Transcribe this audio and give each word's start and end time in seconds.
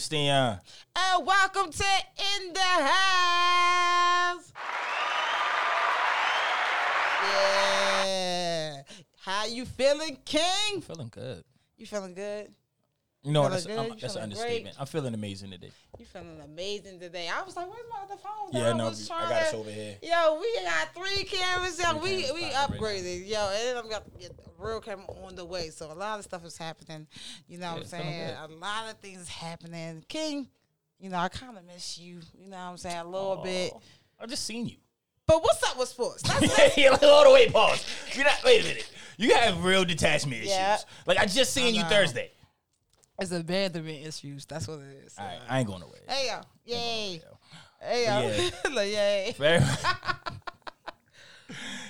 Merck 0.00 0.12
in 0.12 0.26
the 0.26 0.30
house. 0.30 0.60
Man, 0.60 0.60
King 0.60 0.60
Stion. 0.60 0.60
And 0.96 1.26
welcome 1.26 1.72
to 1.72 1.84
In 2.18 2.52
the 2.52 2.60
House. 2.60 4.52
Yeah. 7.22 8.82
How 9.18 9.46
you 9.46 9.66
feeling, 9.66 10.18
King? 10.24 10.80
Feeling 10.80 11.08
good. 11.10 11.44
You 11.76 11.86
feeling 11.86 12.14
good? 12.14 12.54
You 13.22 13.32
know 13.32 13.42
what? 13.42 13.50
That's, 13.52 13.66
good? 13.66 13.78
I'm- 13.78 13.96
that's 14.00 14.16
an 14.16 14.22
understatement. 14.22 14.76
great? 14.76 14.80
I'm 14.80 14.86
feeling 14.86 15.12
amazing 15.12 15.50
today. 15.50 15.70
You 15.98 16.06
feeling 16.06 16.40
amazing 16.42 17.00
today. 17.00 17.28
I 17.28 17.42
was 17.42 17.54
like, 17.54 17.66
where's 17.68 17.84
my 17.90 17.98
other 18.02 18.16
phone? 18.16 18.48
Yeah, 18.52 18.70
I 18.70 18.76
no, 18.76 18.86
was 18.86 19.10
I 19.10 19.28
got 19.28 19.32
us 19.42 19.54
over 19.54 19.70
here. 19.70 19.96
Yo, 20.02 20.40
we 20.40 20.58
got 20.64 20.94
three 20.94 21.24
cameras. 21.24 21.78
Yo, 21.78 21.98
we 21.98 22.22
cameras 22.22 22.32
we 22.32 22.50
popping 22.50 22.80
right 22.80 23.00
upgraded. 23.02 23.28
Yo, 23.28 23.50
and 23.68 23.78
I'm 23.78 23.90
got 23.90 24.04
to 24.04 24.18
get 24.18 24.34
the 24.38 24.50
real 24.58 24.80
camera 24.80 25.04
on 25.26 25.34
the 25.34 25.44
way. 25.44 25.68
So 25.68 25.92
a 25.92 25.94
lot 25.94 26.18
of 26.18 26.24
stuff 26.24 26.46
is 26.46 26.56
happening. 26.56 27.06
You 27.46 27.58
know 27.58 27.72
what 27.72 27.82
I'm 27.82 27.84
saying? 27.84 28.36
A 28.42 28.48
lot 28.54 28.90
of 28.90 28.96
things 29.00 29.20
is 29.20 29.28
happening. 29.28 30.02
King, 30.08 30.48
you 30.98 31.10
know, 31.10 31.18
I 31.18 31.28
kind 31.28 31.58
of 31.58 31.64
miss 31.66 31.98
you. 31.98 32.20
You 32.38 32.48
know 32.48 32.56
what 32.56 32.62
I'm 32.62 32.76
saying? 32.78 32.96
A 32.96 33.04
little 33.04 33.36
bit. 33.44 33.72
Oh, 33.74 33.80
I 34.18 34.26
just 34.26 34.46
seen 34.46 34.66
you. 34.66 34.76
But 35.26 35.42
what's 35.42 35.62
up 35.62 35.78
with 35.78 35.88
sports? 35.90 36.22
That's 36.26 36.76
yeah, 36.78 36.90
like, 36.90 37.02
all 37.02 37.24
the 37.24 37.30
way 37.32 37.50
pause. 37.50 37.84
You're 38.14 38.24
not. 38.24 38.42
Wait 38.46 38.62
a 38.62 38.68
minute. 38.68 38.90
You 39.18 39.34
have 39.34 39.62
real 39.62 39.84
detachment 39.84 40.42
Yeah. 40.42 40.76
issues. 40.76 40.86
Like 41.04 41.18
I 41.18 41.26
just 41.26 41.52
seen 41.52 41.74
you. 41.74 41.82
Thursday. 41.82 42.32
It's 43.20 43.32
abandonment 43.32 44.06
issues. 44.06 44.46
That's 44.46 44.66
what 44.66 44.78
it 44.78 45.04
is. 45.04 45.14
Right, 45.18 45.38
I 45.48 45.58
ain't 45.58 45.68
going 45.68 45.82
away. 45.82 45.98
Hey 46.08 46.28
yo, 46.28 46.40
yay, 46.64 47.20
hey 47.80 48.06
yo, 48.06 48.20
like, 48.74 48.88
yay. 48.88 49.34
Very. 49.38 49.60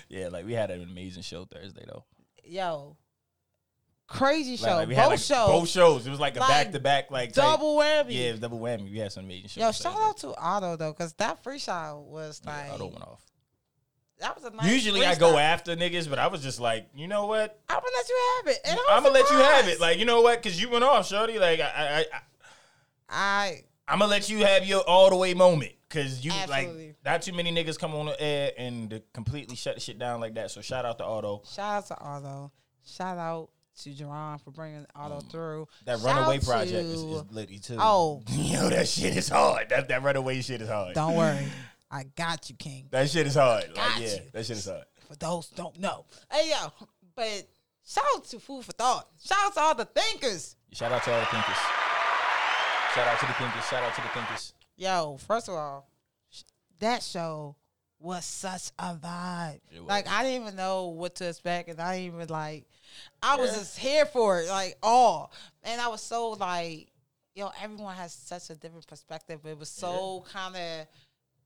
yeah, 0.08 0.26
like 0.28 0.44
we 0.44 0.54
had 0.54 0.72
an 0.72 0.82
amazing 0.82 1.22
show 1.22 1.44
Thursday 1.44 1.84
though. 1.86 2.04
Yo, 2.44 2.96
crazy 4.08 4.56
show. 4.56 4.74
Like, 4.74 4.88
like, 4.88 4.96
both 4.96 5.06
like 5.06 5.20
shows, 5.20 5.48
both 5.48 5.68
shows. 5.68 6.04
It 6.04 6.10
was 6.10 6.18
like 6.18 6.34
a 6.34 6.40
back 6.40 6.72
to 6.72 6.80
back, 6.80 7.12
like 7.12 7.32
double 7.32 7.76
whammy. 7.76 8.06
Yeah, 8.08 8.22
it 8.22 8.32
was 8.32 8.40
double 8.40 8.58
whammy. 8.58 8.90
We 8.90 8.98
had 8.98 9.12
some 9.12 9.22
amazing 9.24 9.50
shows. 9.50 9.62
Yo, 9.62 9.70
shout 9.70 10.00
out 10.00 10.16
to 10.18 10.34
Otto 10.36 10.74
though, 10.74 10.94
cause 10.94 11.12
that 11.14 11.44
freestyle 11.44 12.06
was 12.06 12.42
Yeah, 12.44 12.50
like 12.50 12.72
Otto 12.72 12.86
went 12.86 13.04
off. 13.04 13.22
That 14.20 14.36
was 14.36 14.44
a 14.44 14.54
nice. 14.54 14.70
Usually 14.70 15.04
I 15.04 15.14
go 15.14 15.38
after 15.38 15.74
niggas, 15.74 16.08
but 16.08 16.18
I 16.18 16.26
was 16.26 16.42
just 16.42 16.60
like, 16.60 16.88
you 16.94 17.08
know 17.08 17.26
what? 17.26 17.58
I'm 17.68 17.76
gonna 17.80 17.86
let 17.96 18.08
you 18.08 18.18
have 18.36 18.46
it. 18.54 18.58
And 18.66 18.80
I'm 18.90 19.02
gonna 19.02 19.14
let 19.14 19.30
you 19.30 19.36
have 19.36 19.68
it. 19.68 19.80
Like, 19.80 19.98
you 19.98 20.04
know 20.04 20.20
what? 20.20 20.42
Because 20.42 20.60
you 20.60 20.70
went 20.70 20.84
off, 20.84 21.08
shorty. 21.08 21.38
Like, 21.38 21.60
I, 21.60 21.64
I, 21.64 21.98
I, 21.98 22.04
I 23.08 23.60
I'm 23.88 23.98
gonna 23.98 24.10
let 24.10 24.28
you 24.28 24.44
have 24.44 24.64
your 24.64 24.82
all 24.82 25.10
the 25.10 25.16
way 25.16 25.34
moment. 25.34 25.72
Cause 25.88 26.24
you 26.24 26.30
Absolutely. 26.30 26.86
like 26.86 26.96
not 27.04 27.22
too 27.22 27.32
many 27.32 27.52
niggas 27.52 27.76
come 27.76 27.96
on 27.96 28.06
the 28.06 28.22
air 28.22 28.52
and 28.56 29.02
completely 29.12 29.56
shut 29.56 29.74
the 29.74 29.80
shit 29.80 29.98
down 29.98 30.20
like 30.20 30.34
that. 30.34 30.52
So 30.52 30.60
shout 30.60 30.84
out 30.84 30.98
to 30.98 31.04
Otto. 31.04 31.42
shout 31.52 31.78
out 31.78 31.86
to 31.88 31.98
Otto. 31.98 32.52
Shout 32.84 33.18
out 33.18 33.50
to 33.82 33.90
Jerron 33.90 34.40
for 34.40 34.52
bringing 34.52 34.86
Otto 34.94 35.18
through. 35.20 35.66
Mm. 35.66 35.84
That 35.86 35.98
Shout 35.98 36.06
Runaway 36.16 36.38
project 36.38 36.72
is, 36.72 37.02
to- 37.02 37.16
is 37.16 37.24
litty 37.32 37.58
too. 37.58 37.76
Oh. 37.80 38.22
yo, 38.28 38.68
that 38.68 38.86
shit 38.86 39.16
is 39.16 39.28
hard. 39.28 39.70
That 39.70 39.88
that 39.88 40.02
Runaway 40.04 40.40
shit 40.42 40.62
is 40.62 40.68
hard. 40.68 40.94
Don't 40.94 41.16
worry, 41.16 41.48
I 41.90 42.04
got 42.16 42.48
you, 42.48 42.56
King. 42.56 42.86
That 42.90 43.10
shit 43.10 43.26
is 43.26 43.34
hard. 43.34 43.64
Like, 43.68 43.74
Got 43.74 44.00
yeah, 44.00 44.06
you. 44.14 44.20
that 44.32 44.46
shit 44.46 44.56
is 44.58 44.66
hard. 44.66 44.84
For 45.08 45.16
those 45.16 45.48
don't 45.48 45.78
know, 45.80 46.04
hey 46.30 46.50
yo, 46.50 46.86
but 47.16 47.46
shout 47.84 48.04
out 48.14 48.24
to 48.26 48.38
Food 48.38 48.64
for 48.64 48.72
Thought. 48.72 49.08
Shout 49.24 49.38
out 49.42 49.54
to 49.54 49.60
all 49.60 49.74
the 49.74 49.84
thinkers. 49.86 50.54
Shout 50.72 50.92
out 50.92 51.02
to 51.04 51.12
all 51.12 51.20
the 51.20 51.26
thinkers. 51.26 51.56
Shout 52.94 53.06
out 53.08 53.18
to 53.20 53.26
the 53.26 53.32
thinkers. 53.34 53.64
Shout 53.68 53.82
out 53.82 53.94
to 53.94 54.00
the 54.02 54.08
thinkers. 54.08 54.54
Yo, 54.76 55.16
first 55.26 55.48
of 55.48 55.54
all, 55.54 55.88
that 56.78 57.02
show 57.02 57.56
was 57.98 58.24
such 58.24 58.70
a 58.78 58.94
vibe. 58.94 59.60
Like. 59.84 60.08
I 60.08 60.22
didn't 60.24 60.42
even 60.42 60.56
know 60.56 60.86
what 60.86 61.16
to 61.16 61.28
expect, 61.28 61.68
and 61.68 61.80
I 61.80 61.98
didn't 61.98 62.14
even 62.16 62.28
like. 62.28 62.66
I 63.22 63.36
was 63.36 63.50
Yeah. 63.52 63.58
just 63.58 63.78
here 63.78 64.06
for 64.06 64.40
it, 64.40 64.48
like 64.48 64.76
all, 64.82 65.32
and 65.62 65.80
I 65.80 65.88
was 65.88 66.02
so 66.02 66.30
like, 66.30 66.88
yo, 67.34 67.50
everyone 67.62 67.94
has 67.96 68.12
such 68.12 68.50
a 68.50 68.54
different 68.54 68.86
perspective. 68.86 69.40
It 69.44 69.58
was 69.58 69.68
so 69.70 70.24
kind 70.32 70.56
of 70.56 70.86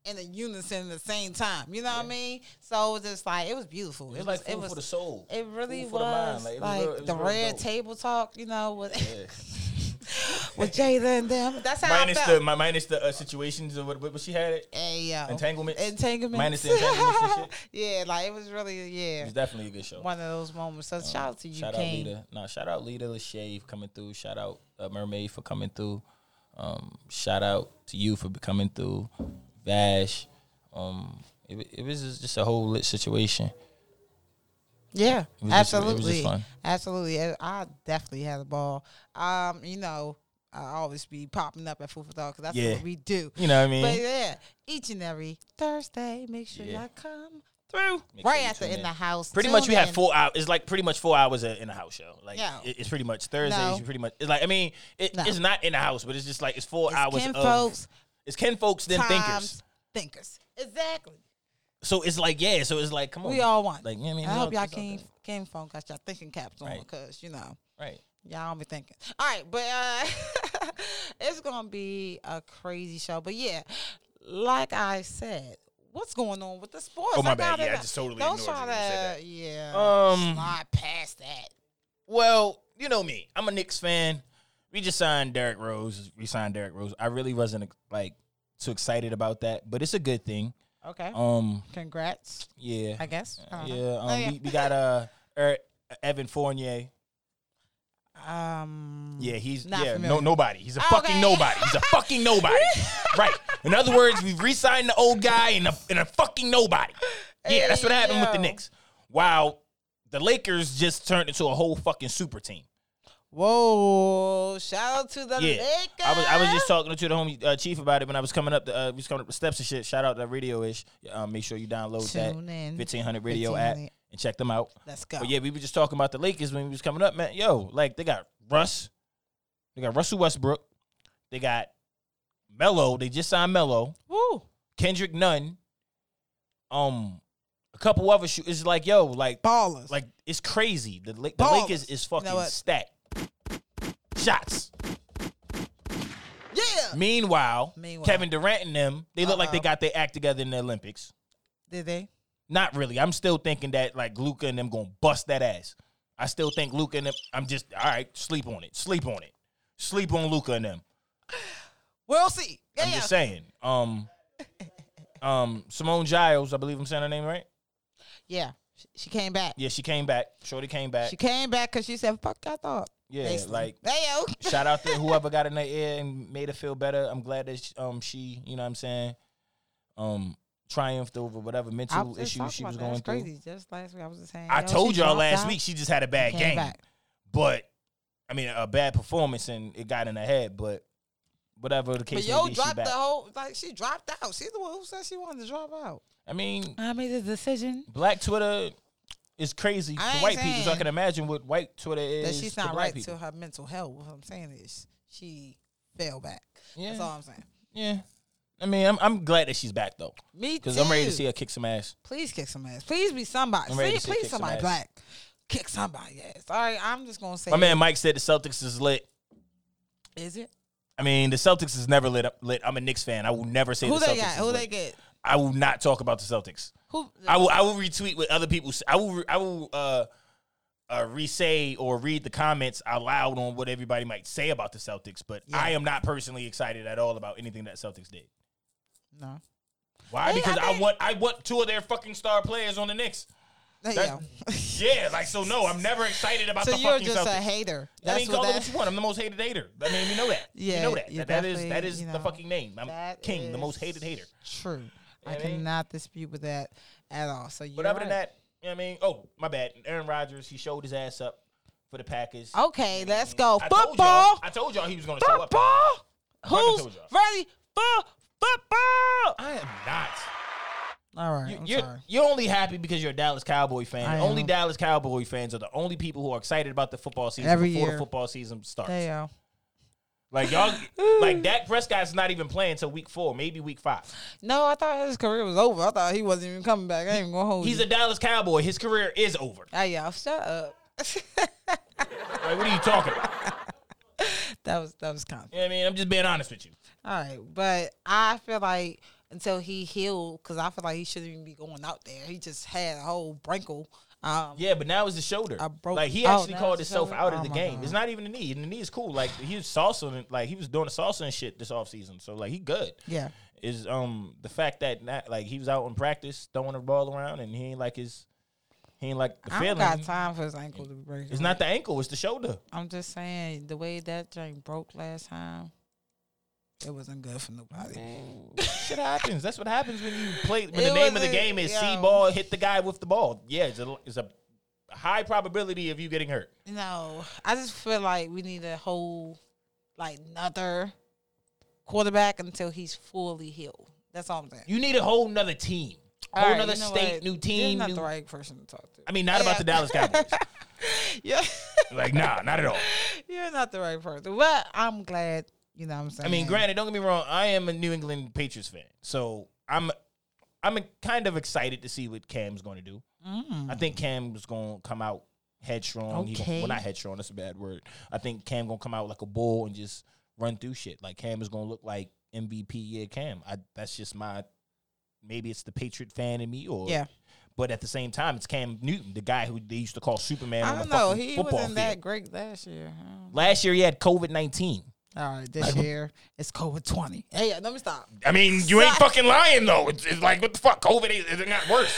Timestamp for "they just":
132.96-133.28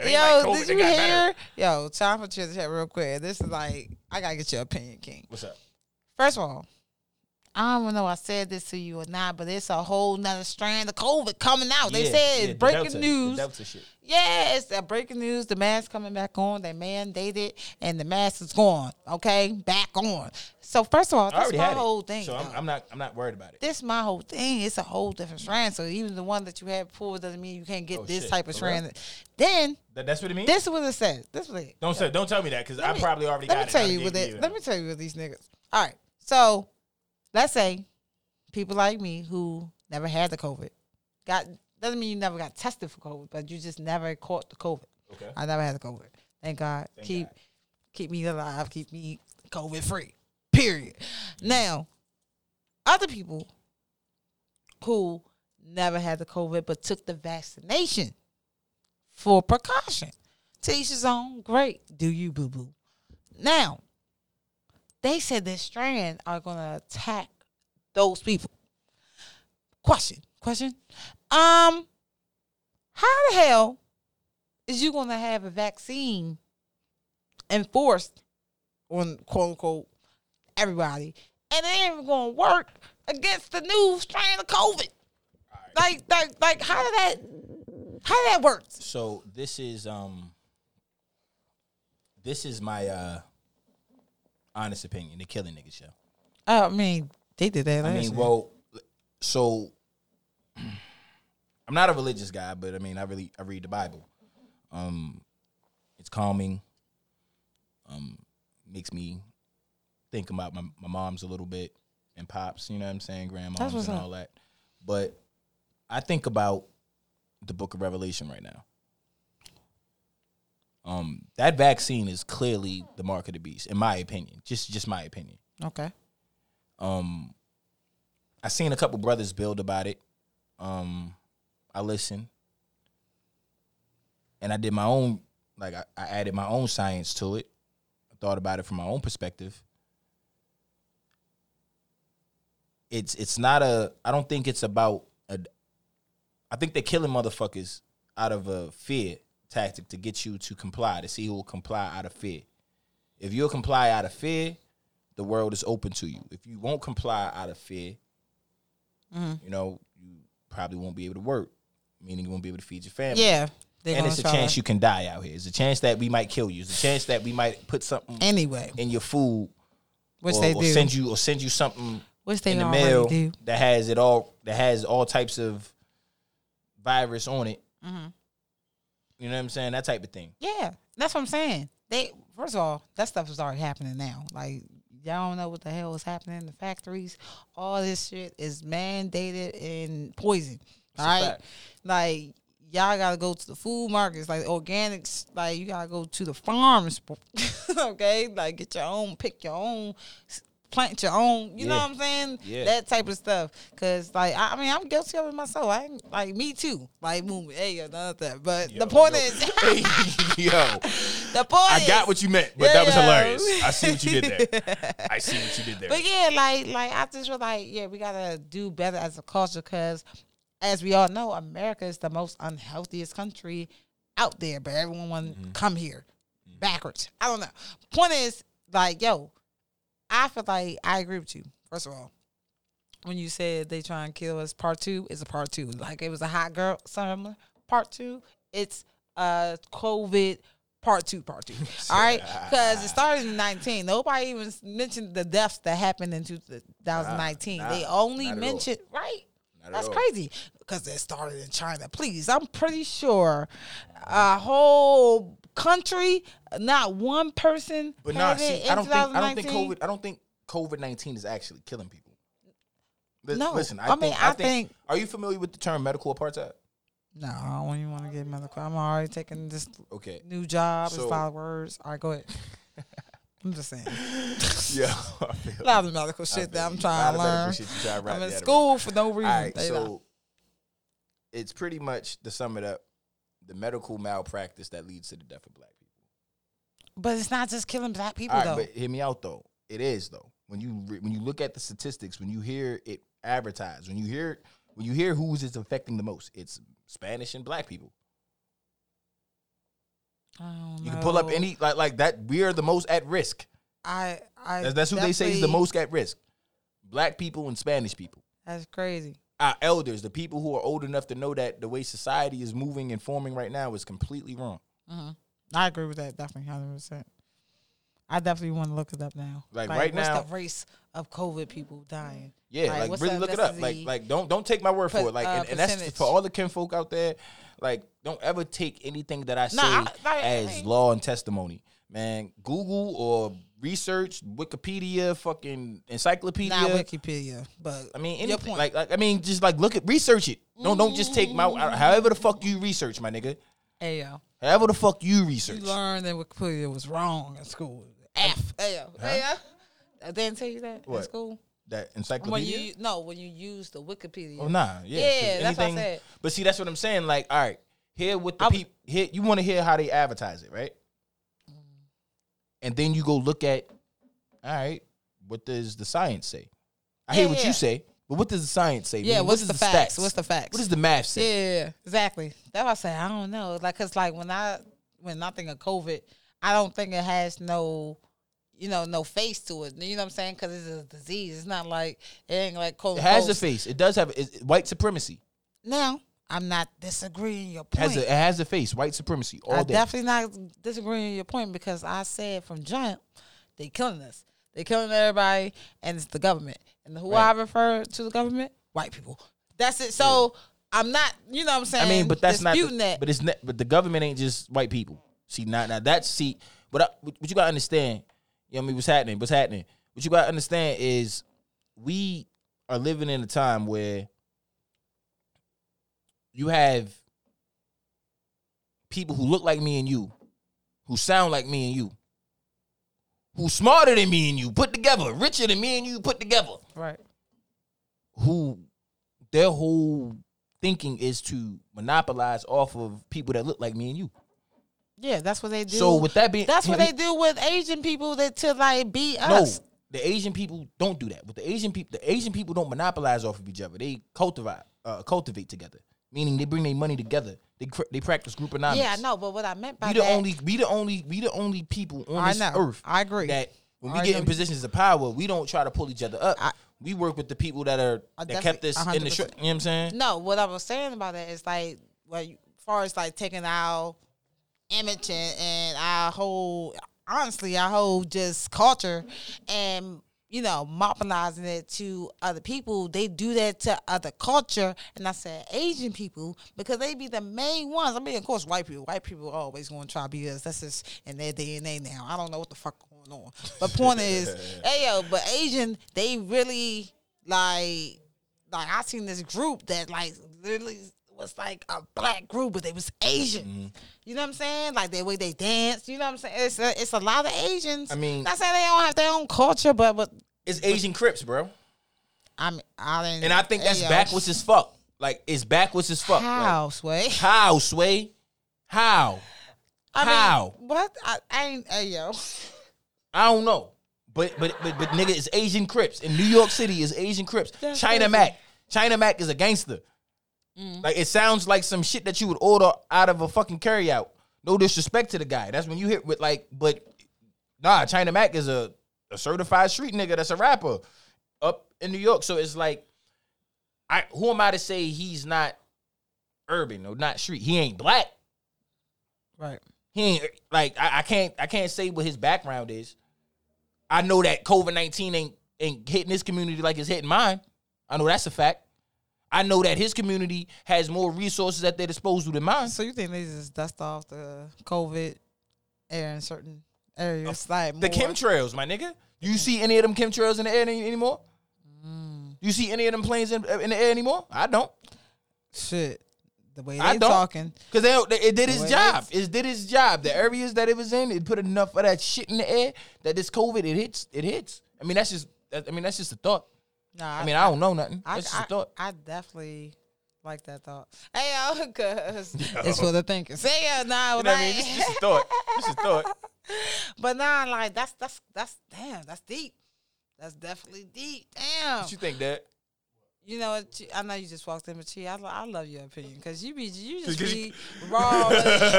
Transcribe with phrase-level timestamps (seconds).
[0.00, 0.96] It Yo, like COVID, did you hear?
[0.96, 1.38] better.
[1.56, 3.20] Yo, time for chit chat real quick.
[3.20, 5.24] This is like I gotta get your opinion, King.
[5.28, 5.56] What's up?
[6.16, 6.66] First of all,
[7.58, 10.16] I don't even know I said this to you or not, but it's a whole
[10.16, 11.92] nother strand of COVID coming out.
[11.92, 13.30] They Yeah, said yeah, it's breaking Delta- news.
[13.32, 13.82] The Delta shit.
[14.02, 15.46] Yeah, it's that breaking news.
[15.46, 16.62] The mask coming back on.
[16.62, 18.92] They mandated, and the mask is gone.
[19.06, 20.30] Okay, back on.
[20.60, 22.24] So first of all, I this is already my whole it, thing.
[22.24, 22.46] so I'm.
[22.58, 22.84] I'm not.
[22.92, 23.60] I'm not worried about it.
[23.60, 24.62] this my whole thing.
[24.62, 25.74] It's a whole different strand.
[25.74, 28.22] So even the one that you had before doesn't mean you can't get Oh, this
[28.22, 28.30] shit.
[28.30, 28.54] type of real?
[28.56, 28.92] strand.
[29.36, 30.46] Then That, that's what it means.
[30.46, 31.26] this is what it says.
[31.32, 31.76] This is what it.
[31.80, 32.08] don't say.
[32.10, 34.16] Don't tell me that because I probably already Let got me tell I you with
[34.16, 34.40] it.
[34.40, 35.48] Let me tell you with these niggas.
[35.72, 35.94] All right.
[36.24, 36.68] So
[37.34, 37.84] let's say
[38.52, 40.70] people like me who never had the COVID
[41.26, 41.46] got
[41.80, 44.84] doesn't mean you never got tested for COVID, but you just never caught the COVID.
[45.12, 45.30] Okay.
[45.36, 46.06] I never had the COVID.
[46.42, 46.88] Thank God.
[46.96, 47.36] Thank keep God.
[47.92, 48.68] keep me alive.
[48.70, 49.20] Keep me
[49.50, 50.14] COVID free.
[50.52, 50.96] Period.
[51.40, 51.86] Now,
[52.84, 53.48] other people
[54.84, 55.22] who
[55.64, 58.12] never had the COVID but took the vaccination
[59.14, 60.10] for precaution.
[60.62, 61.42] To each his own.
[61.42, 61.82] Great.
[61.96, 62.74] Do you boo boo?
[63.40, 63.80] Now,
[65.02, 67.28] they said this strand are gonna attack
[67.94, 68.50] those people.
[69.82, 70.18] Question.
[70.40, 70.74] Question.
[71.30, 71.86] Um,
[72.92, 73.78] how the hell
[74.66, 76.38] is you gonna have a vaccine
[77.50, 78.22] enforced
[78.88, 79.88] on quote unquote
[80.56, 81.14] everybody,
[81.50, 82.68] and it ain't even gonna work
[83.06, 84.88] against the new strain of COVID.
[85.76, 87.14] Like, like, like, how did that?
[88.02, 88.64] How did that work?
[88.68, 90.32] So this is um
[92.22, 93.20] this is my uh
[94.58, 95.86] honest opinion, the killing nigga show.
[96.46, 97.84] I mean, they did that.
[97.84, 98.12] I mean, year.
[98.12, 98.50] well,
[99.20, 99.70] so
[100.56, 104.08] I'm not a religious guy, but I mean, I really I read the Bible.
[104.72, 105.20] Um,
[105.98, 106.60] it's calming.
[107.88, 108.18] Um,
[108.70, 109.20] makes me
[110.12, 111.72] think about my my mom's a little bit
[112.16, 112.68] and pops.
[112.68, 114.30] You know what I'm saying, grandmas and all that.
[114.84, 115.18] But
[115.88, 116.64] I think about
[117.46, 118.64] the Book of Revelation right now.
[120.88, 124.40] Um, that vaccine is clearly the mark of the beast, in my opinion.
[124.42, 125.36] Just just my opinion.
[125.62, 125.92] okay.
[126.78, 127.34] Um,
[128.42, 130.00] I seen a couple brothers build about it.
[130.58, 131.14] Um,
[131.74, 132.28] I listened,
[134.40, 135.20] and I did my own.
[135.58, 137.46] Like I, I added my own science to it.
[138.10, 139.62] I thought about it from my own perspective.
[142.90, 143.92] It's it's not a.
[144.02, 145.38] I don't think it's about a.
[146.50, 147.82] I think they're killing motherfuckers
[148.16, 149.18] out of a fear
[149.50, 152.42] tactic to get you to comply to see who will comply out of fear.
[153.18, 154.56] If you'll comply out of fear,
[155.16, 156.20] the world is open to you.
[156.30, 157.96] If you won't comply out of fear,
[159.12, 160.16] you know, you
[160.50, 161.50] probably won't be able to work,
[162.00, 163.22] meaning you won't be able to feed your family.
[163.22, 163.48] Yeah.
[163.84, 165.34] And it's a chance you can die out here.
[165.34, 166.60] It's a chance that we might kill you.
[166.62, 169.48] It's a chance that we might put something anyway, in your food
[170.20, 170.72] which or, they or do.
[170.72, 173.32] send you or send you something which they in the mail do.
[173.44, 175.72] that has it all that has all types of
[176.82, 177.62] virus on it.
[177.84, 178.06] Mm-hmm.
[179.18, 179.72] You know what I'm saying?
[179.72, 180.32] That type of thing.
[180.38, 181.68] Yeah, that's what I'm saying.
[181.90, 184.24] They first of all, that stuff is already happening now.
[184.32, 184.62] Like
[185.02, 187.18] y'all don't know what the hell is happening in the factories.
[187.56, 190.60] All this shit is mandated and poison.
[190.98, 191.36] All right,
[191.84, 192.34] like
[192.70, 195.26] y'all gotta go to the food markets, like organics.
[195.34, 197.00] Like you gotta go to the farms.
[197.78, 199.94] okay, like get your own, pick your own.
[200.70, 202.38] Plant your own, you know what I'm saying?
[202.44, 202.64] Yeah.
[202.66, 203.52] That type of stuff.
[203.76, 205.66] Cause like I, I mean I'm guilty of it myself.
[205.66, 206.86] I ain't, like me too.
[207.00, 208.42] Like moving, hey, yo, none of that.
[208.42, 209.20] But Yo, the point yo.
[209.20, 210.50] is, Hey, yo,
[211.32, 213.02] the point I got what you meant, but that was Yeah.
[213.02, 213.62] hilarious.
[213.64, 214.62] I see what you did there.
[215.10, 215.88] I see what you did there.
[215.88, 219.22] But yeah, like like I just feel like yeah, we gotta do better as a
[219.22, 220.04] culture because,
[220.60, 223.70] as we all know, America is the most unhealthiest country
[224.18, 224.60] out there.
[224.60, 225.44] But everyone want Mm-hmm.
[225.44, 226.04] to come here
[226.60, 227.08] backwards.
[227.22, 227.46] I don't know.
[227.90, 229.30] Point is like yo,
[230.10, 231.44] I feel like I agree with you.
[231.70, 232.12] First of all,
[233.04, 235.66] when you said they try and kill us, part two is a part two.
[235.66, 237.36] Like it was a hot girl summer
[237.68, 238.22] part two.
[238.52, 238.84] It's
[239.16, 240.38] uh COVID
[240.80, 241.54] part two, part two.
[241.90, 243.86] All right, because it started in nineteen.
[243.86, 247.58] Nobody even mentioned the deaths that happened in 2019.
[247.58, 248.40] Nah, they only not at all.
[248.40, 249.20] mentioned right.
[249.64, 251.88] Not That's crazy because it started in China.
[251.88, 253.48] Please, I'm pretty sure
[254.06, 256.24] a whole country,
[256.58, 257.94] not one person.
[258.02, 261.16] But it see, I don't think I don't think COVID I don't think COVID nineteen
[261.16, 262.04] is actually killing people.
[263.26, 265.58] No, listen, I, I mean, think, I I think, think- Are you familiar with the
[265.58, 266.52] term medical apartheid?
[267.14, 268.62] No, I don't even want to get medical.
[268.62, 270.22] I'm already taking this Okay.
[270.24, 270.86] new job.
[270.86, 271.78] It's So- lot of words.
[271.84, 272.24] All right, go ahead.
[273.44, 273.84] I'm just saying.
[274.72, 274.94] Yeah.
[275.60, 278.02] A lot of medical shit that I'm trying to Lot of medical learn.
[278.02, 279.30] try to I'm in school for no reason.
[279.30, 279.74] All right, They know.
[279.74, 280.02] so
[281.32, 282.80] it's pretty much to sum it up,
[283.46, 285.70] the medical malpractice that leads to the death of black.
[286.98, 288.62] But it's not just killing black people All right, though.
[288.62, 289.44] but hear me out though.
[289.68, 290.30] It is though.
[290.48, 293.96] When you re- when you look at the statistics, when you hear it advertised, when
[293.98, 294.40] you hear
[294.74, 297.92] when you hear who's it's affecting the most, it's Spanish and black people.
[300.40, 302.24] I don't You can pull up any like like that.
[302.26, 303.46] We are the most at risk.
[303.84, 304.62] I, I.
[304.62, 306.16] That's, that's who they say is the definitely- most at risk.
[306.84, 308.22] Black people and Spanish people.
[308.46, 309.16] That's crazy.
[309.40, 312.54] Our elders, the people who are old enough to know that the way society is
[312.54, 314.58] moving and forming right now is completely wrong.
[314.88, 315.10] hmm
[315.54, 316.16] I agree with that.
[316.16, 317.06] Definitely, hundred percent.
[318.10, 319.44] I definitely want to look it up now.
[319.52, 320.64] Like, right what's now- the race
[320.94, 322.32] of COVID people dying?
[322.50, 323.60] Yeah, Like, like, really look it up.
[323.60, 325.14] Like like don't don't take my word per- for it.
[325.14, 327.14] Like uh, and, and that's for all the kinfolk out there.
[327.60, 331.02] Like don't ever take anything that I say Nah, I- I- as I- law and
[331.02, 331.60] testimony.
[331.90, 336.50] Man, Google or research, Wikipedia, fucking encyclopedia.
[336.50, 338.58] Not Wikipedia, but I mean, anything, point.
[338.58, 340.38] like, like I mean, just like look at research it.
[340.62, 343.36] Don't don't just take my however the fuck you research, my nigga.
[343.80, 345.56] Hey yo, However the fuck you research.
[345.56, 345.76] you research.
[345.76, 347.86] learned that Wikipedia was wrong in school.
[348.16, 348.54] F.
[348.58, 350.06] Hey yo, hey yo.
[350.08, 351.04] I didn't tell you that in What?
[351.04, 351.38] school.
[351.68, 352.58] That When encyclopedia.
[352.58, 354.38] you no, when you use the Wikipedia.
[354.40, 356.00] Oh nah, yeah, Yeah, 'cause that's what I anything- said.
[356.22, 357.06] But see, that's what I'm saying.
[357.06, 357.60] Like, all right,
[357.94, 360.72] here with the I'm- people, here you want to hear how they advertise it, right?
[361.50, 361.54] Mm.
[362.62, 363.66] And then you go look at,
[364.42, 364.82] all right,
[365.26, 366.48] what does the science say?
[367.06, 367.48] I hear what yeah.
[367.48, 369.00] you say, but what does the science say?
[369.00, 369.94] Yeah, what's what the is facts?
[369.96, 370.02] stats?
[370.02, 370.52] What's the facts?
[370.52, 371.60] What does the math say?
[371.60, 372.32] Yeah, exactly.
[372.52, 373.58] That's why I say I don't know.
[373.62, 374.58] Like, cause like when I
[375.00, 376.00] when I think of COVID,
[376.42, 377.98] I don't think it has no
[378.58, 379.74] you know, no face to it.
[379.76, 380.34] You know what I'm saying?
[380.34, 381.38] Because it's a disease.
[381.38, 381.98] It's not like
[382.28, 382.98] it ain't like COVID.
[382.98, 383.66] It has a face.
[383.66, 385.20] It does have it, white supremacy.
[385.64, 387.92] Now, I'm not disagreeing your It point.
[387.92, 388.74] has a, it has a face.
[388.74, 389.74] White supremacy all I day.
[389.74, 390.30] definitely not
[390.62, 393.00] disagreeing your point because I said from jump,
[393.56, 394.24] they killing us.
[394.58, 395.52] They killing everybody,
[395.84, 396.58] and it's the government.
[396.84, 398.50] And who I refer to the government?
[398.72, 399.20] White people.
[399.56, 399.92] That's it.
[399.92, 400.34] So
[400.72, 401.86] I'm not, you know what I'm saying?
[401.86, 402.56] I mean, but that's not.
[402.56, 402.98] The, that.
[402.98, 403.36] But it's not.
[403.44, 405.00] But the government ain't just white people.
[405.28, 406.38] See, now, now that's see.
[406.72, 408.02] But I, what you gotta understand,
[408.50, 409.18] you know, what I mean, what's happening?
[409.20, 409.64] What's happening?
[409.92, 411.22] What you gotta understand is
[411.76, 412.26] we
[412.68, 414.08] are living in a time where
[416.32, 416.92] you have
[418.90, 420.10] people who look like me and you,
[420.86, 421.92] who sound like me and you,
[423.34, 426.54] who smarter than me and you put together, richer than me and you put together
[426.74, 426.98] right.
[428.18, 428.58] who
[429.30, 430.16] their whole
[430.60, 434.10] thinking is to monopolize off of people that look like me and you.
[435.00, 435.76] Yeah, that's what they do.
[435.76, 439.18] So with that being, that's what they do with Asian people that to like beat
[439.20, 439.46] No,
[439.90, 441.26] the Asian people don't do that.
[441.26, 443.78] With the Asian people, the Asian people don't monopolize off of each other.
[443.78, 445.78] They cultivate, uh, cultivate together.
[446.12, 447.36] Meaning they bring their money together.
[447.58, 448.76] They they practice grouponomics.
[448.76, 451.04] Yeah, I know, but what I meant by We the that, only, we the only,
[451.08, 452.52] we the only people on I this know.
[452.54, 452.80] earth.
[452.84, 453.26] I agree.
[453.26, 455.90] That when we I get know in positions of power, we don't try to pull
[455.90, 456.36] each other up.
[456.40, 459.30] I- we work with the people that are that kept us definitely- in the short.
[459.36, 459.98] You know what I'm saying?
[459.98, 463.16] No, what I was saying about that is like, well, you- as far as like
[463.16, 463.96] taking our
[464.70, 466.76] image and, and our whole,
[467.08, 469.04] honestly, our whole just culture
[469.48, 474.74] and, you know, monopolizing it to other people, they do that to other culture.
[474.96, 477.96] And I said Asian people because they be the main ones.
[477.96, 478.84] I mean, of course, white people.
[478.84, 480.42] White people are always going to try to be us.
[480.42, 482.06] That's just in their DNA now.
[482.08, 483.32] I don't know what the fuck going on.
[483.58, 486.90] But point is, hey yo, but Asian, they really
[487.26, 487.98] like
[488.50, 490.78] like I seen this group that like literally
[491.18, 493.44] was like a black group, but they was Asian.
[493.44, 493.66] Mm-hmm.
[494.04, 494.74] You know what I'm saying?
[494.74, 495.88] Like the way they dance.
[495.88, 496.34] You know what I'm saying?
[496.38, 497.90] It's a, it's a lot of Asians.
[497.92, 500.10] I mean- not saying they don't have their own culture, but but
[500.46, 501.50] It's Asian Crips, bro.
[502.38, 503.24] I mean, I didn't.
[503.24, 504.74] And I think that's yo, backwards as fuck.
[505.00, 506.22] Like it's backwards as fuck.
[506.22, 507.08] Like, How sway?
[507.08, 508.12] how, Sway?
[508.66, 509.20] How?
[509.94, 510.54] I How?
[510.58, 510.92] Mean, what?
[511.04, 511.68] I, I ain't.
[511.68, 512.12] Hey yo.
[513.12, 513.72] I don't know.
[514.14, 516.00] But but but but nigga, it's Asian Crips.
[516.00, 517.50] In New York City is Asian Crips.
[517.60, 518.10] That's China crazy.
[518.12, 518.38] Mac.
[518.68, 519.78] China Mac is a gangster.
[520.58, 520.82] Mm.
[520.82, 524.08] Like it sounds like some shit that you would order out of a fucking carryout.
[524.44, 525.50] No disrespect to the guy.
[525.50, 526.84] That's when you hit with like, but
[527.62, 528.72] nah, China Mac is a,
[529.10, 530.78] a certified street nigga that's a rapper
[531.42, 532.22] up in New York.
[532.22, 532.84] So it's like,
[533.88, 535.56] I who am I to say he's not
[536.48, 537.42] urban or not street?
[537.42, 538.06] He ain't black.
[539.38, 539.60] Right.
[539.92, 542.96] He ain't like I, I can't I can't say what his background is.
[543.90, 547.40] I know that COVID nineteen ain't ain't hitting his community like it's hitting mine.
[547.88, 548.64] I know that's a fact.
[549.30, 552.68] I know that his community has more resources at their disposal than mine.
[552.68, 555.16] So you think they just dust off the COVID
[555.90, 556.62] air in certain
[556.96, 557.48] areas?
[557.48, 558.92] Like The more- chemtrails, my nigga.
[559.20, 561.20] Do you see any of them chemtrails in the air any, anymore?
[561.84, 562.38] Mm.
[562.40, 564.26] Do you see any of them planes in, in the air anymore?
[564.30, 564.70] I don't.
[565.52, 566.00] shit.
[566.54, 567.10] The way I they don't.
[567.10, 567.52] talking.
[567.72, 569.04] Cause they, they- it did its job.
[569.12, 570.02] It did its job.
[570.02, 572.72] The areas that it was in, it put enough of that shit in the air
[573.04, 574.08] that this COVID it hits.
[574.12, 574.62] It hits.
[574.80, 575.28] I mean that's just.
[575.52, 576.46] I mean that's just a thought.
[576.98, 578.02] Nah, I mean I don't know nothing.
[578.04, 578.70] I, That's just I, a thought.
[578.76, 579.72] I definitely
[580.24, 580.88] like that thought.
[581.14, 582.34] Hey yo, cause
[582.64, 583.42] it's for the thinkers.
[583.42, 584.56] Hey yo, nah, You know what I like- mean?
[584.56, 585.26] This is just a thought.
[585.56, 586.18] This is a thought.
[587.00, 589.54] but nah, like that's that's that's damn, that's deep.
[590.18, 591.26] That's definitely deep.
[591.34, 591.82] Damn.
[591.82, 592.44] What you think, that?
[593.24, 595.66] You know, what, I know you just walked in, but Chi, I, lo- I love
[595.66, 597.52] your opinion because you be you just be
[597.88, 598.28] raw,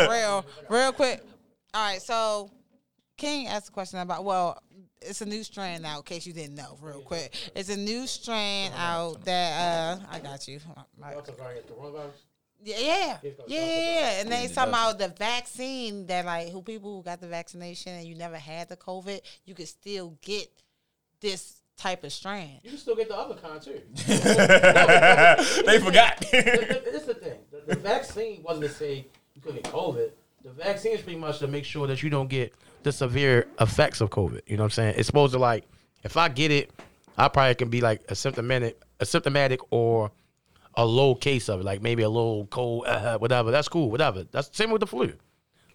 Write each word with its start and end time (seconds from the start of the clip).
real, 0.10 0.46
real 0.70 0.92
quick. 0.92 1.24
All 1.74 1.86
right, 1.86 2.02
so 2.02 2.50
King 3.20 3.48
asked 3.48 3.70
a 3.70 3.72
question 3.72 4.00
about 4.00 4.24
well, 4.24 4.64
it's 5.02 5.22
a 5.22 5.26
new 5.26 5.44
strain 5.44 5.82
now. 5.82 5.98
In 5.98 6.04
case 6.04 6.26
you 6.26 6.34
didn't 6.34 6.56
know, 6.56 6.78
real 6.82 7.02
quick, 7.02 7.36
it's 7.54 7.70
a 7.70 7.78
new 7.78 8.08
strain 8.08 8.72
out 8.76 9.26
that 9.26 10.00
uh, 10.00 10.06
I 10.10 10.20
got 10.20 10.48
you. 10.48 10.60
My- 10.98 11.12
Delta 11.12 11.34
yeah, 12.62 12.76
yeah, 12.80 13.18
yeah, 13.24 13.32
yeah, 13.48 13.66
yeah. 13.66 14.22
And 14.22 14.32
they 14.32 14.48
talking 14.48 14.74
about 14.74 15.00
the 15.00 15.08
vaccine 15.08 16.08
that 16.08 16.26
like 16.26 16.50
who 16.50 16.62
people 16.62 16.98
who 16.98 17.04
got 17.04 17.22
the 17.22 17.28
vaccination 17.28 17.94
and 17.94 18.06
you 18.06 18.16
never 18.16 18.38
had 18.38 18.68
the 18.68 18.76
COVID, 18.76 19.22
you 19.46 19.54
could 19.54 19.68
still 19.68 20.18
get 20.22 20.50
this 21.22 21.62
type 21.78 22.04
of 22.04 22.12
strand. 22.12 22.60
You 22.64 22.72
can 22.72 22.80
still 22.80 22.96
get 22.96 23.08
the 23.08 23.18
other 23.18 23.36
kind 23.36 23.62
too. 23.62 23.82
they 24.06 25.80
forgot. 25.80 26.20
this 26.20 27.02
is 27.02 27.06
the 27.06 27.14
thing. 27.14 27.40
The, 27.52 27.76
the 27.76 27.80
vaccine 27.80 28.44
wasn't 28.44 28.68
to 28.68 28.74
say 28.74 29.06
you 29.36 29.42
couldn't 29.42 29.64
get 29.64 29.74
COVID. 29.74 30.12
The 30.44 30.52
vaccine 30.52 30.94
is 30.94 31.02
pretty 31.02 31.20
much 31.20 31.40
to 31.40 31.48
make 31.48 31.66
sure 31.66 31.88
that 31.88 32.04
you 32.04 32.10
don't 32.10 32.30
get 32.30 32.54
the 32.84 32.92
severe 32.92 33.48
effects 33.60 34.02
of 34.02 34.10
COVID. 34.10 34.42
You 34.48 34.58
know 34.58 34.63
what 34.63 34.68
I'm 34.68 34.72
saying? 34.72 34.96
It's 34.98 35.08
supposed 35.08 35.34
to 35.34 35.39
like, 35.39 35.65
if 36.04 36.18
I 36.18 36.30
get 36.30 36.52
it, 36.52 36.72
I 37.18 37.28
probably 37.28 37.56
can 37.56 37.70
be 37.70 37.82
like 37.82 38.06
asymptomatic, 38.08 38.76
asymptomatic 39.00 39.60
or 39.72 40.12
a 40.76 40.86
low 40.86 41.15
case 41.15 41.50
of 41.50 41.60
it, 41.60 41.63
like 41.63 41.82
maybe 41.82 42.04
a 42.04 42.10
little 42.10 42.46
cold, 42.48 42.86
uh, 42.88 43.18
whatever. 43.18 43.52
That's 43.52 43.68
cool, 43.68 43.92
whatever. 43.92 44.24
That's 44.32 44.56
same 44.56 44.72
with 44.72 44.80
the 44.80 44.88
flu. 44.88 45.13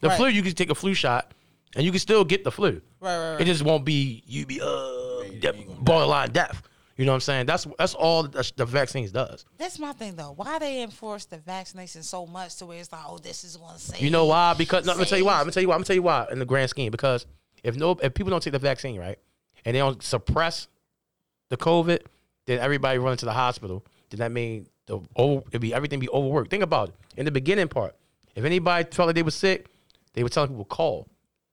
The 0.00 0.08
Right. 0.08 0.16
flu, 0.16 0.26
you 0.28 0.42
can 0.42 0.52
take 0.54 0.70
a 0.70 0.74
flu 0.74 0.94
shot 0.94 1.32
and 1.76 1.84
you 1.84 1.90
can 1.90 2.00
still 2.00 2.24
get 2.24 2.44
the 2.44 2.50
flu. 2.52 2.80
Right, 3.00 3.18
right, 3.18 3.32
right. 3.32 3.40
It 3.40 3.44
just 3.44 3.62
won't 3.62 3.84
be 3.84 4.22
you 4.26 4.46
be 4.46 4.60
uh 4.62 5.24
de- 5.40 5.66
borderline 5.80 6.30
death. 6.30 6.62
You 6.96 7.04
know 7.04 7.12
what 7.12 7.16
I'm 7.16 7.20
saying? 7.22 7.46
That's 7.46 7.66
that's 7.76 7.94
all 7.94 8.22
the, 8.22 8.52
the 8.56 8.64
vaccines 8.64 9.10
does. 9.10 9.44
That's 9.58 9.78
my 9.80 9.92
thing 9.92 10.14
though. 10.14 10.32
Why 10.36 10.58
they 10.60 10.82
enforce 10.82 11.24
the 11.24 11.38
vaccination 11.38 12.04
so 12.04 12.24
much 12.24 12.56
to 12.56 12.66
where 12.66 12.78
it's 12.78 12.92
like, 12.92 13.02
oh, 13.06 13.18
this 13.18 13.42
is 13.42 13.56
going 13.56 13.74
to 13.74 13.80
save. 13.80 14.00
You 14.00 14.10
know 14.10 14.26
why? 14.26 14.54
Because 14.54 14.86
no, 14.86 14.92
I'm 14.92 14.98
gonna 14.98 15.08
tell 15.08 15.18
you 15.18 15.24
why. 15.24 15.34
I'm 15.34 15.42
gonna 15.42 15.52
tell 15.52 15.62
you 15.62 15.68
why. 15.68 15.74
I'm 15.74 15.78
gonna 15.78 15.86
tell 15.86 15.96
you 15.96 16.02
why. 16.02 16.26
In 16.30 16.38
the 16.38 16.44
grand 16.44 16.70
scheme, 16.70 16.92
because 16.92 17.26
if 17.64 17.76
no, 17.76 17.98
if 18.00 18.14
people 18.14 18.30
don't 18.30 18.42
take 18.42 18.52
the 18.52 18.58
vaccine, 18.60 19.00
right, 19.00 19.18
and 19.64 19.74
they 19.74 19.80
don't 19.80 20.02
suppress 20.02 20.68
the 21.48 21.56
COVID, 21.56 22.00
then 22.46 22.60
everybody 22.60 22.98
run 22.98 23.16
to 23.16 23.24
the 23.24 23.32
hospital. 23.32 23.84
Then 24.10 24.20
that 24.20 24.30
mean 24.30 24.66
the 24.86 25.00
over, 25.16 25.42
it'd 25.48 25.60
be 25.60 25.74
everything 25.74 25.98
be 25.98 26.08
overworked. 26.10 26.50
Think 26.50 26.62
about 26.62 26.90
it. 26.90 26.94
In 27.16 27.24
the 27.24 27.32
beginning 27.32 27.68
part, 27.68 27.96
if 28.36 28.44
anybody 28.44 28.88
felt 28.92 29.08
like 29.08 29.16
they 29.16 29.22
were 29.22 29.32
sick, 29.32 29.66
they 30.12 30.22
would 30.22 30.30
tell 30.30 30.46
people 30.46 30.64
to 30.64 30.68
call, 30.68 31.08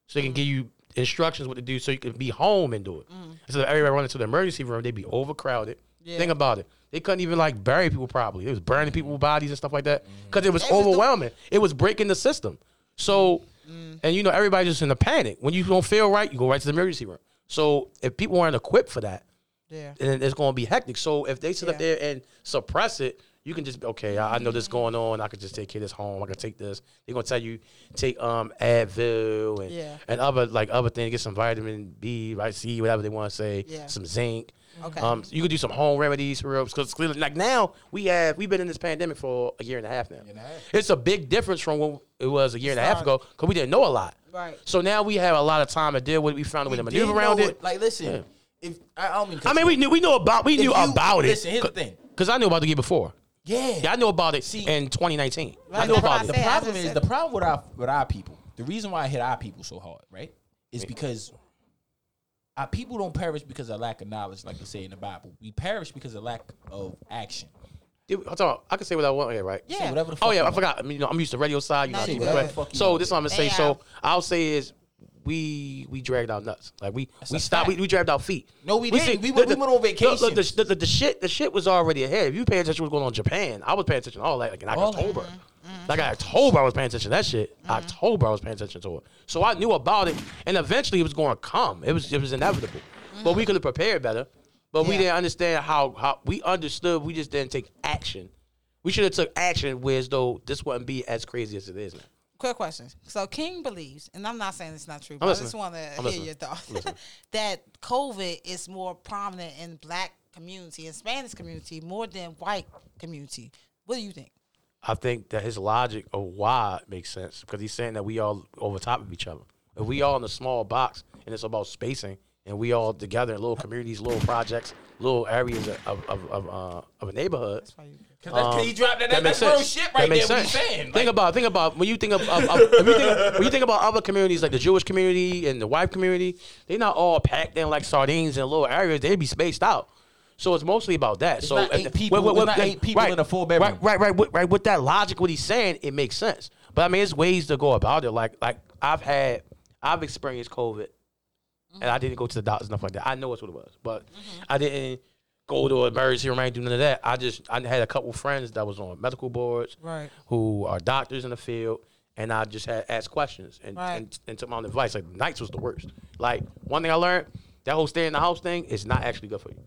so 0.06 0.20
they 0.20 0.22
can 0.22 0.32
give 0.32 0.46
you 0.46 0.70
instructions 0.96 1.48
what 1.48 1.54
to 1.54 1.62
do 1.62 1.78
so 1.78 1.92
you 1.92 1.98
can 1.98 2.12
be 2.12 2.28
home 2.28 2.72
and 2.72 2.84
do 2.84 3.00
it. 3.00 3.08
Mm. 3.10 3.38
Instead 3.46 3.62
of 3.62 3.68
everybody 3.68 3.92
running 3.92 4.08
to 4.08 4.18
the 4.18 4.24
emergency 4.24 4.64
room, 4.64 4.82
they'd 4.82 4.94
be 4.94 5.04
overcrowded. 5.04 5.78
Yeah. 6.04 6.18
Think 6.18 6.32
about 6.32 6.58
it. 6.58 6.68
They 6.90 7.00
couldn't 7.00 7.20
even 7.20 7.38
like 7.38 7.62
bury 7.62 7.88
people 7.88 8.08
properly. 8.08 8.46
It 8.46 8.50
was 8.50 8.60
burning 8.60 8.90
mm. 8.90 8.94
people's 8.94 9.18
bodies 9.18 9.50
and 9.50 9.56
stuff 9.56 9.72
like 9.72 9.84
that 9.84 10.04
mm. 10.04 10.08
because 10.26 10.46
it 10.46 10.52
was 10.52 10.62
It 10.62 10.72
was 10.72 10.84
the- 10.84 10.88
overwhelming. 10.90 11.30
it 11.50 11.58
was 11.58 11.72
breaking 11.72 12.08
the 12.08 12.14
system. 12.14 12.58
So, 12.96 13.42
and 14.02 14.14
you 14.14 14.22
know, 14.22 14.30
everybody 14.30 14.68
just 14.68 14.82
in 14.82 14.90
a 14.90 14.96
panic. 14.96 15.38
When 15.40 15.54
you 15.54 15.64
don't 15.64 15.84
feel 15.84 16.10
right, 16.10 16.30
you 16.30 16.38
go 16.38 16.50
right 16.50 16.60
to 16.60 16.66
the 16.66 16.72
emergency 16.72 17.06
room. 17.06 17.18
So 17.46 17.88
if 18.02 18.16
people 18.16 18.40
aren't 18.40 18.56
equipped 18.56 18.90
for 18.90 19.00
that, 19.00 19.24
Yeah. 19.70 19.94
and 20.00 20.22
it's 20.22 20.34
going 20.34 20.50
to 20.50 20.54
be 20.54 20.66
hectic. 20.66 20.96
So 20.98 21.24
if 21.24 21.40
they 21.40 21.52
sit 21.52 21.68
up 21.68 21.78
there 21.78 21.98
and 22.00 22.22
suppress 22.42 23.00
it, 23.00 23.20
you 23.44 23.54
can 23.54 23.64
just 23.64 23.80
be 23.80 23.86
okay. 23.88 24.18
I, 24.18 24.34
I 24.36 24.38
know 24.38 24.50
this 24.52 24.68
going 24.68 24.94
on. 24.94 25.20
I 25.20 25.28
can 25.28 25.40
just 25.40 25.54
take 25.54 25.68
care 25.68 25.80
of 25.80 25.82
this 25.84 25.92
home. 25.92 26.22
I 26.22 26.26
can 26.26 26.36
take 26.36 26.56
this. 26.58 26.80
They're 27.06 27.14
gonna 27.14 27.24
tell 27.24 27.40
you 27.42 27.58
take 27.94 28.20
um 28.20 28.52
Advil 28.60 29.60
and 29.60 29.70
Yeah. 29.70 29.96
and 30.08 30.20
other 30.20 30.46
like 30.46 30.68
other 30.70 30.90
things. 30.90 31.10
Get 31.10 31.20
some 31.20 31.34
vitamin 31.34 31.94
B, 31.98 32.34
vitamin 32.34 32.52
C, 32.52 32.80
whatever 32.80 33.02
they 33.02 33.08
want 33.08 33.30
to 33.30 33.36
say. 33.36 33.64
Yeah. 33.66 33.86
Some 33.86 34.06
zinc. 34.06 34.52
Okay. 34.82 35.00
Um, 35.00 35.22
you 35.30 35.42
could 35.42 35.50
do 35.50 35.58
some 35.58 35.70
home 35.70 35.98
remedies 35.98 36.40
for 36.40 36.50
real 36.50 36.64
because 36.64 36.94
clearly, 36.94 37.18
like 37.20 37.36
now 37.36 37.74
we 37.90 38.06
have 38.06 38.38
we've 38.38 38.48
been 38.48 38.60
in 38.60 38.66
this 38.68 38.78
pandemic 38.78 39.16
for 39.18 39.54
a 39.60 39.64
year 39.64 39.76
and 39.76 39.86
a 39.86 39.90
half 39.90 40.10
now. 40.10 40.18
and 40.26 40.36
a 40.38 40.40
half. 40.40 40.50
It's 40.72 40.88
a 40.90 40.96
big 40.96 41.28
difference 41.28 41.60
from 41.60 41.78
when 41.78 42.00
it 42.18 42.26
was 42.26 42.54
a 42.54 42.60
year 42.60 42.70
and 42.72 42.80
a 42.80 42.82
half 42.84 43.02
ago 43.02 43.18
because 43.18 43.48
we 43.48 43.54
didn't 43.54 43.70
know 43.70 43.84
a 43.84 43.88
lot. 43.90 44.14
Right. 44.32 44.58
So 44.64 44.80
now 44.80 45.02
we 45.02 45.16
have 45.16 45.36
a 45.36 45.42
lot 45.42 45.60
of 45.60 45.68
time 45.68 45.92
to 45.92 46.00
deal 46.00 46.22
with. 46.22 46.32
it. 46.32 46.36
We 46.36 46.42
found 46.44 46.68
a 46.68 46.70
way 46.70 46.76
to 46.76 46.82
We 46.82 46.90
maneuver 46.90 47.12
around 47.12 47.36
know 47.38 47.48
it. 47.48 47.62
Like, 47.62 47.80
listen, 47.80 48.06
Yeah. 48.06 48.20
if 48.70 48.78
I, 48.96 49.08
I 49.08 49.12
don't 49.14 49.28
mean. 49.30 49.40
I 49.44 49.52
mean, 49.52 49.66
we 49.66 49.76
knew 49.76 49.90
we 49.90 50.00
knew 50.00 50.12
about 50.14 50.46
we 50.46 50.56
knew 50.56 50.72
you- 50.72 50.72
about 50.72 51.24
it. 51.26 51.28
Listen, 51.28 51.50
here's 51.50 51.64
the 51.64 51.68
thing. 51.70 51.96
Because 52.08 52.30
I 52.30 52.38
knew 52.38 52.46
about 52.46 52.62
the 52.62 52.66
year 52.68 52.76
before. 52.76 53.12
Yeah, 53.44 53.78
Yeah, 53.82 53.92
I 53.92 53.96
knew 53.96 54.06
about 54.08 54.34
it 54.34 54.44
See- 54.44 54.66
in 54.66 54.88
2019. 54.88 55.56
I 55.72 55.78
Right, 55.80 55.88
knew 55.88 55.94
about 55.96 56.20
I 56.20 56.24
it. 56.24 56.26
the 56.28 56.32
problem 56.34 56.76
is 56.76 56.84
said- 56.84 56.94
the 56.96 57.00
problem 57.00 57.32
with 57.34 57.44
our 57.44 57.64
with 57.76 57.88
our 57.88 58.06
people. 58.06 58.38
The 58.56 58.64
reason 58.64 58.90
why 58.90 59.04
I 59.04 59.08
hit 59.08 59.20
our 59.20 59.36
people 59.36 59.64
so 59.64 59.80
hard, 59.80 60.02
right, 60.10 60.32
is 60.70 60.84
because 60.84 61.32
our 62.56 62.66
people 62.66 62.98
don't 62.98 63.14
perish 63.14 63.42
because 63.42 63.70
of 63.70 63.80
lack 63.80 64.00
of 64.02 64.08
knowledge, 64.08 64.44
like 64.44 64.58
they 64.58 64.64
say 64.64 64.84
in 64.84 64.90
the 64.90 64.96
Bible. 64.96 65.32
We 65.40 65.50
perish 65.52 65.90
because 65.90 66.14
of 66.14 66.22
lack 66.22 66.42
of 66.70 66.96
action. 67.10 67.48
Dude, 68.06 68.26
hold 68.26 68.40
on. 68.42 68.58
I 68.70 68.76
can 68.76 68.84
say 68.84 68.94
what 68.94 69.04
I 69.04 69.10
want 69.10 69.32
here, 69.32 69.42
right? 69.42 69.62
Yeah. 69.66 69.78
Say 69.78 69.88
whatever 69.88 70.10
the 70.10 70.16
oh, 70.16 70.16
fuck 70.16 70.28
Oh 70.28 70.30
yeah, 70.32 70.36
you 70.36 70.40
I 70.40 70.44
want. 70.44 70.54
forgot. 70.56 70.78
I 70.78 70.82
mean, 70.82 70.92
you 70.92 70.98
know, 70.98 71.06
I'm 71.08 71.18
used 71.18 71.30
to 71.30 71.38
radio 71.38 71.60
side. 71.60 71.88
You 71.88 71.92
know, 71.94 71.98
No, 71.98 72.02
I 72.02 72.06
keep 72.06 72.20
you 72.20 72.26
it 72.28 72.50
Fuck 72.50 72.72
you 72.72 72.78
So 72.78 72.90
want. 72.90 72.98
this 72.98 73.08
is 73.08 73.12
what 73.12 73.18
I'm 73.18 73.22
gonna 73.24 73.34
say. 73.36 73.46
Yeah. 73.46 73.54
So 73.54 73.80
I'll 74.02 74.22
say 74.22 74.48
is 74.50 74.72
we 75.24 75.86
we 75.88 76.00
dragged 76.00 76.30
our 76.30 76.40
nuts. 76.40 76.72
Like 76.80 76.94
we 76.94 77.08
we 77.30 77.38
stopped. 77.38 77.68
We, 77.68 77.76
we 77.76 77.86
dragged 77.86 78.10
our 78.10 78.18
feet. 78.18 78.48
No, 78.64 78.76
we 78.76 78.90
didn't. 78.90 79.22
We 79.22 79.30
went- 79.30 79.48
we 79.48 79.54
went 79.54 79.70
on 79.70 79.82
Look, 79.82 80.20
look, 80.20 80.34
the, 80.34 80.64
the, 80.64 80.74
the 80.74 80.86
shit 80.86 81.20
the 81.20 81.28
shit 81.28 81.52
was 81.52 81.68
already 81.68 82.04
ahead. 82.04 82.28
If 82.28 82.34
you 82.34 82.44
pay 82.44 82.58
attention, 82.58 82.76
to 82.76 82.82
what's 82.82 82.92
going 82.92 83.02
on 83.04 83.08
in 83.08 83.14
Japan. 83.14 83.62
I 83.64 83.74
was 83.74 83.84
paying 83.84 83.98
attention 83.98 84.20
to 84.20 84.26
all 84.26 84.38
that. 84.38 84.50
Like 84.50 84.62
in. 84.62 84.68
October. 84.68 85.20
Mm-hmm. 85.20 85.86
Like 85.88 86.00
October, 86.00 86.58
I 86.58 86.62
was 86.62 86.74
paying 86.74 86.86
attention 86.86 87.10
to 87.10 87.16
that 87.16 87.26
shit. 87.26 87.56
Mm-hmm. 87.62 87.70
October, 87.70 88.26
I 88.26 88.30
was 88.30 88.40
paying 88.40 88.54
attention 88.54 88.80
to 88.80 88.98
it. 88.98 89.04
So 89.26 89.44
I 89.44 89.54
knew 89.54 89.72
about 89.72 90.08
it, 90.08 90.16
and 90.46 90.56
eventually 90.56 91.00
it 91.00 91.04
was 91.04 91.14
going 91.14 91.30
to 91.30 91.36
come. 91.36 91.84
It 91.84 91.92
was 91.92 92.12
it 92.12 92.20
was 92.20 92.32
inevitable. 92.32 92.80
But 93.22 93.34
we 93.34 93.42
mm-hmm. 93.42 93.46
could 93.46 93.56
have 93.56 93.62
prepared 93.62 94.02
better. 94.02 94.26
But 94.72 94.86
we 94.86 94.96
didn't 94.96 95.16
understand 95.16 95.64
how 95.64 95.92
how 95.92 96.20
we 96.24 96.42
understood. 96.42 97.02
We 97.02 97.12
just 97.12 97.30
didn't 97.30 97.52
take 97.52 97.70
action. 97.84 98.30
We 98.82 98.90
should 98.90 99.04
have 99.04 99.12
took 99.12 99.30
action, 99.36 99.80
whereas 99.80 100.08
though 100.08 100.40
this 100.46 100.64
wouldn't 100.64 100.86
be 100.86 101.06
as 101.06 101.24
crazy 101.24 101.56
as 101.56 101.68
it 101.68 101.76
is 101.76 101.94
now. 101.94 102.00
Quick 102.42 102.56
question. 102.56 102.88
So 103.06 103.24
King 103.28 103.62
believes, 103.62 104.10
and 104.12 104.26
I'm 104.26 104.36
not 104.36 104.54
saying 104.54 104.74
it's 104.74 104.88
not 104.88 105.00
true, 105.00 105.16
but 105.16 105.28
I 105.28 105.40
just 105.40 105.54
want 105.54 105.74
to 105.74 105.80
hear 105.80 106.02
listening. 106.02 106.24
your 106.24 106.34
thoughts. 106.34 106.72
that 107.30 107.62
COVID 107.80 108.40
is 108.44 108.68
more 108.68 108.96
prominent 108.96 109.54
in 109.62 109.76
black 109.76 110.10
community 110.34 110.88
and 110.88 110.96
Spanish 110.96 111.34
community 111.34 111.80
more 111.80 112.08
than 112.08 112.30
white 112.40 112.66
community. 112.98 113.52
What 113.86 113.94
do 113.94 114.02
you 114.02 114.10
think? 114.10 114.32
I 114.82 114.94
think 114.94 115.28
that 115.28 115.44
his 115.44 115.56
logic 115.56 116.06
of 116.12 116.20
why 116.22 116.80
makes 116.88 117.10
sense 117.10 117.42
because 117.42 117.60
he's 117.60 117.74
saying 117.74 117.92
that 117.92 118.04
we 118.04 118.18
all 118.18 118.48
over 118.58 118.80
top 118.80 119.02
of 119.02 119.12
each 119.12 119.28
other. 119.28 119.42
If 119.76 119.86
we 119.86 120.02
all 120.02 120.16
in 120.16 120.24
a 120.24 120.28
small 120.28 120.64
box 120.64 121.04
and 121.24 121.32
it's 121.32 121.44
about 121.44 121.68
spacing, 121.68 122.18
and 122.46 122.58
we 122.58 122.72
all 122.72 122.92
together 122.94 123.34
in 123.34 123.40
little 123.40 123.56
communities, 123.56 124.00
little 124.00 124.20
projects, 124.20 124.74
little 124.98 125.26
areas 125.26 125.68
of 125.68 125.78
of 125.86 126.08
of, 126.08 126.30
of, 126.30 126.48
uh, 126.48 126.80
of 127.00 127.08
a 127.08 127.12
neighborhood. 127.12 127.62
That's 127.62 127.76
why 127.78 127.84
you- 127.84 127.98
Cause 128.22 128.34
that's, 128.34 128.46
cause 128.56 128.64
he 128.66 128.72
dropped 128.72 129.00
that. 129.00 129.10
That 129.10 129.22
that's 129.24 129.40
makes 129.40 129.50
real 129.52 129.56
sense. 129.58 129.68
shit 129.68 129.82
That 129.82 129.94
right 129.94 130.08
there. 130.08 130.16
makes 130.16 130.28
What 130.28 130.38
he's 130.42 130.50
sense. 130.52 130.64
saying. 130.68 130.82
Think 130.84 130.94
Like, 130.94 131.06
about 131.08 131.34
think 131.34 131.46
about 131.48 131.76
when 131.76 131.88
you 131.88 131.96
think 131.96 132.12
of, 132.12 132.20
of, 132.28 132.44
of 132.44 132.60
if 132.60 132.86
you 132.86 132.94
think, 132.94 133.34
when 133.34 133.42
you 133.42 133.50
think 133.50 133.64
about 133.64 133.82
other 133.82 134.00
communities 134.00 134.42
like 134.44 134.52
the 134.52 134.60
Jewish 134.60 134.84
community 134.84 135.48
and 135.48 135.60
the 135.60 135.66
white 135.66 135.90
community, 135.90 136.38
they're 136.68 136.78
not 136.78 136.94
all 136.94 137.18
packed 137.18 137.58
in 137.58 137.68
like 137.68 137.82
sardines 137.82 138.36
in 138.38 138.44
little 138.44 138.68
areas. 138.68 139.00
They'd 139.00 139.18
be 139.18 139.26
spaced 139.26 139.64
out. 139.64 139.88
So 140.36 140.54
it's 140.54 140.62
mostly 140.62 140.94
about 140.94 141.18
that. 141.18 141.42
so 141.42 141.56
not 141.56 141.74
if- 141.74 141.86
eight 141.88 141.94
people- 141.94 142.28
it's 142.38 142.46
not 142.46 142.58
eight 142.60 142.80
people 142.80 143.02
in 143.02 143.18
a 143.18 143.24
four 143.24 143.44
bedroom. 143.44 143.70
Right, 143.72 143.82
right, 143.82 143.98
right, 143.98 144.16
with, 144.16 144.28
right. 144.32 144.48
With 144.48 144.62
that 144.64 144.82
logic, 144.82 145.18
what 145.18 145.28
he's 145.28 145.42
saying, 145.44 145.80
it 145.82 145.92
makes 145.92 146.16
sense. 146.16 146.48
But 146.76 146.82
I 146.82 146.88
mean, 146.88 147.00
there's 147.00 147.16
ways 147.16 147.48
to 147.48 147.56
go 147.56 147.72
about 147.72 148.04
it. 148.04 148.12
Like, 148.12 148.34
like 148.40 148.60
I've 148.80 149.02
had, 149.02 149.42
I've 149.82 150.04
experienced 150.04 150.50
COVID, 150.52 150.86
and 151.80 151.84
I 151.84 151.98
didn't 151.98 152.16
go 152.16 152.26
to 152.26 152.34
the 152.34 152.42
doctors 152.42 152.68
and 152.68 152.72
stuff 152.78 152.82
like 152.82 152.92
that. 152.92 153.06
I 153.06 153.14
know 153.14 153.30
that's 153.30 153.42
what 153.42 153.48
it 153.48 153.54
was, 153.54 153.72
but 153.82 154.04
I 154.48 154.58
didn't 154.58 155.00
go 155.46 155.68
to 155.68 155.84
an 155.86 155.92
emergency 155.92 156.28
room. 156.28 156.38
I 156.38 156.44
didn't 156.44 156.54
do 156.56 156.60
none 156.62 156.72
of 156.74 156.78
that. 156.80 157.00
I 157.02 157.16
just 157.16 157.42
I 157.50 157.60
had 157.60 157.82
a 157.82 157.86
couple 157.86 158.12
friends 158.12 158.50
that 158.52 158.66
was 158.66 158.78
on 158.80 159.00
medical 159.00 159.30
boards, 159.30 159.76
Right. 159.80 160.10
who 160.26 160.64
are 160.66 160.78
doctors 160.78 161.24
in 161.24 161.30
the 161.30 161.36
field, 161.36 161.80
and 162.16 162.32
I 162.32 162.44
just 162.44 162.66
had 162.66 162.84
asked 162.88 163.10
questions 163.10 163.58
and, 163.64 163.76
Right. 163.76 163.96
and, 163.96 164.18
and 164.26 164.38
took 164.38 164.48
my 164.48 164.56
own 164.58 164.64
advice. 164.66 164.94
Like 164.94 165.06
nights 165.06 165.40
was 165.40 165.50
the 165.50 165.58
worst. 165.58 165.88
Like 166.18 166.42
one 166.64 166.82
thing 166.82 166.90
I 166.90 166.94
learned, 166.94 167.26
that 167.64 167.74
whole 167.74 167.86
stay 167.86 168.06
in 168.06 168.12
the 168.12 168.20
house 168.20 168.40
thing 168.40 168.64
is 168.66 168.84
not 168.86 169.02
actually 169.02 169.28
good 169.28 169.40
for 169.40 169.50
you. 169.50 169.64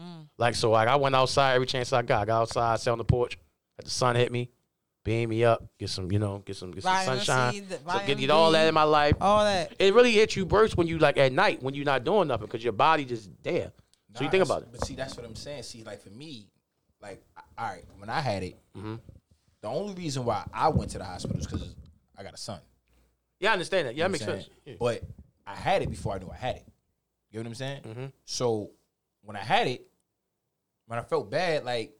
Mm. 0.00 0.28
Like 0.38 0.54
so, 0.54 0.70
like 0.70 0.88
I 0.88 0.96
went 0.96 1.14
outside 1.14 1.54
every 1.54 1.66
chance 1.66 1.92
I 1.92 2.02
got. 2.02 2.22
I 2.22 2.24
got 2.26 2.42
outside, 2.42 2.78
sat 2.80 2.92
on 2.92 2.98
the 2.98 3.04
porch, 3.04 3.38
let 3.78 3.84
the 3.84 3.90
sun 3.90 4.14
hit 4.16 4.30
me, 4.30 4.50
beam 5.04 5.30
me 5.30 5.44
up, 5.44 5.64
get 5.78 5.88
some, 5.90 6.10
you 6.12 6.18
know, 6.18 6.38
get 6.44 6.56
some, 6.56 6.70
get 6.70 6.82
some 6.82 6.92
Vitamin 6.92 7.18
sunshine. 7.20 7.52
the 7.54 7.60
So 7.60 7.68
get, 7.76 7.80
vitamin 7.84 8.18
get 8.18 8.30
all 8.30 8.50
that 8.52 8.66
in 8.68 8.74
my 8.74 8.82
life. 8.82 9.14
All 9.20 9.44
that. 9.44 9.72
It 9.78 9.94
really 9.94 10.12
hits 10.12 10.36
you 10.36 10.44
burst 10.44 10.76
when 10.76 10.86
you 10.86 10.98
like 10.98 11.16
at 11.16 11.32
night 11.32 11.62
when 11.62 11.74
you're 11.74 11.84
not 11.84 12.04
doing 12.04 12.28
nothing 12.28 12.46
because 12.46 12.62
your 12.62 12.72
body 12.72 13.04
just 13.04 13.30
there. 13.42 13.72
So 14.14 14.24
you 14.24 14.30
think 14.30 14.44
about 14.44 14.62
it. 14.62 14.68
But 14.72 14.84
see, 14.84 14.94
that's 14.94 15.16
what 15.16 15.24
I'm 15.24 15.36
saying. 15.36 15.62
See, 15.62 15.82
like 15.84 16.02
for 16.02 16.10
me, 16.10 16.48
like 17.00 17.22
all 17.56 17.66
right, 17.68 17.84
when 17.98 18.08
I 18.10 18.20
had 18.20 18.42
it, 18.42 18.56
Mm-hmm. 18.76 18.96
the 19.60 19.68
only 19.68 19.94
reason 19.94 20.24
why 20.24 20.44
I 20.52 20.68
went 20.68 20.90
to 20.92 20.98
the 20.98 21.04
hospital 21.04 21.38
is 21.38 21.46
because 21.46 21.74
I 22.16 22.22
got 22.22 22.34
a 22.34 22.36
son. 22.36 22.60
Yeah, 23.40 23.50
I 23.50 23.52
understand 23.54 23.86
that. 23.88 23.94
Yeah, 23.96 24.04
that 24.04 24.08
You 24.08 24.12
makes 24.12 24.26
know 24.26 24.32
what 24.32 24.36
I'm 24.38 24.42
sense. 24.42 24.54
Yeah. 24.64 24.74
But 24.80 25.02
I 25.46 25.54
had 25.54 25.82
it 25.82 25.90
before 25.90 26.14
I 26.14 26.18
knew 26.18 26.30
I 26.32 26.36
had 26.36 26.56
it. 26.56 26.64
You 27.30 27.38
know 27.38 27.42
what 27.42 27.48
I'm 27.48 27.54
saying? 27.54 27.82
Mhm. 27.82 28.12
So 28.24 28.70
when 29.22 29.36
I 29.36 29.40
had 29.40 29.66
it, 29.68 29.86
when 30.86 30.98
I 30.98 31.02
felt 31.02 31.30
bad, 31.30 31.64
like 31.64 31.92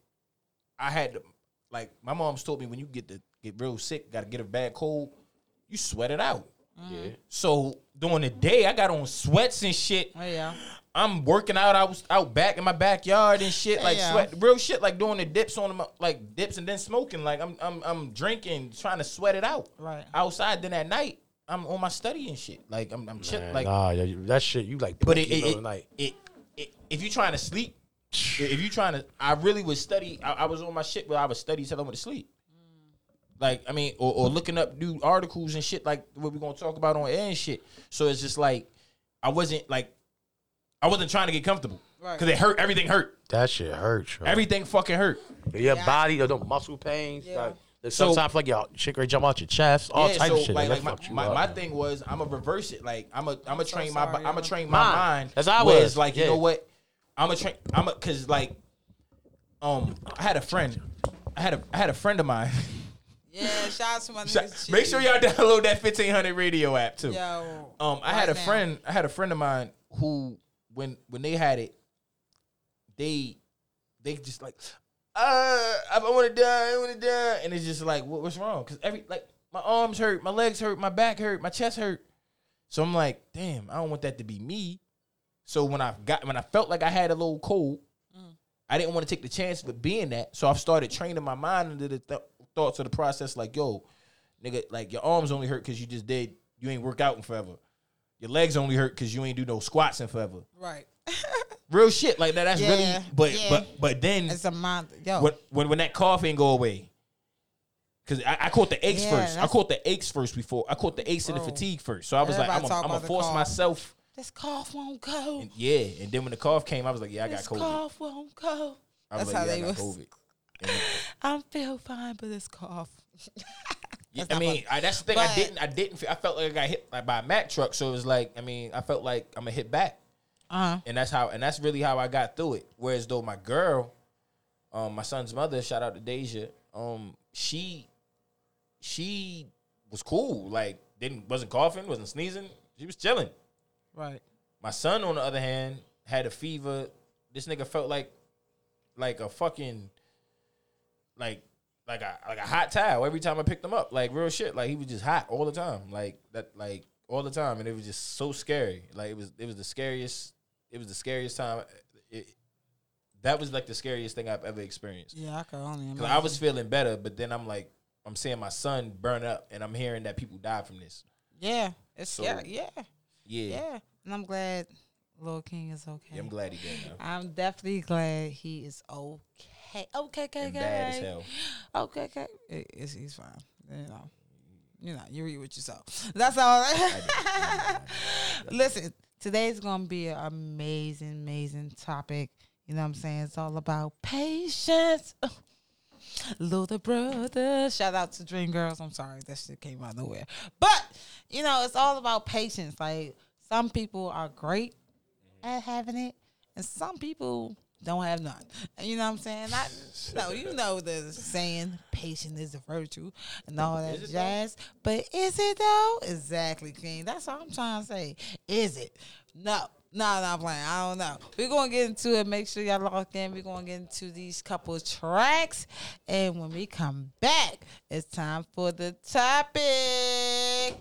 I 0.78 0.90
had 0.90 1.12
to, 1.14 1.22
like 1.70 1.90
my 2.02 2.14
mom's 2.14 2.42
told 2.42 2.60
me 2.60 2.66
when 2.66 2.78
you 2.78 2.86
get 2.86 3.08
to 3.08 3.20
get 3.42 3.54
real 3.58 3.78
sick, 3.78 4.10
got 4.12 4.20
to 4.22 4.26
get 4.26 4.40
a 4.40 4.44
bad 4.44 4.74
cold, 4.74 5.10
you 5.68 5.76
sweat 5.76 6.10
it 6.10 6.20
out. 6.20 6.46
Mm. 6.80 6.90
Yeah. 6.90 7.10
So 7.28 7.78
during 7.98 8.22
the 8.22 8.30
day, 8.30 8.66
I 8.66 8.72
got 8.72 8.90
on 8.90 9.06
sweats 9.06 9.62
and 9.62 9.74
shit. 9.74 10.12
Oh, 10.14 10.24
yeah. 10.24 10.54
I'm 10.94 11.24
working 11.24 11.56
out. 11.56 11.76
I 11.76 11.84
was 11.84 12.02
out 12.10 12.34
back 12.34 12.56
in 12.58 12.64
my 12.64 12.72
backyard 12.72 13.42
and 13.42 13.52
shit, 13.52 13.82
like 13.82 13.96
Yeah. 13.98 14.12
sweat, 14.12 14.34
real 14.38 14.56
shit, 14.58 14.82
like 14.82 14.98
doing 14.98 15.18
the 15.18 15.24
dips 15.24 15.56
on 15.58 15.76
them, 15.76 15.86
like 16.00 16.34
dips 16.34 16.58
and 16.58 16.66
then 16.66 16.78
smoking. 16.78 17.22
Like 17.22 17.40
I'm, 17.40 17.56
I'm, 17.60 17.82
I'm 17.84 18.12
drinking, 18.12 18.72
trying 18.76 18.98
to 18.98 19.04
sweat 19.04 19.34
it 19.34 19.44
out. 19.44 19.68
Right. 19.78 20.04
Outside, 20.14 20.62
then 20.62 20.72
at 20.72 20.88
night, 20.88 21.20
I'm 21.46 21.66
on 21.66 21.80
my 21.80 21.88
study 21.88 22.28
and 22.28 22.38
shit. 22.38 22.60
Like 22.68 22.92
I'm, 22.92 23.08
I'm 23.08 23.20
chill, 23.20 23.40
like. 23.52 23.66
nah, 23.66 23.90
yeah, 23.90 24.14
that 24.26 24.42
shit 24.42 24.66
you 24.66 24.78
like. 24.78 24.96
but 24.98 25.16
it, 25.18 25.28
middle 25.28 25.44
it, 25.46 25.50
of 25.50 25.56
the 25.56 25.62
night. 25.62 25.86
it, 25.96 26.14
it, 26.56 26.74
if 26.90 27.00
you're 27.02 27.12
trying 27.12 27.32
to 27.32 27.38
sleep, 27.38 27.76
if 28.12 28.60
you 28.60 28.68
trying 28.70 28.94
to, 28.94 29.04
I 29.20 29.32
really 29.34 29.62
would 29.62 29.78
study. 29.78 30.18
I, 30.22 30.32
I 30.32 30.44
was 30.46 30.62
on 30.62 30.72
my 30.74 30.82
shit, 30.82 31.08
but 31.08 31.16
I 31.16 31.26
would 31.26 31.36
study 31.36 31.64
till 31.64 31.78
I 31.78 31.82
went 31.82 31.94
to 31.94 32.00
sleep. 32.00 32.30
Like 33.40 33.62
I 33.68 33.72
mean, 33.72 33.94
or, 33.98 34.12
or 34.14 34.28
looking 34.28 34.58
up 34.58 34.76
new 34.78 34.98
articles 35.02 35.54
and 35.54 35.62
shit 35.62 35.86
like 35.86 36.04
what 36.14 36.32
we're 36.32 36.40
gonna 36.40 36.54
talk 36.56 36.76
about 36.76 36.96
on 36.96 37.08
air 37.08 37.28
and 37.28 37.36
shit. 37.36 37.62
So 37.88 38.08
it's 38.08 38.20
just 38.20 38.36
like 38.36 38.68
I 39.22 39.28
wasn't 39.28 39.70
like 39.70 39.94
I 40.82 40.88
wasn't 40.88 41.10
trying 41.10 41.26
to 41.28 41.32
get 41.32 41.44
comfortable 41.44 41.80
Right. 42.00 42.14
because 42.18 42.28
it 42.32 42.38
hurt. 42.38 42.58
Everything 42.58 42.86
hurt. 42.88 43.16
That 43.30 43.48
shit 43.50 43.72
hurts. 43.72 44.16
Bro. 44.16 44.26
Everything 44.28 44.64
fucking 44.64 44.96
hurt. 44.96 45.20
your 45.52 45.76
Yeah. 45.76 45.86
body, 45.86 46.16
the 46.18 46.36
muscle 46.38 46.78
pains. 46.78 47.26
Yeah. 47.26 47.42
Like, 47.46 47.54
there's 47.82 47.94
So- 47.94 48.06
sometimes 48.08 48.34
like 48.34 48.48
your 48.48 48.66
shit 48.74 48.96
ready 48.96 49.06
jump 49.08 49.24
out 49.24 49.38
your 49.40 49.46
chest, 49.46 49.92
all 49.92 50.08
yeah, 50.08 50.18
type 50.18 50.28
so 50.30 50.36
of 50.38 50.42
shit. 50.44 50.54
like, 50.56 50.68
that 50.68 50.82
like 50.84 51.10
my, 51.10 51.12
my, 51.12 51.26
up, 51.26 51.34
my 51.34 51.46
thing 51.46 51.72
was 51.72 52.02
I'm 52.08 52.18
gonna 52.18 52.30
reverse 52.30 52.72
it. 52.72 52.84
Like 52.84 53.08
I'm 53.12 53.28
a 53.28 53.38
I'm 53.46 53.60
a 53.60 53.64
so 53.64 53.76
train 53.76 53.92
my 53.92 54.04
sorry, 54.10 54.24
I'm 54.24 54.36
a 54.38 54.42
train 54.42 54.68
my 54.68 54.78
Mind. 54.82 54.96
mind. 54.96 55.30
That's 55.36 55.46
how 55.46 55.60
I 55.60 55.62
was. 55.62 55.82
it's 55.84 55.96
like 55.96 56.16
you 56.16 56.24
know 56.26 56.36
what 56.38 56.68
I'm 57.18 57.30
a 57.30 57.36
train 57.36 57.54
I'm 57.74 57.88
a 57.88 57.94
cause 57.94 58.28
like 58.28 58.52
um 59.60 59.94
I 60.16 60.22
had 60.22 60.36
a 60.36 60.40
friend 60.40 60.80
I 61.36 61.40
had 61.42 61.54
a 61.54 61.62
I 61.72 61.76
had 61.76 61.90
a 61.90 61.94
friend 61.94 62.18
of 62.20 62.26
mine. 62.26 62.50
Yeah, 63.30 63.68
shout 63.68 63.96
out 63.96 64.02
to 64.02 64.12
my 64.12 64.24
niggas. 64.24 64.70
Make 64.70 64.86
sure 64.86 65.00
y'all 65.00 65.20
download 65.20 65.62
that 65.62 65.82
1500 65.82 66.34
radio 66.34 66.76
app 66.76 66.96
too. 66.96 67.12
Yo. 67.12 67.72
Um, 67.78 68.00
I 68.02 68.12
had 68.12 68.28
a 68.28 68.34
now. 68.34 68.40
friend. 68.40 68.78
I 68.84 68.90
had 68.90 69.04
a 69.04 69.08
friend 69.08 69.30
of 69.30 69.38
mine 69.38 69.70
who, 70.00 70.38
when 70.74 70.96
when 71.08 71.22
they 71.22 71.32
had 71.32 71.60
it, 71.60 71.74
they 72.96 73.36
they 74.02 74.14
just 74.16 74.42
like, 74.42 74.56
uh, 75.14 75.74
I 75.92 76.00
want 76.00 76.34
to 76.34 76.42
die, 76.42 76.72
I 76.74 76.78
want 76.78 76.94
to 76.94 77.06
die, 77.06 77.40
and 77.44 77.52
it's 77.52 77.64
just 77.64 77.82
like, 77.82 78.04
what, 78.04 78.22
what's 78.22 78.38
wrong? 78.38 78.64
Because 78.64 78.80
every 78.82 79.04
like 79.08 79.28
my 79.52 79.60
arms 79.60 79.98
hurt, 79.98 80.22
my 80.22 80.30
legs 80.30 80.58
hurt, 80.58 80.78
my 80.78 80.90
back 80.90 81.18
hurt, 81.18 81.40
my 81.40 81.50
chest 81.50 81.78
hurt. 81.78 82.04
So 82.70 82.82
I'm 82.82 82.94
like, 82.94 83.22
damn, 83.32 83.70
I 83.70 83.74
don't 83.76 83.90
want 83.90 84.02
that 84.02 84.18
to 84.18 84.24
be 84.24 84.38
me. 84.38 84.80
So 85.48 85.64
when 85.64 85.80
I 85.80 85.94
got 86.04 86.26
when 86.26 86.36
I 86.36 86.42
felt 86.42 86.68
like 86.68 86.82
I 86.82 86.90
had 86.90 87.10
a 87.10 87.14
little 87.14 87.38
cold, 87.38 87.78
I 88.68 88.76
didn't 88.76 88.92
want 88.92 89.08
to 89.08 89.14
take 89.14 89.22
the 89.22 89.30
chance 89.30 89.62
of 89.62 89.70
it 89.70 89.80
being 89.80 90.10
that. 90.10 90.36
So 90.36 90.46
I've 90.46 90.60
started 90.60 90.90
training 90.90 91.24
my 91.24 91.34
mind 91.34 91.72
into 91.72 91.88
the 91.88 92.00
th- 92.00 92.20
thoughts 92.54 92.78
of 92.80 92.84
the 92.84 92.90
process. 92.90 93.34
Like, 93.34 93.56
yo, 93.56 93.82
nigga, 94.44 94.64
like 94.68 94.92
your 94.92 95.02
arms 95.02 95.32
only 95.32 95.46
hurt 95.46 95.64
because 95.64 95.80
you 95.80 95.86
just 95.86 96.06
did 96.06 96.34
you 96.58 96.68
ain't 96.68 96.82
work 96.82 97.00
out 97.00 97.16
in 97.16 97.22
forever. 97.22 97.52
Your 98.20 98.30
legs 98.30 98.58
only 98.58 98.76
hurt 98.76 98.94
because 98.94 99.14
you 99.14 99.24
ain't 99.24 99.38
do 99.38 99.46
no 99.46 99.58
squats 99.58 100.02
in 100.02 100.08
forever. 100.08 100.40
Right. 100.60 100.84
Real 101.70 101.88
shit 101.88 102.18
like 102.18 102.34
that. 102.34 102.44
That's 102.44 102.60
Yeah, 102.60 102.68
really. 102.68 103.04
But 103.14 103.32
yeah. 103.32 103.48
but 103.48 103.80
but 103.80 104.00
then 104.02 104.28
It's 104.28 104.44
a 104.44 104.50
month. 104.50 104.92
Yo. 105.02 105.22
when 105.22 105.32
when 105.48 105.68
when 105.70 105.78
that 105.78 105.94
cough 105.94 106.24
ain't 106.24 106.36
go 106.36 106.48
away. 106.48 106.90
Cause 108.06 108.22
I, 108.26 108.36
I 108.42 108.50
caught 108.50 108.68
the 108.68 108.86
aches 108.86 109.04
Yeah, 109.04 109.10
first. 109.10 109.38
I 109.38 109.46
caught 109.46 109.70
the 109.70 109.90
aches 109.90 110.10
first 110.10 110.36
before 110.36 110.66
I 110.68 110.74
caught 110.74 110.96
the 110.96 111.10
aches 111.10 111.30
and 111.30 111.38
the 111.38 111.42
oh. 111.42 111.46
fatigue 111.46 111.80
first. 111.80 112.10
So 112.10 112.18
I 112.18 112.22
was 112.22 112.36
like, 112.36 112.50
I'm 112.50 112.60
gonna 112.60 113.00
force 113.00 113.24
cough. 113.24 113.34
myself. 113.34 113.94
This 114.18 114.30
cough 114.30 114.74
won't 114.74 115.00
go. 115.00 115.40
And 115.42 115.50
yeah, 115.56 116.02
and 116.02 116.10
then 116.10 116.22
when 116.24 116.32
the 116.32 116.36
cough 116.36 116.66
came, 116.66 116.86
I 116.86 116.90
was 116.90 117.00
like, 117.00 117.12
yeah, 117.12 117.24
I 117.24 117.28
got 117.28 117.36
this 117.38 117.48
COVID. 117.48 117.58
cough 117.58 118.00
won't 118.00 118.34
go. 118.34 118.76
I 119.10 119.16
was 119.16 119.30
That's 119.30 119.32
like, 119.32 119.36
how 119.36 119.44
yeah, 119.44 119.46
they 119.46 119.58
I 119.58 119.60
got 119.60 119.68
was. 119.68 119.96
COVID. 119.98 120.06
And- 120.60 120.70
I 121.22 121.40
feel 121.52 121.78
fine, 121.78 122.16
but 122.16 122.28
this 122.28 122.48
cough. 122.48 122.90
Yeah, 124.10 124.24
I 124.30 124.38
mean. 124.38 124.64
I, 124.68 124.80
that's 124.80 125.02
the 125.02 125.12
thing. 125.12 125.18
I 125.18 125.32
didn't. 125.34 125.58
I 125.62 125.66
didn't. 125.66 125.98
Feel, 125.98 126.08
I 126.08 126.14
felt 126.16 126.36
like 126.38 126.46
I 126.50 126.54
got 126.54 126.66
hit 126.68 126.88
like, 126.90 127.06
by 127.06 127.18
a 127.20 127.22
Mack 127.22 127.50
truck. 127.50 127.72
So 127.74 127.88
it 127.88 127.92
was 127.92 128.06
like, 128.06 128.32
I 128.36 128.40
mean, 128.40 128.70
I 128.74 128.80
felt 128.80 129.04
like 129.04 129.26
I'm 129.36 129.42
gonna 129.42 129.52
hit 129.52 129.70
back, 129.70 130.00
Uh 130.50 130.56
huh. 130.76 130.80
and 130.86 130.96
that's 130.96 131.10
how. 131.10 131.28
And 131.28 131.40
that's 131.42 131.60
really 131.60 131.80
how 131.82 131.98
I 131.98 132.08
got 132.08 132.34
through 132.34 132.54
it. 132.54 132.66
Whereas 132.78 133.06
though 133.06 133.22
my 133.22 133.36
girl, 133.36 133.92
um, 134.72 134.94
my 134.94 135.02
son's 135.02 135.32
mother, 135.34 135.62
shout 135.62 135.82
out 135.84 135.94
to 135.94 136.00
Deja, 136.00 136.46
um, 136.74 137.14
she, 137.32 137.86
she 138.80 139.46
was 139.90 140.02
cool. 140.02 140.48
Like 140.48 140.80
didn't 140.98 141.28
wasn't 141.28 141.50
coughing, 141.50 141.86
wasn't 141.86 142.08
sneezing. 142.08 142.48
She 142.78 142.86
was 142.86 142.96
chilling. 142.96 143.28
Right. 143.98 144.20
My 144.62 144.70
son, 144.70 145.02
on 145.04 145.16
the 145.16 145.20
other 145.22 145.40
hand, 145.40 145.78
had 146.04 146.24
a 146.26 146.30
fever. 146.30 146.88
This 147.32 147.46
nigga 147.46 147.66
felt 147.66 147.88
like, 147.88 148.10
like 148.96 149.20
a 149.20 149.28
fucking, 149.28 149.90
like, 151.18 151.42
like 151.86 152.02
a 152.02 152.18
like 152.28 152.38
a 152.38 152.42
hot 152.42 152.70
towel 152.70 153.04
every 153.04 153.20
time 153.20 153.38
I 153.38 153.42
picked 153.42 153.64
him 153.64 153.74
up. 153.74 153.92
Like 153.92 154.12
real 154.12 154.28
shit. 154.28 154.54
Like 154.54 154.68
he 154.68 154.76
was 154.76 154.86
just 154.86 155.02
hot 155.04 155.26
all 155.28 155.44
the 155.44 155.52
time. 155.52 155.90
Like 155.90 156.20
that. 156.32 156.50
Like 156.54 156.86
all 157.08 157.22
the 157.22 157.30
time, 157.30 157.58
and 157.58 157.68
it 157.68 157.74
was 157.74 157.86
just 157.86 158.16
so 158.16 158.32
scary. 158.32 158.82
Like 158.94 159.10
it 159.10 159.16
was 159.16 159.32
it 159.38 159.46
was 159.46 159.56
the 159.56 159.64
scariest. 159.64 160.34
It 160.70 160.78
was 160.78 160.86
the 160.86 160.94
scariest 160.94 161.36
time. 161.38 161.64
It, 162.10 162.28
that 163.22 163.40
was 163.40 163.52
like 163.52 163.66
the 163.66 163.74
scariest 163.74 164.14
thing 164.14 164.28
I've 164.28 164.44
ever 164.44 164.60
experienced. 164.60 165.16
Yeah, 165.16 165.38
I 165.38 165.42
could 165.42 165.56
only 165.56 165.84
imagine. 165.86 165.98
Cause 165.98 166.10
I 166.10 166.18
was 166.18 166.36
feeling 166.38 166.68
better, 166.68 166.96
but 166.96 167.16
then 167.16 167.32
I'm 167.32 167.46
like, 167.46 167.70
I'm 168.06 168.14
seeing 168.14 168.38
my 168.38 168.50
son 168.50 168.92
burn 169.00 169.24
up, 169.24 169.48
and 169.50 169.64
I'm 169.64 169.74
hearing 169.74 170.04
that 170.04 170.16
people 170.16 170.36
died 170.38 170.66
from 170.66 170.78
this. 170.78 171.04
Yeah. 171.40 171.70
It's 171.96 172.10
So- 172.10 172.22
yeah, 172.22 172.42
yeah, 172.44 172.68
Yeah, 173.28 173.42
yeah. 173.44 173.60
yeah. 173.72 173.78
And 174.04 174.14
I'm 174.14 174.24
glad 174.24 174.66
Lil 175.20 175.42
King 175.42 175.70
is 175.70 175.86
okay. 175.86 176.18
I'm 176.18 176.28
glad 176.28 176.52
he 176.52 176.58
did 176.66 176.78
now. 176.86 176.96
I'm 176.98 177.32
definitely 177.32 177.82
glad 177.82 178.32
he 178.32 178.60
is 178.64 178.82
okay. 178.90 179.86
Okay, 179.94 180.24
okay, 180.24 180.46
And 180.46 180.56
okay. 180.56 180.64
bad 180.64 180.88
as 180.88 180.98
hell. 180.98 181.24
Okay, 181.74 182.02
okay. 182.04 182.26
It- 182.48 182.66
it's, 182.72 182.92
he's 182.94 183.14
fine. 183.14 183.26
You 183.70 183.86
know. 183.88 184.10
You 184.80 184.94
know, 184.94 185.02
you 185.10 185.24
read 185.24 185.38
what 185.38 185.56
you 185.56 185.62
saw. 185.62 185.74
That's 186.14 186.38
all. 186.38 186.64
Listen, 188.52 188.94
today's 189.20 189.58
gonna 189.58 189.84
be 189.84 190.06
an 190.08 190.18
amazing, 190.24 191.10
amazing 191.22 191.72
topic. 191.76 192.30
You 192.66 192.74
know 192.74 192.82
what 192.82 192.86
I'm 192.86 192.94
saying? 192.94 193.22
It's 193.22 193.38
all 193.38 193.56
about 193.56 193.94
patience. 194.02 195.14
Little 196.38 196.78
brother. 196.78 197.70
Shout 197.70 197.94
out 197.94 198.12
to 198.12 198.24
Dream 198.24 198.50
Girls. 198.50 198.80
I'm 198.80 198.92
sorry, 198.92 199.20
that 199.26 199.38
shit 199.38 199.60
came 199.60 199.82
out 199.82 199.90
of 199.90 199.98
nowhere. 199.98 200.24
But, 200.60 200.84
you 201.30 201.42
know, 201.42 201.62
it's 201.64 201.76
all 201.76 201.98
about 201.98 202.26
patience. 202.26 202.78
Like 202.78 203.16
some 203.48 203.70
people 203.70 204.08
are 204.10 204.28
great 204.28 204.74
at 205.42 205.62
having 205.62 205.96
it, 205.96 206.14
and 206.56 206.64
some 206.64 206.98
people 206.98 207.56
don't 207.82 208.02
have 208.04 208.20
none. 208.20 208.42
And 208.76 208.86
you 208.86 208.96
know 208.96 209.04
what 209.04 209.10
I'm 209.12 209.18
saying? 209.18 209.48
I 209.52 209.66
no, 210.16 210.30
you 210.30 210.52
know 210.52 210.80
the 210.80 211.12
saying, 211.12 211.78
patience 211.92 212.40
is 212.40 212.54
a 212.54 212.58
virtue 212.58 213.10
and 213.46 213.58
all 213.60 213.76
that 213.76 213.94
it 213.94 214.00
though? 214.00 214.06
jazz. 214.12 214.56
But 214.82 215.08
is 215.14 215.38
it 215.38 215.58
though? 215.58 215.98
Exactly, 216.02 216.72
King. 216.72 217.04
That's 217.04 217.28
all 217.28 217.40
I'm 217.42 217.50
trying 217.50 217.82
to 217.82 217.86
say. 217.86 218.16
Is 218.46 218.76
it? 218.76 218.96
No. 219.34 219.60
No, 219.90 220.04
not 220.04 220.40
playing. 220.40 220.64
I 220.66 220.88
don't 220.88 220.98
know. 220.98 221.16
We're 221.38 221.48
gonna 221.48 221.70
get 221.70 221.86
into 221.86 222.18
it. 222.18 222.26
Make 222.26 222.46
sure 222.46 222.62
y'all 222.62 222.80
locked 222.80 223.16
in. 223.16 223.32
We're 223.32 223.42
gonna 223.42 223.64
get 223.64 223.80
into 223.80 224.10
these 224.10 224.42
couple 224.42 224.78
tracks. 224.80 225.66
And 226.06 226.38
when 226.38 226.50
we 226.50 226.66
come 226.66 227.12
back, 227.20 227.64
it's 227.90 228.06
time 228.06 228.44
for 228.54 228.70
the 228.70 228.94
topic. 229.10 230.76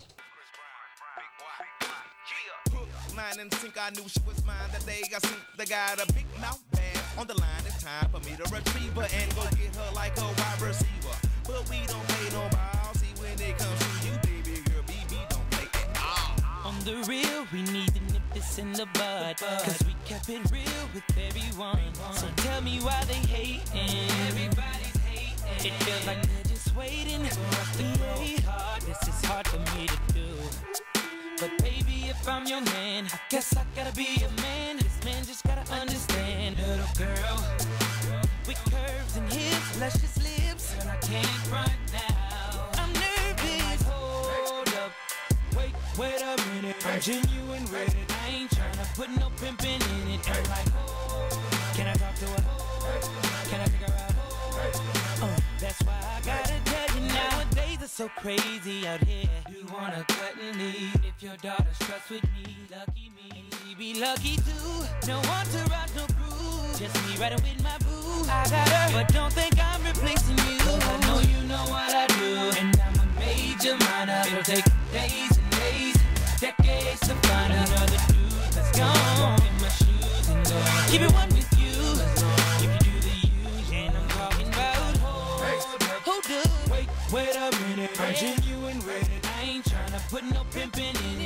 Line 3.16 3.40
and 3.40 3.54
sink, 3.56 3.74
I 3.82 3.90
knew 3.92 4.08
she 4.08 4.20
was 4.28 4.46
mine. 4.46 4.56
That 4.72 4.86
day 4.86 5.02
I 5.04 5.18
seen 5.26 5.38
they 5.58 5.66
got 5.66 5.98
a 5.98 6.14
big 6.14 6.26
mouth 6.40 6.62
bag 6.72 6.98
on 7.18 7.26
the 7.26 7.34
line. 7.34 7.64
It's 7.66 7.82
time 7.82 8.08
for 8.12 8.20
me 8.20 8.36
to 8.36 8.44
retrieve 8.44 8.94
her 8.94 9.08
and 9.12 9.36
go 9.36 9.42
get 9.58 9.76
her 9.76 9.92
like 9.96 10.16
a 10.18 10.22
wide 10.22 10.62
receiver. 10.62 11.18
But 11.48 11.68
we 11.68 11.78
don't 11.88 12.08
play 12.10 12.30
no 12.30 12.48
ball. 12.50 12.94
See 12.94 13.10
when 13.20 13.34
it 13.42 13.58
comes 13.58 13.80
to 13.80 14.08
you, 14.08 14.14
baby 14.22 14.62
girl, 14.70 14.84
BB 14.84 15.30
don't 15.30 15.50
play 15.50 15.68
at 15.74 15.98
all. 15.98 16.70
On 16.70 16.80
the 16.86 17.04
real, 17.10 17.48
we 17.52 17.64
need 17.64 17.88
to 17.96 18.04
nip 18.14 18.17
this 18.38 18.60
in 18.60 18.72
the 18.74 18.86
bud. 18.94 19.38
Cause 19.38 19.80
we 19.88 19.96
kept 20.06 20.30
it 20.30 20.42
real 20.52 20.84
with 20.94 21.04
everyone. 21.18 21.94
So 22.14 22.28
tell 22.38 22.62
me 22.62 22.80
why 22.80 23.04
they 23.06 23.22
hating. 23.36 24.10
Everybody's 24.28 24.98
hating. 25.10 25.66
It 25.66 25.74
feels 25.84 26.06
like 26.06 26.22
they're 26.22 26.50
just 26.54 26.76
waiting 26.76 27.24
for 27.26 27.48
us 27.62 27.78
to 27.78 28.42
hard. 28.50 28.82
This 28.84 29.02
is 29.08 29.26
hard 29.26 29.48
for 29.48 29.60
me 29.74 29.88
to 29.88 30.14
do. 30.14 30.30
But 31.40 31.52
baby, 31.64 32.10
if 32.10 32.28
I'm 32.28 32.46
your 32.46 32.62
man, 32.62 33.08
I 33.12 33.20
guess 33.30 33.56
I 33.58 33.64
gotta 33.76 33.94
be 33.96 34.24
a 34.24 34.42
man. 34.42 34.78
This 34.78 35.04
man 35.04 35.26
just 35.26 35.44
gotta 35.44 35.66
understand. 35.74 36.58
Little 36.58 36.94
girl, 36.98 37.38
with 38.48 38.62
curves 38.72 39.18
and 39.18 39.32
hips, 39.32 39.80
luscious 39.80 40.18
lips. 40.18 40.76
Girl, 40.76 40.92
I 40.92 40.98
can't 40.98 41.38
front 41.50 41.72
now. 41.94 42.17
Wait, 45.98 46.22
a 46.22 46.38
minute. 46.54 46.76
I'm 46.86 47.02
genuine 47.02 47.64
with 47.72 47.96
it. 47.96 48.14
I 48.24 48.30
ain't 48.30 48.52
tryna 48.52 48.96
put 48.96 49.10
no 49.18 49.32
pimping 49.42 49.82
in 49.82 50.08
it. 50.14 50.30
I'm 50.30 50.44
like, 50.44 50.68
oh, 50.78 51.74
can 51.74 51.88
I 51.88 51.94
talk 51.94 52.14
to 52.16 52.26
her? 52.26 52.44
Can 53.50 53.62
I 53.62 53.66
figure 53.66 53.88
out? 53.88 54.18
Uh, 55.22 55.36
that's 55.60 55.82
why 55.82 55.98
I 56.16 56.22
gotta 56.24 56.60
tell 56.66 56.96
you 56.96 57.08
nowadays 57.08 57.80
it's 57.82 57.94
so 57.94 58.10
crazy 58.10 58.88
out 58.88 59.04
here. 59.04 59.30
You 59.50 59.66
wanna 59.74 60.06
cut 60.08 60.34
and 60.40 60.58
leave 60.58 60.94
if 61.04 61.22
your 61.22 61.36
daughter 61.38 61.74
struts 61.74 62.10
with 62.10 62.24
me. 62.24 62.56
Lucky 62.70 63.12
me, 63.16 63.46
she 63.66 63.74
be 63.76 64.00
lucky 64.00 64.36
too. 64.38 64.86
No 65.08 65.18
entourage, 65.18 65.96
no 65.96 66.06
crew. 66.14 66.78
Just 66.78 66.96
me 67.08 67.18
riding 67.20 67.42
with 67.42 67.64
my 67.64 67.78
boo. 67.80 68.24
I 68.30 68.46
got 68.50 68.70
her, 68.70 68.94
but 68.94 69.14
don't 69.14 69.34
think 69.34 69.56
I'm 69.58 69.84
replacing 69.84 70.38
you. 70.38 70.60
I 70.62 70.98
know 71.02 71.20
you 71.22 71.42
know 71.48 71.66
what 71.74 71.94
I 71.94 72.06
do, 72.08 72.60
and 72.60 72.80
I'm 72.82 73.00
a 73.00 73.20
major 73.20 73.76
minor. 73.78 74.22
It'll 74.28 74.44
take 74.44 74.66
days, 74.92 75.37
decades 76.40 77.00
to 77.00 77.16
find 77.28 77.52
another 77.52 77.98
dude 78.08 78.54
that's 78.54 78.78
gone 78.78 79.42
in 79.42 79.62
my 79.62 79.70
shoes 79.70 80.30
and 80.30 80.46
go. 80.46 80.58
Keep 80.90 81.02
it 81.02 81.12
one 81.14 81.30
with 81.30 81.50
you. 81.58 81.74
If 81.98 82.62
you 82.62 82.70
do 82.80 82.94
the 83.02 83.16
use, 83.26 83.72
and 83.74 83.98
I'm 83.98 84.08
talking 84.10 84.48
about 84.48 84.98
hold 84.98 85.82
up, 85.82 86.02
hold 86.06 86.26
up. 86.26 86.72
Wait, 86.72 86.88
wait 87.12 87.36
a 87.36 87.52
minute. 87.68 88.00
I'm 88.00 88.14
genuine 88.14 88.78
it. 88.78 89.28
I 89.40 89.42
ain't 89.42 89.66
tryna 89.66 90.10
put 90.12 90.24
no 90.26 90.44
pimping 90.52 90.96
in 91.12 91.17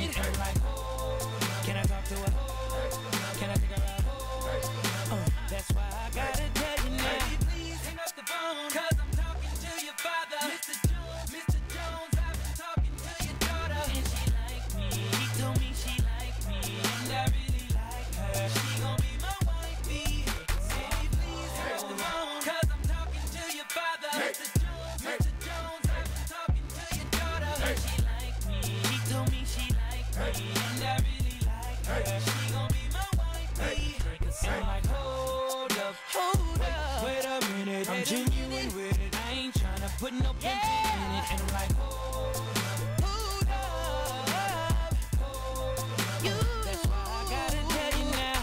tryna 40.12 40.18
put 40.18 40.22
no 40.22 40.32
pimp 40.40 40.44
in 40.44 41.14
it. 41.16 41.24
And 41.32 41.40
I'm 41.40 41.48
like, 41.54 41.72
hold 41.76 42.36
up, 42.58 43.02
hold 43.02 44.28
up, 44.28 44.94
hold 45.20 45.78
up. 45.78 46.24
You. 46.24 46.30
That's 46.64 46.86
why 46.86 47.02
I 47.06 47.30
gotta 47.30 47.60
tell 47.68 47.98
you 47.98 48.10
now. 48.12 48.42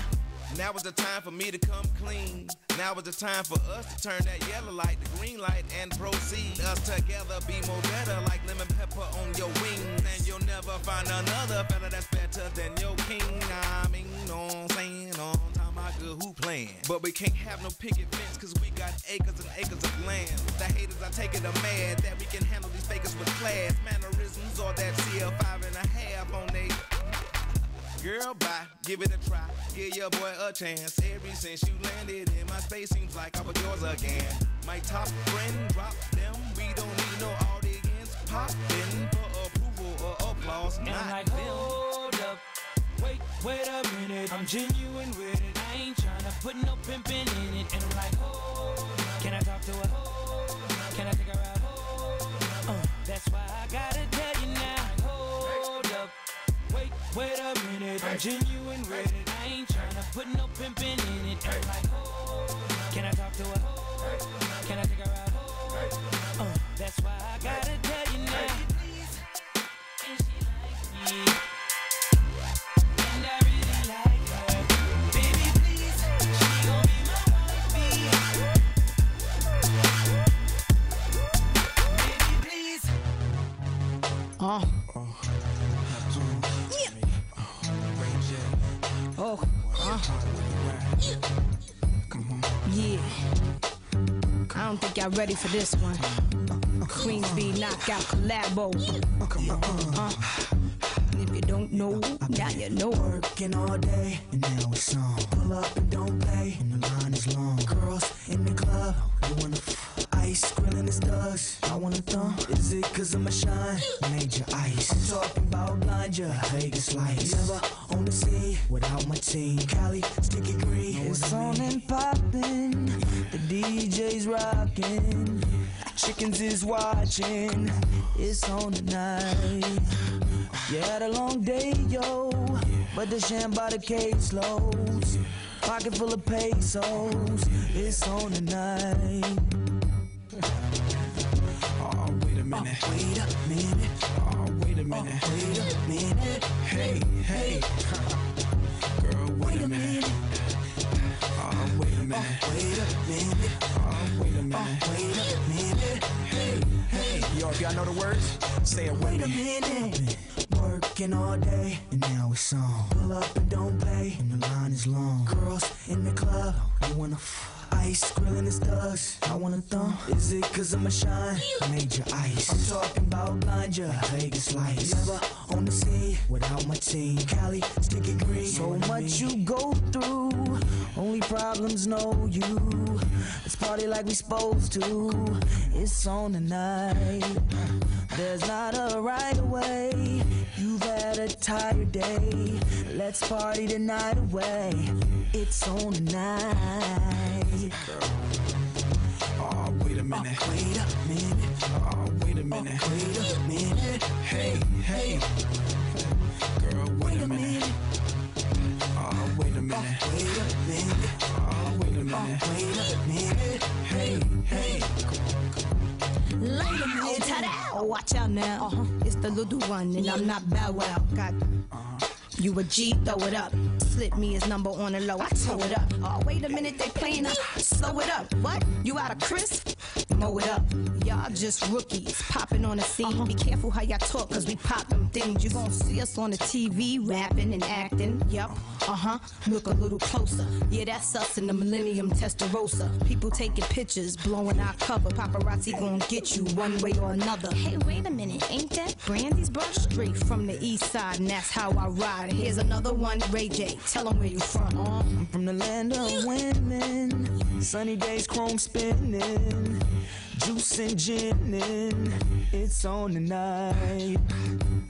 Now 0.57 0.73
is 0.73 0.83
the 0.83 0.91
time 0.91 1.21
for 1.21 1.31
me 1.31 1.51
to 1.51 1.57
come 1.57 1.85
clean. 2.01 2.47
Now 2.77 2.93
is 2.95 3.03
the 3.03 3.11
time 3.11 3.43
for 3.43 3.59
us 3.71 3.85
to 3.95 4.09
turn 4.09 4.21
that 4.25 4.47
yellow 4.49 4.71
light 4.71 4.97
to 5.03 5.17
green 5.17 5.39
light 5.39 5.65
and 5.81 5.91
proceed. 5.97 6.59
Us 6.61 6.79
together 6.79 7.39
be 7.47 7.55
more 7.67 7.81
better 7.83 8.19
like 8.27 8.45
lemon 8.47 8.67
pepper 8.77 9.05
on 9.19 9.33
your 9.37 9.49
wings. 9.61 10.03
And 10.15 10.27
you'll 10.27 10.45
never 10.45 10.77
find 10.83 11.07
another 11.07 11.65
fella 11.69 11.89
that's 11.89 12.07
better 12.07 12.47
than 12.55 12.71
your 12.79 12.95
king. 13.07 13.41
I 13.83 13.87
mean, 13.89 14.07
know 14.27 14.45
what 14.45 14.55
I'm 14.55 14.69
saying? 14.69 15.19
On 15.19 15.48
time 15.99 16.09
I 16.09 16.15
good 16.15 16.23
who 16.23 16.33
playing. 16.33 16.69
But 16.87 17.03
we 17.03 17.11
can't 17.11 17.33
have 17.33 17.61
no 17.63 17.69
picket 17.79 18.13
fence 18.13 18.37
cause 18.37 18.53
we 18.61 18.69
got 18.71 18.91
acres 19.09 19.39
and 19.39 19.49
acres 19.57 19.83
of 19.83 20.05
land. 20.05 20.29
The 20.57 20.65
haters, 20.65 21.01
I 21.03 21.09
take 21.09 21.33
it, 21.33 21.45
are 21.45 21.61
mad 21.61 21.99
that 21.99 22.17
we 22.19 22.25
can 22.25 22.43
handle 22.45 22.69
these 22.71 22.85
fakers 22.85 23.17
with 23.17 23.27
class. 23.39 23.75
Mannerisms 23.85 24.59
or 24.59 24.73
that 24.73 24.93
CL5 24.93 25.67
and 25.67 25.75
a 25.75 25.87
half 25.87 26.33
on 26.33 26.47
they 26.53 26.69
Girl, 28.03 28.33
bye, 28.33 28.65
give 28.85 29.01
it 29.01 29.11
a 29.13 29.29
try. 29.29 29.43
Give 29.75 29.93
your 29.95 30.09
boy 30.09 30.31
a 30.41 30.53
chance. 30.53 30.97
Ever 30.99 31.35
since 31.35 31.63
you 31.63 31.73
landed 31.83 32.31
in 32.39 32.47
my 32.47 32.59
space, 32.59 32.89
seems 32.91 33.13
like 33.15 33.37
I 33.37 33.41
was 33.41 33.61
yours 33.61 33.83
again. 33.83 34.23
My 34.65 34.79
top 34.79 35.07
friend 35.07 35.53
drop 35.73 35.93
them. 36.11 36.33
We 36.55 36.71
don't 36.75 36.87
need 36.87 37.19
no 37.19 37.29
audience. 37.55 38.15
Pop 38.27 38.51
in 38.51 39.09
for 39.09 39.47
approval 39.47 40.07
or 40.07 40.31
applause. 40.31 40.77
And 40.77 40.87
Not 40.87 41.09
like, 41.09 41.25
them. 41.25 41.35
hold 41.39 42.15
up. 42.15 42.48
Wait, 43.45 43.67
a 43.67 43.83
minute. 44.01 44.33
I'm 44.33 44.45
genuine 44.45 45.09
with 45.11 45.35
it. 45.35 45.59
I 45.71 45.81
ain't 45.81 45.95
tryna 45.95 46.43
put 46.43 46.55
no 46.57 46.75
pimpin' 46.83 47.23
in 47.23 47.55
it. 47.61 47.73
And 47.73 47.83
I'm 47.83 47.95
like, 47.95 48.13
up. 48.21 49.21
Can 49.21 49.33
I 49.33 49.39
talk 49.39 49.61
to 49.61 49.71
her? 49.71 49.89
Can 50.95 51.07
I 51.07 51.11
take 51.11 51.33
her 51.33 51.39
out? 51.39 51.61
Uh, 52.67 52.83
that's 53.05 53.29
why 53.29 53.39
I 53.39 53.67
gotta 53.71 54.05
tell 54.11 54.43
you 54.43 54.53
now. 54.55 55.07
Hold 55.07 55.85
up. 55.85 56.09
Wait, 56.73 56.91
wait 57.15 57.39
a 57.39 57.53
minute. 57.71 58.03
I'm 58.03 58.17
genuine 58.17 58.81
with 58.81 59.07
it. 59.07 59.31
I 59.41 59.53
ain't 59.53 59.69
tryna 59.69 60.13
put 60.13 60.27
no 60.35 60.47
pimpin' 60.55 60.99
in 60.99 61.31
it. 61.31 61.45
And 61.45 61.55
I'm 61.55 61.67
like, 61.69 61.85
up. 61.93 62.91
Can 62.91 63.05
I 63.05 63.11
talk 63.11 63.31
to 63.33 63.43
her? 63.43 64.48
Oh. 84.41 84.63
Oh. 89.17 89.43
Uh. 89.77 89.99
Yeah. 92.71 92.99
I 94.55 94.65
don't 94.65 94.77
think 94.77 94.97
y'all 94.97 95.09
ready 95.09 95.35
for 95.35 95.49
this 95.49 95.75
one. 95.75 95.97
Queens 96.87 97.29
Bee 97.31 97.51
knockout 97.59 98.01
collabo. 98.03 98.73
Uh. 99.97 100.68
You 101.39 101.47
don't 101.47 101.71
know, 101.71 102.01
now 102.27 102.49
you 102.49 102.69
know. 102.69 102.89
Working 102.89 103.55
all 103.55 103.77
day, 103.77 104.19
and 104.33 104.41
now 104.41 104.71
it's 104.73 104.93
on. 104.93 105.15
Pull 105.31 105.53
up 105.53 105.73
and 105.77 105.89
don't 105.89 106.19
play, 106.19 106.57
and 106.59 106.73
the 106.73 106.85
line 106.89 107.13
is 107.13 107.33
long. 107.33 107.55
Girls 107.65 108.11
in 108.27 108.43
the 108.43 108.51
club, 108.51 108.93
you 109.29 109.35
wanna 109.35 109.55
f- 109.55 110.07
ice, 110.11 110.51
grilling 110.51 110.87
his 110.87 110.99
thugs. 110.99 111.57
I 111.63 111.77
wanna 111.77 111.95
thumb. 111.95 112.35
Is 112.49 112.73
it 112.73 112.83
cause 112.93 113.13
I'm 113.13 113.25
a 113.25 113.31
shine? 113.31 113.79
Major 114.11 114.43
ice. 114.53 114.91
I'm 114.91 115.17
talking 115.17 115.43
about 115.43 115.79
blind 115.79 116.17
ya, 116.17 116.27
Vegas 116.51 116.93
lights. 116.93 117.31
Never 117.33 117.61
on 117.91 118.03
the 118.03 118.11
scene 118.11 118.57
without 118.69 119.07
my 119.07 119.15
team. 119.15 119.59
Cali, 119.59 120.01
sticky 120.21 120.57
green. 120.57 121.07
It's 121.07 121.31
on 121.31 121.55
and 121.61 121.87
poppin'. 121.87 122.87
The 123.31 123.37
DJ's 123.47 124.27
rockin'. 124.27 125.41
Chickens 125.95 126.41
is 126.41 126.65
watching. 126.65 127.71
It's 128.17 128.43
on 128.49 128.73
tonight. 128.73 129.79
You 130.71 130.77
had 130.81 131.01
a 131.01 131.09
long 131.09 131.41
day, 131.41 131.73
yo, 131.89 132.29
but 132.95 133.09
the 133.09 133.19
sham 133.19 133.51
by 133.51 133.69
the 133.71 133.79
case 133.79 134.33
loads. 134.33 135.17
Pocket 135.61 135.95
full 135.95 136.13
of 136.13 136.23
pesos, 136.25 137.45
it's 137.73 138.07
on 138.07 138.31
tonight. 138.31 139.39
Oh, 140.33 140.39
oh, 140.43 141.81
oh, 141.81 141.95
oh, 142.07 142.11
wait 142.25 142.37
a 142.37 142.43
minute. 142.43 142.77
Oh, 142.83 142.89
Wait 142.89 143.17
a 143.17 143.25
minute, 143.49 143.89
Oh, 144.19 144.45
wait 144.61 144.77
a 144.77 144.83
minute. 144.83 145.23
Oh, 145.23 145.29
wait 145.29 145.59
a 145.59 145.89
minute, 145.89 146.43
Hey, 146.65 147.01
hey. 147.23 147.61
Girl, 149.01 149.25
wait 149.37 149.45
wait 149.47 149.61
a 149.61 149.63
a 149.63 149.67
minute. 149.67 149.69
minute, 149.69 150.11
Oh, 151.23 151.69
wait 151.79 151.93
a 151.93 152.03
minute. 152.03 152.25
Oh, 152.43 152.49
wait 152.53 152.67
a 152.69 152.83
minute, 153.07 153.53
Oh, 153.63 154.21
wait 154.21 154.35
a 154.37 154.43
minute. 154.43 154.87
wait 154.89 155.17
a 155.17 155.39
minute, 155.49 156.03
Hey, 156.29 156.61
hey. 156.91 157.39
Yo, 157.39 157.49
if 157.49 157.59
y'all 157.59 157.73
know 157.73 157.85
the 157.85 157.99
words, 157.99 158.37
say 158.63 158.85
it 158.85 158.91
with 158.93 159.03
wait 159.03 159.21
a 159.23 159.27
minute. 159.27 160.17
Working 160.61 161.13
all 161.13 161.37
day, 161.37 161.79
and 161.91 162.01
now 162.01 162.29
it's 162.31 162.53
on. 162.53 162.89
Pull 162.91 163.13
up 163.13 163.35
and 163.35 163.49
don't 163.49 163.79
play, 163.79 164.15
and 164.19 164.31
the 164.31 164.47
line 164.47 164.71
is 164.71 164.85
long. 164.87 165.25
Girls 165.25 165.63
in 165.87 166.03
the 166.03 166.11
club, 166.11 166.55
you 166.87 166.95
wanna 166.95 167.15
f- 167.15 167.58
ice, 167.79 168.11
grilling 168.11 168.45
his 168.45 168.59
thugs. 168.59 169.17
I 169.29 169.35
wanna 169.35 169.61
thumb. 169.61 169.97
Is 170.09 170.33
it 170.33 170.43
cause 170.53 170.73
I'm 170.73 170.85
a 170.85 170.91
shine? 170.91 171.37
Major 171.71 172.03
ice. 172.13 172.49
I'm 172.51 172.81
talking 172.81 173.03
about 173.03 173.39
blind 173.39 173.77
ya, 173.77 173.87
Vegas 174.11 174.53
lights. 174.53 174.91
Never 174.95 175.19
on 175.55 175.65
the 175.65 175.71
scene 175.71 176.17
without 176.29 176.67
my 176.67 176.75
team. 176.75 177.17
Cali, 177.17 177.61
sticky 177.81 178.13
green. 178.25 178.45
So 178.45 178.75
much 178.87 179.19
you 179.19 179.37
go 179.43 179.73
through, 179.91 180.59
only 180.97 181.21
problems 181.21 181.87
know 181.87 182.27
you. 182.29 182.99
Let's 183.43 183.55
party 183.55 183.87
like 183.87 184.05
we 184.05 184.13
supposed 184.13 184.73
to. 184.73 185.39
It's 185.73 186.07
on 186.07 186.33
tonight. 186.33 187.23
There's 188.17 188.45
not 188.47 188.75
a 188.75 188.99
right 188.99 189.37
away. 189.37 190.23
You've 190.57 190.83
had 190.83 191.19
a 191.19 191.27
tired 191.27 191.91
day. 191.91 192.59
Let's 192.93 193.25
party 193.27 193.65
the 193.67 193.79
night 193.79 194.17
away. 194.17 194.73
It's 195.31 195.67
on 195.67 195.93
tonight. 195.93 197.71
Oh, 199.39 199.73
wait 199.85 199.97
a 199.99 200.03
minute. 200.03 200.37
Oh, 200.41 200.49
Wait 200.49 200.77
a 200.77 200.85
minute. 201.07 201.63
Oh, 201.63 202.11
wait 202.25 202.37
a 202.37 202.43
minute. 202.43 202.81
Oh, 202.81 202.89
Wait 202.89 203.17
a 203.17 203.39
minute. 203.47 204.03
Hey, 204.25 204.57
hey. 204.81 205.19
Girl, 206.61 206.89
wait 206.97 207.21
a 207.21 207.27
minute. 207.27 207.71
Oh, 208.97 209.31
wait 209.37 209.55
a 209.55 209.61
minute. 209.61 209.85
Oh, 210.01 210.09
Wait 210.11 210.25
a 210.25 210.43
minute. 210.65 211.09
Oh, 211.21 211.77
wait 211.79 211.95
a 211.95 212.03
minute. 212.03 212.41
Wait 212.49 212.77
a 212.79 212.97
minute. 213.07 213.63
Hey, 213.85 214.19
hey. 214.45 214.81
Wait 216.39 216.81
a 216.81 216.87
minute. 216.87 217.21
Ta-da! 217.21 217.83
Watch 217.83 218.15
out 218.15 218.31
now. 218.31 218.65
Uh-huh. 218.65 218.83
It's 219.05 219.15
the 219.15 219.29
little 219.29 219.59
one, 219.69 219.95
and 219.95 220.09
I'm 220.09 220.25
not 220.25 220.49
Bow 220.49 220.71
Wow. 220.71 221.03
Got 221.15 221.33
you 222.39 222.57
a 222.57 222.63
G, 222.63 222.93
throw 223.05 223.17
it 223.27 223.35
up. 223.35 223.53
Slip 223.99 224.15
me 224.15 224.31
his 224.31 224.47
number 224.47 224.69
on 224.69 224.93
the 224.93 225.01
low, 225.01 225.19
I 225.19 225.27
tow 225.27 225.59
it 225.59 225.77
up. 225.77 225.93
Oh, 226.01 226.21
wait 226.25 226.45
a 226.45 226.47
minute, 226.47 226.77
they 226.79 226.87
playing 226.87 227.25
us. 227.25 227.37
Slow 227.57 227.99
it 227.99 228.09
up. 228.09 228.33
What? 228.35 228.63
You 228.81 228.97
out 228.97 229.11
of 229.11 229.19
crisp? 229.19 229.77
Mow 230.15 230.37
it 230.37 230.47
up. 230.47 230.63
Y'all 231.05 231.29
just 231.31 231.67
rookies 231.69 232.21
popping 232.29 232.63
on 232.63 232.77
the 232.77 232.83
scene. 232.83 233.25
Be 233.25 233.33
careful 233.33 233.71
how 233.71 233.81
y'all 233.81 233.97
talk, 233.97 234.29
cause 234.29 234.45
we 234.45 234.55
pop 234.55 234.87
them 234.87 235.09
things. 235.09 235.43
You 235.43 235.49
gon' 235.49 235.71
see 235.71 236.01
us 236.01 236.17
on 236.17 236.31
the 236.31 236.37
TV 236.37 236.99
rapping 237.05 237.53
and 237.53 237.63
acting. 237.63 238.21
Yup. 238.29 238.51
Uh 238.87 238.93
huh. 238.93 239.19
Look 239.47 239.67
a 239.67 239.71
little 239.71 239.99
closer. 239.99 240.45
Yeah, 240.69 240.85
that's 240.85 241.15
us 241.15 241.37
in 241.37 241.47
the 241.47 241.53
Millennium 241.53 242.09
Testarossa. 242.09 243.05
People 243.05 243.29
taking 243.29 243.63
pictures, 243.65 244.15
blowing 244.15 244.59
our 244.59 244.73
cover. 244.75 245.09
Paparazzi 245.09 245.77
gon' 245.77 245.99
get 246.07 246.37
you 246.37 246.45
one 246.55 246.77
way 246.79 246.93
or 247.01 247.13
another. 247.13 247.53
Hey, 247.53 247.77
wait 247.85 248.05
a 248.05 248.11
minute. 248.11 248.49
Ain't 248.49 248.69
that 248.71 248.95
Brandy's 249.05 249.49
brush? 249.49 249.75
Straight 249.75 250.15
from 250.15 250.47
the 250.47 250.57
east 250.63 250.85
side, 250.91 251.19
and 251.19 251.29
that's 251.29 251.51
how 251.51 251.71
I 251.71 251.87
ride. 251.87 252.31
Here's 252.31 252.57
another 252.57 252.93
one, 252.93 253.19
Ray 253.31 253.49
J. 253.49 253.77
Tell 253.89 254.07
'em 254.07 254.19
where 254.19 254.27
you 254.27 254.39
from. 254.39 254.77
I'm 254.77 255.25
from 255.31 255.45
the 255.45 255.53
land 255.53 255.93
of 255.93 256.23
women. 256.23 257.09
Sunny 257.59 257.95
days, 257.95 258.27
chrome 258.27 258.59
spinning. 258.59 259.81
Juice 260.37 260.77
and 260.77 260.95
ginning. 260.95 262.13
It's 262.51 262.85
on 262.85 263.13
tonight. 263.13 264.17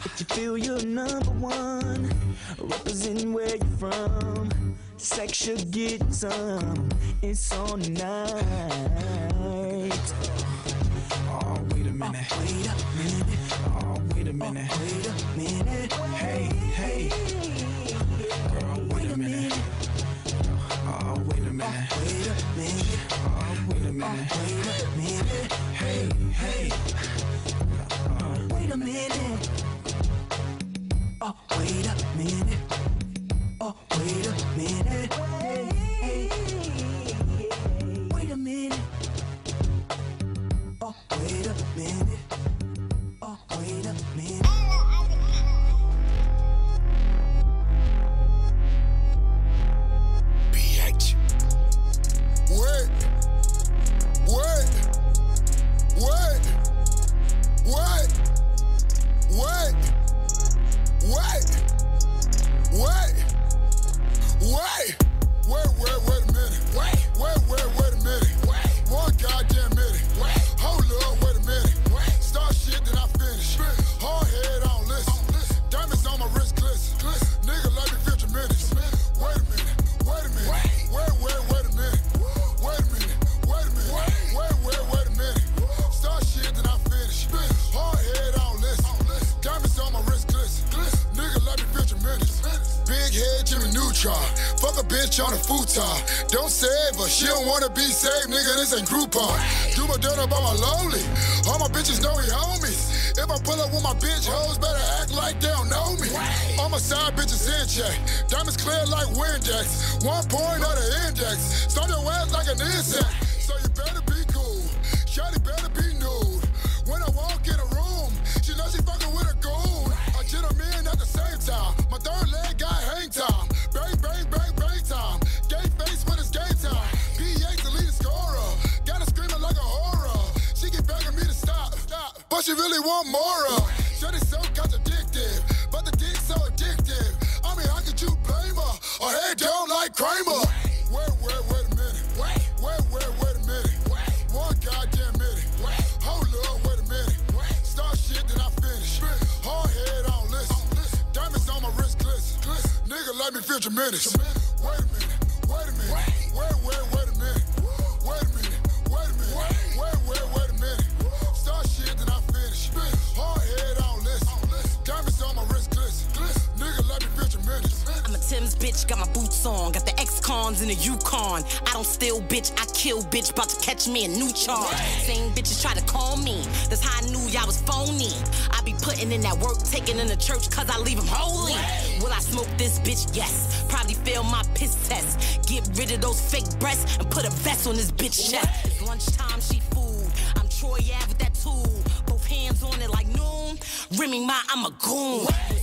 If 0.03 0.19
you 0.19 0.25
feel 0.35 0.57
you're 0.57 0.83
number 0.85 1.31
one, 1.31 2.11
representing 2.59 3.31
where 3.31 3.55
you're 3.55 3.77
from. 3.79 4.49
Sex 4.97 5.31
should 5.37 5.71
get 5.71 6.13
some. 6.13 6.89
It's 7.21 7.53
on 7.53 7.79
tonight. 7.79 8.33
Oh, 11.29 11.57
wait 11.71 11.87
a 11.87 11.91
minute. 11.91 12.27
Oh, 12.31 12.35
Wait 12.53 12.67
a 12.67 12.73
minute. 13.03 13.31
Oh, 13.65 14.01
wait 14.13 14.27
a 14.27 14.33
minute. 14.33 14.69
Oh, 14.69 14.79
wait 14.81 15.07
a 15.07 15.37
minute. 15.37 15.93
Hey, 16.19 16.49
hey. 16.75 17.68
Minute. 19.19 19.51
Oh, 20.87 21.13
wait 21.27 21.39
a 21.39 21.51
minute. 21.51 21.91
Oh, 23.11 23.57
wait 23.67 23.85
a 23.85 23.91
minute. 23.91 24.31
Hey, 25.73 26.07
hey. 26.31 26.71
Wait 28.49 28.71
a 28.71 28.77
minute. 28.77 29.49
Oh, 31.19 31.35
wait 31.59 31.85
a 31.85 31.95
minute. 32.15 32.59
Oh, 33.59 33.75
wait 33.91 34.25
a 34.25 34.31
minute. 34.57 35.11
Wait 38.13 38.31
a 38.31 38.37
minute. 38.37 38.79
Oh, 40.81 40.95
wait 41.19 41.45
a 41.45 41.53
minute. 41.75 42.19
Oh, 43.21 43.37
wait 43.57 43.85
a 43.85 43.93
minute. 44.15 44.45
Wait. 52.69 52.89
Wait. 54.27 54.69
Wait. 55.97 56.43
Wait. 57.65 58.11
Wait. 59.31 59.75
Wait. 61.01 61.49
Wait. 62.71 63.15
Wait. 64.41 64.95
Wait, 65.49 65.69
wait, 65.79 65.99
wait 66.05 66.21
a 66.21 66.31
minute. 66.31 66.61
Wait, 66.77 66.99
wait, 67.17 67.39
wait, 67.49 67.67
wait 67.79 67.93
a 67.93 68.03
minute. 68.03 68.37
Wait. 68.45 68.69
One 68.91 69.13
goddamn 69.17 69.71
minute. 69.75 70.03
Wait. 70.21 70.37
Hold 70.59 70.85
up, 70.85 71.23
wait 71.23 71.37
a 71.37 71.39
minute. 71.39 71.73
Wait. 71.91 72.21
Start 72.21 72.53
shit, 72.55 72.85
then 72.85 72.97
I 72.97 73.07
finish. 73.17 73.57
finish. 73.57 73.97
Hard 73.99 74.27
head, 74.27 74.61
I 74.61 74.67
don't 74.67 74.87
listen. 74.87 75.13
Diamonds 75.71 76.05
on 76.05 76.19
my 76.19 76.27
wrist. 76.35 76.58
Fuck 93.99 94.79
a 94.79 94.85
bitch 94.87 95.19
on 95.19 95.33
a 95.33 95.35
futon. 95.35 95.83
Don't 96.31 96.47
save 96.47 96.95
her, 96.95 97.09
she 97.09 97.27
don't 97.27 97.45
wanna 97.45 97.67
be 97.67 97.83
saved, 97.83 98.31
nigga. 98.31 98.55
This 98.55 98.71
ain't 98.71 98.87
Groupon. 98.87 99.35
Do 99.75 99.83
my 99.91 99.99
dirt 99.99 100.15
on 100.15 100.29
my 100.29 100.55
lonely. 100.55 101.03
All 101.43 101.59
my 101.59 101.67
bitches 101.67 101.99
know 101.99 102.15
we 102.15 102.23
homies. 102.31 103.11
If 103.19 103.27
I 103.27 103.35
pull 103.43 103.59
up 103.59 103.73
with 103.75 103.83
my 103.83 103.91
bitch 103.99 104.23
hoes, 104.23 104.57
better 104.57 104.79
act 105.03 105.11
like 105.11 105.41
they 105.41 105.51
don't 105.51 105.67
know 105.67 105.99
me. 105.99 106.07
All 106.57 106.69
my 106.69 106.77
side 106.77 107.11
bitches 107.17 107.43
in 107.43 107.67
check. 107.67 107.91
Diamonds 108.29 108.55
clear 108.55 108.79
like 108.87 109.07
Windex. 109.19 109.99
One 110.07 110.23
point 110.31 110.63
of 110.63 110.79
the 110.79 111.11
index. 111.11 111.67
Start 111.67 111.89
your 111.89 111.99
ass 112.07 112.31
like 112.31 112.47
an 112.47 112.55
insect. 112.55 113.11
So 113.43 113.51
you 113.59 113.67
better 113.75 113.99
be 114.07 114.23
cool. 114.31 114.63
Shawty 115.11 115.43
better 115.43 115.67
be 115.75 115.91
nude. 115.99 116.47
When 116.87 117.03
I 117.03 117.09
walk 117.19 117.43
in 117.43 117.59
a 117.59 117.67
room, 117.75 118.15
she 118.47 118.55
knows 118.55 118.71
she 118.71 118.79
fucking 118.79 119.11
with 119.11 119.27
a 119.27 119.35
goon. 119.43 119.91
A 120.15 120.23
gentleman 120.23 120.87
at 120.87 120.95
the 120.95 121.03
same 121.03 121.39
time. 121.43 121.75
My 121.91 121.99
third 121.99 122.31
leg 122.31 122.57
got 122.57 122.79
hang 122.95 123.09
time. 123.09 123.48
Bang, 123.79 123.95
bang, 124.01 124.25
bang, 124.29 124.53
bang 124.57 124.83
time. 124.83 125.19
Gay 125.47 125.63
face 125.79 126.03
when 126.05 126.19
it's 126.19 126.29
game 126.29 126.57
time. 126.61 126.89
PH 127.17 127.63
the 127.63 127.71
leading 127.71 127.91
scorer. 127.91 128.51
Got 128.85 128.99
her 128.99 129.05
screaming 129.05 129.41
like 129.41 129.55
a 129.55 129.69
horror. 129.77 130.19
She 130.53 130.69
keep 130.69 130.85
begging 130.85 131.15
me 131.15 131.21
to 131.21 131.33
stop, 131.33 131.73
stop. 131.75 132.19
But 132.29 132.43
she 132.43 132.51
really 132.51 132.79
want 132.79 133.07
more 133.07 133.47
of. 133.55 133.78
Let 153.29 153.35
me 153.35 153.41
feel. 153.41 153.57
Wait 153.57 153.67
a 153.67 153.69
minute. 153.69 154.09
Wait 154.09 154.79
a 154.79 154.81
minute. 154.81 155.13
Wait, 155.45 156.55
wait, 156.65 156.81
wait 156.89 157.05
a 157.05 157.19
minute. 157.21 157.43
Wait 158.01 158.23
a 158.23 158.29
minute. 158.33 158.57
Wait 158.89 159.05
a 159.05 159.13
minute. 159.13 159.37
Wait, 159.77 159.97
wait, 160.09 160.25
wait 160.33 160.49
a 160.49 160.53
minute. 160.53 160.85
Start 161.35 161.69
shit, 161.69 161.95
then 161.95 162.09
I 162.09 162.19
finish. 162.33 162.71
Hard 163.13 163.41
head 163.45 163.77
on 163.85 164.03
listen. 164.03 164.33
Diamonds 164.83 165.21
on 165.21 165.35
my 165.35 165.43
wrist 165.53 165.69
glisten. 165.69 166.09
Nigga, 166.57 166.89
let 166.89 167.05
me 167.05 167.09
your 167.29 167.43
minutes. 167.45 167.85
I'm 168.03 168.15
a 168.15 168.17
Timbs 168.17 168.55
bitch, 168.55 168.87
got 168.87 168.97
my 168.97 169.13
boots 169.13 169.45
on, 169.45 169.73
got 169.73 169.85
the 169.85 169.93
X-Cons 169.99 170.63
in 170.63 170.69
the 170.69 170.73
Yukon. 170.73 171.43
I 171.67 171.73
don't 171.73 171.85
steal, 171.85 172.21
bitch, 172.21 172.51
I 172.59 172.65
kill, 172.73 173.03
bitch, 173.03 173.31
about 173.31 173.49
to 173.49 173.61
catch 173.63 173.87
me 173.87 174.05
a 174.05 174.07
new 174.07 174.33
charge. 174.33 174.75
Same 175.05 175.29
bitches 175.35 175.61
try 175.61 175.75
to 175.75 175.85
call 175.85 176.17
me, 176.17 176.41
that's 176.67 176.81
how 176.81 176.97
I 176.97 177.07
knew 177.11 177.21
y'all 177.29 177.45
was 177.45 177.61
phony. 177.61 178.09
I 178.49 178.61
be 178.65 178.73
putting 178.81 179.11
in 179.11 179.21
that 179.21 179.37
work, 179.37 179.61
taking 179.63 179.99
in 179.99 180.07
the 180.07 180.17
church, 180.17 180.49
cause 180.49 180.67
I 180.67 180.79
leave 180.79 180.97
them 180.97 181.05
holy. 181.07 181.53
Will 181.99 182.13
I 182.13 182.19
smoke 182.19 182.47
this 182.57 182.79
bitch? 182.79 183.15
Yes. 183.15 183.65
Probably 183.67 183.93
fail 183.93 184.23
my 184.23 184.43
piss 184.55 184.75
test. 184.87 185.47
Get 185.47 185.69
rid 185.77 185.91
of 185.91 186.01
those 186.01 186.21
fake 186.21 186.47
breasts 186.59 186.97
and 186.97 187.09
put 187.09 187.25
a 187.25 187.31
vest 187.31 187.67
on 187.67 187.75
this 187.75 187.91
bitch 187.91 188.31
chest. 188.31 188.47
It's 188.65 188.81
lunchtime, 188.81 189.41
she 189.41 189.59
food. 189.71 190.07
I'm 190.35 190.47
Troy 190.47 190.79
Ave 190.79 191.07
with 191.07 191.17
that 191.19 191.33
tool. 191.33 191.67
Both 192.05 192.25
hands 192.25 192.63
on 192.63 192.81
it 192.81 192.89
like 192.89 193.07
noon. 193.07 193.59
Rimming 193.97 194.25
my, 194.25 194.41
I'm 194.49 194.65
a 194.65 194.71
goon. 194.79 195.27
City 195.27 195.58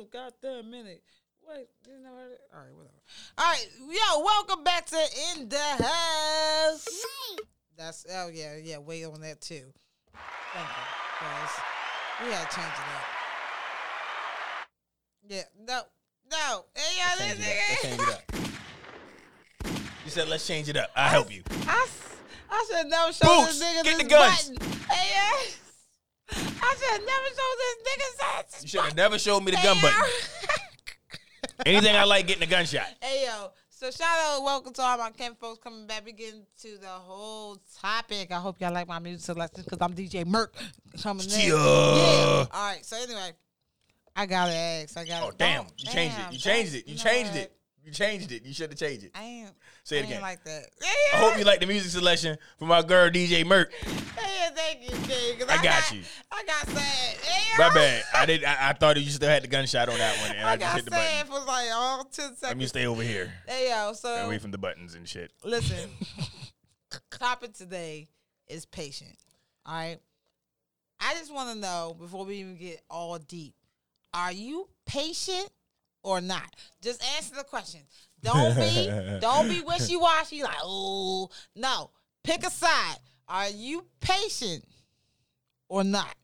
a 0.00 0.04
goddamn 0.04 0.70
minute. 0.70 1.02
Wait, 1.46 1.68
you 1.86 1.98
never 2.02 2.16
heard 2.16 2.32
it? 2.32 2.40
All 2.54 2.60
right, 2.60 2.74
whatever. 2.74 2.94
All 3.38 3.44
right, 3.46 3.66
yo, 3.80 4.24
welcome 4.24 4.64
back 4.64 4.86
to 4.86 4.96
In 5.36 5.48
the 5.48 5.58
House. 5.58 6.88
That's 7.76 8.06
oh 8.14 8.28
yeah, 8.32 8.56
yeah. 8.62 8.78
Wait 8.78 9.04
on 9.04 9.20
that 9.20 9.40
too. 9.40 9.64
Thank 10.54 10.68
you, 10.68 10.84
guys. 11.20 11.50
We 12.24 12.32
had 12.32 12.50
to 12.50 12.56
change 12.56 12.68
it 12.68 12.88
up. 12.94 13.04
Yeah, 15.28 15.42
no, 15.66 15.82
no. 16.30 16.64
Hey, 16.74 16.98
y'all, 16.98 17.18
Change 17.18 17.38
this 17.38 17.46
it 17.46 17.50
up. 17.50 17.62
Let's 17.68 17.80
nigga. 17.80 17.82
change 17.82 18.00
it 18.00 18.08
up. 18.08 18.50
You 20.04 20.10
said 20.10 20.28
let's 20.28 20.46
change 20.46 20.68
it 20.68 20.76
up. 20.76 20.90
I'll 20.96 21.10
help 21.10 21.32
you. 21.32 21.42
I, 21.66 21.86
should 22.68 22.86
never 22.88 23.12
show 23.12 23.26
Boots, 23.26 23.58
this 23.58 23.62
nigga 23.62 23.84
get 23.84 23.96
this 23.96 24.02
the 24.02 24.08
guns. 24.08 24.48
button. 24.50 24.78
Hey, 24.88 25.08
yeah. 25.14 25.69
I 26.32 26.76
should 26.78 26.90
have 26.90 27.06
never 27.06 27.28
show 27.36 27.50
this 27.58 27.76
nigga 27.86 28.50
this 28.50 28.62
You 28.62 28.68
should 28.68 28.80
have 28.80 28.96
never 28.96 29.18
showed 29.18 29.44
me 29.44 29.50
the 29.52 29.58
gun 29.62 29.80
button. 29.80 29.98
Anything 31.66 31.94
I 31.94 32.04
like 32.04 32.26
getting 32.26 32.42
a 32.42 32.46
gunshot. 32.46 32.86
Hey 33.00 33.26
yo, 33.26 33.50
so 33.68 33.90
shout 33.90 34.06
out, 34.06 34.42
welcome 34.42 34.72
to 34.74 34.82
all 34.82 34.98
my 34.98 35.10
Ken 35.10 35.34
folks 35.34 35.58
coming 35.62 35.86
back. 35.86 36.04
We 36.04 36.12
getting 36.12 36.42
to 36.62 36.78
the 36.78 36.86
whole 36.86 37.58
topic. 37.80 38.30
I 38.30 38.36
hope 38.38 38.60
y'all 38.60 38.72
like 38.72 38.88
my 38.88 38.98
music 38.98 39.24
selection 39.24 39.64
because 39.64 39.78
I'm 39.80 39.94
DJ 39.94 40.26
Merc 40.26 40.54
coming 41.02 41.24
in. 41.24 41.30
Yeah. 41.30 41.46
Yeah. 41.46 41.52
All 41.52 42.46
right. 42.52 42.84
So 42.84 42.96
anyway, 42.96 43.32
I 44.14 44.26
gotta 44.26 44.52
ask. 44.52 44.96
I 44.96 45.04
gotta. 45.04 45.26
Oh 45.26 45.32
damn! 45.36 45.64
You 45.76 45.90
changed 45.90 46.16
it. 46.18 46.32
You 46.32 46.38
changed 46.38 46.74
it. 46.74 46.88
You 46.88 46.96
know 46.96 47.02
changed 47.02 47.32
what? 47.32 47.40
it. 47.40 47.59
You 47.84 47.92
changed 47.92 48.30
it. 48.30 48.44
You 48.44 48.52
should 48.52 48.70
have 48.70 48.78
changed 48.78 49.04
it. 49.06 49.12
I 49.14 49.22
ain't. 49.22 49.50
Say 49.84 49.98
it 49.98 50.02
I 50.02 50.04
again. 50.08 50.20
like 50.22 50.44
that. 50.44 50.66
Yeah. 50.80 50.88
I 51.14 51.16
hope 51.16 51.38
you 51.38 51.44
like 51.44 51.60
the 51.60 51.66
music 51.66 51.90
selection 51.90 52.36
from 52.58 52.68
my 52.68 52.82
girl 52.82 53.08
DJ 53.10 53.44
Merc. 53.44 53.72
Hey, 53.72 54.48
thank 54.54 54.82
you, 54.82 54.90
King. 55.08 55.38
'cause 55.38 55.48
I 55.48 55.62
got 55.62 55.90
you. 55.92 56.02
I 56.30 56.42
got 56.44 56.68
sad. 56.68 57.16
Hey, 57.16 57.54
My 57.58 57.72
bad. 57.72 58.04
I 58.14 58.26
did. 58.26 58.44
I, 58.44 58.68
I 58.68 58.72
thought 58.74 58.96
you 59.00 59.10
still 59.10 59.28
had 59.28 59.42
the 59.42 59.48
gunshot 59.48 59.88
on 59.88 59.96
that 59.98 60.18
one, 60.20 60.36
and 60.36 60.46
I, 60.46 60.52
I 60.52 60.56
just 60.56 60.60
got 60.60 60.76
hit 60.76 60.84
the 60.84 60.90
sad 60.90 61.26
button. 61.28 61.40
for 61.42 61.46
like 61.46 61.68
all 61.72 62.04
ten 62.04 62.12
seconds. 62.36 62.42
Let 62.42 62.56
me 62.58 62.66
stay 62.66 62.86
over 62.86 63.02
here, 63.02 63.32
Hey 63.48 63.70
yo, 63.70 63.92
so 63.94 64.08
away 64.26 64.38
from 64.38 64.50
the 64.50 64.58
buttons 64.58 64.94
and 64.94 65.08
shit. 65.08 65.32
Listen, 65.42 65.88
topic 67.10 67.54
today 67.54 68.08
is 68.48 68.66
patient. 68.66 69.16
All 69.66 69.74
right. 69.74 69.98
I 71.00 71.14
just 71.14 71.32
want 71.32 71.54
to 71.54 71.58
know 71.58 71.96
before 71.98 72.24
we 72.26 72.36
even 72.36 72.56
get 72.56 72.82
all 72.90 73.16
deep, 73.18 73.54
are 74.12 74.32
you 74.32 74.68
patient 74.86 75.48
or 76.02 76.20
not? 76.20 76.54
Just 76.80 77.02
answer 77.16 77.34
the 77.36 77.44
question. 77.44 77.80
Don't 78.22 78.56
be 78.56 79.18
don't 79.20 79.48
be 79.48 79.60
wishy 79.60 79.96
washy 79.96 80.42
like 80.42 80.56
oh 80.62 81.28
no. 81.56 81.90
Pick 82.22 82.44
a 82.46 82.50
side. 82.50 82.96
Are 83.28 83.48
you 83.48 83.86
patient 84.00 84.64
or 85.68 85.84
not? 85.84 86.14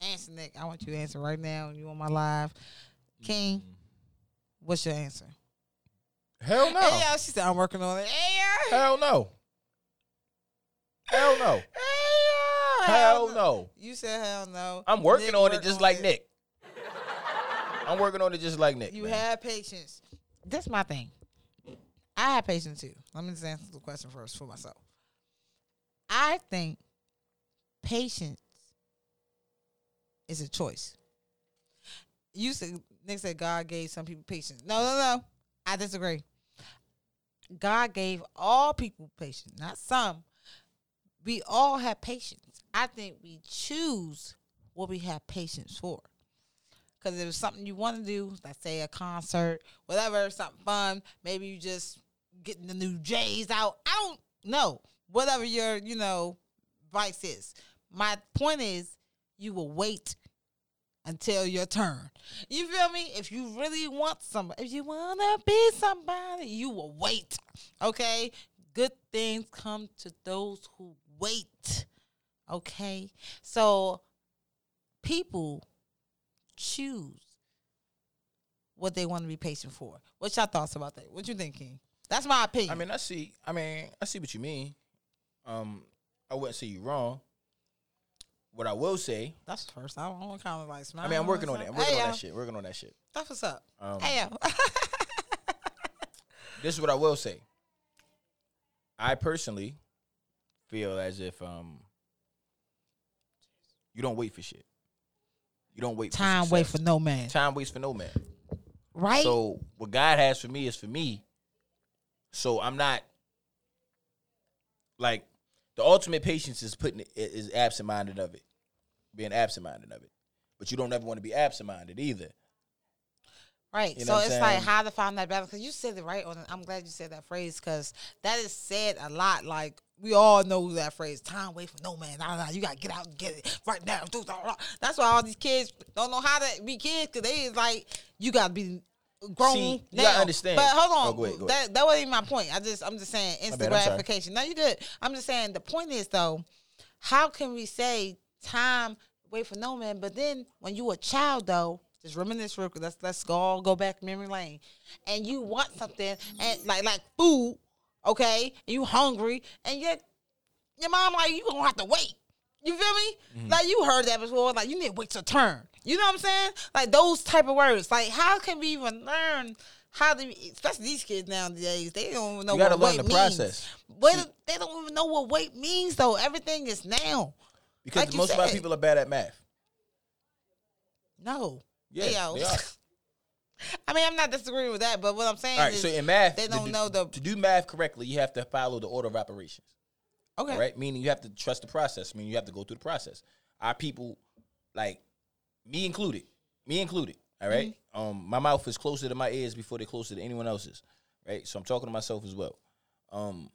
Answer 0.00 0.32
Nick. 0.32 0.52
I 0.58 0.64
want 0.64 0.82
you 0.82 0.92
to 0.92 0.98
answer 0.98 1.20
right 1.20 1.38
now. 1.38 1.70
You 1.70 1.88
on 1.88 1.98
my 1.98 2.08
live, 2.08 2.52
King. 3.22 3.58
Mm-hmm. 3.58 3.70
What's 4.60 4.84
your 4.84 4.94
answer? 4.94 5.26
Hell 6.40 6.72
no. 6.72 6.80
Hey, 6.80 7.00
yo, 7.10 7.16
she 7.16 7.30
said 7.30 7.46
I'm 7.46 7.56
working 7.56 7.82
on 7.82 7.98
it. 7.98 8.06
Hey, 8.06 8.38
yo. 8.70 8.76
Hell 8.76 8.98
no. 8.98 9.28
Hell 11.06 11.38
no. 11.38 11.54
Hey, 11.54 12.86
yo. 12.86 12.92
Hell 12.92 13.34
no. 13.34 13.70
You 13.76 13.94
said 13.94 14.24
hell 14.24 14.46
no. 14.46 14.82
I'm 14.86 15.02
working 15.02 15.26
Nick 15.26 15.36
on 15.36 15.52
it 15.52 15.62
just 15.62 15.80
like 15.80 15.98
it. 15.98 16.02
Nick. 16.02 16.26
I'm 17.86 17.98
working 17.98 18.20
on 18.20 18.32
it 18.32 18.40
just 18.40 18.58
like 18.58 18.76
Nick. 18.76 18.94
You 18.94 19.04
man. 19.04 19.12
have 19.12 19.40
patience. 19.40 20.00
That's 20.46 20.68
my 20.68 20.82
thing. 20.82 21.10
I 22.16 22.36
have 22.36 22.46
patience 22.46 22.80
too. 22.80 22.94
Let 23.14 23.24
me 23.24 23.30
just 23.30 23.44
answer 23.44 23.64
the 23.72 23.80
question 23.80 24.10
first 24.10 24.36
for 24.36 24.46
myself. 24.46 24.76
I 26.08 26.38
think 26.50 26.78
patience 27.82 28.40
is 30.28 30.40
a 30.40 30.48
choice. 30.48 30.96
You 32.32 32.52
said 32.52 32.80
Nick 33.06 33.18
said 33.18 33.36
God 33.36 33.66
gave 33.66 33.90
some 33.90 34.04
people 34.04 34.24
patience. 34.26 34.62
No, 34.64 34.78
no, 34.78 35.16
no. 35.16 35.24
I 35.66 35.76
disagree. 35.76 36.22
God 37.58 37.92
gave 37.92 38.22
all 38.34 38.72
people 38.74 39.10
patience, 39.18 39.54
not 39.58 39.78
some. 39.78 40.24
We 41.24 41.42
all 41.46 41.78
have 41.78 42.00
patience. 42.00 42.60
I 42.72 42.86
think 42.86 43.16
we 43.22 43.40
choose 43.48 44.34
what 44.74 44.88
we 44.88 44.98
have 45.00 45.26
patience 45.26 45.78
for. 45.78 46.00
Because 47.04 47.20
if 47.20 47.28
it's 47.28 47.36
something 47.36 47.66
you 47.66 47.74
want 47.74 47.98
to 47.98 48.02
do, 48.02 48.32
let's 48.44 48.62
say 48.62 48.80
a 48.80 48.88
concert, 48.88 49.60
whatever, 49.84 50.30
something 50.30 50.64
fun, 50.64 51.02
maybe 51.22 51.46
you 51.46 51.58
just 51.58 51.98
getting 52.42 52.66
the 52.66 52.72
new 52.74 52.96
J's 52.98 53.50
out. 53.50 53.76
I 53.86 53.92
don't 54.08 54.20
know. 54.50 54.80
whatever 55.10 55.44
your 55.44 55.76
you 55.76 55.96
know 55.96 56.38
vice 56.92 57.22
is. 57.24 57.54
My 57.92 58.16
point 58.34 58.62
is, 58.62 58.96
you 59.36 59.52
will 59.52 59.70
wait 59.70 60.16
until 61.04 61.44
your 61.46 61.66
turn. 61.66 62.10
You 62.48 62.66
feel 62.68 62.88
me? 62.88 63.12
If 63.14 63.30
you 63.30 63.60
really 63.60 63.86
want 63.86 64.22
somebody, 64.22 64.64
if 64.64 64.72
you 64.72 64.82
wanna 64.84 65.36
be 65.46 65.70
somebody, 65.74 66.46
you 66.46 66.70
will 66.70 66.94
wait. 66.98 67.36
Okay? 67.82 68.30
Good 68.72 68.92
things 69.12 69.46
come 69.52 69.88
to 69.98 70.12
those 70.24 70.68
who 70.78 70.96
wait. 71.20 71.86
Okay? 72.50 73.10
So 73.42 74.00
people 75.02 75.68
choose 76.56 77.20
what 78.76 78.94
they 78.94 79.06
want 79.06 79.22
to 79.22 79.28
be 79.28 79.36
patient 79.36 79.72
for. 79.72 80.00
What's 80.18 80.36
your 80.36 80.46
thoughts 80.46 80.76
about 80.76 80.94
that? 80.96 81.10
What 81.12 81.26
you 81.28 81.34
think, 81.34 81.56
King? 81.56 81.78
That's 82.08 82.26
my 82.26 82.44
opinion. 82.44 82.70
I 82.70 82.74
mean, 82.74 82.90
I 82.90 82.96
see. 82.96 83.32
I 83.44 83.52
mean, 83.52 83.86
I 84.00 84.04
see 84.04 84.18
what 84.18 84.32
you 84.34 84.40
mean. 84.40 84.74
Um, 85.46 85.82
I 86.30 86.34
wouldn't 86.34 86.54
say 86.56 86.66
you 86.66 86.80
wrong. 86.80 87.20
What 88.52 88.66
I 88.68 88.72
will 88.72 88.96
say, 88.96 89.34
that's 89.46 89.64
the 89.64 89.72
first. 89.72 89.98
I 89.98 90.08
don't 90.08 90.42
kind 90.42 90.62
of 90.62 90.68
like 90.68 90.84
smile. 90.84 91.06
I 91.06 91.08
mean, 91.08 91.18
I'm 91.18 91.26
working 91.26 91.48
on 91.48 91.60
it. 91.60 91.68
I'm 91.68 91.74
working 91.74 91.94
Hey, 91.94 92.00
on 92.00 92.06
yo. 92.06 92.12
that 92.12 92.16
shit. 92.16 92.34
Working 92.34 92.54
on 92.56 92.62
that 92.62 92.76
shit. 92.76 92.94
That's 93.12 93.28
what's 93.28 93.42
up. 93.42 93.64
Um, 93.80 93.98
hey, 94.00 94.24
this 96.62 96.74
is 96.74 96.80
what 96.80 96.90
I 96.90 96.94
will 96.94 97.16
say. 97.16 97.40
I 98.98 99.16
personally 99.16 99.74
feel 100.68 100.98
as 100.98 101.18
if 101.20 101.42
um 101.42 101.80
you 103.92 104.02
don't 104.02 104.16
wait 104.16 104.32
for 104.34 104.42
shit. 104.42 104.64
You 105.74 105.80
don't 105.80 105.96
wait. 105.96 106.12
Time 106.12 106.48
waits 106.50 106.70
for 106.70 106.78
no 106.78 106.98
man. 106.98 107.28
Time 107.28 107.54
waits 107.54 107.70
for 107.70 107.80
no 107.80 107.92
man. 107.92 108.10
Right? 108.94 109.22
So 109.22 109.60
what 109.76 109.90
God 109.90 110.18
has 110.18 110.40
for 110.40 110.48
me 110.48 110.66
is 110.66 110.76
for 110.76 110.86
me. 110.86 111.22
So 112.32 112.60
I'm 112.60 112.76
not 112.76 113.02
like 114.98 115.24
the 115.76 115.84
ultimate 115.84 116.22
patience 116.22 116.62
is 116.62 116.74
putting 116.74 117.00
it 117.00 117.10
is 117.16 117.50
absent 117.52 117.86
minded 117.86 118.18
of 118.18 118.34
it, 118.34 118.42
being 119.14 119.32
absent 119.32 119.64
minded 119.64 119.92
of 119.92 120.02
it. 120.02 120.10
But 120.58 120.70
you 120.70 120.76
don't 120.76 120.92
ever 120.92 121.04
want 121.04 121.18
to 121.18 121.22
be 121.22 121.34
absent 121.34 121.66
minded 121.66 121.98
either. 121.98 122.30
Right. 123.74 123.98
You 123.98 124.04
know 124.04 124.20
so 124.20 124.24
it's 124.24 124.40
like 124.40 124.62
how 124.62 124.82
to 124.82 124.92
find 124.92 125.18
that 125.18 125.28
balance. 125.28 125.50
Because 125.50 125.64
you 125.64 125.72
said 125.72 125.98
it 125.98 126.04
right 126.04 126.24
on. 126.24 126.38
I'm 126.48 126.62
glad 126.62 126.84
you 126.84 126.90
said 126.90 127.10
that 127.10 127.24
phrase 127.26 127.58
because 127.58 127.92
that 128.22 128.38
is 128.38 128.52
said 128.52 128.96
a 129.00 129.10
lot. 129.10 129.44
Like 129.44 129.80
we 130.00 130.14
all 130.14 130.44
know 130.44 130.72
that 130.74 130.94
phrase. 130.94 131.20
Time 131.20 131.54
wait 131.54 131.70
for 131.70 131.82
no 131.82 131.96
man. 131.96 132.18
Nah, 132.20 132.36
nah, 132.36 132.50
you 132.50 132.62
gotta 132.62 132.76
get 132.76 132.92
out 132.92 133.08
and 133.08 133.18
get 133.18 133.36
it 133.36 133.58
right 133.66 133.84
now. 133.84 134.04
That's 134.80 134.96
why 134.96 135.06
all 135.06 135.24
these 135.24 135.34
kids 135.34 135.72
don't 135.96 136.12
know 136.12 136.20
how 136.20 136.38
to 136.38 136.62
be 136.62 136.76
kids 136.76 137.08
because 137.08 137.28
they 137.28 137.46
is 137.46 137.56
like 137.56 137.86
you 138.20 138.30
gotta 138.30 138.52
be 138.52 138.80
grown 139.34 139.54
See, 139.54 139.82
now. 139.90 140.02
gotta 140.04 140.20
understand. 140.20 140.56
But 140.56 140.66
hold 140.68 140.92
on. 140.92 141.08
Oh, 141.08 141.16
go 141.16 141.24
ahead, 141.24 141.38
go 141.40 141.46
that 141.46 141.74
that 141.74 141.84
wasn't 141.84 142.02
even 142.02 142.10
my 142.12 142.20
point. 142.20 142.54
I 142.54 142.60
just 142.60 142.84
I'm 142.84 142.96
just 142.98 143.10
saying 143.10 143.38
instant 143.42 143.70
gratification. 143.70 144.34
No, 144.34 144.42
you 144.42 144.54
good. 144.54 144.76
I'm 145.02 145.14
just 145.14 145.26
saying 145.26 145.52
the 145.52 145.58
point 145.58 145.90
is 145.90 146.06
though, 146.06 146.44
how 147.00 147.28
can 147.28 147.54
we 147.54 147.66
say 147.66 148.18
time 148.40 148.96
wait 149.32 149.48
for 149.48 149.58
no 149.58 149.76
man? 149.76 149.98
But 149.98 150.14
then 150.14 150.46
when 150.60 150.76
you 150.76 150.92
a 150.92 150.96
child 150.96 151.48
though, 151.48 151.80
just 152.04 152.16
reminisce 152.16 152.56
real 152.58 152.68
quick. 152.68 152.82
Let's 152.82 152.96
let's 153.02 153.24
go 153.24 153.34
all 153.34 153.62
go 153.62 153.74
back 153.74 154.02
memory 154.02 154.26
lane, 154.26 154.60
and 155.06 155.26
you 155.26 155.40
want 155.40 155.76
something 155.78 156.16
and 156.38 156.66
like 156.66 156.84
like 156.84 157.00
food, 157.18 157.58
okay? 158.06 158.52
And 158.68 158.74
you 158.74 158.84
hungry, 158.84 159.42
and 159.64 159.80
yet 159.80 160.02
your 160.78 160.90
mom 160.90 161.14
like 161.14 161.30
you 161.32 161.44
gonna 161.48 161.62
have 161.62 161.76
to 161.76 161.84
wait. 161.86 162.14
You 162.62 162.76
feel 162.76 162.94
me? 162.94 163.16
Mm-hmm. 163.38 163.48
Like 163.50 163.66
you 163.66 163.84
heard 163.84 164.04
that 164.06 164.20
before. 164.20 164.52
Like 164.52 164.68
you 164.68 164.78
need 164.78 164.88
to 164.88 164.92
wait 164.92 165.14
your 165.14 165.22
turn. 165.22 165.62
You 165.82 165.96
know 165.96 166.04
what 166.04 166.14
I'm 166.14 166.18
saying? 166.18 166.50
Like 166.74 166.92
those 166.92 167.22
type 167.22 167.48
of 167.48 167.56
words. 167.56 167.90
Like 167.90 168.08
how 168.08 168.38
can 168.38 168.58
we 168.58 168.68
even 168.68 169.04
learn 169.04 169.56
how 169.90 170.14
to? 170.14 170.50
Especially 170.52 170.84
these 170.84 171.04
kids 171.04 171.28
nowadays, 171.28 171.92
they 171.92 172.12
don't 172.12 172.34
even 172.34 172.46
know 172.46 172.54
You 172.54 172.58
gotta 172.58 172.76
what 172.76 172.96
learn 172.96 172.96
wait 172.96 173.02
the 173.02 173.08
means. 173.08 173.36
process. 173.36 173.74
Wait, 173.88 174.26
they 174.46 174.56
don't 174.58 174.82
even 174.82 174.94
know 174.94 175.06
what 175.06 175.28
wait 175.30 175.56
means 175.56 175.96
though. 175.96 176.16
Everything 176.16 176.66
is 176.66 176.84
now. 176.84 177.32
Because 177.84 178.06
Like 178.06 178.14
most 178.14 178.32
of 178.32 178.38
our 178.40 178.48
people 178.48 178.72
are 178.72 178.78
bad 178.78 178.98
at 178.98 179.08
math. 179.08 179.38
No. 181.22 181.62
Yeah, 181.94 182.04
They 182.06 182.16
are. 182.16 182.34
they 182.38 182.42
are. 182.44 182.56
I 183.88 183.94
mean, 183.94 184.04
I'm 184.06 184.16
not 184.16 184.30
disagreeing 184.30 184.72
with 184.72 184.80
that, 184.82 185.00
but 185.00 185.14
what 185.16 185.26
I'm 185.26 185.36
saying 185.36 185.58
All 185.58 185.64
right, 185.66 185.72
is 185.74 185.80
so 185.80 185.88
in 185.88 186.04
math, 186.04 186.36
they 186.36 186.48
don't 186.48 186.66
do- 186.66 186.72
know 186.72 186.88
the 186.88 187.06
to 187.06 187.20
do 187.20 187.36
math 187.36 187.66
correctly, 187.66 188.06
you 188.06 188.18
have 188.18 188.32
to 188.34 188.44
follow 188.44 188.78
the 188.80 188.88
order 188.88 189.08
of 189.08 189.16
operations. 189.16 189.66
okay. 190.38 190.58
right? 190.58 190.76
meaning 190.76 191.00
you 191.02 191.08
have 191.08 191.20
to 191.22 191.30
trust 191.30 191.62
the 191.62 191.68
process. 191.68 192.14
Meaning 192.14 192.30
you 192.30 192.36
have 192.36 192.44
to 192.46 192.52
go 192.52 192.64
through 192.64 192.76
the 192.76 192.80
process. 192.82 193.22
Our 193.60 193.72
people, 193.74 194.18
like 194.74 195.00
me 195.64 195.86
included, 195.86 196.24
me 196.66 196.80
included. 196.80 197.16
All 197.40 197.48
right? 197.48 197.74
Mm-hmm. 197.94 198.00
um, 198.00 198.24
my 198.28 198.38
mouth 198.40 198.66
is 198.68 198.76
closer 198.76 199.08
to 199.08 199.14
my 199.14 199.30
ears 199.30 199.54
before 199.54 199.78
they're 199.78 199.86
closer 199.86 200.14
to 200.16 200.20
anyone 200.20 200.46
else's. 200.48 200.82
Right, 201.26 201.46
so 201.46 201.58
I'm 201.58 201.64
talking 201.64 201.86
to 201.86 201.92
myself 201.92 202.24
as 202.24 202.34
well. 202.34 202.58
Um, 203.12 203.48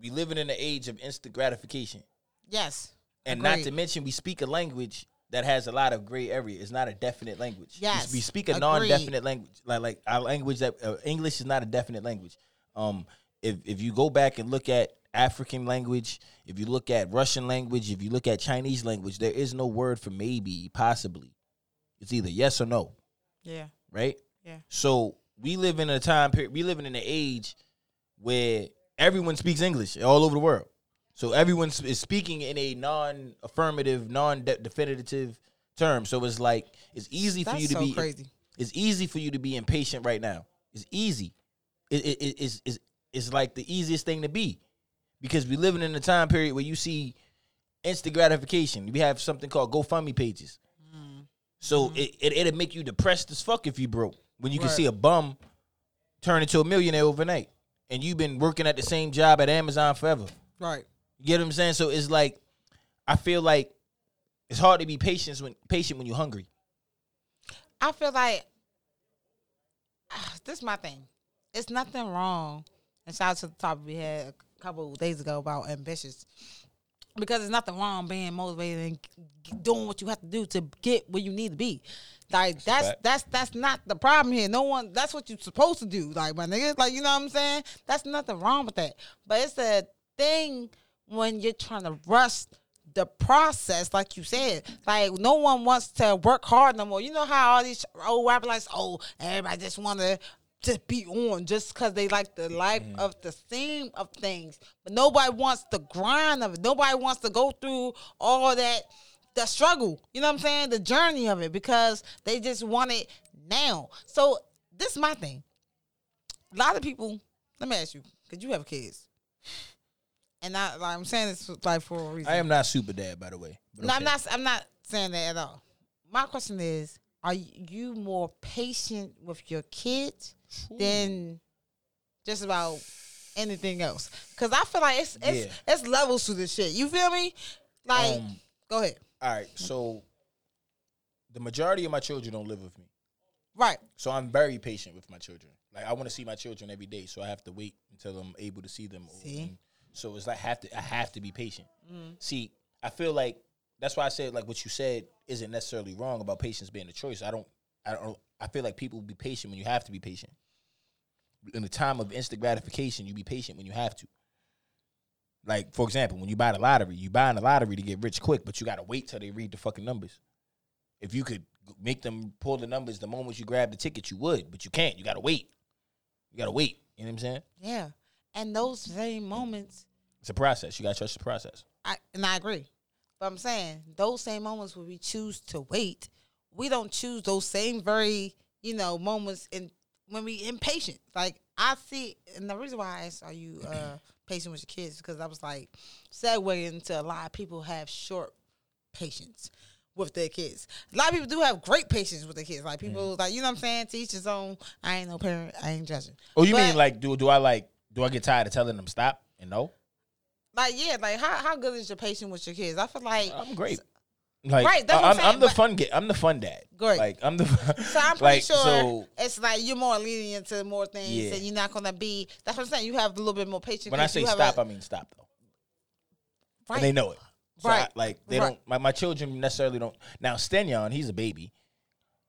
we 0.00 0.10
living 0.10 0.38
in 0.38 0.48
an 0.50 0.56
age 0.58 0.88
of 0.88 1.00
instant 1.00 1.34
gratification, 1.34 2.02
Yes. 2.48 2.92
and 3.24 3.40
not 3.40 3.60
to 3.60 3.70
mention 3.70 4.04
we 4.04 4.10
speak 4.10 4.42
a 4.42 4.46
language 4.46 5.06
that 5.32 5.44
has 5.44 5.66
a 5.66 5.72
lot 5.72 5.92
of 5.92 6.04
gray 6.06 6.30
area. 6.30 6.60
It's 6.60 6.70
not 6.70 6.88
a 6.88 6.94
definite 6.94 7.38
language. 7.38 7.78
We- 7.80 7.86
Yes, 7.86 8.12
we 8.12 8.20
speak 8.20 8.48
a 8.48 8.52
agreed. 8.52 8.60
non-definite 8.60 9.24
language. 9.24 9.60
Like 9.64 9.80
like 9.80 9.98
our 10.06 10.20
language 10.20 10.60
that 10.60 10.74
uh, 10.82 10.96
English 11.04 11.40
is 11.40 11.46
not 11.46 11.62
a 11.62 11.66
definite 11.66 12.04
language. 12.04 12.36
Um, 12.76 13.06
if 13.42 13.56
if 13.64 13.80
you 13.80 13.92
go 13.92 14.08
back 14.10 14.38
and 14.38 14.50
look 14.50 14.68
at 14.68 14.90
African 15.14 15.66
language, 15.66 16.20
if 16.46 16.58
you 16.58 16.66
look 16.66 16.88
at 16.90 17.12
Russian 17.12 17.46
language, 17.46 17.90
if 17.90 18.00
you 18.02 18.08
look 18.10 18.26
at 18.26 18.40
Chinese 18.40 18.84
language, 18.84 19.18
there 19.18 19.32
is 19.32 19.52
no 19.52 19.66
word 19.66 20.00
for 20.00 20.10
maybe, 20.10 20.70
possibly. 20.72 21.34
It's 22.00 22.12
either 22.12 22.30
yes 22.30 22.60
or 22.60 22.66
no, 22.66 22.92
Yeah. 23.42 23.66
right? 23.90 24.16
Yeah. 24.44 24.58
So 24.68 25.16
we 25.38 25.56
live 25.56 25.80
in 25.80 25.90
a 25.90 26.00
time 26.00 26.30
period. 26.30 26.52
We 26.52 26.62
live 26.62 26.78
in 26.78 26.86
an 26.86 26.96
age 26.96 27.56
where 28.18 28.68
everyone 28.98 29.36
speaks 29.36 29.60
English 29.60 29.96
all 30.00 30.24
over 30.24 30.34
the 30.34 30.40
world. 30.40 30.68
So 31.14 31.32
everyone 31.32 31.68
is 31.68 32.00
speaking 32.00 32.40
in 32.40 32.56
a 32.58 32.74
non-affirmative, 32.74 34.10
non-definitive 34.10 35.38
term. 35.76 36.04
So 36.04 36.24
it's 36.24 36.40
like 36.40 36.66
it's 36.94 37.08
easy 37.10 37.44
for 37.44 37.50
That's 37.50 37.62
you 37.62 37.68
to 37.68 37.74
so 37.74 37.80
be 37.80 37.92
crazy. 37.92 38.26
It's 38.58 38.72
easy 38.74 39.06
for 39.06 39.18
you 39.18 39.30
to 39.32 39.38
be 39.38 39.56
impatient 39.56 40.06
right 40.06 40.20
now. 40.20 40.46
It's 40.72 40.86
easy. 40.90 41.34
It, 41.90 42.04
it, 42.04 42.22
it- 42.22 42.40
it's, 42.40 42.62
it's, 42.64 42.78
it's 43.12 43.32
like 43.32 43.54
the 43.54 43.74
easiest 43.74 44.06
thing 44.06 44.22
to 44.22 44.28
be 44.28 44.58
because 45.20 45.46
we're 45.46 45.58
living 45.58 45.82
in 45.82 45.94
a 45.94 46.00
time 46.00 46.28
period 46.28 46.54
where 46.54 46.64
you 46.64 46.74
see 46.74 47.14
instant 47.84 48.14
gratification. 48.14 48.90
We 48.90 49.00
have 49.00 49.20
something 49.20 49.50
called 49.50 49.70
GoFundMe 49.70 50.16
pages. 50.16 50.58
Mm. 50.94 51.26
So 51.60 51.88
mm-hmm. 51.88 51.96
it, 51.96 52.16
it 52.20 52.32
it'll 52.32 52.56
make 52.56 52.74
you 52.74 52.82
depressed 52.82 53.30
as 53.30 53.42
fuck 53.42 53.66
if 53.66 53.78
you 53.78 53.86
broke 53.86 54.16
when 54.38 54.50
you 54.52 54.58
can 54.58 54.68
see 54.70 54.86
a 54.86 54.92
bum 54.92 55.36
turn 56.22 56.42
into 56.42 56.60
a 56.60 56.64
millionaire 56.64 57.04
overnight, 57.04 57.48
and 57.90 58.02
you've 58.02 58.16
been 58.16 58.38
working 58.38 58.66
at 58.66 58.76
the 58.76 58.82
same 58.82 59.10
job 59.10 59.40
at 59.40 59.48
Amazon 59.48 59.94
forever. 59.94 60.26
Right. 60.58 60.84
You 61.22 61.28
get 61.28 61.38
what 61.38 61.44
I'm 61.44 61.52
saying? 61.52 61.74
So 61.74 61.90
it's 61.90 62.10
like 62.10 62.36
I 63.06 63.14
feel 63.14 63.42
like 63.42 63.70
it's 64.50 64.58
hard 64.58 64.80
to 64.80 64.86
be 64.86 64.98
patient 64.98 65.40
when 65.40 65.54
patient 65.68 65.98
when 65.98 66.06
you're 66.08 66.16
hungry. 66.16 66.48
I 67.80 67.92
feel 67.92 68.10
like 68.10 68.44
this 70.44 70.58
is 70.58 70.64
my 70.64 70.74
thing. 70.74 71.06
It's 71.54 71.70
nothing 71.70 72.08
wrong. 72.08 72.64
And 73.06 73.14
shout 73.14 73.30
out 73.30 73.36
to 73.38 73.46
the 73.46 73.54
topic 73.54 73.86
we 73.86 73.94
had 73.94 74.28
a 74.28 74.34
couple 74.60 74.90
of 74.92 74.98
days 74.98 75.20
ago 75.20 75.38
about 75.38 75.70
ambitious. 75.70 76.26
Because 77.16 77.38
there's 77.38 77.50
nothing 77.50 77.78
wrong 77.78 78.08
being 78.08 78.34
motivated 78.34 78.98
and 79.52 79.62
doing 79.62 79.86
what 79.86 80.00
you 80.00 80.08
have 80.08 80.20
to 80.20 80.26
do 80.26 80.44
to 80.46 80.64
get 80.80 81.08
where 81.08 81.22
you 81.22 81.30
need 81.30 81.50
to 81.50 81.56
be. 81.56 81.82
Like 82.32 82.64
that's 82.64 82.88
fact. 82.88 83.02
that's 83.04 83.22
that's 83.24 83.54
not 83.54 83.80
the 83.86 83.94
problem 83.94 84.32
here. 84.32 84.48
No 84.48 84.62
one 84.62 84.92
that's 84.92 85.14
what 85.14 85.30
you're 85.30 85.38
supposed 85.38 85.78
to 85.80 85.86
do. 85.86 86.10
Like 86.10 86.34
my 86.34 86.46
niggas, 86.46 86.78
like 86.78 86.92
you 86.92 87.00
know 87.00 87.10
what 87.10 87.22
I'm 87.22 87.28
saying? 87.28 87.62
That's 87.86 88.06
nothing 88.06 88.40
wrong 88.40 88.66
with 88.66 88.74
that. 88.74 88.94
But 89.24 89.40
it's 89.40 89.56
a 89.58 89.86
thing 90.18 90.70
when 91.12 91.40
you're 91.40 91.52
trying 91.52 91.84
to 91.84 91.98
rush 92.06 92.46
the 92.94 93.06
process, 93.06 93.92
like 93.92 94.16
you 94.16 94.24
said. 94.24 94.64
Like 94.86 95.12
no 95.12 95.34
one 95.34 95.64
wants 95.64 95.88
to 95.92 96.16
work 96.16 96.44
hard 96.44 96.76
no 96.76 96.84
more. 96.84 97.00
You 97.00 97.12
know 97.12 97.24
how 97.24 97.52
all 97.52 97.64
these 97.64 97.84
old 98.06 98.26
rappers 98.26 98.48
like, 98.48 98.62
oh, 98.74 98.98
everybody 99.20 99.58
just 99.58 99.78
wanna 99.78 100.18
just 100.62 100.86
be 100.86 101.06
on 101.06 101.44
just 101.44 101.74
because 101.74 101.92
they 101.94 102.08
like 102.08 102.34
the 102.36 102.48
life 102.48 102.82
mm-hmm. 102.82 102.98
of 102.98 103.20
the 103.22 103.32
theme 103.32 103.90
of 103.94 104.10
things. 104.12 104.58
But 104.84 104.92
nobody 104.92 105.30
wants 105.30 105.64
the 105.70 105.80
grind 105.80 106.42
of 106.42 106.54
it. 106.54 106.60
Nobody 106.60 106.94
wants 106.96 107.20
to 107.22 107.30
go 107.30 107.50
through 107.50 107.94
all 108.20 108.54
that 108.54 108.82
the 109.34 109.46
struggle. 109.46 110.00
You 110.12 110.20
know 110.20 110.28
what 110.28 110.34
I'm 110.34 110.38
saying? 110.38 110.70
The 110.70 110.78
journey 110.78 111.28
of 111.28 111.40
it 111.42 111.52
because 111.52 112.02
they 112.24 112.38
just 112.40 112.62
want 112.62 112.92
it 112.92 113.08
now. 113.48 113.88
So 114.06 114.38
this 114.76 114.92
is 114.92 114.98
my 114.98 115.14
thing. 115.14 115.42
A 116.54 116.58
lot 116.58 116.76
of 116.76 116.82
people, 116.82 117.20
let 117.58 117.68
me 117.68 117.76
ask 117.76 117.94
you, 117.94 118.02
because 118.28 118.44
you 118.44 118.52
have 118.52 118.66
kids. 118.66 119.08
And 120.42 120.56
I 120.56 120.76
like 120.76 120.96
I'm 120.96 121.04
saying 121.04 121.28
this 121.28 121.50
like 121.64 121.82
for 121.82 121.98
a 122.00 122.14
reason. 122.14 122.32
I 122.32 122.36
am 122.36 122.48
not 122.48 122.66
super 122.66 122.92
dad, 122.92 123.20
by 123.20 123.30
the 123.30 123.38
way. 123.38 123.58
No, 123.76 123.92
I'm 123.94 124.02
not. 124.04 124.26
I'm 124.30 124.42
not 124.42 124.64
saying 124.82 125.12
that 125.12 125.30
at 125.30 125.36
all. 125.36 125.62
My 126.12 126.24
question 126.24 126.58
is: 126.60 126.98
Are 127.22 127.32
you 127.34 127.94
more 127.94 128.30
patient 128.40 129.12
with 129.22 129.48
your 129.50 129.62
kids 129.70 130.34
than 130.70 131.40
just 132.26 132.44
about 132.44 132.78
anything 133.36 133.82
else? 133.82 134.10
Because 134.30 134.52
I 134.52 134.64
feel 134.64 134.80
like 134.80 134.98
it's 135.00 135.16
it's 135.22 135.46
Yeah. 135.46 135.74
it's 135.74 135.86
levels 135.86 136.24
to 136.26 136.34
this 136.34 136.52
shit. 136.52 136.72
You 136.72 136.88
feel 136.88 137.10
me? 137.10 137.34
Like, 137.86 138.18
Um, 138.18 138.36
go 138.68 138.80
ahead. 138.82 138.98
All 139.20 139.30
right, 139.32 139.48
so 139.54 140.02
the 141.32 141.40
majority 141.40 141.84
of 141.84 141.92
my 141.92 142.00
children 142.00 142.32
don't 142.32 142.48
live 142.48 142.60
with 142.60 142.76
me. 142.78 142.84
Right. 143.54 143.78
So 143.96 144.10
I'm 144.10 144.30
very 144.30 144.58
patient 144.58 144.96
with 144.96 145.08
my 145.08 145.18
children. 145.18 145.52
Like 145.74 145.86
I 145.86 145.92
want 145.92 146.04
to 146.04 146.10
see 146.10 146.24
my 146.24 146.34
children 146.34 146.70
every 146.70 146.86
day, 146.86 147.06
so 147.06 147.22
I 147.22 147.28
have 147.28 147.42
to 147.44 147.52
wait 147.52 147.74
until 147.92 148.18
I'm 148.18 148.34
able 148.38 148.62
to 148.62 148.68
see 148.68 148.88
them. 148.88 149.06
See? 149.22 149.56
So 149.92 150.16
it's 150.16 150.26
like 150.26 150.38
have 150.38 150.60
to 150.60 150.76
I 150.76 150.80
have 150.80 151.12
to 151.12 151.20
be 151.20 151.32
patient. 151.32 151.68
Mm-hmm. 151.92 152.14
See, 152.18 152.52
I 152.82 152.90
feel 152.90 153.12
like 153.12 153.36
that's 153.80 153.96
why 153.96 154.06
I 154.06 154.08
said 154.08 154.34
like 154.34 154.46
what 154.46 154.64
you 154.64 154.70
said 154.70 155.04
isn't 155.28 155.50
necessarily 155.50 155.94
wrong 155.94 156.20
about 156.20 156.38
patience 156.38 156.70
being 156.70 156.88
a 156.88 156.92
choice. 156.92 157.22
I 157.22 157.30
don't 157.30 157.46
I 157.86 157.92
don't 157.92 158.18
I 158.40 158.48
feel 158.48 158.64
like 158.64 158.76
people 158.76 158.98
will 158.98 159.06
be 159.06 159.14
patient 159.14 159.50
when 159.50 159.58
you 159.58 159.64
have 159.64 159.84
to 159.84 159.92
be 159.92 160.00
patient. 160.00 160.32
In 161.54 161.62
the 161.62 161.68
time 161.68 162.00
of 162.00 162.12
instant 162.12 162.40
gratification, 162.40 163.06
you 163.06 163.14
be 163.14 163.24
patient 163.24 163.56
when 163.56 163.66
you 163.66 163.72
have 163.72 163.96
to. 163.96 164.06
Like, 165.44 165.72
for 165.74 165.84
example, 165.84 166.18
when 166.18 166.28
you 166.28 166.36
buy 166.36 166.52
the 166.52 166.60
lottery, 166.60 166.94
you 166.94 167.10
buying 167.10 167.34
the 167.34 167.42
lottery 167.42 167.74
to 167.74 167.82
get 167.82 168.00
rich 168.00 168.20
quick, 168.20 168.44
but 168.44 168.60
you 168.60 168.64
gotta 168.64 168.84
wait 168.84 169.08
till 169.08 169.18
they 169.18 169.32
read 169.32 169.50
the 169.50 169.56
fucking 169.56 169.84
numbers. 169.84 170.20
If 171.00 171.14
you 171.14 171.24
could 171.24 171.42
make 171.80 172.02
them 172.02 172.32
pull 172.40 172.58
the 172.58 172.66
numbers 172.66 172.98
the 172.98 173.08
moment 173.08 173.38
you 173.38 173.44
grab 173.44 173.70
the 173.72 173.76
ticket, 173.76 174.10
you 174.10 174.16
would, 174.18 174.50
but 174.50 174.64
you 174.64 174.70
can't. 174.70 174.98
You 174.98 175.04
gotta 175.04 175.20
wait. 175.20 175.50
You 176.30 176.38
gotta 176.38 176.52
wait. 176.52 176.78
You 176.96 177.04
know 177.04 177.08
what 177.08 177.12
I'm 177.14 177.18
saying? 177.18 177.42
Yeah. 177.60 177.88
And 178.34 178.54
those 178.56 178.80
same 178.80 179.24
moments, 179.24 179.86
It's 180.20 180.30
a 180.30 180.34
process. 180.34 180.78
You 180.78 180.84
gotta 180.84 180.98
trust 180.98 181.18
the 181.18 181.24
process. 181.24 181.64
I 181.84 181.96
and 182.14 182.24
I 182.24 182.36
agree. 182.36 182.66
But 183.20 183.26
I'm 183.26 183.38
saying 183.38 183.82
those 183.96 184.20
same 184.20 184.42
moments 184.42 184.76
where 184.76 184.86
we 184.86 184.98
choose 184.98 185.40
to 185.48 185.60
wait, 185.62 186.08
we 186.54 186.68
don't 186.68 186.90
choose 186.90 187.22
those 187.22 187.44
same 187.44 187.80
very, 187.82 188.34
you 188.62 188.74
know, 188.74 188.98
moments 188.98 189.48
in 189.52 189.70
when 190.08 190.24
we 190.24 190.46
impatient. 190.46 190.98
Like 191.14 191.40
I 191.56 191.74
see 191.86 192.16
and 192.36 192.48
the 192.48 192.56
reason 192.56 192.78
why 192.78 193.00
I 193.00 193.06
asked 193.06 193.22
are 193.22 193.32
you 193.32 193.60
uh 193.68 193.96
patient 194.26 194.52
with 194.52 194.62
your 194.62 194.86
kids 194.86 194.96
because 194.98 195.20
I 195.20 195.26
was 195.26 195.42
like 195.42 195.68
segueing 196.12 196.72
into 196.72 196.98
a 196.98 197.02
lot 197.02 197.26
of 197.26 197.32
people 197.32 197.62
have 197.62 197.88
short 197.90 198.32
patience 198.94 199.50
with 199.94 200.14
their 200.14 200.28
kids. 200.28 200.66
A 200.92 200.96
lot 200.96 201.08
of 201.08 201.14
people 201.14 201.28
do 201.28 201.40
have 201.42 201.60
great 201.62 201.88
patience 201.88 202.24
with 202.24 202.36
their 202.36 202.44
kids. 202.44 202.64
Like 202.64 202.80
people 202.80 203.16
like 203.18 203.32
you 203.32 203.40
know 203.42 203.48
what 203.48 203.56
I'm 203.56 203.56
saying, 203.58 203.86
teach 203.86 204.12
his 204.12 204.26
own 204.26 204.56
I 204.82 204.96
ain't 204.96 205.10
no 205.10 205.18
parent, 205.18 205.54
I 205.62 205.70
ain't 205.72 205.86
judging. 205.88 206.14
Oh, 206.36 206.44
you 206.44 206.52
But- 206.54 206.66
mean 206.66 206.76
like 206.76 207.00
do 207.00 207.16
do 207.16 207.28
I 207.28 207.36
like 207.38 207.68
do 207.92 208.04
I 208.04 208.08
get 208.08 208.22
tired 208.22 208.46
of 208.46 208.52
telling 208.52 208.76
them 208.76 208.86
stop 208.86 209.22
and 209.38 209.50
no? 209.50 209.72
like 210.54 210.74
yeah, 210.76 210.96
like 211.00 211.18
how 211.18 211.36
how 211.36 211.56
good 211.56 211.74
is 211.74 211.88
your 211.88 211.96
patience 211.96 212.30
with 212.30 212.46
your 212.46 212.54
kids? 212.54 212.78
I 212.78 212.86
feel 212.86 213.02
like 213.02 213.32
I'm 213.34 213.54
great. 213.54 213.80
Like 214.44 214.66
Right, 214.66 214.86
that's 214.86 215.02
I'm, 215.02 215.20
I'm 215.24 215.34
I'm 215.34 215.40
the 215.40 215.48
fun 215.48 215.76
get. 215.76 215.94
I'm 215.94 216.08
the 216.08 216.14
fun 216.14 216.40
dad. 216.40 216.62
Great. 216.76 216.98
Like 216.98 217.18
I'm 217.22 217.36
the. 217.36 217.44
So 217.84 218.00
I'm 218.00 218.16
pretty 218.16 218.22
like, 218.22 218.42
sure 218.42 218.56
So 218.56 219.06
it's 219.16 219.40
like 219.40 219.60
you're 219.62 219.76
more 219.76 219.98
lenient 219.98 220.46
to 220.48 220.64
more 220.64 220.84
things, 220.86 221.10
Yeah. 221.10 221.34
and 221.34 221.42
you're 221.44 221.54
not 221.54 221.70
gonna 221.72 221.92
be. 221.92 222.28
That's 222.44 222.56
what 222.58 222.64
I'm 222.64 222.70
saying. 222.70 222.86
You 222.86 222.94
have 222.94 223.14
a 223.14 223.18
little 223.18 223.34
bit 223.34 223.46
more 223.46 223.60
patience. 223.60 223.90
when 223.92 224.00
I 224.00 224.06
say 224.08 224.24
stop, 224.24 224.58
a- 224.58 224.60
I 224.60 224.64
mean 224.64 224.80
stop 224.80 225.06
though. 225.16 225.28
right. 226.68 226.76
And 226.76 226.84
they 226.84 226.92
know 226.92 227.12
it. 227.12 227.18
So 227.58 227.68
Right. 227.68 227.82
I, 227.82 227.88
like 227.94 228.18
they 228.26 228.40
Right. 228.40 228.48
don't. 228.48 228.58
My, 228.66 228.78
my 228.78 228.92
children 228.92 229.38
necessarily 229.38 229.78
don't. 229.78 229.94
Now 230.20 230.34
Stenyon, 230.34 230.90
he's 230.92 231.08
a 231.08 231.12
baby. 231.12 231.52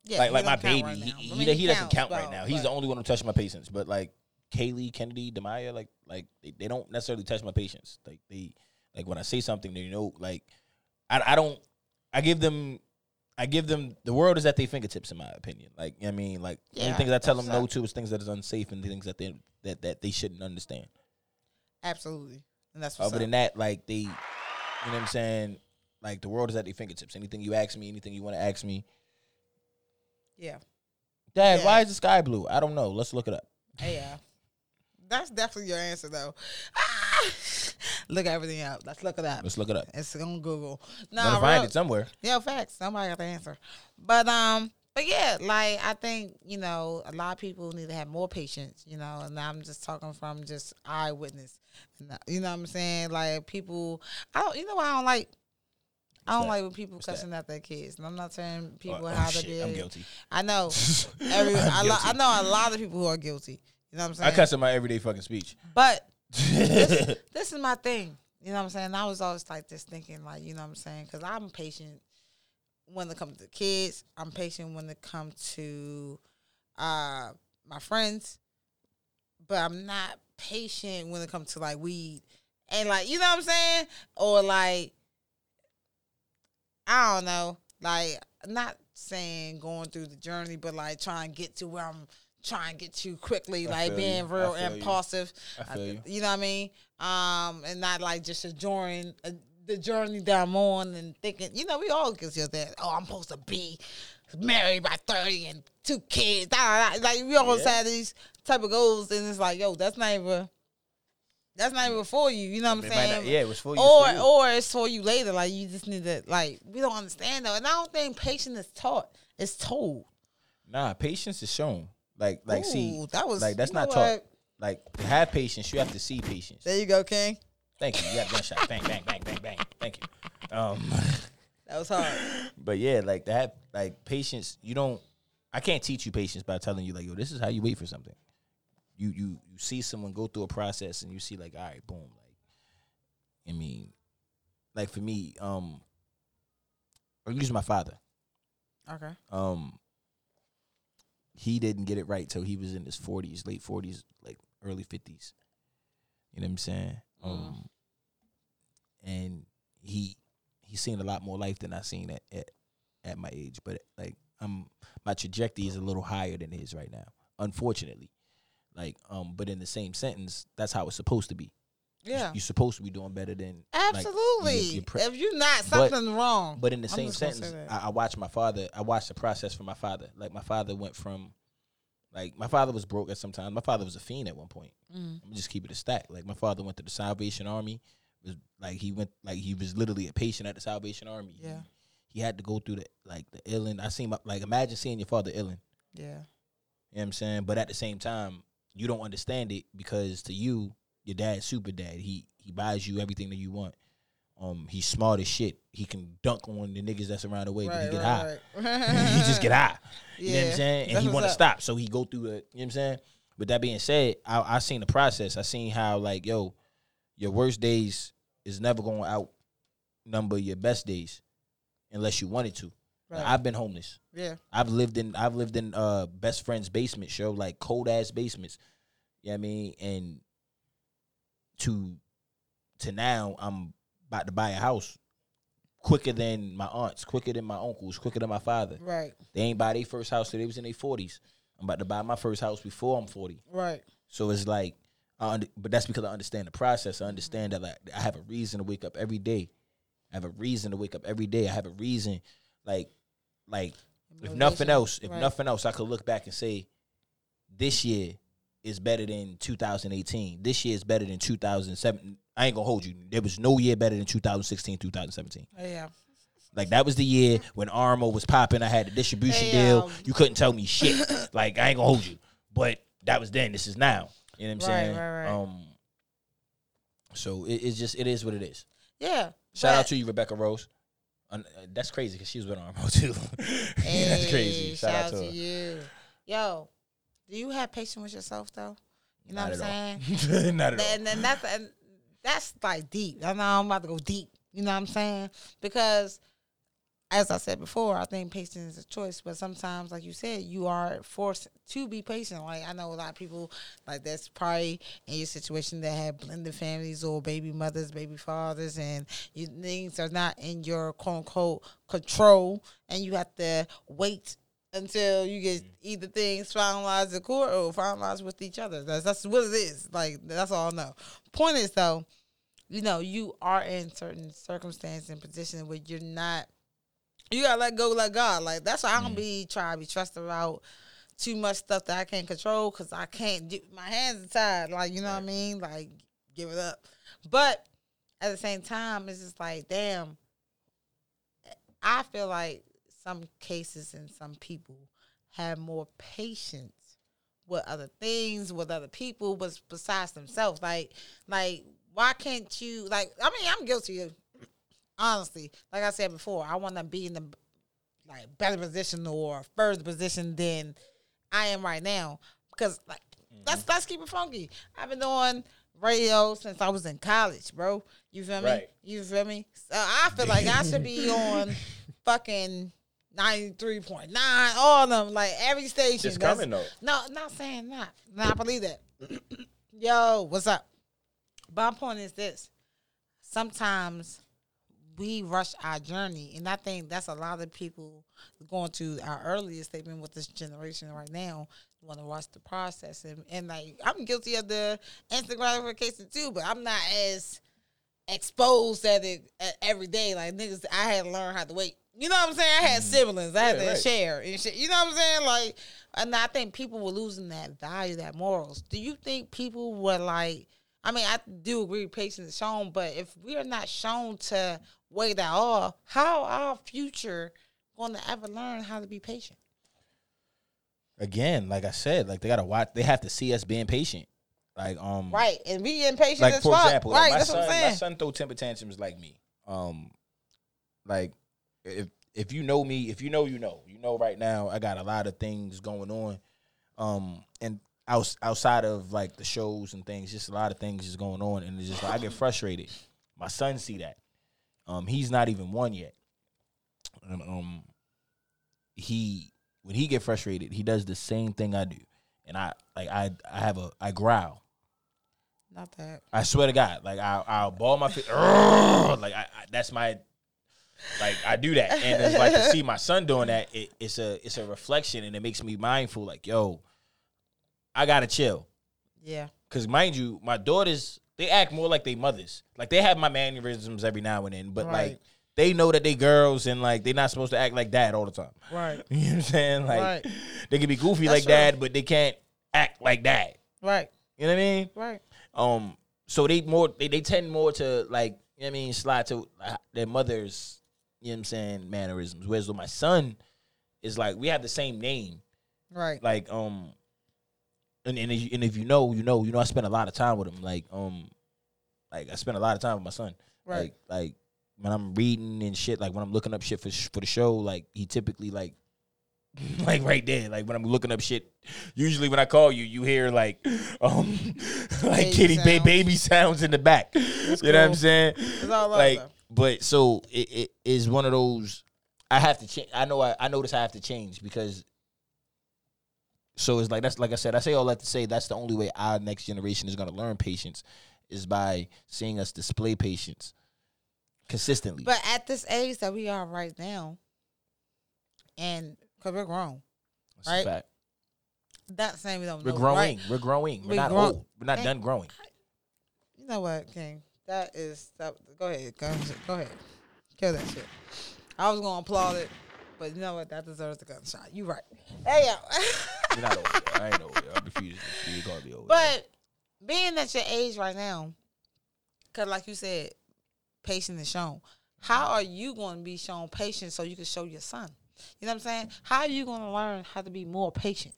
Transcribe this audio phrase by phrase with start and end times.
[0.05, 2.45] Yeah, like like my baby, right he, he, mean, he doesn't count right now.
[2.45, 3.69] He's the only one who touched my patience.
[3.69, 4.13] But like
[4.53, 7.99] Kaylee, Kennedy, Demaya, like like they, they don't necessarily touch my patience.
[8.07, 8.53] Like they
[8.95, 10.13] like when I say something, they know.
[10.19, 10.43] Like
[11.09, 11.59] I I don't.
[12.13, 12.79] I give them.
[13.35, 15.71] I give them the world is at their fingertips, in my opinion.
[15.75, 18.21] Like I mean, like the Yeah, things I tell them no to is things that
[18.21, 20.85] is unsafe and things that they that that they shouldn't understand.
[21.81, 22.43] Absolutely,
[22.75, 23.21] and that's what's Other up.
[23.21, 24.13] than that, like they, you know
[24.91, 25.57] what I'm saying.
[26.03, 27.15] Like the world is at their fingertips.
[27.15, 28.85] Anything you ask me, anything you want to ask me,
[30.37, 30.57] yeah,
[31.33, 31.65] Dad, Yeah.
[31.65, 32.47] why is the sky blue?
[32.47, 32.89] I don't know.
[32.91, 33.47] Let's look it up.
[33.79, 34.17] Hey yeah.
[35.09, 36.33] That's definitely your answer, though.
[36.75, 37.21] Ah!
[38.09, 38.81] look everything up.
[38.85, 39.43] Let's look it up.
[39.43, 39.87] Let's look it up.
[39.93, 40.81] It's on Google.
[41.11, 42.07] No, Gonna find it somewhere.
[42.21, 42.75] Yeah, facts.
[42.75, 43.57] Somebody got the answer.
[43.97, 47.95] But um, but yeah, like I think you know a lot of people need to
[47.95, 48.83] have more patience.
[48.87, 51.57] You know, and I'm just talking from just eyewitness.
[52.09, 53.09] Uh, You know what I'm saying?
[53.11, 54.01] Like people,
[54.33, 54.55] I don't.
[54.57, 55.29] You know what I don't like.
[56.25, 56.47] I don't that?
[56.47, 57.13] like when people What's that?
[57.13, 57.97] cussing at their kids.
[57.97, 59.61] And I'm not telling people oh, how to shit, be.
[59.61, 60.05] I'm guilty.
[60.31, 60.67] I know.
[61.21, 63.59] Every, I, lo- I know a lot of people who are guilty.
[63.93, 64.33] You know what I'm saying?
[64.33, 65.55] I cuss in my everyday fucking speech.
[65.75, 68.17] But this, this is my thing.
[68.41, 68.95] You know what I'm saying?
[68.95, 71.05] I was always like this thinking, like, you know what I'm saying?
[71.05, 72.01] Because I'm patient
[72.87, 74.03] when it comes to kids.
[74.17, 76.19] I'm patient when it comes to
[76.75, 77.33] uh,
[77.69, 78.39] my friends.
[79.47, 82.23] But I'm not patient when it comes to like weed.
[82.69, 83.87] And like, you know what I'm saying?
[84.15, 84.91] Or like,
[86.87, 87.57] I don't know.
[87.79, 88.17] Like,
[88.47, 92.07] not saying going through the journey, but like trying to get to where I'm
[92.43, 94.33] trying to get you quickly, I like being you.
[94.35, 94.65] Real you.
[94.65, 95.31] impulsive.
[95.73, 96.01] Feel you.
[96.05, 96.69] You know what I mean?
[96.99, 99.31] Um, and not like just enjoying uh,
[99.65, 102.75] the journey that I'm on and thinking, you know, we all get that.
[102.81, 103.77] Oh, I'm supposed to be
[104.37, 106.47] married by thirty and two kids.
[106.47, 106.89] Da.
[107.01, 107.69] Like we all Yeah.
[107.69, 108.13] have these
[108.45, 110.49] type of goals, and it's like, yo, that's not even.
[111.55, 112.49] That's not even for you.
[112.49, 113.11] You know what I'm It saying?
[113.23, 114.19] not- yeah, it was for you, Or for you.
[114.21, 115.31] or it's for you later.
[115.31, 118.57] Like you just need to like we don't understand though, and I don't think patience
[118.57, 119.09] is taught.
[119.37, 120.05] It's told.
[120.67, 121.89] Nah, patience is shown.
[122.23, 123.97] Like like see, that was- like that's not talk.
[123.97, 124.25] what?
[124.59, 126.63] Like have patience, you have to see patience.
[126.63, 127.37] There you go, King.
[127.79, 128.09] Thank you.
[128.11, 128.69] You got gunshot.
[128.69, 129.57] bang bang bang bang bang.
[129.81, 130.57] Thank you.
[130.57, 130.81] Um,
[131.67, 132.13] That was hard.
[132.57, 133.57] but yeah, like that.
[133.73, 135.01] like patience, you don't.
[135.51, 137.77] I can't teach you patience by telling you like, yo, this is how you wait
[137.77, 138.13] for something.
[138.95, 141.85] You you you see someone go through a process and you see like, all right,
[141.87, 143.89] boom, like, I mean,
[144.75, 145.81] like for me, um,
[147.27, 147.97] I'll use my father.
[148.91, 149.11] Okay.
[149.31, 149.79] um
[151.33, 154.83] he didn't get it right till he was in his 40s late 40s like early
[154.83, 155.33] 50s
[156.33, 156.97] you know what i'm saying?
[157.23, 157.69] Um
[159.03, 159.45] and
[159.81, 160.15] he
[160.61, 162.51] he's seen a lot more life than i've seen at, at
[163.03, 164.65] at my age but like i'm
[165.05, 167.05] my trajectory is a little higher than his right now
[167.39, 168.09] unfortunately.
[168.75, 171.51] Like um but in the same sentence that's how it's supposed to be
[172.03, 172.31] Yeah.
[172.33, 174.59] you're supposed to be doing better than like, Absolutely.
[174.59, 176.57] your- your pre- if you're not, But- something wrong.
[176.59, 177.71] but in the I'm same just gonna say sentence.
[177.71, 178.67] I, I watched my father.
[178.73, 180.09] I watched the process for my father.
[180.17, 181.33] Like my father went from,
[182.13, 183.53] like my father was broke at some time.
[183.53, 184.71] My father was a fiend at one point.
[184.95, 185.21] Mm.
[185.25, 186.05] I'm just keep it a stack.
[186.09, 187.81] Like my father went to the Salvation Army.
[188.23, 191.35] Was like he went like he was literally a patient at the Salvation Army.
[191.41, 191.59] Yeah.
[192.09, 193.79] He, he had to go through the like the illing.
[193.79, 195.57] I seen my like imagine seeing your father illing.
[195.93, 196.03] yeah.
[196.91, 197.43] You know what I'm saying?
[197.45, 198.43] But at the same time,
[198.75, 200.71] you don't understand it because to you,
[201.03, 201.95] your dad's super dad.
[201.95, 203.75] He he buys you everything that you want.
[204.39, 205.57] Um, he's smart as shit.
[205.71, 208.59] He can dunk on the niggas that's around the way, but he get right, high.
[208.61, 209.07] right.
[209.09, 209.77] he just get high.
[210.17, 210.49] You know what Yeah.
[210.51, 210.87] I'm saying?
[210.87, 212.27] And That's he want to stop, so he go through the.
[212.27, 212.97] You know what I'm saying?
[213.37, 215.37] With that being said, I I seen the process.
[215.37, 216.53] I seen how like yo,
[217.17, 218.11] your worst days
[218.45, 219.27] is never going to
[220.05, 221.21] outnumber your best days,
[221.91, 222.65] unless you wanted to.
[222.65, 222.73] Like,
[223.23, 223.27] Right.
[223.27, 223.99] I've been homeless.
[224.15, 224.35] Yeah.
[224.51, 228.57] I've lived in I've lived in uh best friend's basement show, like cold ass basements.
[229.21, 229.73] You know what I mean?
[229.79, 230.19] And
[231.59, 231.95] to
[232.79, 233.73] to now I'm
[234.07, 234.97] about to buy a house
[235.79, 238.77] quicker than my aunts, quicker than my uncles, quicker than my father.
[238.81, 239.13] Right.
[239.33, 241.19] They ain't buy their first house till they was in their forties.
[241.59, 243.41] I'm about to buy my first house before I'm forty.
[243.51, 243.81] Right.
[244.07, 244.75] So it's like,
[245.19, 247.01] I under, but that's because I understand the process.
[247.01, 249.49] I understand that like I have a reason to wake up every day.
[250.11, 251.47] I have a reason to wake up every day.
[251.47, 252.21] I have a reason,
[252.65, 252.89] like,
[253.47, 253.73] like
[254.21, 255.19] if nothing else, if right.
[255.19, 256.67] nothing else, I could look back and say,
[257.55, 258.13] this year
[258.63, 260.41] is better than 2018.
[260.41, 262.17] This year is better than 2007.
[262.35, 262.95] I ain't gonna hold you.
[263.09, 265.47] There was no year better than 2016, 2017.
[265.59, 265.89] Yeah.
[266.55, 268.61] Like that was the year when Armo was popping.
[268.61, 269.81] I had the distribution Hey, deal.
[269.83, 270.99] um, You couldn't tell me shit.
[271.33, 272.17] like I ain't gonna hold you.
[272.53, 273.51] But that was then.
[273.51, 274.09] This is now.
[274.37, 274.97] You know what I'm Right, saying?
[274.97, 275.29] right, right.
[275.29, 275.61] Um.
[277.15, 278.65] So it, it's just it is what it is.
[278.99, 279.29] Yeah.
[279.55, 280.67] Shout out to you, Rebecca Rose.
[281.29, 281.39] Uh,
[281.73, 283.13] that's crazy because she was with Armo too.
[283.37, 284.69] that's crazy.
[284.69, 285.23] Hey, Shout, out to, her.
[285.31, 285.79] you.
[286.25, 286.69] Yo,
[287.29, 288.75] do you have patience with yourself though?
[289.25, 290.57] You know Not what I'm saying?
[290.57, 290.85] Not at all.
[290.91, 291.69] And then that's and
[292.23, 293.23] that's like deep.
[293.25, 294.29] I know I'm about to go deep.
[294.51, 295.29] You know what I'm saying?
[295.61, 296.19] Because
[297.13, 300.41] as I said before, I think patience is a choice, but sometimes, like you said,
[300.41, 302.43] you are forced to be patient.
[302.43, 303.51] Like I know a lot of people
[303.87, 308.79] like that's probably in your situation that have blended families or baby mothers, baby fathers,
[308.79, 314.35] and you things are not in your quote unquote control, and you have to wait
[314.73, 315.69] until you get mm.
[315.81, 318.83] either things finalized in court or finalized with each other.
[318.83, 319.89] That's that's what it is.
[319.91, 320.95] Like that's all I know.
[321.31, 322.05] Point is though,
[322.69, 326.47] you know, you are in certain circumstances and position where you're not
[327.31, 328.43] you gotta let go, let God.
[328.43, 329.17] Like that's why I don't mm.
[329.17, 330.63] be trying to be trusted about
[331.17, 334.71] too much stuff that I can't control because I can't do my hands are tied.
[334.71, 335.59] Like you know what I mean?
[335.59, 335.89] Like
[336.35, 336.79] give it up.
[337.29, 337.63] But
[338.21, 340.17] at the same time, it's just like damn.
[341.85, 342.63] I feel like
[343.03, 344.77] some cases and some people
[345.31, 346.97] have more patience
[347.47, 350.61] with other things, with other people, but besides themselves.
[350.61, 350.91] Like,
[351.27, 352.85] like why can't you?
[352.85, 354.13] Like, I mean, I'm guilty of
[354.97, 355.51] honestly.
[355.71, 357.23] Like I said before, I want to be in the
[358.07, 360.75] like better position or further position than
[361.31, 362.19] I am right now
[362.51, 363.01] because like
[363.33, 363.43] mm-hmm.
[363.47, 364.49] let's let's keep it funky.
[364.77, 365.43] I've been doing
[365.81, 367.83] radio since I was in college, bro.
[368.11, 368.49] You feel me?
[368.49, 368.69] Right.
[368.83, 369.45] You feel me?
[369.53, 371.53] So I feel like I should be on
[372.05, 372.71] fucking.
[373.17, 374.09] 93.9
[374.57, 376.63] all of them like every station It's coming, though.
[376.81, 377.89] no not saying not.
[378.15, 378.81] No, I believe that.
[379.71, 380.67] Yo what's up?
[381.55, 382.49] My point is this.
[383.21, 384.21] Sometimes
[384.97, 388.05] we rush our journey and i think that's a lot of people
[388.47, 391.47] going to our earlier statement with this generation right now
[391.81, 394.79] want to rush the process and, and like i'm guilty of the
[395.11, 397.41] instant gratification too but i'm not as
[398.07, 401.75] exposed at it uh, every day like niggas i had to learn how to wait
[401.97, 403.61] you know what i'm saying i had siblings i had Mm-hmm.
[403.63, 403.81] Yeah, to right.
[403.81, 405.57] share and shit you know what i'm saying like
[405.95, 409.97] and i think people were losing that value that morals do you think people were
[409.99, 410.47] like
[410.85, 414.59] I mean, I do agree patience is shown, but if we are not shown to
[414.89, 417.31] wait at all, how our future
[417.77, 419.39] going to ever learn how to be patient?
[420.99, 422.71] Again, like I said, like they gotta watch.
[422.75, 424.07] They have to see us being patient.
[424.55, 426.65] Like um, Right, and be impatient like as for fuck.
[426.65, 427.11] example, like, right?
[427.11, 429.17] my That's son, what I'm my son throw temper tantrums like me.
[429.47, 429.89] Um,
[430.85, 431.11] like
[431.65, 433.97] if if you know me, if you know, you know, you know.
[433.97, 436.19] Right now, I got a lot of things going on.
[436.77, 440.87] Um, and outs, outside of like the shows and things, just a lot of things
[440.87, 442.69] is going on, and it's just like I get frustrated.
[443.19, 443.97] My son see that.
[444.67, 445.95] Um, he's not even one yet.
[447.09, 447.63] And um,
[448.75, 449.31] he
[449.63, 451.79] when he get frustrated, he does the same thing I do,
[452.25, 454.42] and I like I I have a I growl.
[455.55, 456.01] Not that.
[456.11, 458.07] I swear to God, like I, I'll ball my feet.
[458.09, 459.97] like I, I, that's my,
[460.99, 463.53] like I do that, and it's like to see my son doing that.
[463.53, 466.03] It, it's a, it's a reflection, and it makes me mindful.
[466.05, 466.59] Like, yo,
[467.75, 468.47] I gotta chill,
[469.03, 469.27] Yeah.
[469.49, 472.41] cause mind you, my daughters they act more like they mothers.
[472.57, 474.99] Like they have my mannerisms every now and then, but like
[475.35, 478.05] they know that they girls, and like they're not supposed to act like dad all
[478.05, 478.31] the time.
[478.51, 478.81] Right.
[478.89, 479.65] You know what I'm saying?
[479.67, 480.05] Like Right.
[480.49, 481.29] they can be goofy That's like true.
[481.31, 482.15] dad, but they can't
[482.53, 483.35] act like dad.
[483.61, 483.89] Right.
[484.17, 484.69] You know what I mean?
[484.75, 485.01] Right.
[485.33, 485.77] Um,
[486.07, 489.07] so they more they, they tend more to like you know what I mean slide
[489.07, 490.61] to uh, their mother's
[491.01, 492.27] you know what I'm saying mannerisms.
[492.27, 493.15] Whereas with my son
[493.81, 495.21] is like we have the same name.
[495.71, 496.01] Right.
[496.01, 496.69] Like um,
[497.85, 499.69] and and if, you, and if you know you know you know I spend a
[499.69, 500.41] lot of time with him.
[500.41, 501.09] Like um,
[501.91, 503.13] like I spend a lot of time with my son.
[503.45, 503.73] Right.
[503.89, 504.15] Like like
[504.57, 505.81] when I'm reading and shit.
[505.81, 507.35] Like when I'm looking up shit for sh- for the show.
[507.35, 508.53] Like he typically like
[509.65, 510.29] like right there.
[510.29, 511.31] Like when I'm looking up shit.
[511.75, 513.45] Usually when I call you, you hear like
[513.81, 514.17] um
[514.83, 516.93] like Baby kitty ba- baby sounds in the back.
[516.95, 518.13] you know what I'm saying?
[518.17, 521.63] It's all love, like but so it, it is one of those
[522.11, 524.63] I have to change I know I, I notice I have to change because
[526.35, 528.35] so it's like that's like I said, I say all that to say that's the
[528.35, 530.63] only way our next generation is gonna learn patience
[531.09, 533.33] is by seeing us display patience
[534.29, 534.83] consistently.
[534.83, 536.97] But at this age that we are right now,
[538.37, 539.61] and because we're grown,
[540.17, 540.43] That's right?
[540.45, 540.67] fact.
[541.77, 542.77] not saying we don't We're know, growing.
[542.77, 542.99] right?
[543.09, 543.61] We're growing.
[543.63, 544.25] We're, We're not grow- old.
[544.39, 545.09] We're not done growing.
[546.17, 547.01] You know what, King?
[547.27, 548.15] That is that.
[548.39, 548.91] Go ahead, go,
[549.27, 549.49] go ahead,
[550.17, 550.65] kill that shit.
[551.37, 552.29] I was gonna applaud it,
[552.79, 553.29] but you know what?
[553.29, 554.29] That deserves a gunshot.
[554.33, 554.61] You right.
[555.05, 555.33] Hey yo.
[556.15, 556.47] You're not old.
[556.53, 556.81] yet.
[556.81, 557.15] I ain't old.
[557.15, 557.25] yet.
[557.35, 557.79] I refuse.
[558.13, 558.67] You're gonna be old.
[558.67, 559.09] But
[559.65, 561.13] being at your age right now,
[562.11, 562.91] because like you said,
[563.63, 564.41] patience is shown.
[564.81, 567.69] How are you going to be shown patience so you can show your son?
[568.19, 568.69] You know what I'm saying?
[568.83, 570.95] How are you going to learn how to be more patient?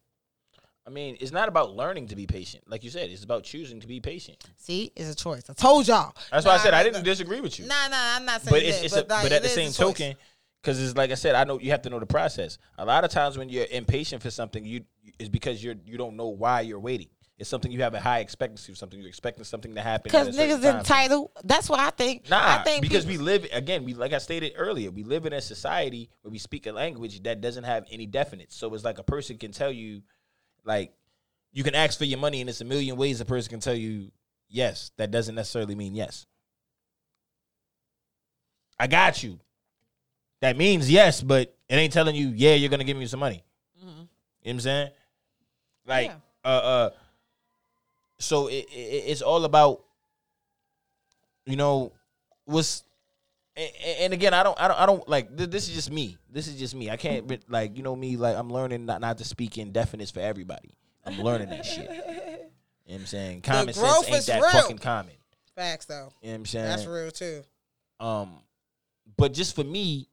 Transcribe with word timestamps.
I 0.87 0.91
mean, 0.91 1.17
it's 1.19 1.31
not 1.31 1.49
about 1.49 1.75
learning 1.75 2.07
to 2.09 2.15
be 2.15 2.27
patient. 2.27 2.63
Like 2.67 2.83
you 2.83 2.91
said, 2.91 3.09
it's 3.09 3.23
about 3.23 3.43
choosing 3.43 3.79
to 3.79 3.87
be 3.87 3.99
patient. 3.99 4.43
See, 4.57 4.91
it's 4.95 5.09
a 5.09 5.15
choice. 5.15 5.43
I 5.49 5.53
told 5.53 5.87
y'all. 5.87 6.13
That's 6.31 6.45
why 6.45 6.53
I 6.53 6.57
said 6.57 6.75
I 6.75 6.83
didn't 6.83 6.99
nah. 6.99 7.03
disagree 7.03 7.41
with 7.41 7.57
you. 7.57 7.65
Nah, 7.65 7.87
nah, 7.89 8.15
I'm 8.15 8.25
not 8.25 8.41
saying 8.41 8.51
but 8.51 8.61
that. 8.61 8.69
it's, 8.69 8.83
it's 8.83 8.93
but, 8.93 9.07
a, 9.07 9.13
like, 9.13 9.23
but 9.23 9.31
at 9.31 9.41
the 9.41 9.49
same 9.49 9.71
token, 9.71 10.15
because 10.61 10.81
it's 10.81 10.95
like 10.95 11.09
I 11.09 11.15
said, 11.15 11.33
I 11.33 11.43
know 11.43 11.59
you 11.59 11.71
have 11.71 11.81
to 11.83 11.89
know 11.89 11.99
the 11.99 12.05
process. 12.05 12.59
A 12.77 12.85
lot 12.85 13.03
of 13.03 13.09
times 13.09 13.35
when 13.35 13.49
you're 13.49 13.65
impatient 13.71 14.21
for 14.21 14.29
something, 14.29 14.63
you 14.63 14.85
is 15.17 15.27
because 15.27 15.63
you're 15.63 15.75
you 15.85 15.97
don't 15.97 16.15
know 16.15 16.27
why 16.27 16.61
you're 16.61 16.79
waiting. 16.79 17.07
It's 17.37 17.49
something 17.49 17.69
you 17.69 17.81
have 17.81 17.93
a 17.93 17.99
high 17.99 18.19
expectancy 18.19 18.71
of 18.71 18.77
something. 18.77 18.97
You're 18.97 19.09
expecting 19.09 19.43
something 19.43 19.75
to 19.75 19.81
happen. 19.81 20.03
Because 20.05 20.37
niggas 20.37 20.63
entitled. 20.63 21.31
That's 21.43 21.69
what 21.69 21.81
I 21.81 21.89
think. 21.89 22.29
Nah, 22.29 22.59
I 22.59 22.63
think 22.63 22.81
because 22.81 23.05
people- 23.05 23.25
we 23.25 23.31
live 23.31 23.47
again. 23.51 23.83
We 23.83 23.93
like 23.93 24.13
I 24.13 24.19
stated 24.19 24.53
earlier, 24.55 24.89
we 24.89 25.03
live 25.03 25.25
in 25.25 25.33
a 25.33 25.41
society 25.41 26.09
where 26.21 26.31
we 26.31 26.37
speak 26.37 26.65
a 26.65 26.71
language 26.71 27.23
that 27.23 27.41
doesn't 27.41 27.65
have 27.65 27.85
any 27.91 28.05
definite. 28.05 28.53
So 28.53 28.73
it's 28.73 28.85
like 28.85 28.99
a 28.99 29.03
person 29.03 29.37
can 29.37 29.51
tell 29.51 29.71
you, 29.71 30.01
like, 30.63 30.93
you 31.51 31.63
can 31.63 31.75
ask 31.75 31.97
for 31.97 32.05
your 32.05 32.19
money, 32.19 32.39
and 32.39 32.49
it's 32.49 32.61
a 32.61 32.65
million 32.65 32.95
ways 32.95 33.19
a 33.19 33.25
person 33.25 33.49
can 33.49 33.59
tell 33.59 33.75
you 33.75 34.11
yes. 34.47 34.91
That 34.95 35.11
doesn't 35.11 35.35
necessarily 35.35 35.75
mean 35.75 35.93
yes. 35.93 36.25
I 38.79 38.87
got 38.87 39.23
you. 39.23 39.39
That 40.41 40.55
means 40.55 40.89
yes, 40.89 41.21
but 41.21 41.53
it 41.67 41.75
ain't 41.75 41.91
telling 41.91 42.15
you 42.15 42.29
yeah. 42.29 42.55
You're 42.55 42.69
gonna 42.69 42.83
give 42.85 42.97
me 42.97 43.07
some 43.07 43.19
money. 43.19 43.43
You 43.81 43.87
know 43.87 43.91
what 44.43 44.51
I'm 44.51 44.59
saying? 44.61 44.89
Like, 45.85 46.11
uh, 46.45 46.47
uh. 46.47 46.89
So 48.19 48.47
it, 48.47 48.65
it 48.71 49.03
it's 49.07 49.21
all 49.21 49.43
about, 49.45 49.83
you 51.45 51.55
know, 51.55 51.91
what's 52.45 52.83
and, 53.57 53.71
and 53.99 54.13
again, 54.13 54.33
I 54.33 54.43
don't, 54.43 54.59
I 54.59 54.67
don't, 54.67 54.79
I 54.81 54.85
don't 54.85 55.07
like. 55.07 55.35
th- 55.35 55.49
This 55.49 55.69
is 55.69 55.75
just 55.75 55.91
me. 55.91 56.17
This 56.29 56.47
is 56.47 56.55
just 56.55 56.75
me. 56.75 56.89
I 56.89 56.97
can't 56.97 57.29
re- 57.29 57.39
like, 57.47 57.77
you 57.77 57.83
know, 57.83 57.95
me. 57.95 58.17
Like, 58.17 58.35
I'm 58.35 58.49
learning 58.49 58.85
not 58.85 58.99
not 58.99 59.17
to 59.19 59.23
speak 59.23 59.57
in 59.57 59.71
definites 59.71 60.11
for 60.13 60.19
everybody. 60.19 60.75
I'm 61.05 61.21
learning 61.21 61.49
that 61.49 61.65
shit. 61.65 61.89
You 61.89 61.97
know 61.97 61.99
what 62.85 62.99
I'm 63.01 63.05
saying? 63.05 63.41
Common 63.41 63.73
sense 63.73 64.09
ain't 64.09 64.25
that 64.25 64.41
real. 64.41 64.51
fucking 64.51 64.77
common. 64.79 65.13
Facts 65.55 65.85
though. 65.85 66.11
You 66.21 66.27
know 66.27 66.33
what 66.33 66.35
I'm 66.39 66.45
saying? 66.45 66.65
That's 66.65 66.85
real 66.85 67.11
too. 67.11 67.43
Um, 67.99 68.39
but 69.15 69.33
just 69.33 69.55
for 69.55 69.63
me, 69.63 70.09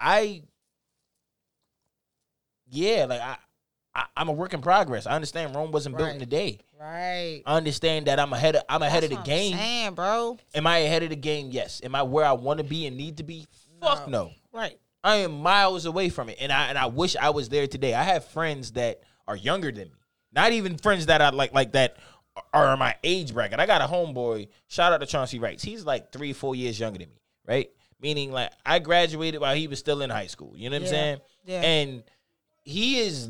I, 0.00 0.42
yeah, 2.68 3.06
like 3.08 3.20
I, 3.20 3.36
I 3.94 4.04
I'm 4.16 4.28
a 4.28 4.32
work 4.32 4.54
in 4.54 4.60
progress. 4.60 5.06
I 5.06 5.12
understand 5.12 5.54
Rome 5.54 5.70
wasn't 5.72 5.96
built 5.96 6.14
in 6.14 6.20
a 6.22 6.26
day. 6.26 6.58
Right. 6.80 7.42
I 7.46 7.56
understand 7.56 8.06
that 8.06 8.18
I'm 8.20 8.32
ahead 8.32 8.56
of 8.56 8.62
I'm 8.68 8.82
ahead 8.82 9.02
That's 9.02 9.12
of 9.12 9.18
the 9.20 9.24
game. 9.24 9.56
saying, 9.56 9.94
bro. 9.94 10.38
Am 10.54 10.66
I 10.66 10.78
ahead 10.78 11.02
of 11.02 11.10
the 11.10 11.16
game? 11.16 11.48
Yes. 11.50 11.80
Am 11.84 11.94
I 11.94 12.02
where 12.02 12.24
I 12.24 12.32
want 12.32 12.58
to 12.58 12.64
be 12.64 12.86
and 12.86 12.96
need 12.96 13.18
to 13.18 13.22
be? 13.22 13.46
Fuck 13.80 14.08
no. 14.08 14.32
Right. 14.52 14.78
I 15.02 15.16
am 15.16 15.32
miles 15.42 15.84
away 15.84 16.08
from 16.08 16.28
it, 16.30 16.38
and 16.40 16.50
I 16.50 16.68
and 16.68 16.78
I 16.78 16.86
wish 16.86 17.14
I 17.16 17.30
was 17.30 17.48
there 17.50 17.66
today. 17.66 17.94
I 17.94 18.02
have 18.02 18.24
friends 18.24 18.72
that 18.72 19.02
are 19.28 19.36
younger 19.36 19.70
than 19.70 19.88
me, 19.88 19.94
not 20.32 20.52
even 20.52 20.78
friends 20.78 21.06
that 21.06 21.20
I 21.20 21.28
like 21.30 21.52
like 21.52 21.72
that 21.72 21.96
are 22.52 22.76
my 22.76 22.96
age 23.04 23.32
bracket. 23.34 23.60
I 23.60 23.66
got 23.66 23.80
a 23.82 23.84
homeboy. 23.84 24.48
Shout 24.66 24.92
out 24.92 25.00
to 25.00 25.06
Chauncey 25.06 25.38
Wrights. 25.38 25.62
He's 25.62 25.84
like 25.84 26.10
three, 26.10 26.32
four 26.32 26.54
years 26.56 26.80
younger 26.80 26.98
than 26.98 27.08
me, 27.10 27.20
right? 27.46 27.70
Meaning 28.00 28.32
like 28.32 28.50
I 28.66 28.78
graduated 28.80 29.40
while 29.40 29.54
he 29.54 29.68
was 29.68 29.78
still 29.78 30.02
in 30.02 30.10
high 30.10 30.26
school. 30.26 30.54
You 30.56 30.70
know 30.70 30.76
what 30.76 30.82
Yeah. 30.82 30.88
I'm 30.88 30.92
saying? 30.94 31.18
Yeah. 31.44 31.60
And 31.62 32.02
he 32.64 33.00
is 33.00 33.28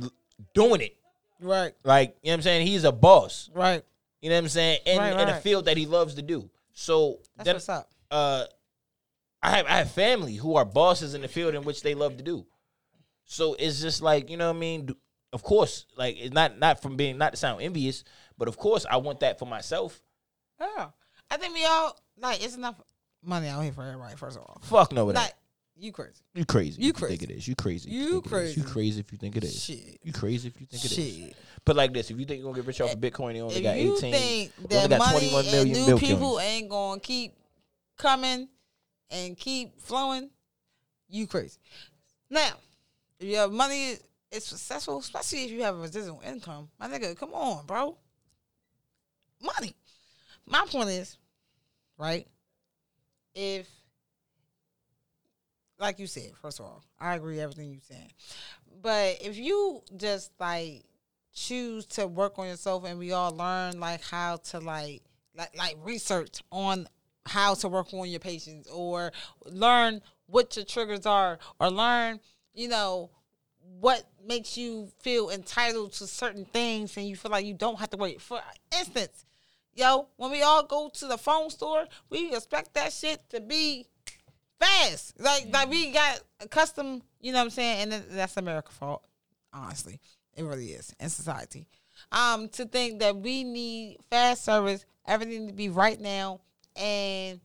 doing 0.53 0.81
it. 0.81 0.97
Right. 1.41 1.73
Like 1.85 2.17
you 2.23 2.29
know 2.29 2.33
what 2.33 2.39
I'm 2.39 2.43
saying? 2.43 2.67
He's 2.67 2.85
a 2.85 2.93
boss. 2.93 3.51
Right. 3.55 3.83
You 4.21 4.31
know 4.31 4.37
what 4.37 4.45
I'm 4.45 4.49
saying? 4.49 4.79
In, 4.87 4.99
Right, 4.99 5.21
in 5.21 5.29
a 5.29 5.41
field 5.41 5.67
that 5.67 5.77
he 5.77 5.87
loves 5.87 6.15
to 6.15 6.23
do. 6.23 6.49
So 6.73 7.19
That's 7.37 7.49
what's 7.53 7.69
up. 7.69 7.91
uh 8.11 8.45
I 9.43 9.51
have 9.51 9.67
I 9.67 9.77
have 9.79 9.91
family 9.91 10.35
who 10.37 10.57
are 10.57 10.65
bosses 10.65 11.15
in 11.15 11.21
the 11.21 11.29
field 11.29 11.55
in 11.55 11.63
which 11.65 11.83
they 11.83 11.95
love 11.95 12.17
to 12.17 12.23
do. 12.23 12.47
So 13.27 13.55
it's 13.59 13.81
just 13.81 14.01
like, 14.03 14.31
you 14.31 14.37
know 14.37 14.49
what 14.49 14.57
I 14.57 14.61
mean? 14.61 14.87
Do- 14.87 14.97
Of 15.33 15.43
course, 15.43 15.87
like 15.97 16.17
it's 16.19 16.33
not 16.35 16.59
not 16.59 16.81
from 16.81 16.97
being 16.97 17.19
not 17.19 17.33
to 17.33 17.37
sound 17.37 17.61
envious, 17.61 18.05
but 18.39 18.49
of 18.49 18.57
course 18.57 18.87
I 18.91 18.97
want 18.97 19.21
that 19.21 19.39
for 19.39 19.47
myself. 19.47 20.01
Yeah. 20.61 20.89
I 21.31 21.37
think 21.37 21.55
we 21.55 21.65
all 21.65 21.99
like 22.19 22.43
it's 22.43 22.57
enough 22.57 22.81
money 23.23 23.49
out 23.49 23.63
here 23.63 23.73
for 23.73 23.83
everybody. 23.85 24.17
First 24.17 24.37
of 24.39 24.43
all, 24.45 24.61
Fuck 24.63 24.93
no 24.93 25.05
with 25.05 25.17
like 25.17 25.29
that. 25.29 25.39
You 25.77 25.93
crazy. 25.93 26.23
You 26.35 26.45
crazy. 26.45 26.81
you 26.81 26.91
if 26.91 26.97
think 26.97 27.23
it 27.23 27.31
is. 27.31 27.49
You 27.49 27.57
crazy. 27.57 27.91
You 27.91 28.01
it 28.01 28.07
is. 28.07 28.13
You 28.15 28.23
crazy. 28.23 28.63
crazy 28.63 29.01
if 29.01 29.13
you 29.13 29.19
think 29.19 29.37
it 29.37 29.45
is. 29.45 29.63
Shit. 29.63 29.99
You 30.03 30.13
crazy 30.13 30.49
if 30.49 30.61
you 30.61 30.67
think 30.67 30.85
it 30.85 30.93
is. 30.93 31.15
Shit. 31.17 31.37
But 31.65 31.77
like 31.77 31.93
this, 31.93 32.11
if 32.11 32.19
you 32.19 32.25
think 32.25 32.41
you're 32.41 32.49
gonna 32.51 32.61
get 32.63 32.67
rich 32.67 32.81
off 32.81 32.93
of 32.93 33.03
eh, 33.03 33.09
Bitcoin, 33.09 33.35
you 33.35 33.43
only 33.43 33.57
If 33.57 33.63
got 33.63 33.79
you 33.79 33.97
18. 33.97 34.13
think 34.13 34.53
you 34.71 34.77
only 34.77 34.89
got 34.89 34.99
money 34.99 35.31
21 35.31 35.45
and 35.47 35.73
new 35.73 35.87
milk 35.87 36.01
people 36.01 36.41
ain't 36.41 36.69
gonna 36.69 37.01
keep 37.01 37.35
coming 37.97 38.49
and 39.11 39.37
keep 39.37 39.81
flowing, 39.81 40.31
you 41.09 41.27
crazy. 41.27 41.59
Now, 42.31 42.53
if 43.19 43.29
your 43.29 43.49
money 43.49 43.91
is, 43.91 44.03
is 44.31 44.45
successful, 44.45 44.99
especially 44.99 45.45
if 45.45 45.51
you 45.51 45.63
have 45.63 45.77
a 45.77 45.81
residual 45.81 46.21
income, 46.25 46.69
my 46.79 46.89
nigga, 46.89 47.17
come 47.17 47.33
on, 47.35 47.67
bro. 47.67 47.97
Money. 49.43 49.75
My 50.47 50.65
point 50.69 50.91
is, 50.91 51.17
right? 51.99 52.27
If 53.35 53.69
like 55.79 55.99
you 55.99 56.07
said, 56.07 56.33
first 56.41 56.61
of 56.61 56.67
all, 56.67 56.85
I 57.01 57.15
agree 57.15 57.41
everything 57.41 57.71
you 57.71 57.81
saying. 57.81 58.13
But 58.83 59.19
if 59.21 59.37
you 59.37 59.83
just 59.97 60.33
like 60.39 60.85
choose 61.33 61.85
to 61.87 62.07
work 62.07 62.39
on 62.39 62.47
yourself 62.47 62.85
and 62.85 62.99
we 62.99 63.13
all 63.13 63.33
learn 63.33 63.81
like 63.81 64.03
how 64.03 64.37
to 64.37 64.61
like 64.61 65.03
like 65.37 65.57
like 65.57 65.77
research 65.83 66.43
on 66.53 66.87
how 67.27 67.55
to 67.55 67.69
work 67.69 67.93
on 67.93 68.09
your 68.09 68.21
patients 68.21 68.69
or 68.69 69.13
learn 69.47 70.01
what 70.27 70.55
your 70.57 70.65
triggers 70.65 71.07
are 71.07 71.39
or 71.59 71.71
learn, 71.71 72.21
you 72.55 72.69
know, 72.69 73.11
what 73.81 74.05
makes 74.25 74.57
you 74.57 74.89
feel 75.01 75.31
entitled 75.31 75.93
to 75.93 76.07
certain 76.07 76.45
things 76.45 76.97
and 76.97 77.07
you 77.07 77.17
feel 77.17 77.31
like 77.31 77.45
you 77.45 77.55
don't 77.55 77.79
have 77.79 77.91
to 77.91 77.97
wait. 77.97 78.21
For 78.21 78.41
instance, 78.79 79.25
yo, 79.75 80.09
when 80.17 80.31
we 80.31 80.43
all 80.43 80.63
go 80.63 80.91
to 80.95 81.07
the 81.07 81.19
phone 81.19 81.51
store, 81.51 81.87
we 82.11 82.35
expect 82.35 82.75
that 82.75 82.93
shit 82.93 83.29
to 83.31 83.41
be 83.41 83.87
fast. 84.61 85.21
Like 85.21 85.47
like 85.53 85.69
we 85.69 85.91
got 85.91 86.21
accustomed, 86.41 87.03
you 87.21 87.33
know 87.33 87.39
what 87.39 87.45
I'm 87.45 87.51
saying? 87.51 87.93
And 87.93 88.05
that's 88.11 88.37
America's 88.37 88.75
fault, 88.75 89.05
honestly. 89.53 90.01
It 90.37 90.45
really 90.45 90.69
is 90.69 90.95
in 90.99 91.09
society. 91.09 91.69
Um, 92.11 92.49
to 92.51 92.65
think 92.65 93.01
that 93.01 93.17
we 93.17 93.45
need 93.45 93.99
fast 94.11 94.45
service, 94.45 94.85
everything 95.07 95.47
to 95.47 95.53
be 95.53 95.69
right 95.69 96.01
now, 96.01 96.41
and 96.77 97.41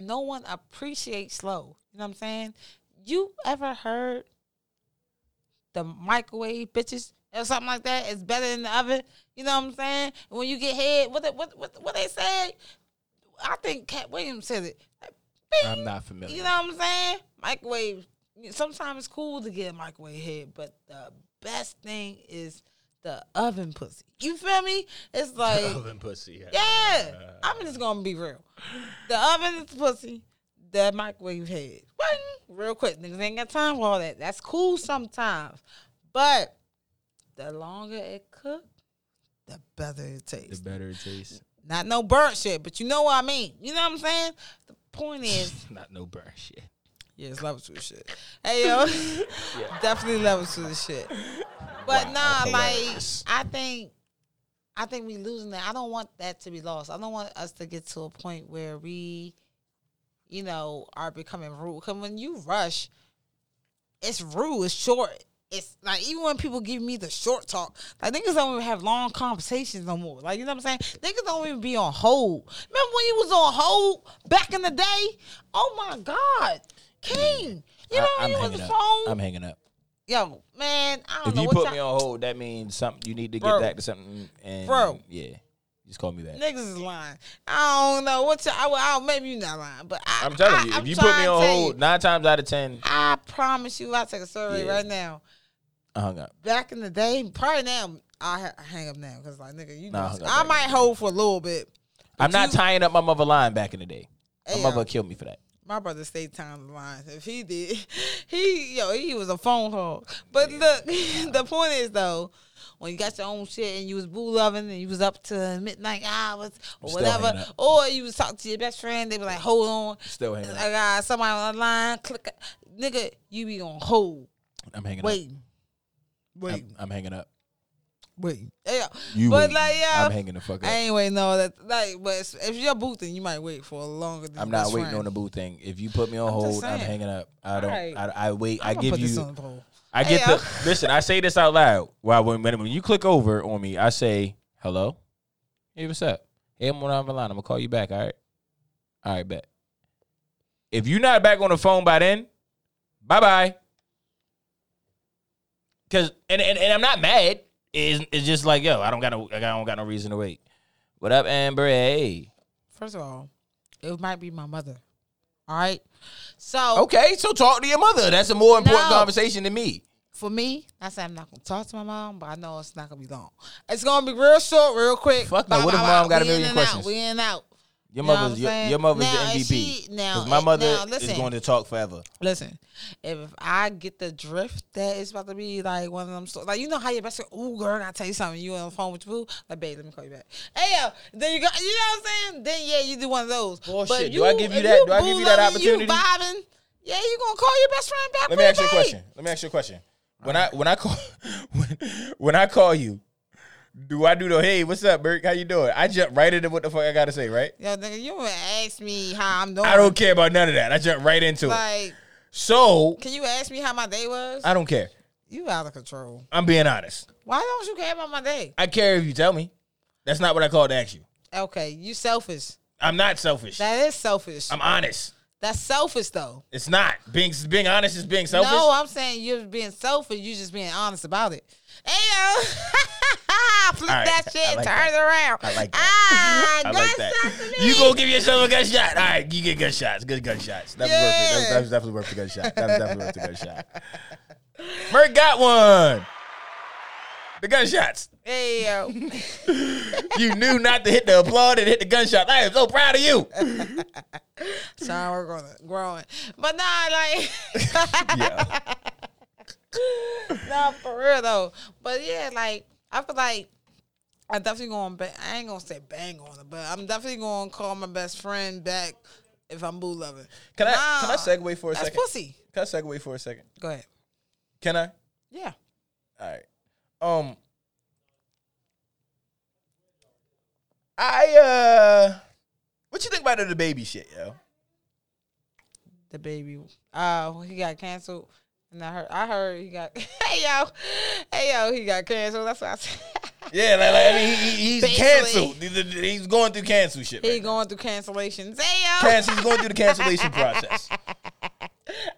no 0.00 0.20
one 0.20 0.44
appreciates 0.48 1.34
slow. 1.34 1.76
You 1.92 1.98
know 1.98 2.04
what 2.04 2.10
I'm 2.10 2.14
saying? 2.14 2.54
You 3.04 3.32
ever 3.44 3.74
heard 3.74 4.24
the 5.72 5.84
microwave 5.84 6.72
bitches 6.72 7.12
or 7.32 7.44
something 7.44 7.66
like 7.66 7.82
that 7.82 8.10
is 8.10 8.22
better 8.22 8.46
than 8.46 8.62
the 8.62 8.78
oven? 8.78 9.02
You 9.36 9.44
know 9.44 9.60
what 9.60 9.66
I'm 9.66 9.74
saying? 9.74 10.12
When 10.28 10.48
you 10.48 10.58
get 10.58 10.76
head, 10.76 11.10
what 11.10 11.24
what 11.34 11.58
what 11.58 11.82
what 11.82 11.94
they 11.94 12.06
say? 12.06 12.52
I 13.44 13.56
think 13.56 13.88
Katt 13.88 14.10
Williams 14.10 14.46
said 14.46 14.64
it. 14.64 14.80
I'm 15.66 15.84
not 15.84 16.04
familiar. 16.04 16.34
You 16.34 16.42
know 16.42 16.62
what 16.62 16.72
I'm 16.72 16.78
saying? 16.78 17.18
Microwave. 17.42 18.06
Sometimes 18.50 18.98
it's 18.98 19.08
cool 19.08 19.42
to 19.42 19.50
get 19.50 19.72
a 19.72 19.76
microwave 19.76 20.22
head, 20.22 20.52
but 20.54 20.74
the 20.88 21.10
best 21.40 21.78
thing 21.82 22.18
is 22.28 22.62
the 23.02 23.22
oven 23.34 23.72
pussy. 23.72 24.04
You 24.20 24.36
feel 24.36 24.62
me? 24.62 24.86
It's 25.12 25.32
like 25.36 25.62
Oven 25.64 25.98
pussy. 25.98 26.42
yeah. 26.42 26.48
yeah. 26.52 27.30
I'm 27.42 27.60
just 27.60 27.78
gonna 27.78 28.02
be 28.02 28.14
real. 28.14 28.42
The 29.08 29.16
oven 29.34 29.54
is 29.64 29.74
pussy. 29.76 30.22
The 30.72 30.90
microwave 30.92 31.48
head. 31.48 31.82
Real 32.48 32.74
quick. 32.74 33.00
Niggas 33.00 33.20
ain't 33.20 33.36
got 33.36 33.48
time 33.48 33.76
for 33.76 33.86
all 33.86 33.98
that. 33.98 34.18
That's 34.18 34.40
cool 34.40 34.76
sometimes, 34.76 35.62
but 36.12 36.56
the 37.36 37.52
longer 37.52 37.96
it 37.96 38.26
cook, 38.30 38.64
the 39.46 39.60
better 39.76 40.04
it 40.04 40.26
tastes. 40.26 40.60
The 40.60 40.70
better 40.70 40.88
it 40.88 40.98
tastes. 41.02 41.40
Not 41.66 41.86
no 41.86 42.02
burnt 42.02 42.36
shit, 42.36 42.62
but 42.62 42.80
you 42.80 42.86
know 42.86 43.04
what 43.04 43.22
I 43.22 43.26
mean. 43.26 43.54
You 43.60 43.72
know 43.74 43.80
what 43.80 43.92
I'm 43.92 43.98
saying? 43.98 44.32
The 44.66 44.74
point 44.94 45.24
is, 45.24 45.52
Not 45.70 45.92
no 45.92 46.06
burn 46.06 46.22
shit. 46.34 46.62
yeah, 47.16 47.28
it's 47.28 47.42
level 47.42 47.60
two 47.60 47.76
shit. 47.80 48.10
Hey 48.44 48.66
yo, 48.66 48.86
definitely 49.82 50.22
level 50.22 50.46
two 50.46 50.72
shit. 50.74 51.10
But 51.86 52.12
nah, 52.12 52.44
like. 52.50 52.98
I 53.26 53.44
think, 53.50 53.92
I 54.76 54.86
think 54.86 55.06
we 55.06 55.18
losing 55.18 55.50
that. 55.50 55.64
I 55.68 55.72
don't 55.72 55.90
want 55.90 56.08
that 56.18 56.40
to 56.42 56.50
be 56.50 56.60
lost. 56.60 56.90
I 56.90 56.98
don't 56.98 57.12
want 57.12 57.32
us 57.36 57.52
to 57.52 57.66
get 57.66 57.86
to 57.88 58.02
a 58.02 58.10
point 58.10 58.48
where 58.48 58.78
we, 58.78 59.34
you 60.28 60.42
know, 60.42 60.86
are 60.96 61.10
becoming 61.10 61.52
rude. 61.52 61.80
Because 61.80 62.00
when 62.00 62.16
you 62.18 62.38
rush, 62.38 62.88
it's 64.02 64.20
rude. 64.22 64.64
It's 64.64 64.74
short. 64.74 65.24
It's 65.50 65.76
like 65.82 66.02
even 66.08 66.22
when 66.24 66.36
people 66.36 66.60
give 66.60 66.82
me 66.82 66.96
the 66.96 67.08
short 67.08 67.46
talk, 67.46 67.76
like 68.02 68.12
niggas 68.12 68.34
don't 68.34 68.52
even 68.54 68.62
have 68.64 68.82
long 68.82 69.10
conversations 69.10 69.86
no 69.86 69.96
more. 69.96 70.20
Like 70.20 70.38
you 70.38 70.44
know 70.44 70.52
what 70.54 70.66
I'm 70.66 70.78
saying? 70.80 70.98
Niggas 71.00 71.24
don't 71.24 71.46
even 71.46 71.60
be 71.60 71.76
on 71.76 71.92
hold. 71.92 72.42
Remember 72.70 72.94
when 72.94 73.06
you 73.06 73.14
was 73.16 73.30
on 73.32 73.52
hold 73.54 74.06
back 74.28 74.52
in 74.52 74.62
the 74.62 74.70
day? 74.70 75.06
Oh 75.52 75.74
my 75.88 75.98
God, 75.98 76.60
King. 77.02 77.62
You 77.90 77.98
know 78.00 78.06
I, 78.18 78.22
when 78.22 78.24
am 78.24 78.30
you 78.30 78.38
was 78.38 78.50
hanging 78.50 78.60
up. 78.62 78.68
phone? 78.70 79.12
I'm 79.12 79.18
hanging 79.18 79.44
up. 79.44 79.58
Yo, 80.06 80.42
man, 80.58 81.00
I 81.08 81.18
don't 81.20 81.28
If 81.28 81.34
know 81.36 81.42
you 81.42 81.48
what 81.48 81.54
put 81.56 81.64
y'all- 81.66 81.72
me 81.72 81.78
on 81.78 82.00
hold, 82.00 82.20
that 82.22 82.36
means 82.36 82.74
something. 82.74 83.02
You 83.06 83.14
need 83.14 83.32
to 83.32 83.38
get 83.38 83.48
Bro. 83.48 83.60
back 83.60 83.76
to 83.76 83.82
something. 83.82 84.28
And 84.42 84.66
Bro. 84.66 85.00
yeah, 85.08 85.36
just 85.86 85.98
call 85.98 86.12
me 86.12 86.22
back. 86.24 86.36
Niggas 86.36 86.72
is 86.72 86.78
lying. 86.78 87.16
I 87.46 87.94
don't 87.96 88.04
know 88.04 88.24
what 88.24 88.44
you. 88.44 88.50
I, 88.52 88.96
I, 89.00 89.04
maybe 89.04 89.28
you 89.28 89.38
not 89.38 89.58
lying, 89.58 89.86
but 89.86 90.02
I, 90.06 90.22
I'm 90.26 90.34
telling 90.34 90.54
I, 90.56 90.64
you, 90.64 90.72
I'm 90.74 90.82
if 90.82 90.88
you 90.88 90.96
put 90.96 91.16
me 91.16 91.26
on 91.26 91.42
hold, 91.42 91.74
you, 91.74 91.78
nine 91.80 92.00
times 92.00 92.26
out 92.26 92.38
of 92.40 92.44
ten, 92.46 92.80
I 92.82 93.16
promise 93.28 93.78
you, 93.80 93.94
I 93.94 94.04
take 94.04 94.22
a 94.22 94.26
survey 94.26 94.66
Yeah. 94.66 94.72
right 94.72 94.86
now. 94.86 95.22
I 95.94 96.00
hung 96.00 96.18
up. 96.18 96.32
Back 96.42 96.72
in 96.72 96.80
the 96.80 96.90
day, 96.90 97.30
probably 97.32 97.62
now 97.62 97.92
I 98.20 98.50
hang 98.58 98.88
up 98.88 98.96
now 98.96 99.16
because 99.22 99.38
like 99.38 99.54
nigga, 99.54 99.80
you. 99.80 99.90
Nah, 99.90 100.14
I 100.14 100.18
know, 100.18 100.26
hung 100.26 100.46
I 100.46 100.48
might 100.48 100.70
hold 100.70 100.98
for 100.98 101.08
a 101.08 101.12
little 101.12 101.40
bit. 101.40 101.68
I'm 102.18 102.30
not 102.30 102.52
you- 102.52 102.58
tying 102.58 102.82
up 102.82 102.92
my 102.92 103.00
mother 103.00 103.24
line 103.24 103.54
back 103.54 103.74
in 103.74 103.80
the 103.80 103.86
day. 103.86 104.08
My 104.48 104.62
mother 104.62 104.80
yo. 104.80 104.84
killed 104.84 105.08
me 105.08 105.14
for 105.14 105.24
that. 105.24 105.38
My 105.66 105.80
brother 105.80 106.04
stayed 106.04 106.34
time 106.34 106.66
the 106.66 106.72
line. 106.74 107.02
If 107.06 107.24
he 107.24 107.42
did, 107.42 107.78
he 108.26 108.76
yo 108.76 108.92
he 108.92 109.14
was 109.14 109.28
a 109.28 109.38
phone 109.38 109.70
hog. 109.70 110.06
But 110.30 110.50
look, 110.52 110.84
the 110.86 111.44
point 111.46 111.72
is 111.72 111.90
though, 111.90 112.32
when 112.78 112.92
you 112.92 112.98
got 112.98 113.16
your 113.16 113.28
own 113.28 113.46
shit 113.46 113.80
and 113.80 113.88
you 113.88 113.94
was 113.96 114.06
boo 114.06 114.30
loving 114.30 114.70
and 114.70 114.78
you 114.78 114.88
was 114.88 115.00
up 115.00 115.22
to 115.24 115.58
midnight 115.62 116.02
hours 116.04 116.50
or 116.80 116.90
Still 116.90 117.02
whatever, 117.02 117.46
or 117.56 117.86
you 117.86 118.02
was 118.02 118.14
talking 118.14 118.36
to 118.36 118.48
your 118.48 118.58
best 118.58 118.80
friend, 118.80 119.10
they 119.10 119.16
be 119.16 119.24
like, 119.24 119.38
hold 119.38 119.68
on, 119.68 119.96
Still 120.00 120.34
hanging 120.34 120.50
I 120.50 120.70
got 120.70 121.04
somebody 121.04 121.30
on 121.30 121.54
the 121.54 121.60
line. 121.60 121.98
Click, 122.02 122.28
nigga, 122.78 123.10
you 123.30 123.46
be 123.46 123.62
on 123.62 123.78
hold, 123.80 124.28
I'm 124.74 124.84
hanging 124.84 125.02
waiting, 125.02 125.30
up. 125.30 125.43
Waiting, 126.38 126.74
I'm, 126.78 126.84
I'm 126.84 126.90
hanging 126.90 127.12
up. 127.12 127.28
Wait, 128.16 128.48
Yeah, 128.64 128.86
You 129.12 129.28
but 129.28 129.50
like 129.50 129.74
yeah, 129.76 130.04
I'm 130.04 130.12
hanging 130.12 130.34
the 130.34 130.40
fuck 130.40 130.62
up. 130.62 130.70
I 130.70 130.74
ain't 130.74 130.94
waiting 130.94 131.14
no 131.14 131.36
that 131.36 131.66
like, 131.66 131.96
but 132.00 132.34
if 132.42 132.54
you're 132.54 132.74
booting, 132.76 133.12
you 133.12 133.20
might 133.20 133.40
wait 133.40 133.64
for 133.64 133.82
a 133.82 133.86
longer. 133.86 134.28
I'm 134.36 134.50
not 134.50 134.66
waiting 134.66 134.84
friend. 134.84 134.98
on 134.98 135.04
the 135.04 135.10
boo 135.10 135.28
thing. 135.28 135.58
If 135.60 135.80
you 135.80 135.90
put 135.90 136.12
me 136.12 136.18
on 136.18 136.28
I'm 136.28 136.34
hold, 136.34 136.64
I'm 136.64 136.78
hanging 136.78 137.08
up. 137.08 137.28
I 137.42 137.60
don't. 137.60 137.70
Alright. 137.70 137.96
I, 137.96 138.12
I 138.14 138.32
wait. 138.32 138.64
I 138.64 138.70
I'ma 138.70 138.80
give 138.80 138.98
you. 139.00 139.20
on 139.20 139.34
the 139.34 139.42
poll. 139.42 139.64
I 139.92 140.04
get 140.04 140.26
the 140.26 140.34
listen. 140.64 140.90
I 140.90 141.00
say 141.00 141.20
this 141.20 141.36
out 141.36 141.54
loud. 141.54 141.88
While 142.02 142.22
when, 142.22 142.42
when 142.42 142.58
when 142.58 142.70
you 142.70 142.82
click 142.82 143.04
over 143.04 143.42
on 143.42 143.60
me, 143.60 143.78
I 143.78 143.88
say 143.88 144.36
hello. 144.62 144.96
Hey, 145.74 145.88
what's 145.88 146.02
up? 146.02 146.24
Hey, 146.56 146.68
I'm 146.68 146.82
on 146.82 147.06
the 147.06 147.12
line. 147.12 147.30
I'm 147.30 147.36
gonna 147.36 147.42
call 147.42 147.58
you 147.58 147.68
back. 147.68 147.90
All 147.90 147.98
right. 147.98 148.14
All 149.04 149.14
right, 149.14 149.26
bet. 149.26 149.46
If 150.70 150.86
you're 150.86 151.00
not 151.00 151.22
back 151.22 151.40
on 151.40 151.50
the 151.50 151.58
phone 151.58 151.84
by 151.84 151.98
then, 151.98 152.26
bye 153.04 153.20
bye. 153.20 153.56
Cause 155.90 156.10
and, 156.28 156.40
and 156.42 156.58
and 156.58 156.72
I'm 156.72 156.80
not 156.80 157.00
mad. 157.00 157.40
It's, 157.72 158.04
it's 158.12 158.26
just 158.26 158.44
like 158.44 158.62
yo, 158.62 158.80
I 158.80 158.90
don't 158.90 159.00
got 159.00 159.10
no, 159.10 159.28
I 159.32 159.38
don't 159.40 159.64
got 159.64 159.76
no 159.78 159.84
reason 159.84 160.10
to 160.10 160.16
wait. 160.16 160.40
What 160.98 161.12
up, 161.12 161.26
Amber? 161.26 161.66
Hey. 161.66 162.30
First 162.78 162.94
of 162.94 163.02
all, 163.02 163.28
it 163.82 164.00
might 164.00 164.20
be 164.20 164.30
my 164.30 164.46
mother. 164.46 164.76
All 165.46 165.56
right. 165.56 165.80
So 166.38 166.82
Okay, 166.84 167.14
so 167.18 167.32
talk 167.32 167.60
to 167.62 167.68
your 167.68 167.78
mother. 167.78 168.10
That's 168.10 168.30
a 168.30 168.34
more 168.34 168.58
important 168.58 168.88
No. 168.90 168.96
conversation 168.96 169.44
than 169.44 169.54
me. 169.54 169.82
for 170.12 170.30
me, 170.30 170.66
I 170.80 170.88
said 170.88 171.04
I'm 171.06 171.14
not 171.14 171.30
gonna 171.30 171.42
talk 171.44 171.66
to 171.68 171.76
my 171.76 171.82
mom, 171.82 172.18
but 172.18 172.26
I 172.26 172.34
know 172.36 172.58
it's 172.60 172.74
not 172.76 172.88
gonna 172.88 173.00
be 173.00 173.06
long. 173.08 173.30
It's 173.68 173.84
gonna 173.84 174.06
be 174.06 174.12
real 174.18 174.38
short, 174.40 174.76
real 174.76 174.96
quick. 174.96 175.26
Fuck 175.26 175.48
no, 175.48 175.56
Blah, 175.56 175.64
what 175.64 175.72
blah, 175.72 175.80
if 175.82 175.86
mom 175.86 176.08
got 176.08 176.22
a 176.22 176.24
We 176.24 176.28
million 176.30 176.44
in 176.44 176.50
and 176.50 176.58
out. 176.58 176.62
questions? 176.62 176.86
We 176.86 176.94
in 176.94 177.10
and 177.10 177.20
out. 177.20 177.44
Your 177.94 178.02
You 178.04 178.06
mother's 178.08 178.40
your, 178.40 178.52
your 178.64 178.78
mother's 178.80 179.04
Now, 179.04 179.32
the 179.32 179.38
MVP. 179.38 179.46
she- 179.46 179.86
now, 179.92 180.24
my 180.26 180.40
mother 180.40 180.66
now, 180.66 180.96
is 180.96 181.12
going 181.12 181.30
to 181.30 181.40
talk 181.40 181.68
forever. 181.68 182.02
Listen, 182.20 182.58
if 183.04 183.18
I 183.38 183.70
get 183.70 184.00
the 184.00 184.10
drift 184.10 184.64
that 184.72 184.96
it's 184.96 185.12
about 185.12 185.28
to 185.28 185.34
be 185.36 185.62
like 185.62 185.88
one 185.92 186.08
of 186.08 186.12
them, 186.12 186.26
sto- 186.26 186.42
like 186.42 186.58
you 186.58 186.66
know 186.66 186.80
how 186.80 186.90
your 186.90 187.02
best 187.02 187.16
friend, 187.18 187.28
oh 187.32 187.56
girl, 187.56 187.80
I 187.80 187.92
tell 187.92 188.08
you 188.08 188.12
something. 188.12 188.40
You 188.40 188.56
on 188.56 188.64
the 188.64 188.70
phone 188.74 188.90
with 188.92 189.06
boo, 189.06 189.28
like 189.48 189.60
babe, 189.60 189.76
let 189.76 189.86
me 189.86 189.92
call 189.92 190.02
you 190.02 190.10
back. 190.10 190.26
Hey 190.56 190.76
yo, 190.76 190.88
then 191.12 191.34
you 191.34 191.40
got, 191.40 191.56
you 191.60 191.66
know 191.66 191.72
what 191.72 191.98
I'm 191.98 192.32
saying? 192.32 192.42
Then 192.42 192.60
yeah, 192.64 192.80
you 192.80 192.96
do 192.96 193.08
one 193.08 193.22
of 193.22 193.28
those. 193.28 193.60
Bullshit. 193.60 193.88
But 193.88 194.12
Do 194.12 194.24
I 194.24 194.34
give 194.34 194.52
you 194.52 194.62
that- 194.62 194.86
do 194.86 194.92
I 194.92 195.00
give 195.00 195.16
you 195.16 195.24
that 195.26 195.38
opportunity? 195.38 195.84
You 195.84 195.88
vibing, 195.88 196.42
yeah, 196.82 196.96
you 196.96 197.18
gonna 197.24 197.36
call 197.38 197.60
your 197.60 197.68
best 197.68 197.88
friend 197.90 198.12
back. 198.12 198.28
Let 198.30 198.38
me 198.38 198.44
ask 198.44 198.60
you 198.60 198.66
a 198.66 198.70
question. 198.70 199.02
Let 199.14 199.24
me 199.24 199.30
ask 199.30 199.42
you 199.44 199.46
a 199.46 199.50
question. 199.50 199.78
When 200.24 200.34
I 200.36 200.48
when 200.52 200.66
I 200.66 200.74
call 200.74 200.96
when, 201.52 201.78
when 202.18 202.34
I 202.34 202.46
call 202.46 202.74
you, 202.74 202.98
do 203.88 204.04
I 204.06 204.14
do 204.14 204.28
the 204.28 204.40
hey, 204.40 204.64
what's 204.64 204.84
up, 204.84 205.02
Bert? 205.02 205.24
How 205.24 205.32
you 205.32 205.44
doing? 205.44 205.72
I 205.74 205.88
jump 205.88 206.16
right 206.16 206.32
into 206.32 206.48
what 206.48 206.62
the 206.62 206.70
fuck 206.70 206.82
I 206.82 206.92
gotta 206.92 207.12
say, 207.12 207.28
right? 207.28 207.52
Yo, 207.58 207.76
nigga, 207.76 208.00
you 208.00 208.14
wanna 208.16 208.30
ask 208.64 208.80
me 208.80 209.12
how 209.12 209.42
I'm 209.42 209.54
doing? 209.54 209.66
I 209.66 209.76
don't 209.76 209.96
care 209.96 210.12
about 210.12 210.32
none 210.32 210.48
of 210.48 210.54
that. 210.54 210.72
I 210.72 210.78
jump 210.78 211.04
right 211.04 211.22
into 211.22 211.46
it. 211.46 211.48
Like, 211.50 211.94
So 212.30 212.96
can 213.00 213.12
you 213.12 213.24
ask 213.24 213.50
me 213.50 213.58
how 213.60 213.72
my 213.72 213.86
day 213.86 214.06
was? 214.06 214.42
I 214.44 214.54
don't 214.54 214.66
care. 214.66 214.90
you 215.28 215.48
out 215.50 215.66
of 215.66 215.72
control. 215.72 216.24
I'm 216.30 216.46
being 216.46 216.66
honest. 216.66 217.10
Why 217.24 217.40
don't 217.40 217.66
you 217.66 217.74
care 217.82 217.94
about 217.94 218.10
my 218.10 218.20
day? 218.20 218.54
I 218.56 218.66
care 218.68 218.96
if 218.96 219.04
you 219.04 219.12
tell 219.12 219.32
me. 219.32 219.50
That's 220.04 220.20
not 220.20 220.34
what 220.34 220.44
I 220.44 220.48
called 220.48 220.68
to 220.70 220.76
ask 220.76 220.94
you. 220.94 221.00
Okay, 221.34 221.70
you 221.70 221.94
selfish. 221.94 222.52
I'm 222.80 222.96
not 222.96 223.18
selfish. 223.18 223.58
That 223.58 223.86
is 223.88 223.94
selfish. 223.94 224.52
I'm 224.52 224.60
honest. 224.60 225.14
That's 225.40 225.60
selfish 225.60 226.10
though. 226.10 226.44
It's 226.50 226.68
not 226.68 226.94
being 227.12 227.32
being 227.48 227.68
honest 227.68 227.96
is 227.96 228.06
being 228.06 228.26
selfish. 228.26 228.50
No, 228.50 228.70
I'm 228.72 228.86
saying 228.86 229.22
you're 229.22 229.44
being 229.44 229.70
selfish. 229.70 230.18
You're 230.18 230.36
just 230.36 230.52
being 230.52 230.72
honest 230.72 231.04
about 231.04 231.32
it. 231.32 231.44
Hey, 231.84 231.92
yo. 231.92 232.42
flip 233.74 233.90
right, 233.90 234.04
that 234.06 234.22
shit, 234.32 234.56
like 234.56 234.66
turn 234.66 234.76
that. 234.76 234.92
it 234.92 234.96
around. 234.96 235.38
I 235.42 235.56
like 235.56 235.72
that. 235.72 235.80
Ah, 235.82 236.62
I 236.64 236.70
like 236.70 236.96
that. 236.96 237.12
gunshots 237.22 237.54
to 237.56 237.60
me. 237.62 237.68
You 237.68 237.74
gonna 237.74 237.94
give 237.94 238.08
yourself 238.08 238.46
a 238.46 238.50
gunshot? 238.50 238.96
All 238.96 239.02
right, 239.02 239.32
you 239.32 239.42
get 239.42 239.58
gunshots. 239.58 240.04
Good 240.04 240.22
gunshots. 240.22 240.74
That's 240.74 240.90
worth 240.90 241.00
it. 241.00 241.02
That's, 241.02 241.48
Yeah. 241.48 241.54
that's 241.54 241.70
definitely 241.70 241.92
worth 241.92 242.08
the 242.10 242.14
gunshot. 242.16 242.54
That's 242.54 242.78
definitely 242.78 243.04
worth 243.04 243.14
the 243.14 243.20
gunshot. 243.20 243.66
Merc 244.92 245.14
got 245.14 245.38
one. 245.40 246.06
The 247.42 247.48
gunshots. 247.48 248.08
Hey, 248.24 248.64
yo. 248.64 248.90
You 250.16 250.32
knew 250.32 250.58
not 250.60 250.84
to 250.84 250.90
hit 250.92 251.06
the 251.06 251.18
applaud 251.20 251.58
and 251.58 251.66
hit 251.66 251.80
the 251.80 251.84
gunshot. 251.86 252.30
I 252.30 252.42
am 252.42 252.52
so 252.52 252.66
proud 252.68 252.94
of 252.94 253.00
you. 253.00 253.26
Sorry, 254.76 255.10
we're 255.10 255.26
going 255.26 255.42
to 255.42 255.62
growing. 255.66 256.04
But 256.38 256.56
nah, 256.56 256.88
like, 256.90 257.30
Yeah. 258.16 258.44
nah, 260.48 260.70
for 260.70 260.96
real 260.98 261.20
though. 261.20 261.52
But 261.82 262.04
yeah, 262.06 262.30
like, 262.32 262.64
I 262.92 263.02
feel 263.02 263.16
like 263.16 263.48
I 264.30 264.38
definitely 264.38 264.68
going 264.68 264.96
to, 264.98 265.10
I 265.28 265.38
ain't 265.38 265.48
going 265.48 265.58
to 265.60 265.66
say 265.66 265.80
bang 265.88 266.20
on 266.20 266.38
it, 266.38 266.48
but 266.48 266.60
I'm 266.70 266.86
definitely 266.86 267.18
going 267.18 267.50
to 267.50 267.54
call 267.56 267.74
my 267.74 267.88
best 267.88 268.22
friend 268.22 268.62
back 268.62 268.94
if 269.50 269.64
I'm 269.64 269.80
boo 269.80 269.92
loving. 269.92 270.26
Can 270.56 270.68
I 270.68 270.72
can 270.74 271.10
I 271.10 271.14
Nah, 271.14 271.16
segue 271.18 271.58
for 271.58 271.72
a 271.72 271.74
That's 271.74 271.86
second? 271.86 272.00
pussy. 272.00 272.36
Can 272.52 272.62
I 272.62 272.64
segue 272.66 273.00
for 273.02 273.16
a 273.16 273.18
second? 273.18 273.44
Go 273.58 273.68
ahead. 273.70 273.86
Can 274.60 274.76
I? 274.76 274.88
Yeah. 275.32 275.52
All 276.20 276.30
right. 276.30 276.44
Um. 277.02 277.36
I 280.96 281.36
uh. 281.36 282.18
What 282.90 283.04
you 283.04 283.10
think 283.10 283.22
about 283.22 283.38
DaBaby 283.38 283.84
shit, 283.86 284.08
yo? 284.16 284.34
DaBaby. 286.12 286.62
Uh, 286.92 287.40
he 287.40 287.56
got 287.56 287.76
canceled, 287.78 288.28
and 288.72 288.84
I 288.84 288.92
heard. 288.92 289.06
I 289.10 289.26
heard 289.26 289.60
he 289.60 289.68
got. 289.68 289.96
hey 289.98 290.42
yo, 290.42 290.64
hey 291.32 291.52
yo, 291.52 291.72
he 291.72 291.84
got 291.84 292.06
canceled. 292.06 292.46
That's 292.46 292.60
what 292.60 292.70
I 292.70 292.74
said. 292.76 293.00
Yeah, 293.52 293.76
like, 293.76 293.92
like 293.92 294.06
I 294.06 294.12
mean, 294.14 294.36
he, 294.38 294.50
he- 294.50 294.56
he's 294.56 294.82
Basically. 294.82 295.04
canceled. 295.04 296.02
He's, 296.02 296.26
going 296.26 296.52
through 296.54 296.62
cancel 296.62 297.02
shit. 297.02 297.22
he 297.22 297.30
right 297.32 297.42
now. 297.42 297.48
going 297.50 297.68
through 297.68 297.76
cancellations. 297.76 298.58
Hey 298.60 298.82
yo, 298.82 299.00
Cancel, 299.08 299.34
he's 299.34 299.44
going 299.44 299.58
through 299.58 299.68
the 299.68 299.74
cancellation 299.74 300.30
process. 300.32 300.88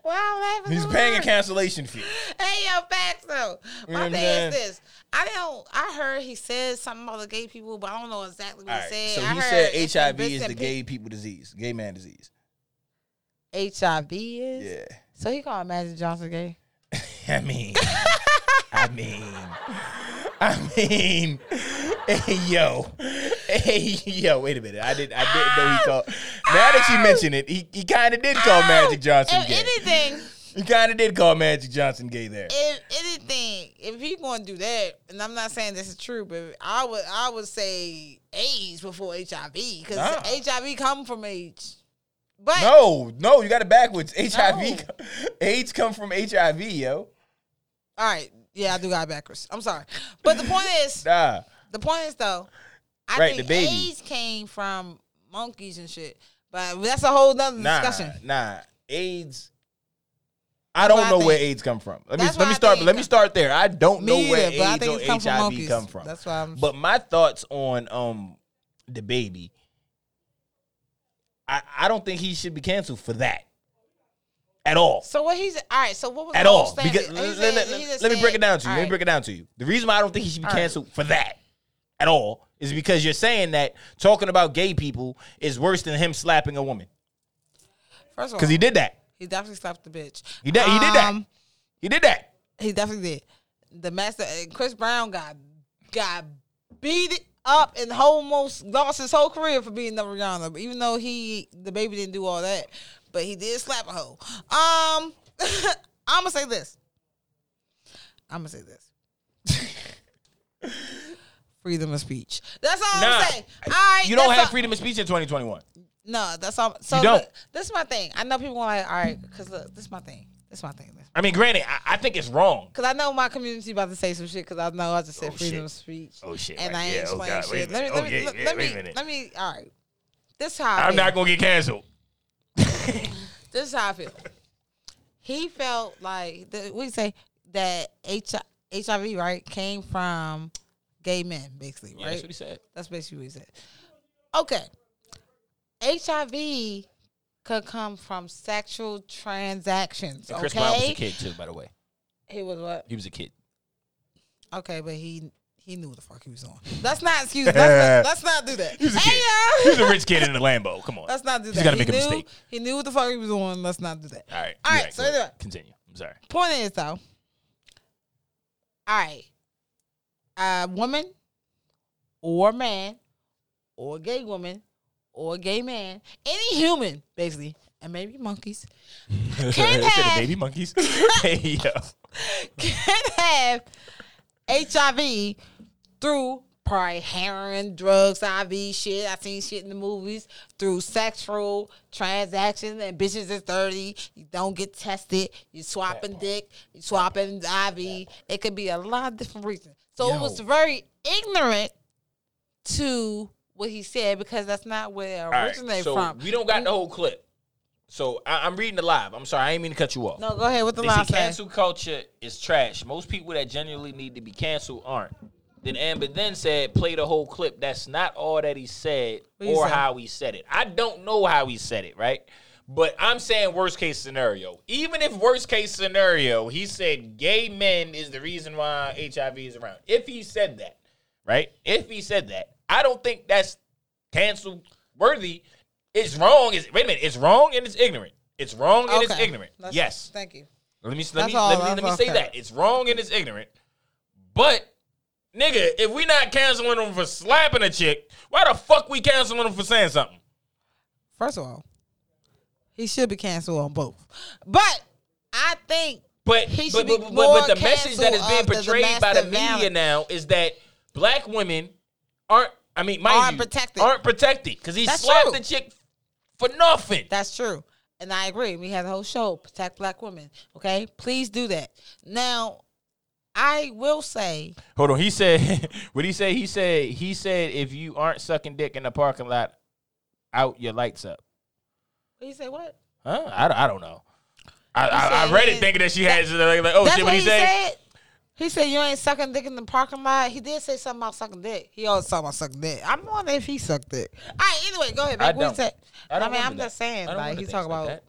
wow, 0.04 0.38
laughing. 0.40 0.72
He's 0.72 0.86
paying 0.86 1.18
a 1.18 1.22
cancellation 1.22 1.86
fee. 1.88 2.04
Hey 2.46 2.64
yo, 2.64 2.80
facts 2.88 3.24
though. 3.26 3.58
My 3.88 4.10
thing 4.10 4.22
is 4.22 4.54
this. 4.54 4.80
I 5.12 5.26
don't. 5.34 5.66
I 5.72 5.94
heard 5.96 6.22
he 6.22 6.34
said 6.34 6.78
something 6.78 7.06
about 7.06 7.20
the 7.20 7.26
gay 7.26 7.46
people, 7.46 7.78
but 7.78 7.90
I 7.90 8.00
don't 8.00 8.10
know 8.10 8.22
exactly 8.22 8.64
what 8.64 8.74
All 8.74 8.80
he 8.82 8.88
said. 8.88 9.20
So 9.20 9.26
I 9.26 9.34
he 9.34 9.88
said 9.88 10.10
HIV 10.16 10.20
is 10.20 10.46
the 10.46 10.54
gay 10.54 10.82
people 10.82 11.08
disease, 11.08 11.54
gay 11.54 11.72
man 11.72 11.94
disease. 11.94 12.30
HIV 13.54 14.12
is. 14.12 14.64
Yeah. 14.64 14.96
So 15.14 15.30
he 15.30 15.42
called 15.42 15.66
Magic 15.66 15.96
Johnson 15.96 16.30
gay. 16.30 16.58
I 17.28 17.40
mean, 17.40 17.74
I 18.72 18.88
mean, 18.88 19.22
I 20.40 20.70
mean, 20.76 21.38
hey, 22.06 22.38
yo, 22.46 22.86
Hey, 23.48 23.96
yo, 24.04 24.40
wait 24.40 24.58
a 24.58 24.60
minute. 24.60 24.82
I 24.82 24.94
didn't. 24.94 25.12
I 25.16 25.24
didn't 25.32 25.56
know 25.56 25.76
he 25.76 25.84
called. 25.84 26.06
Now 26.48 26.72
that 26.72 26.88
you 26.90 26.98
mention 26.98 27.32
it, 27.34 27.48
he, 27.48 27.66
he 27.72 27.84
kind 27.84 28.12
of 28.12 28.20
did 28.20 28.36
call 28.36 28.60
Magic 28.62 29.00
Johnson 29.00 29.40
If 29.42 29.48
gay. 29.48 29.54
anything, 29.60 30.20
He 30.56 30.62
kind 30.62 30.90
of 30.90 30.96
did 30.96 31.14
call 31.14 31.34
Magic 31.34 31.70
Johnson 31.70 32.08
gay 32.08 32.28
there. 32.28 32.48
if 32.50 32.80
anything, 32.98 33.72
if 33.78 34.00
he 34.00 34.16
going 34.16 34.40
to 34.44 34.52
do 34.52 34.56
that, 34.58 34.98
and 35.10 35.22
I'm 35.22 35.34
not 35.34 35.50
saying 35.50 35.74
this 35.74 35.88
is 35.88 35.96
true, 35.96 36.24
but 36.24 36.56
I 36.60 36.84
would 36.86 37.04
I 37.08 37.28
would 37.30 37.46
say 37.46 38.18
AIDS 38.32 38.80
before 38.80 39.14
HIV 39.14 39.52
because 39.52 39.96
Nah. 39.96 40.22
HIV 40.24 40.76
come 40.78 41.04
from 41.04 41.24
AIDS. 41.24 41.76
But 42.42 42.60
No, 42.62 43.12
no, 43.18 43.42
you 43.42 43.48
got 43.48 43.62
it 43.62 43.68
backwards. 43.68 44.12
HIV, 44.16 44.86
No. 44.88 45.04
AIDS 45.40 45.72
come 45.72 45.92
from 45.92 46.10
HIV, 46.10 46.60
yo. 46.60 47.08
all 47.98 48.06
right, 48.06 48.30
yeah, 48.54 48.74
I 48.74 48.78
do 48.78 48.88
got 48.90 49.04
it 49.06 49.10
backwards. 49.10 49.46
I'm 49.50 49.60
sorry, 49.60 49.84
but 50.22 50.36
the 50.38 50.44
point 50.44 50.66
is, 50.84 51.04
Nah, 51.06 51.42
the 51.70 51.78
point 51.78 52.02
is 52.08 52.14
though, 52.14 52.48
I 53.08 53.18
Right, 53.18 53.36
think. 53.46 53.50
AIDS 53.50 54.02
came 54.02 54.46
from 54.46 54.98
monkeys 55.30 55.78
and 55.78 55.88
shit. 55.88 56.18
But 56.50 56.80
that's 56.82 57.02
a 57.02 57.08
whole 57.08 57.34
nother 57.34 57.58
nah, 57.58 57.80
discussion. 57.82 58.12
nah. 58.22 58.58
AIDS. 58.88 59.50
I 60.78 60.88
don't 60.88 60.98
what 60.98 61.06
I 61.06 61.10
know 61.10 61.18
where. 61.26 61.38
AIDS 61.38 61.62
come 61.62 61.80
from. 61.80 62.02
Let 62.08 62.18
me 62.20 62.26
let 62.26 62.38
me 62.38 62.44
I 62.44 62.52
start. 62.52 62.80
Let 62.82 62.96
me 62.96 63.02
start 63.02 63.32
there. 63.34 63.52
I 63.52 63.68
don't 63.68 64.02
know 64.04 64.16
where 64.16 64.50
either, 64.50 64.84
AIDS 64.84 64.88
or 64.88 65.06
come 65.06 65.20
from 65.20 65.30
HIV 65.32 65.40
monkeys. 65.40 65.68
come 65.68 65.86
from. 65.86 66.04
That's 66.06 66.26
why 66.26 66.42
I'm. 66.42 66.54
But 66.56 66.74
my 66.74 66.98
thoughts 66.98 67.44
on 67.50 67.88
um 67.90 68.36
DaBaby, 68.90 69.50
I 71.48 71.62
I 71.78 71.88
don't 71.88 72.04
think 72.04 72.20
he 72.20 72.34
should 72.34 72.54
be 72.54 72.60
canceled 72.60 73.00
for 73.00 73.14
that 73.14 73.42
at 74.64 74.76
all. 74.76 75.00
so 75.02 75.22
what 75.22 75.36
he's 75.36 75.56
all 75.56 75.62
right. 75.72 75.96
So 75.96 76.10
what 76.10 76.26
was 76.26 76.34
At 76.36 76.46
all. 76.46 76.74
Because 76.82 77.08
let, 77.10 77.38
let- 77.38 77.54
let- 77.54 78.02
let 78.02 78.12
me 78.12 78.20
break 78.20 78.34
it 78.34 78.40
down 78.40 78.58
to 78.58 78.64
you. 78.66 78.70
all 78.70 78.76
Let 78.76 78.82
me 78.84 78.88
break 78.88 79.02
it 79.02 79.06
down 79.06 79.22
to 79.22 79.32
you. 79.32 79.46
The 79.56 79.64
reason 79.64 79.86
why 79.88 79.96
I 79.96 80.00
don't 80.00 80.12
think 80.12 80.24
he 80.24 80.30
should 80.30 80.42
be 80.42 80.48
All 80.48 80.52
right. 80.52 80.60
canceled 80.60 80.88
for 80.92 81.04
that 81.04 81.38
at 82.00 82.08
all 82.08 82.46
is 82.58 82.72
because 82.72 83.04
you're 83.04 83.14
saying 83.14 83.52
that 83.52 83.74
talking 83.98 84.28
about 84.28 84.54
gay 84.54 84.74
people 84.74 85.16
is 85.40 85.58
worse 85.60 85.82
than 85.82 85.98
him 85.98 86.12
slapping 86.12 86.56
a 86.56 86.62
woman. 86.62 86.86
First 88.16 88.28
of 88.28 88.34
all, 88.34 88.38
Because 88.38 88.48
he 88.50 88.58
did 88.58 88.74
that. 88.74 88.98
He 89.18 89.26
definitely 89.26 89.56
slapped 89.56 89.82
the 89.84 89.90
bitch. 89.90 90.22
He 90.44 90.50
did- 90.50 90.62
he 90.66 90.72
did 90.78 90.94
that. 90.94 91.08
Um, 91.10 91.26
He 91.80 91.88
did 91.88 92.02
that. 92.02 92.34
He 92.58 92.72
definitely 92.72 93.10
did. 93.10 93.22
The 93.72 93.90
master 93.90 94.24
and 94.24 94.52
Chris 94.54 94.74
Brown 94.74 95.10
got 95.10 95.36
got 95.92 96.24
beat 96.80 97.24
up 97.44 97.76
and 97.78 97.92
almost 97.92 98.64
lost 98.64 98.98
his 98.98 99.10
whole 99.12 99.30
career 99.30 99.62
for 99.62 99.70
being 99.70 99.94
number 99.94 100.14
Rihanna. 100.16 100.52
But 100.52 100.60
even 100.60 100.78
though 100.78 100.96
he 100.98 101.48
DaBaby 101.56 101.90
didn't 101.92 102.12
do 102.12 102.24
all 102.26 102.42
that, 102.42 102.66
but 103.12 103.22
he 103.24 103.36
did 103.36 103.60
slap 103.60 103.86
a 103.88 103.92
hoe. 103.92 104.18
Um, 104.50 105.12
I'm 106.06 106.22
gonna 106.24 106.30
say 106.30 106.44
this. 106.46 106.76
I'm 108.30 108.38
gonna 108.40 108.48
say 108.48 108.62
this. 108.62 108.90
Freedom 111.62 111.92
of 111.92 112.00
speech. 112.00 112.40
That's 112.60 112.80
all 112.80 113.00
Nah. 113.00 113.06
I'm 113.18 113.30
saying. 113.30 113.44
All 113.66 113.72
right, 113.72 114.04
You 114.06 114.16
don't 114.16 114.30
have 114.30 114.38
all- 114.46 114.46
freedom 114.50 114.70
of 114.72 114.78
speech 114.78 114.98
in 114.98 115.06
2021. 115.06 115.60
No, 116.06 116.36
that's 116.40 116.58
all. 116.58 116.76
So 116.80 116.96
You 116.96 117.02
don't. 117.02 117.14
look, 117.14 117.32
this 117.52 117.66
is 117.66 117.72
my 117.74 117.84
thing. 117.84 118.12
I 118.14 118.24
know 118.24 118.38
people 118.38 118.58
are 118.60 118.66
like, 118.66 118.86
all 118.86 118.92
right, 118.96 119.20
because 119.20 119.50
look, 119.50 119.74
this 119.74 119.84
is 119.86 119.90
my 119.90 120.00
thing. 120.00 120.26
This 120.48 120.60
is 120.60 120.62
my 120.62 120.72
thing. 120.72 120.92
I 121.14 121.22
mean, 121.22 121.32
granted, 121.32 121.62
I, 121.66 121.94
I 121.94 121.96
think 121.96 122.14
it's 122.16 122.28
wrong. 122.28 122.68
Cause 122.74 122.84
I 122.84 122.92
know 122.92 123.10
my 123.12 123.28
community 123.30 123.70
about 123.72 123.88
to 123.88 123.96
say 123.96 124.12
some 124.12 124.26
shit. 124.26 124.46
Cause 124.46 124.58
I 124.58 124.68
know 124.70 124.92
I 124.92 125.00
just 125.00 125.18
said 125.18 125.30
Oh, 125.32 125.36
freedom 125.36 125.56
shit. 125.56 125.64
of 125.64 125.70
speech. 125.70 126.16
Oh, 126.22 126.36
shit. 126.36 126.60
And 126.60 126.74
Right, 126.74 126.78
I 126.80 126.84
ain't 126.84 126.94
yeah. 126.96 127.04
Oh, 127.08 127.16
God. 127.18 127.44
Shit. 127.46 127.70
Let 127.70 127.84
me, 127.84 127.90
let 127.90 127.98
Oh, 127.98 128.02
me, 128.04 128.10
yeah, 128.20 128.26
let, 128.26 128.38
yeah, 128.38 128.44
let 128.44 128.56
me, 128.58 128.92
let 128.94 129.06
me. 129.06 129.30
All 129.36 129.52
right. 129.54 129.72
This 130.38 130.52
is 130.52 130.58
how 130.58 130.76
I 130.76 130.80
I'm 130.82 130.88
feel. 130.92 130.96
not 131.04 131.14
going 131.14 131.26
to 131.26 131.32
get 131.36 131.40
canceled. 131.40 131.84
This 133.52 133.68
is 133.68 133.72
how 133.74 133.88
I 133.88 133.92
feel. 133.94 134.10
He 135.20 135.48
felt 135.48 135.96
like 136.02 136.50
the, 136.50 136.70
you 136.76 136.90
say 136.90 137.14
that 137.52 137.88
H, 138.04 138.34
HIV 138.74 139.16
right 139.16 139.44
came 139.46 139.80
from 139.80 140.50
gay 141.02 141.22
men, 141.22 141.50
basically, 141.58 141.94
right? 141.96 142.10
that's 142.10 142.22
what 142.22 142.28
he 142.28 142.34
said. 142.34 142.58
That's 142.74 142.88
basically 142.88 143.18
what 143.18 143.24
he 143.24 143.30
said. 143.30 143.46
Okay. 144.34 144.62
HIV 145.82 146.84
could 147.44 147.64
come 147.64 147.96
from 147.96 148.28
sexual 148.28 149.00
transactions. 149.02 150.30
And 150.30 150.38
Chris 150.38 150.52
okay. 150.52 150.60
Brown 150.60 150.72
was 150.80 150.90
a 150.90 150.94
kid, 150.94 151.12
too, 151.14 151.32
by 151.38 151.46
the 151.46 151.52
way. 151.52 151.68
He 152.28 152.42
was 152.42 152.58
what? 152.58 152.86
He 152.88 152.96
was 152.96 153.06
a 153.06 153.10
kid. 153.10 153.30
Okay, 154.52 154.80
but 154.80 154.94
he 154.94 155.30
he 155.58 155.74
knew 155.76 155.88
what 155.88 155.96
the 155.96 156.02
fuck 156.02 156.22
he 156.24 156.30
was 156.30 156.44
on. 156.44 156.58
That's 156.80 157.02
not 157.02 157.24
excuse. 157.24 157.46
Let's 157.46 157.56
not, 157.56 158.04
let's 158.04 158.24
not 158.24 158.46
do 158.46 158.56
that. 158.56 158.76
He 158.78 158.84
was 158.84 158.94
a 158.94 158.98
Hey, 159.00 159.10
kid. 159.10 159.22
yo! 159.22 159.62
He 159.64 159.68
was 159.70 159.78
a 159.88 159.92
rich 159.92 160.06
kid 160.06 160.22
in 160.22 160.34
a 160.36 160.38
Lambo. 160.40 160.82
Come 160.84 160.98
on. 160.98 161.06
Let's 161.08 161.24
not 161.24 161.42
do 161.42 161.48
He's 161.48 161.56
that. 161.56 161.64
gotta 161.64 161.76
He 161.76 161.80
make 161.80 161.88
a 161.88 161.92
knew- 161.92 161.98
mistake. 161.98 162.28
He 162.48 162.58
knew 162.60 162.76
what 162.76 162.84
the 162.84 162.92
fuck 162.92 163.10
he 163.10 163.16
was 163.16 163.30
on. 163.30 163.62
Let's 163.62 163.80
not 163.80 164.00
do 164.00 164.08
that. 164.08 164.24
All 164.32 164.40
right. 164.40 164.54
All 164.64 164.72
right. 164.72 164.94
So 164.94 165.02
anyway, 165.04 165.28
Continue. 165.40 165.72
I'm 165.90 165.96
sorry. 165.96 166.14
point 166.28 166.52
is 166.52 166.70
though. 166.72 166.98
All 168.88 168.96
right, 168.98 169.24
a 170.36 170.68
woman, 170.70 171.12
or 172.22 172.52
man, 172.52 172.96
or 173.76 173.96
a 173.96 173.98
gay 173.98 174.24
woman, 174.24 174.62
or 175.16 175.34
a 175.34 175.38
gay 175.38 175.62
man, 175.62 176.00
any 176.24 176.56
human 176.56 177.02
basically, 177.16 177.56
and 177.82 177.92
maybe 177.92 178.16
monkeys 178.18 178.64
can 179.52 179.82
have 179.82 180.18
baby 180.18 180.36
monkeys. 180.36 180.72
hey, 181.22 181.58
can 182.56 183.02
have 183.16 183.62
HIV 184.48 185.34
through 186.00 186.42
probably 186.64 187.00
heroin, 187.00 187.76
drugs, 187.76 188.22
IV 188.22 188.74
shit. 188.74 189.10
I 189.10 189.16
seen 189.20 189.40
shit 189.40 189.62
in 189.62 189.70
the 189.70 189.74
movies 189.74 190.28
through 190.58 190.80
sexual 190.82 191.70
transactions 191.90 192.82
and 192.82 192.98
bitches 192.98 193.30
is 193.30 193.40
30. 193.40 193.96
You 194.14 194.26
don't 194.30 194.54
get 194.54 194.74
tested. 194.74 195.30
You 195.52 195.62
swapping 195.62 196.18
dick. 196.18 196.50
You 196.74 196.82
swapping 196.82 197.38
IV. 197.38 198.08
It 198.28 198.40
could 198.40 198.54
be 198.54 198.68
a 198.68 198.78
lot 198.78 199.12
of 199.12 199.18
different 199.18 199.46
reasons. 199.46 199.76
So 199.96 200.14
it 200.14 200.20
was 200.20 200.40
very 200.40 200.84
ignorant 201.04 201.70
to 202.64 203.30
what 203.56 203.70
he 203.70 203.82
said 203.82 204.18
because 204.18 204.46
that's 204.46 204.66
not 204.66 204.92
where 204.92 205.18
it 205.18 205.20
All 205.20 205.30
right, 205.30 205.48
originated 205.56 205.84
so 205.84 205.94
from. 205.94 206.18
we 206.18 206.30
don't 206.30 206.46
got 206.46 206.62
the 206.64 206.70
whole 206.70 206.88
clip. 206.88 207.22
So 207.88 208.20
I, 208.26 208.46
I'm 208.46 208.56
reading 208.56 208.76
the 208.76 208.82
live. 208.82 209.14
I'm 209.14 209.24
sorry, 209.26 209.44
I 209.44 209.52
ain't 209.52 209.62
mean 209.62 209.72
to 209.72 209.78
cut 209.78 209.94
you 209.94 210.08
off. 210.08 210.18
No, 210.18 210.34
go 210.36 210.46
ahead 210.46 210.64
with 210.64 210.74
the 210.74 210.82
They 210.82 210.88
say 210.88 210.94
last 210.94 211.10
say. 211.10 211.18
cancel 211.18 211.46
culture 211.46 212.02
is 212.20 212.40
trash. 212.40 212.84
Most 212.84 213.08
people 213.08 213.32
that 213.34 213.48
genuinely 213.48 213.92
need 213.92 214.16
to 214.16 214.20
be 214.20 214.32
canceled 214.32 214.82
aren't. 214.84 215.14
Then 215.62 215.76
Amber 215.76 216.06
then 216.06 216.34
said, 216.34 216.74
play 216.74 216.94
the 216.94 217.06
whole 217.06 217.26
clip. 217.26 217.60
That's 217.60 217.88
not 217.88 218.14
all 218.14 218.40
that 218.42 218.56
he 218.56 218.66
said 218.66 219.22
What 219.38 219.48
or 219.48 219.68
said? 219.68 219.74
how 219.74 219.94
he 219.96 220.06
said 220.06 220.34
it. 220.34 220.44
I 220.50 220.64
don't 220.64 221.04
know 221.04 221.24
how 221.26 221.46
he 221.46 221.58
said 221.58 221.84
it, 221.84 221.96
right? 221.96 222.22
But 222.68 222.96
I'm 222.98 223.20
saying 223.20 223.54
worst 223.54 223.78
case 223.78 223.98
scenario. 223.98 224.58
Even 224.66 225.00
if 225.00 225.12
worst 225.16 225.48
case 225.48 225.70
scenario, 225.72 226.48
he 226.48 226.66
said 226.66 227.16
gay 227.16 227.48
men 227.48 227.94
is 227.94 228.10
the 228.10 228.20
reason 228.20 228.56
why 228.56 228.92
HIV 229.14 229.38
is 229.38 229.56
around. 229.56 229.78
If 229.86 230.06
he 230.06 230.24
said 230.24 230.58
that, 230.58 230.76
right? 231.24 231.50
If 231.64 231.88
he 231.88 232.00
said 232.00 232.28
that, 232.28 232.55
I 232.68 232.82
don't 232.82 233.02
think 233.02 233.28
that's 233.28 233.56
cancel 234.12 234.62
worthy. 234.96 235.42
It's 235.94 236.16
wrong. 236.16 236.52
It's, 236.54 236.70
wait 236.72 236.84
a 236.84 236.86
minute. 236.86 237.02
It's 237.02 237.16
wrong 237.16 237.52
and 237.54 237.66
it's 237.66 237.76
ignorant. 237.76 238.12
It's 238.38 238.54
wrong 238.54 238.88
and 238.90 239.02
it's 239.02 239.12
Okay. 239.12 239.24
ignorant. 239.24 239.52
That's- 239.58 239.74
yes. 239.74 240.10
Thank 240.12 240.34
you. 240.34 240.46
Let 240.82 240.96
me 240.96 241.04
let 241.14 241.26
me 241.26 241.34
let 241.34 241.58
me, 241.58 241.64
let 241.64 241.84
me 241.84 241.96
say 241.96 242.10
that 242.10 242.36
it's 242.36 242.52
wrong 242.52 242.88
and 242.88 242.98
it's 243.00 243.10
ignorant. 243.10 243.48
But 244.34 244.72
nigga, 245.34 245.70
if 245.78 245.90
we 245.90 246.04
not 246.04 246.30
canceling 246.30 246.76
them 246.76 246.92
for 246.94 247.06
slapping 247.06 247.62
a 247.62 247.70
chick, 247.70 248.08
why 248.28 248.44
the 248.46 248.54
fuck 248.54 248.88
we 248.88 249.00
canceling 249.00 249.42
them 249.42 249.52
for 249.52 249.64
saying 249.64 249.88
something? 249.88 250.20
First 251.18 251.38
of 251.38 251.44
all, 251.44 251.64
he 252.72 252.86
should 252.86 253.08
be 253.08 253.16
canceled 253.16 253.58
on 253.58 253.72
both. 253.72 254.06
But 254.46 254.80
I 255.32 255.54
think 255.66 256.02
But 256.24 256.48
He 256.48 256.70
but, 256.70 256.78
should 256.78 256.86
be 256.86 256.98
but, 256.98 257.14
but, 257.14 257.46
but 257.48 257.54
the 257.56 257.60
message 257.60 257.96
that 257.96 258.12
is 258.12 258.24
being 258.26 258.40
of 258.40 258.46
the 258.46 258.54
portrayed 258.54 259.00
by 259.00 259.14
the 259.14 259.24
media 259.24 259.40
violence. 259.40 259.74
now 259.74 260.06
is 260.08 260.26
that 260.28 260.52
black 260.92 261.26
women 261.26 261.70
aren't. 262.28 262.50
I 262.76 262.82
mean, 262.82 263.00
mind 263.00 263.16
Aren't 263.16 263.32
you, 263.32 263.38
protected. 263.44 263.82
Aren't 263.82 264.02
protected 264.02 264.58
because 264.58 264.74
he 264.74 264.84
That's 264.84 265.02
slapped 265.02 265.28
true. 265.28 265.32
the 265.38 265.40
chick 265.44 265.72
for 266.38 266.48
nothing. 266.58 267.06
that's 267.08 267.34
true. 267.34 267.64
And 267.98 268.12
I 268.12 268.26
agree. 268.26 268.56
We 268.56 268.68
had 268.68 268.84
a 268.84 268.88
whole 268.90 269.02
show, 269.02 269.36
Protect 269.36 269.78
Black 269.78 270.02
Women. 270.02 270.30
Okay? 270.54 270.86
Please 270.98 271.30
do 271.30 271.48
that. 271.48 271.70
Now, 272.04 272.60
I 273.34 273.70
will 273.74 274.02
say, 274.02 274.54
Hold 274.76 274.90
on. 274.90 274.98
He 274.98 275.08
said, 275.08 275.70
what 275.94 276.04
he 276.04 276.12
say? 276.12 276.34
He 276.34 276.46
said, 276.46 276.90
he 276.90 277.14
said, 277.14 277.52
if 277.52 277.72
you 277.72 277.96
aren't 277.96 278.20
sucking 278.20 278.56
dick 278.56 278.76
in 278.76 278.82
the 278.82 278.90
parking 278.90 279.28
lot, 279.28 279.54
out 280.34 280.60
your 280.60 280.74
lights 280.74 281.06
up. 281.06 281.22
you 282.20 282.34
say 282.34 282.48
what? 282.50 282.76
Huh? 283.04 283.22
I, 283.32 283.64
I 283.64 283.66
don't 283.66 283.80
know. 283.80 284.02
I, 284.74 284.88
I, 284.88 285.26
I 285.28 285.32
read 285.32 285.48
it 285.48 285.58
thinking 285.58 285.80
that 285.80 285.92
she 285.92 286.02
had 286.02 286.28
like, 286.28 286.62
like 286.62 286.74
oh 286.76 286.86
shit. 286.86 287.02
what 287.02 287.04
What 287.04 287.14
he, 287.14 287.20
he 287.20 287.26
said. 287.26 287.76
He 288.36 288.48
said 288.50 288.64
you 288.66 288.78
ain't 288.80 288.98
sucking 288.98 289.32
dick 289.32 289.46
in 289.46 289.56
the 289.56 289.62
parking 289.62 290.02
lot. 290.04 290.30
He 290.30 290.40
did 290.40 290.60
say 290.62 290.76
something 290.76 291.00
about 291.00 291.14
sucking 291.14 291.40
dick. 291.42 291.70
He 291.72 291.86
always 291.86 292.06
talk 292.06 292.20
about 292.20 292.34
sucking 292.34 292.60
dick. 292.60 292.82
I'm 292.86 293.04
wondering 293.06 293.38
if 293.38 293.46
he 293.46 293.56
sucked 293.58 293.88
dick. 293.88 294.12
All 294.28 294.34
right, 294.38 294.60
anyway, 294.68 294.92
go 294.94 295.04
ahead. 295.04 295.22
I 295.22 295.32
Babe. 295.32 295.36
What 295.36 295.42
you 295.42 295.46
don't. 295.48 295.56
say? 295.56 295.70
I 296.10 296.16
I, 296.16 296.18
don't 296.18 296.32
mean, 296.32 296.40
I'm 296.42 296.46
wonder 296.48 296.62
just 296.64 296.76
saying, 296.76 297.06
like 297.08 297.38
he 297.38 297.46
talk 297.46 297.64
about 297.66 297.86
that. 297.88 298.04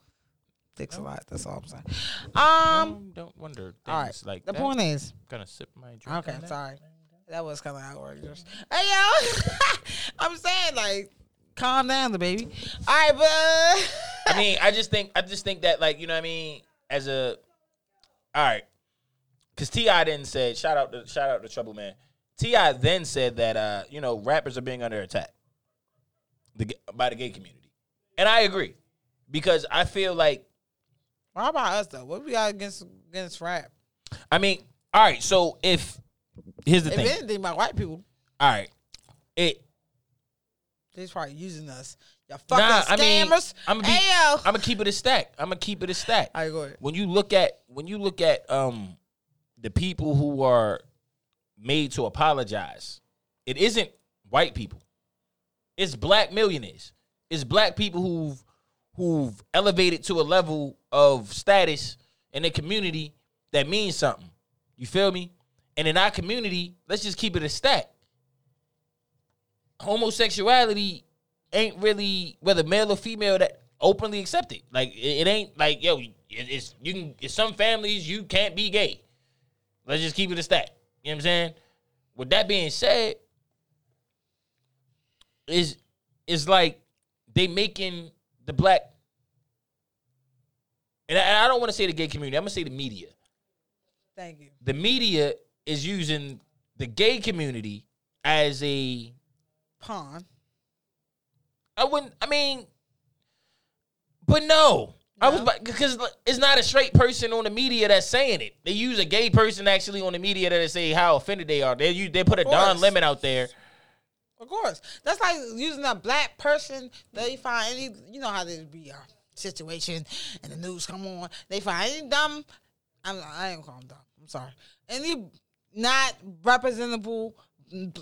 dicks 0.75 0.97
a 0.97 1.01
lot. 1.01 1.23
That's 1.29 1.45
all 1.45 1.63
I'm 1.63 1.67
saying. 1.67 1.83
Um, 2.35 2.43
Um, 2.43 3.11
don't 3.13 3.37
wonder 3.37 3.73
all 3.85 4.01
right. 4.01 4.21
like 4.25 4.45
the 4.45 4.51
that. 4.51 4.61
point 4.61 4.81
is, 4.81 5.13
I'm 5.13 5.25
gonna 5.29 5.47
sip 5.47 5.69
my 5.75 5.95
drink. 5.95 6.07
Okay, 6.19 6.33
on 6.35 6.41
that. 6.41 6.49
sorry. 6.49 6.77
That 7.29 7.43
was 7.45 7.59
kind 7.61 7.75
of 7.77 7.83
outrageous. 7.83 8.43
Hey 8.71 8.85
yo, 8.85 9.51
I'm 10.19 10.35
saying 10.37 10.75
like, 10.75 11.11
calm 11.55 11.87
down, 11.87 12.13
DaBaby. 12.13 12.45
All 12.87 12.93
right, 12.95 13.11
but 13.13 14.33
I 14.33 14.37
mean, 14.37 14.57
I 14.61 14.71
just 14.71 14.91
think 14.91 15.11
I 15.15 15.21
just 15.21 15.43
think 15.45 15.61
that 15.61 15.79
like 15.81 15.99
you 15.99 16.07
know 16.07 16.13
what 16.13 16.19
I 16.19 16.21
mean 16.21 16.61
as 16.89 17.07
a 17.07 17.37
all 18.35 18.43
right, 18.43 18.63
because 19.57 19.71
T.I. 19.71 20.03
then 20.03 20.23
said 20.23 20.55
shout 20.55 20.77
out 20.77 20.91
to 20.91 21.05
shout 21.07 21.29
out 21.29 21.41
to 21.41 21.49
Trouble 21.49 21.73
Man. 21.73 21.93
T.I. 22.37 22.73
then 22.73 23.03
said 23.05 23.37
that 23.37 23.57
uh 23.57 23.83
you 23.89 23.99
know 23.99 24.19
rappers 24.19 24.57
are 24.57 24.61
being 24.61 24.83
under 24.83 25.01
attack. 25.01 25.31
the 26.55 26.75
by 26.93 27.09
the 27.09 27.15
gay 27.15 27.31
community, 27.31 27.71
and 28.17 28.29
I 28.29 28.41
agree 28.41 28.75
because 29.29 29.65
I 29.71 29.85
feel 29.85 30.13
like 30.13 30.45
How 31.35 31.49
about 31.49 31.73
us 31.73 31.87
though? 31.87 32.05
What 32.05 32.23
we 32.23 32.31
got 32.31 32.51
against 32.51 32.85
against 33.09 33.41
rap? 33.41 33.71
I 34.31 34.37
mean, 34.37 34.61
all 34.93 35.01
right. 35.03 35.21
So 35.21 35.57
if 35.63 35.97
here's 36.65 36.83
the 36.83 36.91
If 36.91 36.95
thing, 36.95 37.05
if 37.05 37.17
anything, 37.17 37.37
about 37.37 37.57
white 37.57 37.75
people, 37.75 38.03
all 38.39 38.49
right, 38.51 38.69
it 39.35 39.63
they's 40.95 41.11
probably 41.11 41.33
using 41.33 41.69
us. 41.69 41.97
Y'all 42.29 42.39
fucking 42.47 42.65
nah. 42.65 42.83
I 42.87 42.95
mean, 42.97 43.27
scammers. 43.27 43.53
I'm 43.67 43.79
gonna. 43.79 43.97
I'm 44.45 44.53
gonna 44.53 44.59
keep 44.59 44.81
it 44.81 44.87
a 44.87 44.91
stack. 44.91 45.33
I'm 45.39 45.45
gonna 45.47 45.55
keep 45.57 45.81
it 45.81 45.89
a 45.89 45.93
stack. 45.93 46.29
All 46.35 46.41
right, 46.41 46.51
go 46.51 46.63
ahead. 46.63 46.77
when 46.79 46.93
you 46.93 47.07
look 47.07 47.33
at 47.33 47.59
when 47.67 47.87
you 47.87 47.97
look 47.97 48.21
at 48.21 48.49
um 48.51 48.97
the 49.59 49.69
people 49.69 50.15
who 50.15 50.43
are 50.43 50.79
made 51.57 51.91
to 51.93 52.05
apologize, 52.05 53.01
it 53.45 53.57
isn't 53.57 53.89
white 54.29 54.53
people. 54.53 54.81
It's 55.75 55.95
black 55.95 56.31
millionaires. 56.31 56.91
It's 57.29 57.43
black 57.43 57.75
people 57.75 58.01
who've 58.01 58.43
who've 58.95 59.43
elevated 59.53 60.03
to 60.03 60.19
a 60.19 60.23
level 60.23 60.77
of 60.91 61.31
status 61.31 61.97
in 62.33 62.43
the 62.43 62.49
community 62.49 63.13
that 63.51 63.67
means 63.67 63.95
something. 63.95 64.29
You 64.75 64.87
feel 64.87 65.11
me? 65.11 65.31
And 65.77 65.87
in 65.87 65.97
our 65.97 66.09
community, 66.09 66.75
let's 66.87 67.03
just 67.03 67.17
keep 67.17 67.35
it 67.35 67.43
a 67.43 67.49
stack. 67.49 67.85
Homosexuality 69.79 71.05
ain't 71.53 71.77
really 71.77 72.37
whether 72.39 72.63
male 72.63 72.91
or 72.91 72.97
female 72.97 73.37
that 73.37 73.61
openly 73.79 74.19
accepted. 74.19 74.63
Like 74.71 74.91
it, 74.95 75.27
ain't 75.27 75.57
like 75.57 75.83
yo, 75.83 75.99
it, 75.99 76.13
it's 76.29 76.73
you 76.81 76.93
can. 76.93 77.15
In 77.21 77.29
some 77.29 77.53
families 77.53 78.09
you 78.09 78.23
can't 78.23 78.55
be 78.55 78.71
gay. 78.71 79.03
Let's 79.87 80.01
just 80.01 80.15
keep 80.15 80.31
it 80.31 80.37
a 80.37 80.43
stack. 80.43 80.69
You 81.03 81.11
know 81.11 81.11
what 81.11 81.15
I'm 81.15 81.21
saying? 81.21 81.53
With 82.15 82.29
that 82.31 82.47
being 82.47 82.69
said, 82.69 83.15
is 85.47 85.77
is 86.27 86.49
like 86.49 86.81
they 87.33 87.47
making 87.47 88.11
the 88.45 88.53
black 88.53 88.81
and 91.09 91.17
I, 91.17 91.21
and 91.21 91.37
I 91.37 91.47
don't 91.47 91.59
want 91.59 91.69
to 91.69 91.75
say 91.75 91.85
the 91.85 91.93
gay 91.93 92.07
community. 92.07 92.37
I'm 92.37 92.41
gonna 92.41 92.49
say 92.49 92.63
the 92.63 92.69
media. 92.69 93.07
Thank 94.15 94.39
you. 94.39 94.49
The 94.61 94.73
media 94.73 95.33
is 95.65 95.85
using 95.85 96.39
the 96.77 96.87
gay 96.87 97.19
community 97.19 97.85
as 98.23 98.61
a 98.63 99.13
Pawn. 99.79 100.25
I 101.77 101.85
wouldn't. 101.85 102.13
I 102.21 102.25
mean, 102.25 102.65
but 104.25 104.43
no, 104.43 104.95
I 105.19 105.29
was 105.29 105.41
because 105.63 105.97
it's 106.25 106.37
not 106.37 106.59
a 106.59 106.63
straight 106.63 106.93
person 106.93 107.33
on 107.33 107.43
the 107.43 107.49
media 107.49 107.87
that's 107.87 108.07
saying 108.07 108.41
it. 108.41 108.55
They 108.63 108.73
use 108.73 108.99
a 108.99 109.05
gay 109.05 109.29
person 109.29 109.67
actually 109.67 110.01
on 110.01 110.13
the 110.13 110.19
media 110.19 110.49
that 110.49 110.69
say 110.69 110.91
how 110.91 111.15
offended 111.15 111.47
they 111.47 111.63
are. 111.63 111.75
They 111.75 111.89
use, 111.89 112.11
they 112.11 112.23
put 112.23 112.39
a 112.39 112.43
Don. 112.43 112.79
Lemon 112.79 113.03
out 113.03 113.21
there. 113.21 113.47
Of 114.39 114.47
course. 114.47 114.81
That's 115.03 115.19
like 115.19 115.37
using 115.55 115.83
a 115.85 115.95
black 115.95 116.37
person. 116.37 116.91
They 117.13 117.35
find 117.37 117.73
any, 117.73 117.89
you 118.11 118.19
know 118.19 118.29
how 118.29 118.43
there 118.43 118.63
be 118.63 118.89
a 118.89 118.97
situation 119.33 120.05
and 120.43 120.51
the 120.51 120.57
news 120.57 120.85
come 120.85 121.05
on. 121.07 121.29
They 121.49 121.61
find 121.61 121.91
any 121.91 122.07
dumb, 122.09 122.45
I'm, 123.03 123.19
I 123.35 123.53
ain't 123.53 123.65
call 123.65 123.79
them 123.79 123.87
dumb. 123.87 123.97
I'm 124.21 124.27
sorry. 124.27 124.51
Any 124.87 125.25
not 125.73 126.13
representable 126.43 127.35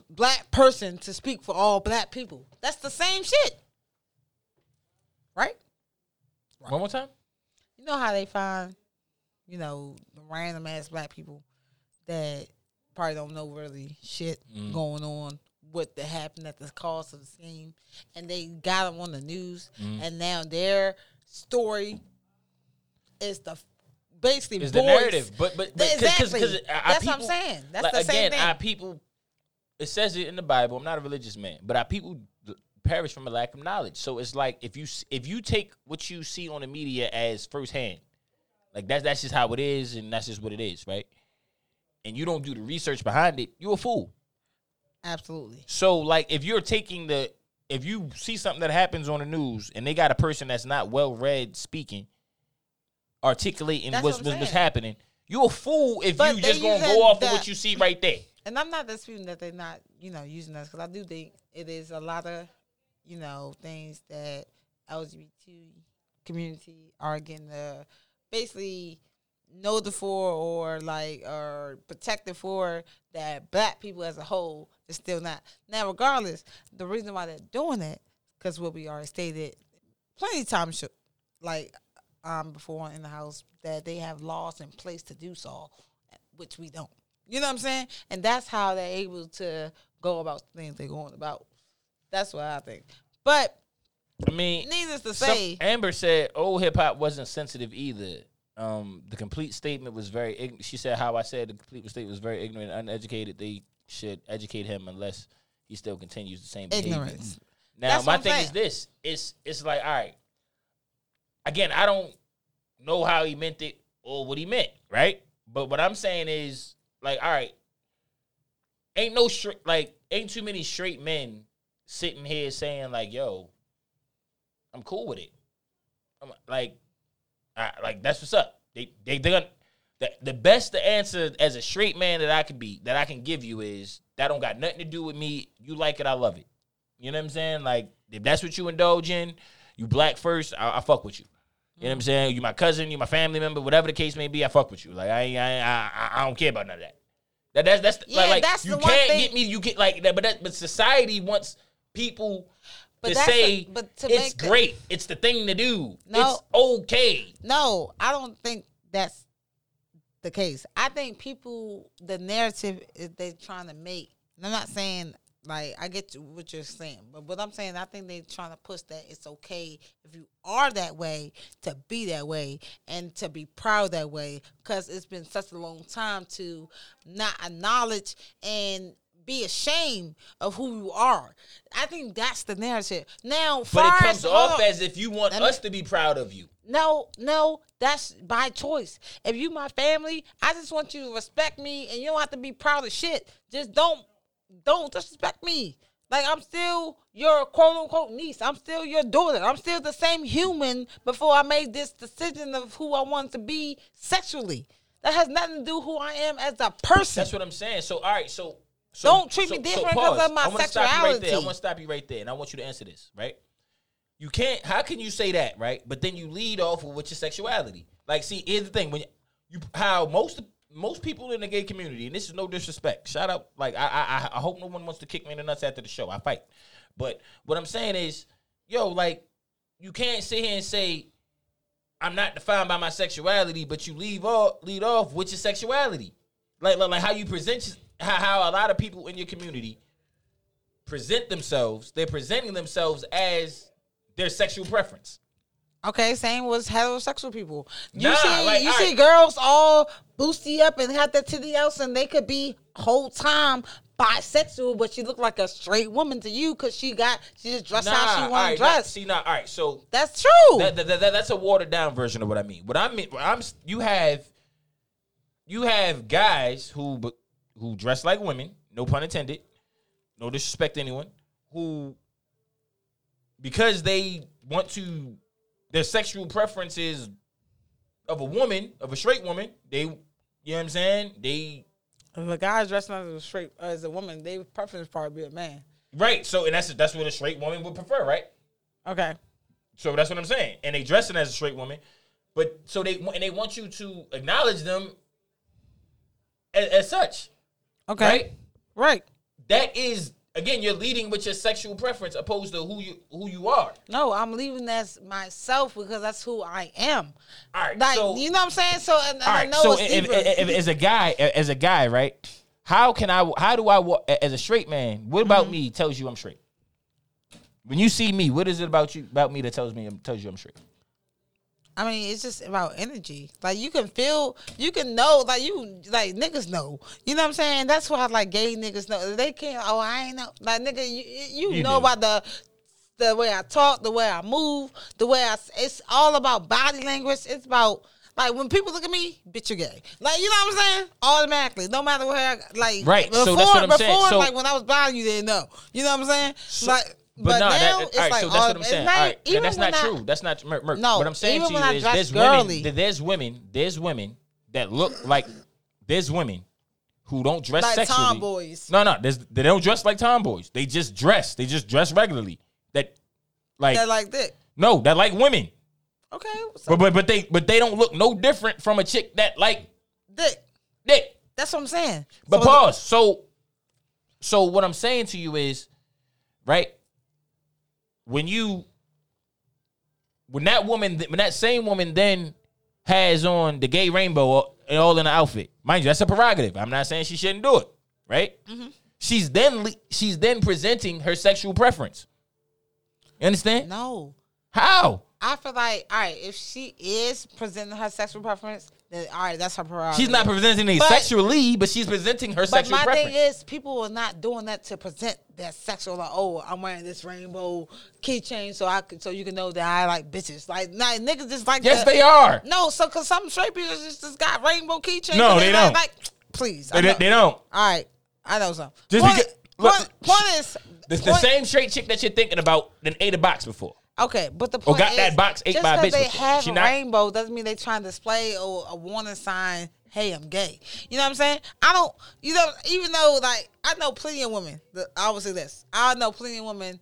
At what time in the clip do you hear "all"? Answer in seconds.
1.56-1.80, 109.84-109.92, 117.22-117.30, 207.98-208.12, 249.40-249.90, 259.22-259.32, 307.54-307.62, 309.24-309.30, 335.90-336.16, 347.98-348.04, 348.98-349.06, 384.26-384.56, 384.70-384.98, 395.92-396.00, 399.14-399.20, 417.54-417.72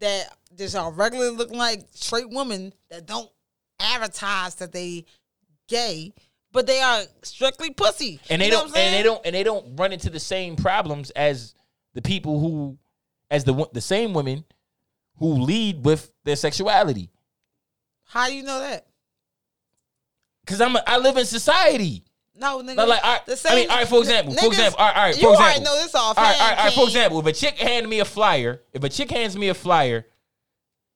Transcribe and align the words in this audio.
that 0.00 0.36
just 0.58 0.74
are 0.74 0.90
regularly 0.90 1.36
looking 1.36 1.56
like 1.58 1.84
straight 1.92 2.28
women 2.28 2.72
that 2.90 3.06
don't 3.06 3.30
advertise 3.78 4.56
that 4.56 4.72
they 4.72 5.04
gay, 5.68 6.12
but 6.50 6.66
they 6.66 6.80
are 6.80 7.02
strictly 7.22 7.70
pussy. 7.70 8.18
And 8.28 8.42
they 8.42 8.46
You 8.46 8.52
know 8.52 8.62
don't 8.66 8.76
and 8.76 8.94
they 8.94 9.02
don't 9.04 9.24
and 9.24 9.34
they 9.36 9.42
don't 9.44 9.76
run 9.76 9.92
into 9.92 10.10
the 10.10 10.18
same 10.20 10.56
problems 10.56 11.10
as 11.10 11.54
the 11.94 12.02
people 12.02 12.40
who 12.40 12.76
as 13.30 13.44
the 13.44 13.68
the 13.72 13.80
same 13.80 14.12
women 14.12 14.44
who 15.18 15.42
lead 15.42 15.84
with 15.84 16.12
their 16.24 16.36
sexuality. 16.36 17.10
How 18.04 18.28
do 18.28 18.34
you 18.34 18.42
know 18.42 18.60
that? 18.60 18.86
Cuz 20.46 20.60
I'm 20.60 20.76
a, 20.76 20.82
I 20.86 20.98
live 20.98 21.16
in 21.16 21.26
society. 21.26 22.04
No, 22.38 22.62
nigga. 22.62 22.76
Like, 22.76 22.88
like, 22.88 23.04
all 23.04 23.12
right, 23.14 23.26
the 23.26 23.46
I 23.48 23.54
mean, 23.54 23.70
all 23.70 23.76
right, 23.76 23.88
for 23.88 23.98
example, 23.98 24.34
for 24.34 24.46
example, 24.46 24.78
all 24.78 24.86
right, 24.86 24.96
all 24.96 25.02
right, 25.04 25.14
for 25.14 25.20
you 25.20 25.30
example. 25.30 25.44
already 25.44 25.64
know 25.64 25.82
this 25.82 25.94
off. 25.94 26.18
All 26.18 26.24
right, 26.24 26.40
all 26.40 26.48
right, 26.48 26.58
all 26.58 26.64
right, 26.64 26.74
for 26.74 26.84
example, 26.84 27.20
if 27.20 27.26
a 27.26 27.32
chick 27.32 27.58
hands 27.58 27.86
me 27.86 28.00
a 28.00 28.04
flyer, 28.04 28.62
if 28.72 28.84
a 28.84 28.88
chick 28.88 29.10
hands 29.10 29.36
me 29.36 29.48
a 29.48 29.54
flyer 29.54 30.06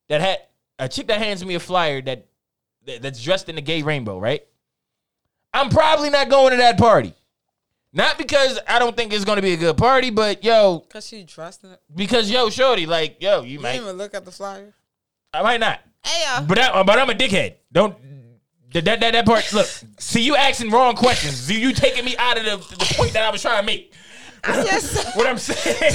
that 0.08 0.20
had 0.20 0.38
a 0.78 0.88
chick 0.88 1.06
that 1.06 1.18
hands 1.18 1.44
me 1.44 1.54
a 1.54 1.60
flyer 1.60 2.02
that, 2.02 2.26
that 2.84 3.02
that's 3.02 3.22
dressed 3.22 3.48
in 3.48 3.54
the 3.54 3.62
gay 3.62 3.82
rainbow, 3.82 4.18
right? 4.18 4.42
I'm 5.52 5.70
probably 5.70 6.10
not 6.10 6.28
going 6.28 6.52
to 6.52 6.58
that 6.58 6.78
party. 6.78 7.14
Not 7.92 8.18
because 8.18 8.58
I 8.68 8.78
don't 8.78 8.96
think 8.96 9.12
it's 9.12 9.24
going 9.24 9.36
to 9.36 9.42
be 9.42 9.52
a 9.54 9.56
good 9.56 9.76
party, 9.76 10.10
but 10.10 10.44
yo, 10.44 10.80
Cause 10.88 11.06
she 11.08 11.24
dressed 11.24 11.64
in 11.64 11.70
it. 11.70 11.80
because 11.94 12.30
yo, 12.30 12.48
shorty, 12.50 12.86
like 12.86 13.16
yo, 13.20 13.42
you 13.42 13.54
You 13.54 13.60
might, 13.60 13.76
even 13.76 13.96
look 13.96 14.14
at 14.14 14.24
the 14.24 14.30
flyer. 14.30 14.72
I 15.34 15.42
might 15.42 15.58
not, 15.60 15.80
Hey, 16.04 16.24
uh, 16.28 16.42
but 16.42 16.58
I, 16.58 16.82
but 16.84 16.98
I'm 16.98 17.10
a 17.10 17.14
dickhead. 17.14 17.56
Don't. 17.72 17.96
That, 18.72 18.84
that, 18.84 19.00
that, 19.00 19.12
that 19.12 19.26
part, 19.26 19.52
look, 19.52 19.66
see 19.98 20.22
you 20.22 20.36
asking 20.36 20.70
wrong 20.70 20.94
questions. 20.94 21.34
See 21.34 21.60
you 21.60 21.72
taking 21.72 22.04
me 22.04 22.16
out 22.16 22.38
of 22.38 22.44
the, 22.44 22.76
the 22.76 22.94
point 22.96 23.12
that 23.14 23.24
I 23.24 23.30
was 23.30 23.42
trying 23.42 23.60
to 23.62 23.66
make. 23.66 23.92
I'm 24.44 24.64
just 24.64 25.04
what 25.16 25.26
I'm 25.26 25.36
saying, 25.38 25.92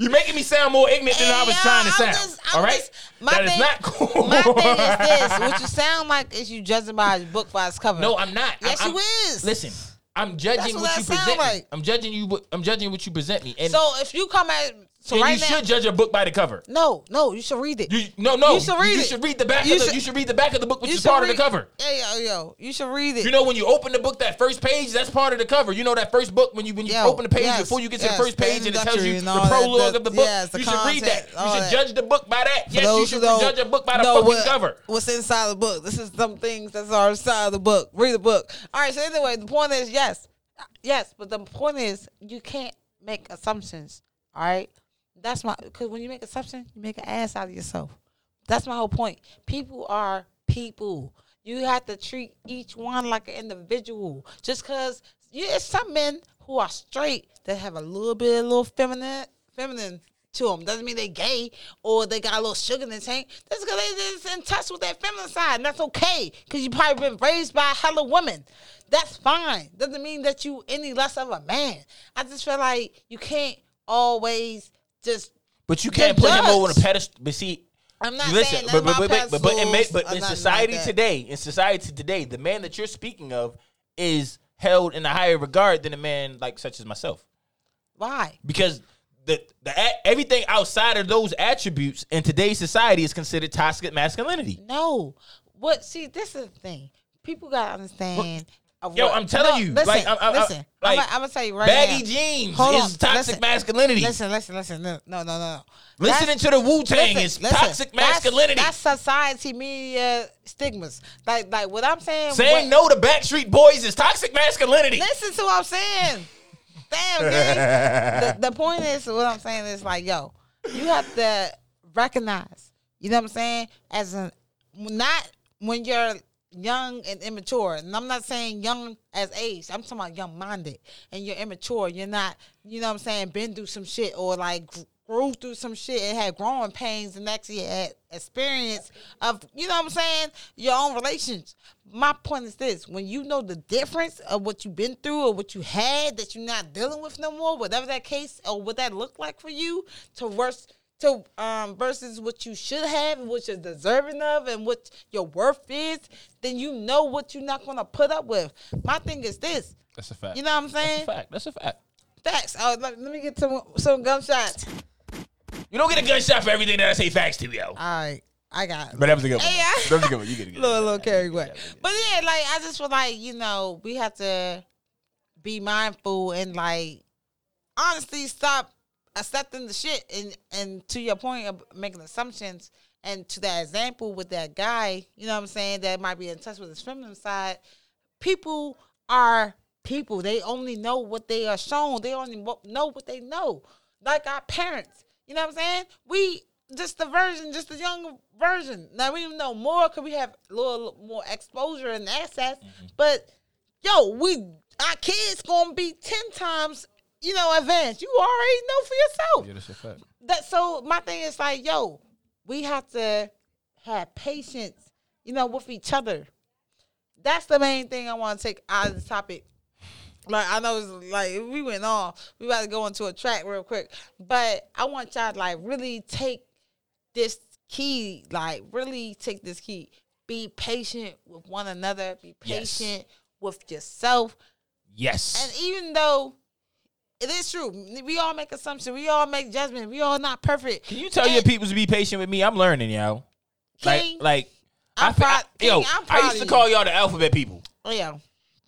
you're 0.00 0.10
making 0.10 0.34
me 0.34 0.42
sound 0.42 0.72
more 0.72 0.90
ignorant 0.90 1.16
than 1.18 1.32
I 1.32 1.44
was 1.44 1.54
trying 1.60 1.84
to 1.84 1.92
sound. 1.92 2.12
just- 2.12 2.40
all 2.56 2.62
right, 2.64 2.72
just- 2.78 2.92
my 3.20 3.30
that 3.32 3.44
is 3.44 3.50
thing- 3.52 3.60
not 3.60 3.82
cool. 3.82 4.26
My 4.26 4.42
thing 4.42 4.52
is 4.56 5.28
this: 5.30 5.38
what 5.38 5.60
you 5.60 5.66
sound 5.68 6.08
like 6.08 6.34
is 6.38 6.50
you 6.50 6.60
judging 6.62 6.96
by 6.96 7.20
his 7.20 7.28
book 7.28 7.50
by 7.52 7.68
its 7.68 7.78
cover. 7.78 8.00
No, 8.00 8.16
I'm 8.18 8.34
not. 8.34 8.54
Yes, 8.60 8.82
I'm, 8.82 8.90
you 8.92 8.98
I'm- 8.98 9.32
is. 9.32 9.44
Listen, 9.44 9.70
I'm 10.16 10.38
judging 10.38 10.62
That's 10.62 10.74
what 10.74 10.82
what, 10.82 10.98
you 10.98 11.04
present. 11.04 11.38
like. 11.38 11.62
Me. 11.62 11.68
I'm 11.72 11.82
judging 11.82 12.12
you. 12.12 12.40
I'm 12.50 12.62
judging 12.62 12.90
what 12.90 13.04
you 13.04 13.12
present 13.12 13.44
me. 13.44 13.54
And, 13.58 13.70
So 13.70 13.92
if 14.00 14.14
you 14.14 14.26
come 14.28 14.48
at 14.48 14.72
so 15.06 15.16
and 15.16 15.22
right 15.22 15.34
you 15.34 15.40
now, 15.40 15.46
should 15.58 15.64
judge 15.66 15.84
a 15.84 15.92
book 15.92 16.10
by 16.10 16.24
the 16.24 16.30
cover. 16.32 16.62
no, 16.68 17.04
no, 17.10 17.32
you 17.32 17.40
should 17.40 17.60
read 17.60 17.80
it. 17.80 17.92
You, 17.92 18.08
no, 18.18 18.34
no. 18.36 18.54
You 18.54 18.60
should 18.60 18.80
read 18.80 18.94
you 18.94 19.00
it. 19.00 19.06
should 19.06 19.22
read 19.22 19.38
the 19.38 19.44
back 19.44 19.64
You 19.64 19.74
of 19.74 19.78
the. 19.78 19.84
should- 19.86 19.94
you 19.94 20.00
should 20.00 20.16
read 20.16 20.26
the 20.26 20.34
back 20.34 20.52
of 20.54 20.60
the 20.60 20.66
book, 20.66 20.82
which 20.82 20.90
is 20.90 21.00
part 21.00 21.22
of 21.22 21.28
the 21.28 21.36
cover. 21.36 21.68
Yeah, 21.78 22.16
yo, 22.16 22.18
yo, 22.24 22.56
you 22.58 22.72
should 22.72 22.92
read 22.92 23.16
it. 23.16 23.24
You 23.24 23.30
know 23.30 23.44
when 23.44 23.54
you 23.56 23.66
open 23.66 23.92
the 23.92 23.98
book, 24.00 24.18
that 24.18 24.36
first 24.38 24.60
page, 24.60 24.92
that's 24.92 25.08
part 25.10 25.32
of 25.32 25.38
the 25.38 25.44
cover. 25.46 25.72
You 25.72 25.84
know 25.84 25.94
that 25.94 26.10
first 26.10 26.34
book 26.34 26.54
when 26.54 26.66
you 26.66 26.74
when 26.74 26.86
you 26.86 26.92
Yo, 26.94 27.04
open 27.06 27.22
the 27.22 27.28
page 27.28 27.44
yes, 27.44 27.60
before 27.60 27.80
you 27.80 27.88
get 27.88 28.00
to 28.00 28.06
yes, 28.06 28.16
the 28.16 28.22
first 28.24 28.36
page 28.36 28.66
and 28.66 28.74
it 28.74 28.80
tells 28.82 29.04
you 29.04 29.20
the 29.20 29.24
that, 29.26 29.48
prologue 29.48 29.92
the- 29.92 29.98
of 29.98 30.04
the 30.04 30.10
book. 30.10 30.24
yes, 30.24 30.48
the 30.50 30.58
you 30.58 30.64
should 30.64 30.84
read 30.86 31.02
that. 31.04 31.28
You 31.30 31.62
should 31.62 31.70
judge 31.70 31.92
the 31.94 32.02
book 32.02 32.28
by 32.28 32.42
that. 32.44 32.64
Yes, 32.72 32.84
you 32.84 33.06
should 33.06 33.22
judge 33.22 33.58
a 33.58 33.64
book 33.64 33.86
by 33.86 33.98
the 33.98 34.02
fucking 34.04 34.24
what- 34.24 34.44
cover. 34.44 34.76
What's 34.86 35.08
inside 35.08 35.50
the 35.50 35.56
book? 35.56 35.84
This 35.84 35.98
is 35.98 36.10
some 36.16 36.36
things 36.36 36.72
that's 36.72 36.90
are 36.90 37.10
inside 37.10 37.50
the 37.52 37.60
book. 37.60 37.90
Read 37.92 38.12
the 38.12 38.18
book. 38.18 38.50
All 38.74 38.80
right. 38.80 38.92
So 38.92 39.02
anyway, 39.02 39.36
the 39.36 39.46
point 39.46 39.72
is 39.72 39.88
yes, 39.90 40.26
yes, 40.82 41.14
but 41.16 41.30
the 41.30 41.38
point 41.38 41.78
is 41.78 42.08
you 42.20 42.40
can't 42.40 42.74
make 43.04 43.26
assumptions. 43.30 44.02
All 44.34 44.42
right. 44.44 44.68
That's 45.22 45.44
my 45.44 45.54
because 45.62 45.88
when 45.88 46.02
you 46.02 46.08
make 46.08 46.22
assumptions, 46.22 46.68
you 46.74 46.82
make 46.82 46.98
an 46.98 47.04
ass 47.04 47.36
out 47.36 47.48
of 47.48 47.54
yourself. 47.54 47.90
That's 48.48 48.66
my 48.66 48.76
whole 48.76 48.88
point. 48.88 49.18
People 49.46 49.86
are 49.88 50.26
people. 50.46 51.14
You 51.42 51.64
have 51.64 51.86
to 51.86 51.96
treat 51.96 52.34
each 52.46 52.76
one 52.76 53.08
like 53.08 53.28
an 53.28 53.34
individual. 53.34 54.26
Just 54.42 54.62
because 54.62 55.02
yeah, 55.30 55.46
there's 55.48 55.64
some 55.64 55.92
men 55.92 56.20
who 56.40 56.58
are 56.58 56.68
straight 56.68 57.28
that 57.44 57.58
have 57.58 57.76
a 57.76 57.80
little 57.80 58.14
bit, 58.14 58.38
of 58.38 58.44
a 58.44 58.48
little 58.48 58.64
feminine, 58.64 59.26
feminine 59.54 60.00
to 60.36 60.48
them. 60.48 60.64
Doesn't 60.64 60.84
mean 60.84 60.96
they 60.96 61.08
gay 61.08 61.50
or 61.82 62.06
they 62.06 62.20
got 62.20 62.34
a 62.34 62.36
little 62.36 62.54
sugar 62.54 62.84
in 62.84 62.90
their 62.90 63.00
tank. 63.00 63.28
That's 63.48 63.64
because 63.64 63.78
they 63.78 63.94
just 63.96 64.36
in 64.36 64.42
touch 64.42 64.70
with 64.70 64.80
that 64.82 65.00
feminine 65.00 65.28
side, 65.28 65.56
and 65.56 65.64
that's 65.64 65.80
okay. 65.80 66.32
Because 66.44 66.62
you 66.62 66.70
probably 66.70 67.08
been 67.08 67.18
raised 67.18 67.52
by 67.52 67.70
a 67.70 67.74
hella 67.74 68.04
women. 68.04 68.44
That's 68.90 69.16
fine. 69.16 69.70
Doesn't 69.76 70.02
mean 70.02 70.22
that 70.22 70.44
you 70.44 70.62
any 70.68 70.92
less 70.92 71.16
of 71.16 71.30
a 71.30 71.40
man. 71.40 71.78
I 72.14 72.22
just 72.22 72.44
feel 72.44 72.58
like 72.58 73.02
you 73.08 73.18
can't 73.18 73.58
always 73.88 74.70
just 75.06 75.32
But 75.66 75.84
you 75.84 75.90
can't 75.90 76.18
put 76.18 76.30
him 76.30 76.44
over 76.46 76.72
the 76.72 76.80
pedestal. 76.80 77.18
But 77.20 77.34
see, 77.34 77.66
I'm 78.00 78.16
not 78.16 78.30
listen, 78.32 78.58
saying 78.58 78.68
but 78.70 78.84
but 78.84 78.98
but 78.98 79.10
my 79.10 79.26
but, 79.30 79.42
but, 79.42 79.52
in, 79.54 79.86
but 79.92 80.14
in 80.14 80.20
society 80.20 80.74
like 80.74 80.84
today, 80.84 81.20
in 81.20 81.38
society 81.38 81.92
today, 81.92 82.24
the 82.24 82.38
man 82.38 82.62
that 82.62 82.76
you're 82.76 82.86
speaking 82.86 83.32
of 83.32 83.56
is 83.96 84.38
held 84.56 84.94
in 84.94 85.06
a 85.06 85.08
higher 85.08 85.38
regard 85.38 85.82
than 85.82 85.94
a 85.94 85.96
man 85.96 86.36
like 86.40 86.58
such 86.58 86.78
as 86.80 86.86
myself 86.86 87.24
Why? 87.96 88.38
because. 88.44 88.82
The, 89.24 89.42
the 89.64 89.72
everything 90.06 90.44
outside 90.46 90.96
of 90.98 91.08
those 91.08 91.34
attributes 91.36 92.06
in 92.12 92.22
today's 92.22 92.58
society 92.58 93.02
is 93.02 93.12
considered 93.12 93.50
toxic 93.50 93.92
masculinity. 93.92 94.62
No. 94.68 95.16
What? 95.58 95.84
See, 95.84 96.06
this 96.06 96.36
is 96.36 96.46
the 96.46 96.60
thing. 96.60 96.90
People 97.24 97.50
gotta 97.50 97.74
understand. 97.74 98.46
Of 98.82 98.96
Yo, 98.96 99.06
what- 99.06 99.16
I'm 99.16 99.26
telling 99.26 99.52
No, 99.52 99.56
you, 99.58 99.72
Listen, 99.72 99.86
like, 99.86 100.06
I'm- 100.06 100.18
I'm- 100.20 100.32
listen. 100.34 100.66
like, 100.82 100.98
I'm, 101.12 101.20
gonna 101.20 101.28
tell 101.32 101.44
you 101.44 101.56
right 101.56 101.66
baggy 101.66 102.02
now. 102.02 102.08
jeans 102.10 102.56
Hold 102.56 102.74
is 102.74 102.82
on, 102.82 102.90
toxic 102.90 103.14
listen. 103.26 103.40
masculinity. 103.40 104.00
Listen, 104.02 104.30
listen, 104.30 104.54
listen. 104.54 104.82
No, 104.82 105.00
no, 105.06 105.22
no, 105.22 105.38
no. 105.38 105.60
Listening 105.98 106.36
That's- 106.36 106.42
to 106.42 106.50
the 106.50 106.60
Wu 106.60 106.84
Tang 106.84 106.98
listen, 107.14 107.22
is 107.22 107.40
listen. 107.42 107.56
toxic 107.58 107.92
That's- 107.92 108.14
masculinity. 108.14 108.60
That's, 108.60 108.76
society 108.76 109.52
media 109.54 110.28
stigmas. 110.44 111.00
Like, 111.26 111.50
like 111.50 111.70
what 111.70 111.84
I'm 111.84 112.00
saying. 112.00 112.34
Saying 112.34 112.70
what- 112.70 112.90
no 112.90 112.94
to 112.94 113.00
Backstreet 113.00 113.50
Boys 113.50 113.82
is 113.82 113.94
toxic 113.94 114.34
masculinity. 114.34 114.98
Listen 114.98 115.32
to 115.32 115.42
what 115.42 115.54
I'm 115.58 115.64
saying. 115.64 116.26
Damn, 116.90 117.20
gang. 117.30 118.40
the, 118.40 118.50
the 118.50 118.52
point 118.54 118.82
is, 118.82 119.06
what 119.06 119.26
I'm 119.26 119.40
saying 119.40 119.64
is 119.66 119.82
like, 119.82 120.04
yo, 120.04 120.32
you 120.72 120.84
have 120.84 121.12
to 121.16 121.50
recognize, 121.94 122.72
you 123.00 123.08
know 123.10 123.16
what 123.16 123.22
I'm 123.24 123.28
saying, 123.28 123.68
as 123.90 124.14
an 124.14 124.30
not 124.78 125.28
when 125.60 125.84
you're 125.86 126.14
young 126.50 127.02
and 127.06 127.20
immature. 127.22 127.76
And 127.76 127.94
I'm 127.94 128.06
not 128.06 128.24
saying 128.24 128.62
young 128.62 128.96
as 129.12 129.32
age. 129.38 129.66
I'm 129.70 129.82
talking 129.82 129.98
about 129.98 130.16
young 130.16 130.38
minded 130.38 130.78
and 131.12 131.24
you're 131.24 131.36
immature. 131.36 131.88
You're 131.88 132.06
not, 132.06 132.36
you 132.64 132.80
know 132.80 132.88
what 132.88 132.94
I'm 132.94 132.98
saying, 132.98 133.28
been 133.28 133.54
through 133.54 133.66
some 133.66 133.84
shit 133.84 134.14
or 134.16 134.36
like 134.36 134.68
grew 135.06 135.32
through 135.32 135.54
some 135.54 135.74
shit 135.74 136.02
and 136.02 136.18
had 136.18 136.36
growing 136.36 136.72
pains 136.72 137.16
and 137.16 137.28
actually 137.28 137.60
had 137.60 137.94
experience 138.10 138.90
of, 139.20 139.44
you 139.54 139.68
know 139.68 139.74
what 139.74 139.84
I'm 139.84 139.90
saying, 139.90 140.28
your 140.56 140.74
own 140.76 140.94
relations. 140.94 141.54
My 141.92 142.14
point 142.24 142.44
is 142.44 142.56
this 142.56 142.88
when 142.88 143.06
you 143.06 143.22
know 143.22 143.40
the 143.40 143.56
difference 143.56 144.18
of 144.20 144.42
what 144.42 144.64
you've 144.64 144.74
been 144.74 144.96
through 145.02 145.26
or 145.26 145.32
what 145.32 145.54
you 145.54 145.60
had 145.60 146.16
that 146.16 146.34
you're 146.34 146.44
not 146.44 146.72
dealing 146.72 147.02
with 147.02 147.18
no 147.20 147.30
more, 147.30 147.56
whatever 147.56 147.86
that 147.86 148.04
case 148.04 148.40
or 148.48 148.60
what 148.60 148.76
that 148.78 148.92
looked 148.92 149.20
like 149.20 149.40
for 149.40 149.50
you, 149.50 149.84
to 150.16 150.26
worse 150.26 150.66
to 151.00 151.22
um 151.38 151.76
versus 151.76 152.20
what 152.20 152.46
you 152.46 152.54
should 152.54 152.84
have 152.84 153.20
and 153.20 153.28
what 153.28 153.48
you're 153.48 153.56
deserving 153.56 154.22
of 154.22 154.48
and 154.48 154.64
what 154.64 154.90
your 155.10 155.26
worth 155.26 155.64
is, 155.68 156.00
then 156.40 156.56
you 156.56 156.72
know 156.72 157.04
what 157.04 157.34
you're 157.34 157.44
not 157.44 157.64
gonna 157.64 157.84
put 157.84 158.10
up 158.10 158.26
with. 158.26 158.52
My 158.84 158.98
thing 158.98 159.24
is 159.24 159.38
this. 159.38 159.76
That's 159.94 160.10
a 160.10 160.14
fact. 160.14 160.36
You 160.36 160.42
know 160.42 160.54
what 160.54 160.64
I'm 160.64 160.68
saying? 160.68 161.06
That's 161.06 161.08
a 161.08 161.12
fact. 161.12 161.30
That's 161.30 161.46
a 161.46 161.52
fact. 161.52 161.82
Facts. 162.24 162.56
Oh, 162.58 162.76
let, 162.80 163.00
let 163.00 163.12
me 163.12 163.20
get 163.20 163.38
some 163.38 163.62
some 163.76 164.02
gunshots. 164.02 164.66
You 165.70 165.78
don't 165.78 165.88
get 165.88 166.02
a 166.02 166.06
gunshot 166.06 166.44
for 166.44 166.50
everything 166.50 166.78
that 166.78 166.90
I 166.90 166.92
say 166.92 167.10
facts 167.10 167.38
to, 167.38 167.48
yo. 167.48 167.66
All 167.66 167.74
right, 167.74 168.20
I 168.50 168.66
got. 168.66 168.94
It. 168.94 168.98
But 168.98 169.06
that 169.06 169.14
was 169.14 169.24
a 169.24 169.28
good 169.28 169.38
one. 169.38 169.46
Yeah. 169.46 169.72
That 169.88 169.96
was 169.96 170.04
a 170.04 170.08
good 170.08 170.18
one. 170.18 170.26
You 170.26 170.36
get 170.36 170.48
a 170.48 170.50
good 170.52 170.60
little, 170.60 170.82
little 170.82 170.98
carried 170.98 171.32
away. 171.32 171.50
But 171.82 171.92
yeah, 171.92 172.20
like 172.20 172.42
I 172.48 172.58
just 172.62 172.78
feel 172.78 172.88
like 172.88 173.16
you 173.16 173.34
know 173.34 173.80
we 173.82 173.96
have 173.96 174.14
to 174.14 174.64
be 175.42 175.60
mindful 175.60 176.32
and 176.32 176.56
like 176.56 177.02
honestly 177.76 178.26
stop 178.26 178.72
accepting 179.16 179.66
the 179.66 179.72
shit 179.72 180.04
and 180.14 180.36
and 180.52 180.88
to 180.88 181.00
your 181.00 181.16
point 181.16 181.48
of 181.48 181.64
making 181.74 182.00
assumptions 182.00 182.70
and 183.02 183.28
to 183.28 183.40
that 183.40 183.62
example 183.62 184.14
with 184.14 184.30
that 184.30 184.54
guy, 184.54 185.06
you 185.16 185.26
know 185.26 185.34
what 185.34 185.40
I'm 185.40 185.46
saying, 185.46 185.80
that 185.80 186.00
might 186.00 186.18
be 186.18 186.28
in 186.28 186.38
touch 186.38 186.58
with 186.58 186.68
his 186.68 186.82
feminine 186.82 187.14
side. 187.14 187.58
People 188.20 188.78
are 189.08 189.54
people. 189.84 190.22
They 190.22 190.42
only 190.42 190.76
know 190.76 190.98
what 190.98 191.28
they 191.28 191.46
are 191.46 191.56
shown. 191.58 192.02
They 192.02 192.14
only 192.14 192.36
know 192.36 192.86
what 192.86 193.06
they 193.06 193.20
know. 193.20 193.62
Like 194.04 194.26
our 194.26 194.42
parents. 194.42 195.04
You 195.26 195.34
know 195.34 195.42
what 195.42 195.50
I'm 195.50 195.56
saying? 195.56 195.84
We 196.08 196.42
just 196.76 196.98
the 196.98 197.06
version, 197.06 197.52
just 197.52 197.68
the 197.68 197.76
young 197.76 198.18
version. 198.38 198.88
Now 198.94 199.12
we 199.12 199.26
know 199.36 199.54
more 199.54 199.88
because 199.88 200.04
we 200.04 200.12
have 200.12 200.34
a 200.50 200.54
little 200.54 200.96
more 201.06 201.22
exposure 201.30 201.90
and 201.90 202.08
access. 202.08 202.58
Mm-hmm. 202.58 202.86
But 202.96 203.28
yo, 203.82 204.10
we 204.10 204.36
our 204.80 204.96
kids 205.00 205.42
gonna 205.42 205.74
be 205.74 205.92
ten 205.92 206.30
times, 206.32 206.86
you 207.20 207.34
know, 207.34 207.56
advanced. 207.58 208.02
You 208.02 208.08
already 208.18 208.60
know 208.68 208.84
for 208.86 208.94
yourself. 208.94 209.46
Yeah, 209.46 209.52
that's 209.54 209.68
a 209.70 209.74
fact. 209.74 210.02
That 210.26 210.44
so 210.44 210.82
my 210.82 211.00
thing 211.00 211.22
is 211.22 211.38
like, 211.38 211.64
yo, 211.64 212.00
we 212.46 212.62
have 212.62 212.88
to 212.92 213.30
have 213.84 214.14
patience, 214.14 214.90
you 215.24 215.32
know, 215.32 215.46
with 215.46 215.68
each 215.70 215.92
other. 215.92 216.26
That's 217.22 217.46
the 217.46 217.58
main 217.58 217.88
thing 217.88 218.08
I 218.08 218.14
want 218.14 218.38
to 218.38 218.42
take 218.46 218.62
out 218.68 218.88
of 218.88 218.94
the 219.02 219.08
topic. 219.08 219.44
Like 220.28 220.46
I 220.48 220.58
know 220.58 220.78
it's 220.78 221.12
like 221.12 221.32
we 221.52 221.62
went 221.62 221.84
off, 221.84 222.32
we 222.40 222.46
about 222.46 222.62
to 222.62 222.68
go 222.68 222.86
into 222.86 223.06
a 223.06 223.12
track 223.12 223.44
real 223.46 223.62
quick. 223.62 223.90
But 224.18 224.68
I 224.74 224.84
want 224.86 225.14
y'all 225.14 225.32
to 225.32 225.38
like 225.38 225.58
really 225.60 226.00
take 226.00 226.42
this 227.14 227.38
key, 227.68 228.24
like 228.30 228.64
really 228.72 229.14
take 229.14 229.42
this 229.42 229.60
key. 229.60 229.90
Be 230.26 230.48
patient 230.56 231.14
with 231.26 231.46
one 231.46 231.68
another. 231.68 232.16
Be 232.20 232.34
Yes. 232.44 232.78
patient 232.78 233.06
with 233.40 233.70
yourself. 233.70 234.36
Yes. 234.94 235.44
And 235.44 235.62
even 235.64 235.92
though 235.92 236.34
it 237.20 237.30
is 237.30 237.50
true, 237.50 237.70
we 238.04 238.18
all 238.18 238.34
make 238.34 238.52
assumptions, 238.52 238.94
we 238.94 239.08
all 239.08 239.26
make 239.26 239.50
judgments, 239.52 239.88
we 239.88 240.00
all 240.00 240.18
not 240.18 240.42
perfect. 240.42 240.86
Can 240.86 240.98
you 240.98 241.08
tell 241.10 241.28
your 241.28 241.42
people 241.42 241.66
to 241.66 241.74
be 241.74 241.86
patient 241.86 242.20
with 242.20 242.28
me? 242.28 242.42
I'm 242.42 242.56
learning, 242.56 242.90
yo. 242.90 243.24
Like, 243.84 244.02
King, 244.02 244.18
like, 244.20 244.50
I'm 244.96 245.10
I, 245.10 245.12
fe- 245.12 245.22
proud- 245.22 245.44
I- 245.60 245.64
yo, 245.64 245.80
King, 245.80 245.90
I'm 245.94 246.04
I 246.08 246.20
used 246.28 246.42
to 246.42 246.48
call 246.48 246.68
y'all 246.68 246.84
the 246.84 246.94
alphabet 246.94 247.32
people. 247.32 247.62
Oh 247.84 247.90
yeah. 247.90 248.14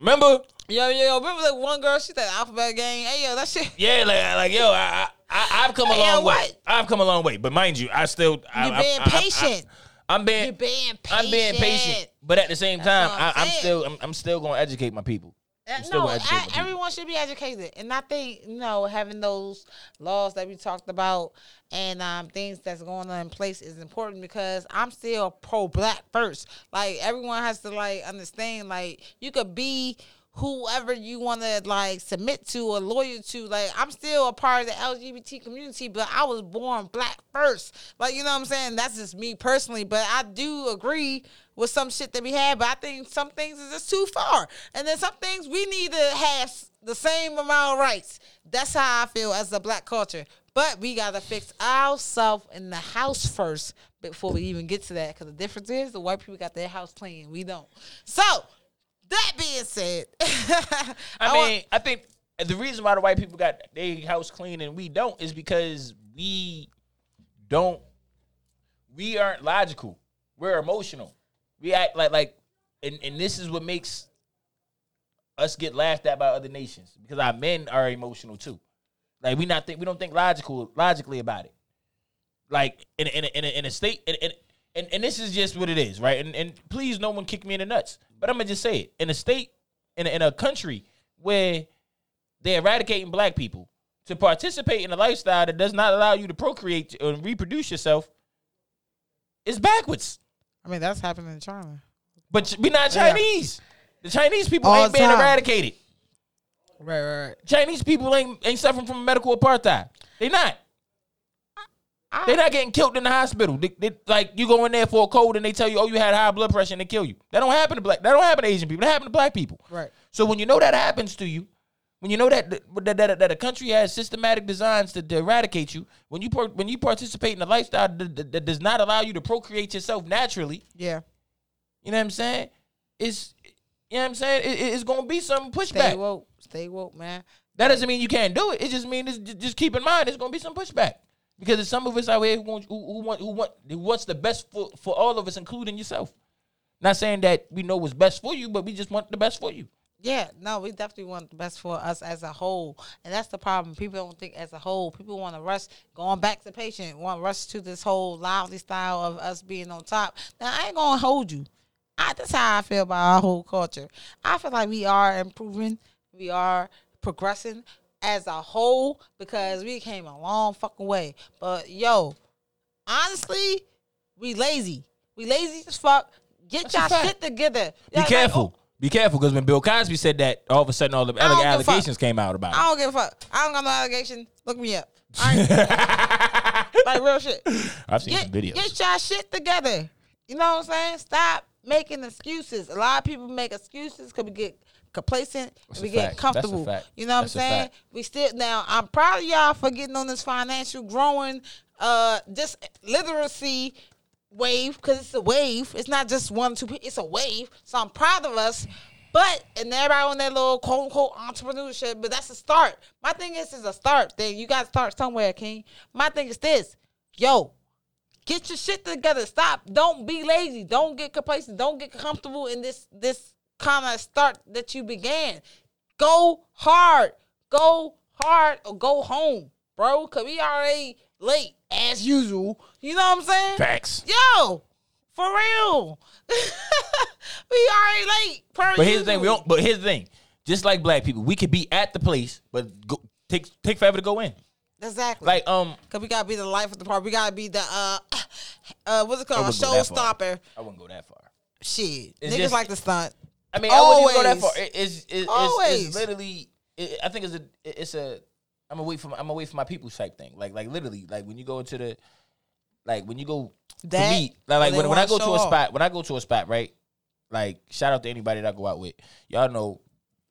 Remember? 0.00 0.40
Yo, 0.68 0.88
yo, 0.90 1.04
yo, 1.04 1.18
remember 1.18 1.42
that 1.42 1.56
one 1.56 1.80
girl, 1.80 1.98
she 1.98 2.12
said 2.12 2.28
alphabet 2.34 2.76
gang. 2.76 3.04
Hey 3.04 3.24
yo, 3.24 3.34
that 3.34 3.48
shit. 3.48 3.70
Yeah, 3.76 4.04
like, 4.06 4.36
like 4.36 4.52
yo, 4.52 4.70
I, 4.70 5.08
I, 5.28 5.64
I've 5.66 5.74
come 5.74 5.88
a 5.90 5.96
long 5.96 6.06
yo, 6.06 6.18
way. 6.20 6.24
what? 6.24 6.60
I've 6.66 6.86
come 6.86 7.00
a 7.00 7.04
long 7.04 7.24
way, 7.24 7.36
but 7.36 7.52
mind 7.52 7.78
you, 7.78 7.88
I 7.92 8.04
still, 8.06 8.42
I, 8.54 8.66
You 8.66 8.82
being 8.82 9.00
patient. 9.00 9.66
I, 10.08 10.14
am 10.14 10.24
being, 10.24 10.44
You're 10.44 10.52
being 10.54 10.96
patient. 11.02 11.24
I'm 11.24 11.30
being 11.30 11.54
patient, 11.54 12.08
but 12.22 12.38
at 12.38 12.48
the 12.48 12.56
same 12.56 12.78
That's 12.78 13.10
time, 13.12 13.20
I, 13.20 13.32
I'm 13.40 13.46
I'm 13.46 13.52
still, 13.52 13.84
I'm, 13.84 13.98
I'm 14.00 14.14
still 14.14 14.40
gonna 14.40 14.58
educate 14.58 14.92
my 14.92 15.02
people. 15.02 15.34
Uh, 15.68 15.80
no, 15.90 16.00
gonna 16.00 16.12
educate 16.14 16.32
my 16.32 16.48
I, 16.54 16.60
everyone 16.60 16.90
should 16.90 17.06
be 17.06 17.16
educated, 17.16 17.72
and 17.76 17.92
I 17.92 18.00
think 18.00 18.40
you 18.46 18.58
know 18.58 18.86
having 18.86 19.20
those 19.20 19.66
laws 19.98 20.34
that 20.34 20.48
we 20.48 20.56
talked 20.56 20.88
about 20.88 21.32
and 21.70 22.00
um, 22.00 22.28
things 22.28 22.60
that's 22.60 22.82
going 22.82 23.10
on 23.10 23.20
in 23.20 23.28
place 23.28 23.60
is 23.60 23.78
important 23.78 24.22
because 24.22 24.66
I'm 24.70 24.90
still 24.90 25.30
pro 25.30 25.68
black 25.68 26.02
first. 26.12 26.48
Like 26.72 26.96
everyone 27.02 27.42
has 27.42 27.60
to 27.60 27.70
like 27.70 28.02
understand, 28.04 28.68
like 28.68 29.02
you 29.20 29.30
could 29.30 29.54
be 29.54 29.96
whoever 30.38 30.92
you 30.92 31.18
want 31.18 31.40
to 31.40 31.60
like 31.64 32.00
submit 32.00 32.46
to 32.48 32.60
or 32.60 32.80
loyal 32.80 33.20
to. 33.22 33.46
Like 33.46 33.70
I'm 33.76 33.90
still 33.90 34.28
a 34.28 34.32
part 34.32 34.62
of 34.62 34.66
the 34.68 34.72
LGBT 34.74 35.42
community, 35.42 35.88
but 35.88 36.08
I 36.12 36.24
was 36.24 36.42
born 36.42 36.88
black 36.92 37.18
first. 37.32 37.76
Like 37.98 38.14
you 38.14 38.22
know 38.24 38.30
what 38.30 38.40
I'm 38.40 38.44
saying? 38.46 38.76
That's 38.76 38.96
just 38.96 39.16
me 39.16 39.34
personally, 39.34 39.84
but 39.84 40.06
I 40.10 40.22
do 40.22 40.68
agree 40.68 41.24
with 41.58 41.70
some 41.70 41.90
shit 41.90 42.12
that 42.12 42.22
we 42.22 42.32
had. 42.32 42.58
But 42.58 42.68
I 42.68 42.74
think 42.74 43.08
some 43.08 43.30
things 43.30 43.58
is 43.58 43.72
just 43.72 43.90
too 43.90 44.06
far, 44.14 44.48
and 44.74 44.86
then 44.86 44.96
some 44.96 45.14
things 45.20 45.48
we 45.48 45.66
need 45.66 45.92
to 45.92 46.10
have 46.14 46.50
the 46.82 46.94
same 46.94 47.32
amount 47.32 47.74
of 47.74 47.78
rights. 47.80 48.20
That's 48.48 48.72
how 48.72 49.02
I 49.02 49.06
feel 49.06 49.32
as 49.32 49.52
a 49.52 49.60
black 49.60 49.84
culture. 49.84 50.24
But 50.54 50.78
we 50.80 50.94
gotta 50.94 51.20
fix 51.20 51.52
ourselves 51.60 52.46
in 52.54 52.70
the 52.70 52.76
house 52.76 53.26
first 53.26 53.74
before 54.00 54.32
we 54.32 54.42
even 54.42 54.66
get 54.66 54.82
to 54.84 54.94
that. 54.94 55.14
Because 55.14 55.26
the 55.26 55.32
difference 55.32 55.68
is 55.68 55.92
the 55.92 56.00
white 56.00 56.20
people 56.20 56.36
got 56.36 56.54
their 56.54 56.68
house 56.68 56.92
clean, 56.92 57.30
we 57.30 57.44
don't. 57.44 57.68
So 58.04 58.22
that 59.08 59.32
being 59.36 59.64
said, 59.64 60.06
I, 61.20 61.36
want- 61.36 61.48
mean, 61.48 61.62
I 61.72 61.78
think 61.78 62.02
the 62.44 62.56
reason 62.56 62.84
why 62.84 62.94
the 62.94 63.00
white 63.00 63.18
people 63.18 63.36
got 63.36 63.60
their 63.74 64.00
house 64.06 64.30
clean 64.30 64.60
and 64.60 64.76
we 64.76 64.88
don't 64.88 65.20
is 65.20 65.32
because 65.32 65.92
we 66.16 66.68
don't. 67.48 67.80
We 68.94 69.18
aren't 69.18 69.44
logical. 69.44 69.98
We're 70.36 70.58
emotional. 70.58 71.14
We 71.60 71.74
act 71.74 71.96
like 71.96 72.10
like, 72.10 72.36
and 72.82 72.98
and 73.02 73.18
this 73.18 73.38
is 73.38 73.50
what 73.50 73.62
makes 73.62 74.08
us 75.36 75.56
get 75.56 75.74
laughed 75.74 76.06
at 76.06 76.18
by 76.18 76.28
other 76.28 76.48
nations 76.48 76.96
because 77.00 77.18
our 77.18 77.32
men 77.32 77.68
are 77.68 77.88
emotional 77.88 78.36
too. 78.36 78.58
Like 79.22 79.38
we 79.38 79.46
not 79.46 79.66
think 79.66 79.78
we 79.78 79.84
don't 79.84 79.98
think 79.98 80.12
logical 80.12 80.70
logically 80.76 81.18
about 81.18 81.44
it. 81.44 81.54
Like 82.50 82.84
in 82.98 83.06
a, 83.06 83.10
in 83.10 83.24
in 83.24 83.44
a, 83.44 83.58
in 83.58 83.64
a 83.64 83.70
state 83.70 84.02
and 84.06 84.16
and, 84.22 84.32
and 84.74 84.88
and 84.92 85.04
this 85.04 85.18
is 85.18 85.34
just 85.34 85.56
what 85.56 85.68
it 85.68 85.78
is, 85.78 86.00
right? 86.00 86.24
And 86.24 86.34
and 86.34 86.52
please, 86.68 87.00
no 87.00 87.10
one 87.10 87.24
kick 87.24 87.44
me 87.44 87.54
in 87.54 87.60
the 87.60 87.66
nuts. 87.66 87.98
But 88.18 88.30
I'm 88.30 88.36
gonna 88.36 88.48
just 88.48 88.62
say 88.62 88.78
it 88.80 88.92
in 88.98 89.10
a 89.10 89.14
state 89.14 89.50
in 89.96 90.06
a, 90.06 90.10
in 90.10 90.22
a 90.22 90.32
country 90.32 90.84
where 91.20 91.66
they're 92.42 92.60
eradicating 92.60 93.10
black 93.10 93.34
people 93.34 93.68
to 94.06 94.16
participate 94.16 94.82
in 94.82 94.92
a 94.92 94.96
lifestyle 94.96 95.44
that 95.44 95.56
does 95.56 95.74
not 95.74 95.92
allow 95.92 96.14
you 96.14 96.26
to 96.26 96.34
procreate 96.34 96.96
and 97.00 97.24
reproduce 97.24 97.70
yourself 97.70 98.08
is 99.44 99.58
backwards. 99.58 100.18
I 100.68 100.70
mean 100.70 100.80
that's 100.80 101.00
happening 101.00 101.32
in 101.32 101.40
China. 101.40 101.82
But 102.30 102.54
we're 102.58 102.70
not 102.70 102.94
Yeah. 102.94 103.12
Chinese. 103.12 103.60
The 104.02 104.10
Chinese 104.10 104.48
people 104.48 104.70
All 104.70 104.84
ain't 104.84 104.92
being 104.92 105.08
time. 105.08 105.18
eradicated. 105.18 105.72
Right, 106.78 107.00
right, 107.00 107.26
right. 107.28 107.36
Chinese 107.46 107.82
people 107.82 108.14
ain't 108.14 108.46
ain't 108.46 108.58
suffering 108.58 108.86
from 108.86 109.04
medical 109.04 109.36
apartheid. 109.36 109.88
They 110.20 110.28
not. 110.28 110.56
I- 112.10 112.24
They 112.26 112.36
not 112.36 112.52
getting 112.52 112.70
killed 112.70 112.96
in 112.96 113.02
the 113.04 113.10
hospital. 113.10 113.56
They, 113.58 113.68
they- 113.78 113.96
like 114.06 114.32
you 114.36 114.46
go 114.46 114.64
in 114.66 114.72
there 114.72 114.86
for 114.86 115.04
a 115.04 115.08
cold 115.08 115.36
and 115.36 115.44
they 115.44 115.52
tell 115.52 115.68
you, 115.68 115.78
oh, 115.78 115.86
you 115.88 115.98
had 115.98 116.14
high 116.14 116.30
blood 116.30 116.50
pressure 116.52 116.74
and 116.74 116.80
they 116.80 116.84
kill 116.86 117.04
you. 117.04 117.16
That 117.32 117.40
don't 117.40 117.50
happen 117.50 117.76
to 117.76 117.80
black. 117.82 118.02
That 118.02 118.12
don't 118.12 118.22
happen 118.22 118.44
to 118.44 118.50
Asian 118.50 118.68
people. 118.68 118.82
That 118.82 118.92
happen 118.92 119.06
to 119.06 119.10
black 119.10 119.34
people. 119.34 119.60
Right. 119.70 119.90
So 120.10 120.24
when 120.24 120.38
you 120.38 120.46
know 120.46 120.58
that 120.58 120.74
happens 120.74 121.16
to 121.16 121.26
you, 121.26 121.46
when 122.00 122.10
you 122.10 122.16
know 122.16 122.28
that 122.28 122.50
that, 122.50 122.96
that, 122.96 123.18
that 123.18 123.30
a 123.32 123.36
country 123.36 123.68
has 123.70 123.92
systematic 123.94 124.46
designs 124.46 124.92
to, 124.92 125.02
to 125.02 125.16
eradicate 125.18 125.74
you, 125.74 125.86
when 126.08 126.22
you 126.22 126.30
par- 126.30 126.48
when 126.54 126.68
you 126.68 126.78
participate 126.78 127.34
in 127.36 127.42
a 127.42 127.46
lifestyle 127.46 127.88
that, 127.88 128.16
that, 128.16 128.32
that 128.32 128.44
does 128.44 128.60
not 128.60 128.80
allow 128.80 129.00
you 129.00 129.12
to 129.14 129.20
procreate 129.20 129.74
yourself 129.74 130.06
naturally, 130.06 130.64
Yeah. 130.74 131.00
you 131.82 131.90
know 131.90 131.98
what 131.98 132.04
I'm 132.04 132.10
saying? 132.10 132.50
It's 132.98 133.34
you 133.90 133.96
know 133.96 134.02
what 134.02 134.08
I'm 134.10 134.14
saying. 134.14 134.42
It, 134.44 134.60
it- 134.60 134.72
it's 134.74 134.84
gonna 134.84 135.06
be 135.06 135.20
some 135.20 135.50
pushback. 135.50 135.90
Stay 135.90 135.96
woke. 135.96 136.28
Stay 136.40 136.68
woke, 136.68 136.94
man. 136.94 137.24
That 137.56 137.68
doesn't 137.68 137.88
mean 137.88 138.00
you 138.00 138.08
can't 138.08 138.34
do 138.34 138.52
it. 138.52 138.62
It 138.62 138.70
just 138.70 138.86
means 138.86 139.18
just 139.18 139.56
keep 139.56 139.74
in 139.74 139.82
mind 139.82 140.08
it's 140.08 140.16
gonna 140.16 140.30
be 140.30 140.38
some 140.38 140.54
pushback 140.54 140.92
because 141.38 141.56
there's 141.56 141.68
some 141.68 141.86
of 141.88 141.96
us 141.96 142.08
out 142.08 142.22
here 142.22 142.36
who 142.36 142.42
want 142.42 142.64
who, 142.68 142.76
who 142.92 143.02
want 143.02 143.20
who 143.20 143.30
want 143.32 143.50
who 143.68 143.78
wants 143.78 144.04
the 144.04 144.14
best 144.14 144.48
for 144.52 144.70
for 144.80 144.94
all 144.96 145.18
of 145.18 145.26
us, 145.26 145.36
including 145.36 145.76
yourself. 145.76 146.12
Not 146.80 146.96
saying 146.96 147.22
that 147.22 147.46
we 147.50 147.64
know 147.64 147.76
what's 147.76 147.94
best 147.94 148.22
for 148.22 148.34
you, 148.36 148.48
but 148.48 148.64
we 148.64 148.72
just 148.72 148.90
want 148.92 149.10
the 149.10 149.16
best 149.16 149.40
for 149.40 149.50
you. 149.50 149.66
Yeah, 150.00 150.28
no, 150.40 150.60
we 150.60 150.70
definitely 150.70 151.04
want 151.04 151.30
the 151.30 151.36
best 151.36 151.60
for 151.60 151.76
us 151.76 152.02
as 152.02 152.22
a 152.22 152.32
whole, 152.32 152.78
and 153.04 153.12
that's 153.12 153.28
the 153.28 153.38
problem. 153.38 153.74
People 153.74 154.04
don't 154.04 154.18
think 154.18 154.34
as 154.36 154.52
a 154.52 154.58
whole. 154.58 154.92
People 154.92 155.18
want 155.18 155.34
to 155.34 155.40
rush. 155.40 155.66
Going 155.94 156.20
back 156.20 156.44
to 156.44 156.52
patient, 156.52 156.96
want 156.98 157.18
to 157.18 157.24
rush 157.24 157.46
to 157.46 157.60
this 157.60 157.82
whole 157.82 158.16
lively 158.16 158.58
style 158.58 159.00
of 159.00 159.18
us 159.18 159.42
being 159.42 159.72
on 159.72 159.82
top. 159.82 160.16
Now 160.40 160.52
I 160.52 160.66
ain't 160.66 160.76
gonna 160.76 160.98
hold 160.98 161.32
you. 161.32 161.46
I, 161.96 162.12
that's 162.16 162.30
how 162.30 162.58
I 162.58 162.62
feel 162.62 162.84
about 162.84 163.14
our 163.14 163.20
whole 163.20 163.42
culture. 163.42 163.88
I 164.22 164.38
feel 164.38 164.52
like 164.52 164.68
we 164.68 164.84
are 164.84 165.18
improving. 165.18 165.78
We 166.12 166.30
are 166.30 166.70
progressing 167.00 167.64
as 168.00 168.28
a 168.28 168.40
whole 168.40 169.00
because 169.18 169.64
we 169.64 169.80
came 169.80 170.06
a 170.06 170.20
long 170.20 170.54
fucking 170.54 170.86
way. 170.86 171.16
But 171.40 171.68
yo, 171.68 172.14
honestly, 172.86 173.64
we 174.16 174.34
lazy. 174.34 174.84
We 175.16 175.26
lazy 175.26 175.64
as 175.66 175.76
fuck. 175.76 176.12
Get 176.48 176.70
That's 176.70 176.92
a 176.92 177.06
shit 177.06 177.20
together. 177.20 177.72
Be 177.90 177.96
like, 177.96 178.06
oh, 178.06 178.08
careful. 178.08 178.57
Be 178.80 178.88
careful 178.88 179.18
because 179.18 179.32
when 179.34 179.44
Bill 179.44 179.60
Cosby 179.60 179.96
said 179.96 180.18
that, 180.18 180.44
all 180.48 180.62
of 180.62 180.68
a 180.68 180.72
sudden 180.72 180.94
all 180.94 181.04
the 181.04 181.12
I 181.14 181.28
don't 181.28 181.38
give 181.38 181.38
a 181.38 181.42
fuck. 181.64 181.68
allegations 181.68 181.96
came 181.98 182.18
out 182.18 182.34
about 182.36 182.54
I 182.54 182.62
don't 182.68 182.78
give 182.78 182.90
a 182.90 182.92
fuck. 182.92 183.24
I 183.32 183.44
don't 183.44 183.52
got 183.52 183.64
no 183.64 183.70
allegations. 183.70 184.28
Look 184.44 184.58
me 184.58 184.76
up. 184.76 184.88
I 185.20 185.36
ain't- 185.38 185.50
like 186.86 187.02
real 187.02 187.18
shit. 187.18 187.42
I've 187.88 188.02
seen 188.02 188.14
Get, 188.14 188.22
some 188.24 188.32
videos. 188.32 188.54
get 188.54 188.78
y'all 188.80 188.98
shit 188.98 189.32
together. 189.32 189.90
You 190.28 190.36
know 190.36 190.56
what 190.56 190.58
I'm 190.58 190.64
saying? 190.64 190.98
Stop 190.98 191.44
making 191.64 192.04
excuses. 192.04 192.68
A 192.68 192.74
lot 192.76 192.98
of 192.98 193.04
people 193.04 193.26
make 193.28 193.52
excuses 193.52 194.12
because 194.12 194.24
we 194.24 194.30
get 194.30 194.62
complacent 194.92 195.52
That's 195.68 195.80
and 195.80 195.82
we 195.82 195.88
a 195.88 195.92
get 195.92 196.00
fact. 196.00 196.10
That's 196.10 196.18
a 196.18 196.22
comfortable. 196.40 196.64
fact. 196.64 196.86
You 196.96 197.06
know 197.06 197.16
what 197.16 197.20
That's 197.22 197.36
a 197.36 197.38
I'm 197.40 197.50
saying? 197.50 197.62
fact. 197.64 197.74
We 197.92 198.02
still 198.02 198.30
now. 198.34 198.64
I'm 198.68 198.86
proud 198.88 199.18
of 199.18 199.24
y'all 199.24 199.54
for 199.54 199.70
getting 199.70 199.96
on 199.96 200.06
this 200.06 200.22
financial 200.22 200.82
growing, 200.84 201.40
uh, 201.80 202.20
just 202.32 202.56
literacy 202.82 203.74
wave 204.30 204.76
because 204.76 205.00
it's 205.00 205.14
a 205.14 205.20
wave. 205.20 205.74
It's 205.76 205.88
not 205.88 206.08
just 206.08 206.30
one 206.30 206.54
two. 206.54 206.68
It's 206.82 206.98
a 206.98 207.04
wave. 207.04 207.50
So 207.64 207.78
I'm 207.78 207.90
proud 207.90 208.26
of 208.26 208.36
us. 208.36 208.66
But 209.12 209.44
and 209.56 209.72
everybody 209.72 210.02
on 210.02 210.18
that 210.18 210.32
little 210.32 210.58
quote 210.58 210.84
unquote 210.84 211.14
entrepreneurship, 211.14 212.00
but 212.00 212.10
that's 212.10 212.30
a 212.30 212.34
start. 212.34 212.76
My 213.02 213.12
thing 213.12 213.34
is, 213.34 213.52
is 213.52 213.64
a 213.64 213.72
start 213.72 214.12
thing. 214.16 214.36
You 214.38 214.46
got 214.46 214.62
to 214.62 214.68
start 214.68 214.96
somewhere, 214.96 215.32
King. 215.32 215.64
My 215.94 216.10
thing 216.10 216.28
is 216.28 216.38
this, 216.38 216.76
yo, 217.16 217.52
get 218.26 218.48
your 218.50 218.58
shit 218.58 218.84
together. 218.84 219.24
Stop. 219.24 219.62
Don't 219.72 220.06
be 220.06 220.24
lazy. 220.24 220.64
Don't 220.64 220.96
get 220.96 221.12
complacent. 221.12 221.56
Don't 221.56 221.78
get 221.78 221.92
comfortable 221.92 222.46
in 222.46 222.60
this 222.60 222.86
this 222.92 223.32
kind 223.58 223.86
of 223.86 224.00
start 224.00 224.38
that 224.46 224.74
you 224.74 224.84
began. 224.84 225.40
Go 225.98 226.44
hard. 226.52 227.12
Go 227.50 227.94
hard 228.12 228.60
or 228.66 228.76
go 228.76 229.02
home, 229.02 229.50
bro. 229.76 230.06
Cause 230.06 230.24
we 230.24 230.38
already 230.38 230.98
late 231.20 231.54
as 231.70 232.06
usual. 232.06 232.60
You 232.80 232.94
know 232.94 233.00
what 233.02 233.18
I'm 233.18 233.24
saying? 233.24 233.58
Facts. 233.58 234.04
Yo, 234.06 234.62
for 235.14 235.24
real. 235.24 235.98
we 237.50 237.70
already 237.74 238.06
late. 238.06 238.42
Per 238.54 238.74
But 238.76 238.86
here's 238.86 239.00
the 239.00 239.04
thing, 239.04 239.20
we 239.20 239.26
don't. 239.26 239.46
But 239.46 239.60
here's 239.60 239.78
the 239.78 239.84
thing, 239.84 240.08
just 240.44 240.64
like 240.64 240.82
black 240.82 241.04
people, 241.04 241.22
we 241.22 241.36
could 241.36 241.50
be 241.50 241.70
at 241.72 241.92
the 241.92 241.98
place, 241.98 242.40
but 242.52 242.86
go, 242.86 243.00
take 243.28 243.46
take 243.62 243.78
forever 243.78 243.98
to 243.98 244.02
go 244.02 244.20
in. 244.20 244.32
Exactly. 244.80 245.26
Like 245.26 245.48
um, 245.48 245.74
Cause 245.90 246.00
we 246.00 246.08
gotta 246.08 246.28
be 246.28 246.36
the 246.36 246.46
life 246.46 246.70
of 246.70 246.78
the 246.78 246.84
party. 246.84 247.04
We 247.04 247.10
gotta 247.10 247.34
be 247.34 247.48
the 247.48 247.62
uh, 247.68 247.98
uh, 248.86 249.04
what's 249.06 249.22
it 249.22 249.28
called? 249.28 249.46
wouldn't 249.46 249.60
go 249.60 249.72
that 249.74 249.86
far. 249.86 250.14
Showstopper. 250.14 250.38
I 250.56 250.60
wouldn't 250.60 250.78
go 250.78 250.86
that 250.86 251.04
far. 251.06 251.18
Shit, 251.60 252.14
It's 252.20 252.34
niggas 252.34 252.38
just- 252.38 252.52
like 252.54 252.68
to 252.68 252.76
stunt. 252.76 253.14
I 253.52 253.58
mean, 253.60 253.72
I 253.72 253.80
wouldn't 253.80 254.14
go 254.14 254.22
that 254.22 254.36
Always. 254.36 254.42
far. 254.42 254.62
It- 254.62 254.70
it's, 254.74 254.96
it's, 254.98 255.06
it's, 255.10 255.28
Always. 255.28 255.86
it's 255.88 255.96
literally. 255.96 256.48
It, 256.76 256.98
I 257.02 257.08
think 257.08 257.24
it's 257.24 257.34
a. 257.34 257.42
It's 257.64 257.94
a. 257.94 258.20
I'm 258.70 258.98
for. 258.98 259.08
My, 259.08 259.16
I'm 259.18 259.28
wait 259.28 259.48
for 259.48 259.56
my 259.56 259.64
people 259.64 259.90
type 259.90 260.18
thing. 260.18 260.32
Like, 260.36 260.52
like 260.52 260.68
literally, 260.68 261.06
like 261.08 261.24
when 261.26 261.38
you 261.38 261.44
go 261.44 261.58
into 261.60 261.78
the, 261.78 261.96
like 262.84 263.04
when 263.04 263.18
you 263.18 263.24
go 263.24 263.52
That, 263.84 264.08
for 264.08 264.14
me, 264.14 264.36
like, 264.46 264.60
like 264.60 264.74
when, 264.74 264.88
when 264.88 264.98
I 264.98 265.06
go 265.06 265.18
to 265.18 265.24
a 265.24 265.28
off. 265.28 265.48
spot, 265.48 265.72
when 265.72 265.82
I 265.82 265.88
go 265.88 266.02
to 266.02 266.16
a 266.16 266.20
spot, 266.20 266.48
right? 266.48 266.72
Like, 267.30 267.60
shout 267.70 267.92
out 267.92 268.02
to 268.02 268.08
anybody 268.10 268.40
that 268.40 268.54
I 268.54 268.56
go 268.56 268.66
out 268.66 268.78
with. 268.78 268.94
Y'all 269.28 269.50
know, 269.50 269.80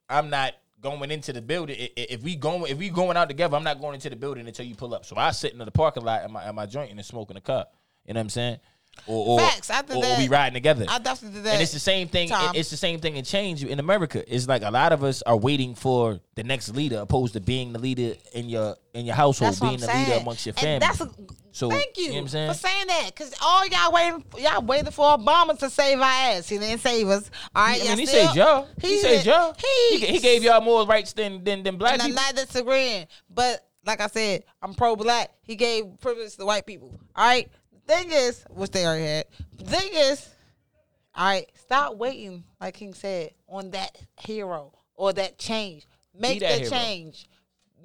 I'm 0.10 0.30
not 0.30 0.54
going 0.82 1.12
into 1.12 1.34
the 1.34 1.42
building. 1.42 1.76
If 1.96 2.22
we 2.24 2.36
going, 2.36 2.72
if 2.72 2.78
we 2.78 2.90
going 2.90 3.18
out 3.18 3.30
together, 3.30 3.56
I'm 3.56 3.64
not 3.64 3.80
going 3.80 3.96
into 3.96 4.10
the 4.10 4.16
building 4.16 4.48
until 4.48 4.66
you 4.66 4.76
pull 4.76 4.94
up. 4.94 5.06
So 5.06 5.16
I 5.16 5.32
sit 5.32 5.54
in 5.54 5.60
the 5.60 5.72
parking 5.72 6.04
lot 6.04 6.24
in 6.24 6.32
my 6.32 6.48
in 6.48 6.56
my 6.56 6.66
joint 6.66 6.92
and 6.92 7.06
smoking 7.06 7.38
a 7.38 7.42
cup. 7.42 7.76
You 8.06 8.14
know 8.14 8.20
what 8.20 8.26
I'm 8.26 8.30
saying? 8.30 8.58
Or 9.06 9.28
or, 9.28 9.40
Facts, 9.40 9.70
I 9.70 9.82
did 9.84 9.92
or, 9.96 10.00
or 10.00 10.02
that. 10.02 10.18
we 10.20 10.28
riding 10.28 10.54
together. 10.56 10.86
I 10.90 11.00
definitely 11.00 11.38
did 11.38 11.46
that. 11.46 11.54
And 11.54 11.62
it's 11.62 11.72
the 11.74 11.80
same 11.80 12.08
thing. 12.08 12.30
Tom. 12.30 12.54
It's 12.56 12.70
the 12.70 12.78
same 12.78 13.00
thing 13.00 13.16
in 13.16 13.24
change 13.24 13.64
in 13.64 13.80
America. 13.80 14.24
It's 14.34 14.48
like 14.48 14.64
a 14.64 14.72
lot 14.72 14.92
of 14.92 15.04
us 15.04 15.22
are 15.22 15.38
waiting 15.38 15.76
for 15.76 16.20
the 16.36 16.44
next 16.44 16.76
leader, 16.76 17.00
opposed 17.00 17.34
to 17.34 17.40
being 17.40 17.74
the 17.74 17.80
leader 17.80 18.16
in 18.34 18.50
your 18.50 18.76
in 18.94 19.06
your 19.06 19.16
household, 19.16 19.52
That's 19.54 19.62
what 19.62 19.70
being 19.78 19.84
I'm 19.84 19.88
the 20.06 20.12
leader 20.12 20.22
amongst 20.22 20.46
your 20.46 20.54
And 20.58 20.60
family. 20.62 20.80
that's 20.80 21.02
a, 21.02 21.10
So, 21.52 21.70
thank 21.70 21.98
you, 21.98 22.04
you 22.06 22.10
know 22.10 22.16
what 22.16 22.22
I'm 22.24 22.28
saying? 22.30 22.52
for 22.52 22.58
saying 22.58 22.88
that. 22.88 23.12
Cause 23.16 23.34
all 23.44 23.68
y'all 23.68 23.92
waiting, 23.94 24.24
y'all 24.40 24.62
waiting 24.64 24.92
for 24.92 25.06
Obama 25.18 25.58
to 25.60 25.70
save 25.70 26.00
our 26.00 26.04
ass. 26.06 26.50
He 26.50 26.58
didn't 26.58 26.80
save 26.82 27.08
us. 27.08 27.30
All 27.56 27.66
right, 27.66 27.82
I 27.84 27.90
mean, 27.90 28.00
he 28.00 28.06
still- 28.08 28.28
said 28.28 28.36
y'all. 28.36 28.68
He, 28.82 28.98
said 29.00 29.26
y'all. 29.26 29.56
He, 29.90 30.00
He, 30.00 30.06
he 30.14 30.20
gave 30.20 30.44
y'all 30.44 30.62
more 30.62 30.86
rights 30.88 31.14
than 31.14 31.44
than, 31.44 31.64
than 31.64 31.78
black 31.78 31.94
And 31.94 32.02
I'm 32.02 32.14
not 32.14 32.36
disagreeing, 32.36 33.06
but 33.30 33.64
like 33.86 34.02
I 34.02 34.08
said, 34.08 34.44
I'm 34.62 34.74
pro-black. 34.74 35.30
He 35.44 35.56
gave 35.56 35.86
privilege 36.02 36.36
to 36.38 36.46
white 36.46 36.66
people. 36.66 37.00
All 37.16 37.26
right. 37.26 37.50
Thing 37.88 38.12
is, 38.12 38.44
which 38.50 38.72
they 38.72 38.86
already 38.86 39.06
had. 39.06 39.26
Thing 39.60 39.90
is, 39.94 40.30
all 41.16 41.26
right. 41.26 41.50
Stop 41.56 41.96
waiting, 41.96 42.44
like 42.60 42.76
King 42.76 42.94
said, 42.94 43.32
on 43.48 43.72
that 43.72 43.98
hero 44.20 44.74
or 44.96 45.14
that 45.14 45.38
change. 45.38 45.88
Make 46.18 46.42
that 46.42 46.70
change. 46.70 47.28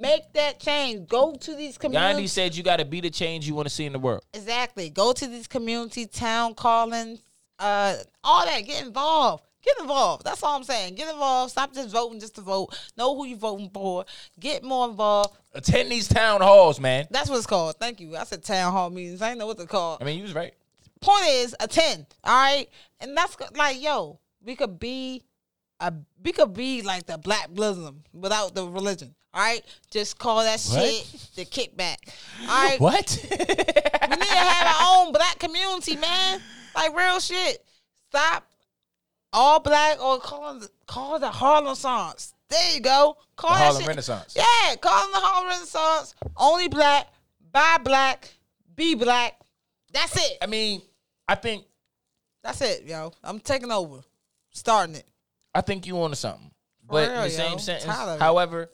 Make 0.01 0.33
that 0.33 0.59
change. 0.59 1.09
Go 1.09 1.35
to 1.35 1.55
these 1.55 1.79
Gandhi 1.79 1.97
communities. 1.97 2.33
said 2.33 2.57
you 2.57 2.63
got 2.63 2.79
to 2.79 2.85
be 2.85 3.01
the 3.01 3.11
change 3.11 3.47
you 3.47 3.55
want 3.55 3.69
to 3.69 3.75
see 3.75 3.85
in 3.85 3.93
the 3.93 3.99
world. 3.99 4.25
Exactly. 4.35 4.91
Go 4.91 5.13
to 5.13 5.27
these 5.27 5.47
community 5.47 6.07
town 6.07 6.55
callings, 6.55 7.21
uh, 7.59 7.97
all 8.25 8.45
that. 8.45 8.61
Get 8.63 8.85
involved. 8.85 9.45
Get 9.63 9.77
involved. 9.81 10.25
That's 10.25 10.43
all 10.43 10.57
I'm 10.57 10.65
saying. 10.65 10.97
Get 10.97 11.09
involved. 11.13 11.53
Stop 11.53 11.73
just 11.73 11.91
voting 11.91 12.19
just 12.19 12.35
to 12.35 12.41
vote. 12.41 12.77
Know 12.97 13.15
who 13.17 13.27
you're 13.27 13.39
voting 13.39 13.71
for. 13.73 14.05
Get 14.41 14.65
more 14.65 14.89
involved. 14.89 15.37
Attend 15.55 15.91
these 15.91 16.09
town 16.09 16.41
halls, 16.41 16.81
man. 16.81 17.07
That's 17.11 17.31
what 17.31 17.37
it's 17.37 17.47
called. 17.47 17.77
Thank 17.79 18.01
you. 18.01 18.17
I 18.17 18.25
said 18.25 18.43
town 18.43 18.73
hall 18.73 18.91
meetings. 18.91 19.23
I 19.23 19.29
didn't 19.29 19.39
know 19.39 19.47
what 19.47 19.59
they're 19.59 19.67
called. 19.67 19.99
I 20.01 20.05
mean, 20.05 20.17
you 20.17 20.25
was 20.25 20.35
right. 20.35 20.53
Point 21.01 21.27
is, 21.27 21.55
attend. 21.61 22.07
All 22.25 22.35
right, 22.35 22.69
and 23.01 23.17
that's 23.17 23.37
like, 23.57 23.81
yo, 23.83 24.19
we 24.45 24.55
could 24.57 24.79
be 24.79 25.23
a 25.81 25.93
we 26.23 26.31
could 26.33 26.55
be 26.55 26.83
like 26.83 27.07
the 27.07 27.19
black 27.19 27.51
Muslim 27.51 28.05
without 28.13 28.55
the 28.55 28.67
religion. 28.69 29.15
All 29.35 29.43
right, 29.43 29.65
just 29.91 30.19
call 30.19 30.45
that 30.45 30.61
What? 30.61 30.85
shit 30.85 31.31
the 31.35 31.45
kickback. 31.45 31.97
All 32.43 32.47
right, 32.49 32.79
What? 32.81 33.19
we 33.31 33.37
need 33.37 33.47
to 33.57 34.35
have 34.37 34.77
our 34.81 35.07
own 35.07 35.13
black 35.13 35.39
community, 35.41 35.97
man. 35.97 36.41
Like 36.75 36.97
real 36.97 37.19
shit. 37.19 37.65
Stop 38.11 38.45
all 39.33 39.61
black 39.61 40.03
or 40.03 40.19
call 40.19 40.63
it, 40.63 40.69
call 40.87 41.19
the 41.19 41.31
Harlem 41.31 41.65
Renaissance. 41.67 42.35
There 42.49 42.75
you 42.75 42.81
go. 42.81 43.17
Call 43.37 43.51
The 43.51 43.57
Harlem 43.57 43.81
shit- 43.83 43.89
Renaissance. 43.89 44.35
Yeah, 44.37 44.77
call 44.77 45.03
them 45.03 45.13
the 45.13 45.21
Harlem 45.21 45.49
Renaissance. 45.49 46.15
Only 46.37 46.69
black, 46.69 47.09
buy 47.51 47.79
black, 47.83 48.29
be 48.77 48.95
black. 48.95 49.39
That's 49.93 50.17
it. 50.17 50.39
I 50.43 50.47
mean, 50.47 50.83
I 51.29 51.35
think 51.35 51.65
That's 52.43 52.61
it, 52.61 52.85
yo. 52.85 53.13
I'm 53.23 53.39
taking 53.41 53.71
over, 53.71 54.01
starting 54.51 54.97
it. 54.97 55.07
I 55.55 55.61
think 55.61 55.87
you 55.87 56.01
onto 56.03 56.17
something. 56.17 56.51
But 56.87 57.11
real, 57.11 57.23
the 57.23 57.31
same 57.31 57.53
yo. 57.53 57.59
sentence, 57.59 57.85
it. 57.85 58.21
however, 58.21 58.71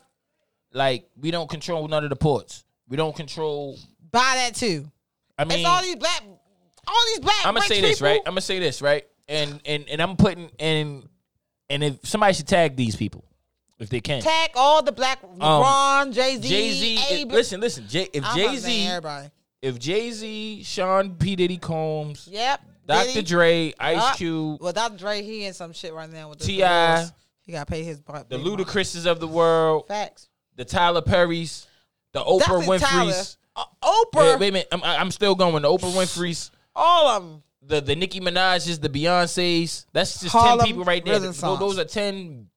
like 0.73 1.09
we 1.17 1.31
don't 1.31 1.49
control 1.49 1.87
none 1.89 2.03
of 2.05 2.11
the 2.11 2.17
ports. 2.17 2.65
We 2.89 2.97
don't 2.97 3.15
control. 3.15 3.79
Buy 4.11 4.33
that 4.37 4.55
too. 4.55 4.91
I 5.39 5.45
mean, 5.45 5.59
it's 5.61 5.69
all 5.69 5.83
these 5.83 5.97
black, 5.97 6.23
all 6.87 7.03
these 7.09 7.21
black. 7.21 7.45
I'm 7.45 7.55
gonna 7.55 7.67
say 7.67 7.81
this 7.81 8.01
right. 8.01 8.21
I'm 8.27 8.33
gonna 8.33 8.41
say 8.41 8.59
this 8.59 8.81
right, 8.83 9.05
and 9.29 9.61
and 9.65 9.89
and 9.89 10.01
I'm 10.03 10.17
putting 10.17 10.51
and 10.59 11.09
and 11.71 11.85
if 11.85 11.99
somebody 12.05 12.35
should 12.35 12.49
tag 12.49 12.77
these 12.77 12.97
people, 12.97 13.25
if 13.79 13.89
they 13.91 14.01
can. 14.01 14.23
Tag 14.23 14.51
all 14.55 14.83
the 14.83 14.93
black 14.93 15.21
LeBron, 15.23 16.13
Jay 16.13 16.37
Z, 16.37 16.49
Jay 16.49 16.71
Z. 16.73 17.25
Listen, 17.27 17.61
listen. 17.61 17.87
Jay, 17.89 18.09
if 18.13 18.25
Jay 18.35 18.57
Z, 18.57 18.87
everybody. 18.87 19.29
if 19.63 19.79
Jay 19.79 20.11
Z, 20.11 20.63
Sean 20.65 21.15
P 21.17 21.37
Diddy 21.37 21.59
Combs, 21.59 22.29
Yep. 22.31 22.61
Dr. 22.87 23.07
Diddy. 23.07 23.23
Dre, 23.23 23.75
Ice 23.79 23.97
Yup. 23.97 24.17
Cube, 24.17 24.63
Well, 24.63 24.73
Dr. 24.73 24.97
Dre, 24.97 25.21
he 25.23 25.45
in 25.45 25.53
some 25.53 25.75
shit 25.75 25.93
right 25.93 26.11
now 26.11 26.31
with 26.31 26.39
the 26.39 26.47
T.I. 26.47 27.07
He 27.43 27.53
got 27.53 27.67
to 27.67 27.71
pay 27.71 27.83
his. 27.85 28.01
bu- 28.01 28.13
the 28.15 28.25
big 28.25 28.41
money. 28.43 28.65
Ludacris's 28.65 29.05
of 29.07 29.21
the 29.21 29.29
world, 29.29 29.87
Facts. 29.89 30.29
the 30.57 30.65
Tyler 30.65 31.03
Perrys, 31.03 31.67
the 32.13 32.21
Oprah 32.21 32.67
That's 32.67 32.83
it, 32.83 32.87
Tyler. 32.87 33.11
Winfrey's. 33.13 33.37
Uh, 33.55 33.65
Oprah. 33.83 34.39
wait 34.41 34.49
a 34.49 34.53
minute, 34.53 34.69
I'm, 34.73 34.83
I'm 34.85 35.11
still 35.11 35.35
going. 35.35 35.63
The 35.63 35.69
Oprah 35.69 35.93
Winfrey's. 35.93 36.51
All 36.75 37.09
of 37.09 37.23
them. 37.23 37.43
The 37.69 37.81
the 37.81 37.95
Nicki 37.95 38.21
Minaj's, 38.21 38.79
the 38.81 38.89
Beyonces. 38.89 39.87
That's 39.93 40.21
just 40.21 40.33
Harlem 40.33 40.59
ten 40.61 40.67
people 40.67 40.85
right 40.85 41.05
there. 41.05 41.15
Those, 41.19 41.43
Renaissance. 41.43 41.59
those 41.61 41.79
are 41.79 41.85
ten 41.85 42.49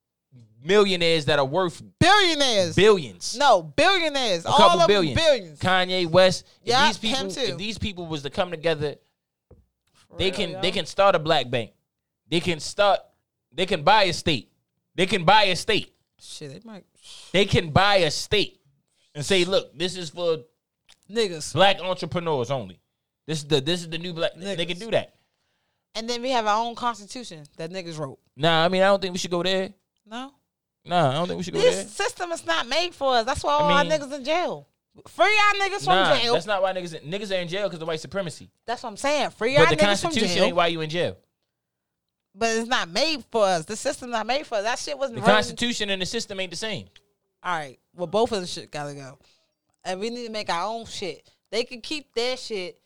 millionaires 0.64 1.26
that 1.26 1.40
are 1.40 1.46
worth 1.46 1.82
Billionaires. 2.00 2.76
billions. 2.76 3.36
no, 3.38 3.64
billionaires. 3.64 4.46
a 4.46 4.50
all 4.50 4.58
couple 4.58 4.82
of 4.82 4.88
billions. 4.88 5.16
them 5.18 5.26
billions. 5.26 5.60
Kanye 5.60 6.08
West. 6.10 6.46
If 6.64 6.70
Yeah, 6.70 6.88
these 6.88 6.98
people, 6.98 7.20
him 7.20 7.30
too. 7.32 7.42
if 7.42 7.58
these 7.58 7.78
people 7.78 8.06
was 8.08 8.24
to 8.24 8.30
come 8.30 8.52
together, 8.52 8.96
they 10.18 10.26
real, 10.26 10.34
can 10.34 10.50
yo. 10.52 10.62
they 10.62 10.72
can 10.72 10.86
start 10.86 11.16
a 11.16 11.20
black 11.20 11.50
bank. 11.50 11.72
They 12.30 12.40
can 12.40 12.60
start. 12.60 13.00
They 13.54 13.66
can 13.66 13.84
buy 13.84 14.04
a 14.04 14.14
state. 14.14 14.50
They 14.96 15.06
can 15.06 15.26
buy 15.26 15.44
a 15.44 15.56
state. 15.56 15.94
Shit, 16.20 16.52
they 16.54 16.62
might. 16.64 16.86
They 17.34 17.46
can 17.46 17.72
buy 17.72 17.96
a 17.98 18.12
state 18.12 18.60
and 19.16 19.26
say, 19.26 19.44
"Look, 19.46 19.78
this 19.78 19.98
is 19.98 20.10
for 20.12 20.38
Niggas. 21.10 21.54
black 21.54 21.82
entrepreneurs 21.82 22.52
only. 22.52 22.80
This 23.28 23.40
is 23.40 23.46
the 23.48 23.62
this 23.62 23.82
is 23.82 23.90
the 23.90 23.98
new 23.98 24.14
black." 24.14 24.36
Niggas. 24.36 24.58
They 24.58 24.66
can 24.66 24.80
do 24.80 24.92
that. 24.92 25.14
And 25.96 26.10
then 26.10 26.22
we 26.22 26.32
have 26.32 26.46
our 26.48 26.64
own 26.66 26.76
constitution 26.76 27.44
that 27.58 27.70
niggas 27.72 27.98
wrote. 28.00 28.18
Nah, 28.38 28.64
I 28.66 28.70
mean, 28.70 28.82
I 28.82 28.86
don't 28.86 29.02
think 29.02 29.12
we 29.14 29.18
should 29.20 29.32
go 29.32 29.44
there. 29.44 29.74
No? 30.06 30.32
Nah, 30.86 31.10
I 31.10 31.14
don't 31.14 31.28
think 31.28 31.38
we 31.38 31.44
should 31.44 31.54
go 31.54 31.60
there. 31.62 31.72
This 31.72 31.92
system 31.92 32.32
is 32.32 32.46
not 32.46 32.66
made 32.68 32.96
for 32.96 33.16
us. 33.16 33.26
That's 33.26 33.44
why 33.44 33.54
all 33.54 33.70
I 33.70 33.84
mean- 33.84 33.92
our 33.92 34.00
niggas 34.00 34.14
in 34.14 34.24
jail. 34.24 34.68
Free 35.08 35.26
our 35.26 35.54
niggas 35.54 35.86
from 35.86 35.96
Nah, 35.96 36.18
jail. 36.18 36.34
that's 36.34 36.46
not 36.46 36.62
why 36.62 36.74
niggas 36.74 37.02
niggas 37.06 37.32
are 37.32 37.40
in 37.42 37.48
jail 37.48 37.70
because 37.70 37.82
of 37.82 37.88
white 37.88 38.00
supremacy. 38.02 38.50
That's 38.66 38.84
what 38.84 38.90
I'm 38.90 38.98
saying. 38.98 39.30
Free 39.32 39.56
But 39.56 39.62
our 39.62 39.68
niggas 39.68 39.70
from 39.70 39.78
jail. 39.78 39.88
But 39.88 40.00
the 40.02 40.08
Constitution 40.08 40.44
ain't 40.44 40.56
why 40.56 40.68
you 40.68 40.82
in 40.82 40.90
jail. 40.90 41.18
but 42.36 42.50
it's 42.58 42.68
not 42.68 42.90
made 42.90 43.24
for 43.32 43.46
us. 43.46 43.66
The 43.66 43.76
system's 43.76 44.12
not 44.12 44.26
made 44.26 44.46
for 44.48 44.56
us. 44.56 44.64
That 44.64 44.80
shit 44.80 44.98
wasn't 44.98 45.16
The 45.18 45.22
written- 45.22 45.36
Constitution 45.36 45.90
and 45.90 46.02
the 46.02 46.06
system 46.06 46.40
ain't 46.40 46.52
the 46.52 46.58
same. 46.58 46.88
All 47.44 47.54
right. 47.58 47.80
Well, 47.96 48.08
both 48.08 48.32
of 48.32 48.42
the 48.42 48.48
shit 48.48 48.72
gotta 48.72 48.94
go, 48.94 49.18
and 49.84 50.00
we 50.00 50.10
need 50.10 50.26
to 50.26 50.32
make 50.32 50.50
our 50.50 50.66
own 50.66 50.86
shit. 50.86 51.28
They 51.52 51.64
can 51.64 51.82
keep 51.82 52.14
their 52.14 52.36
shit. 52.38 52.81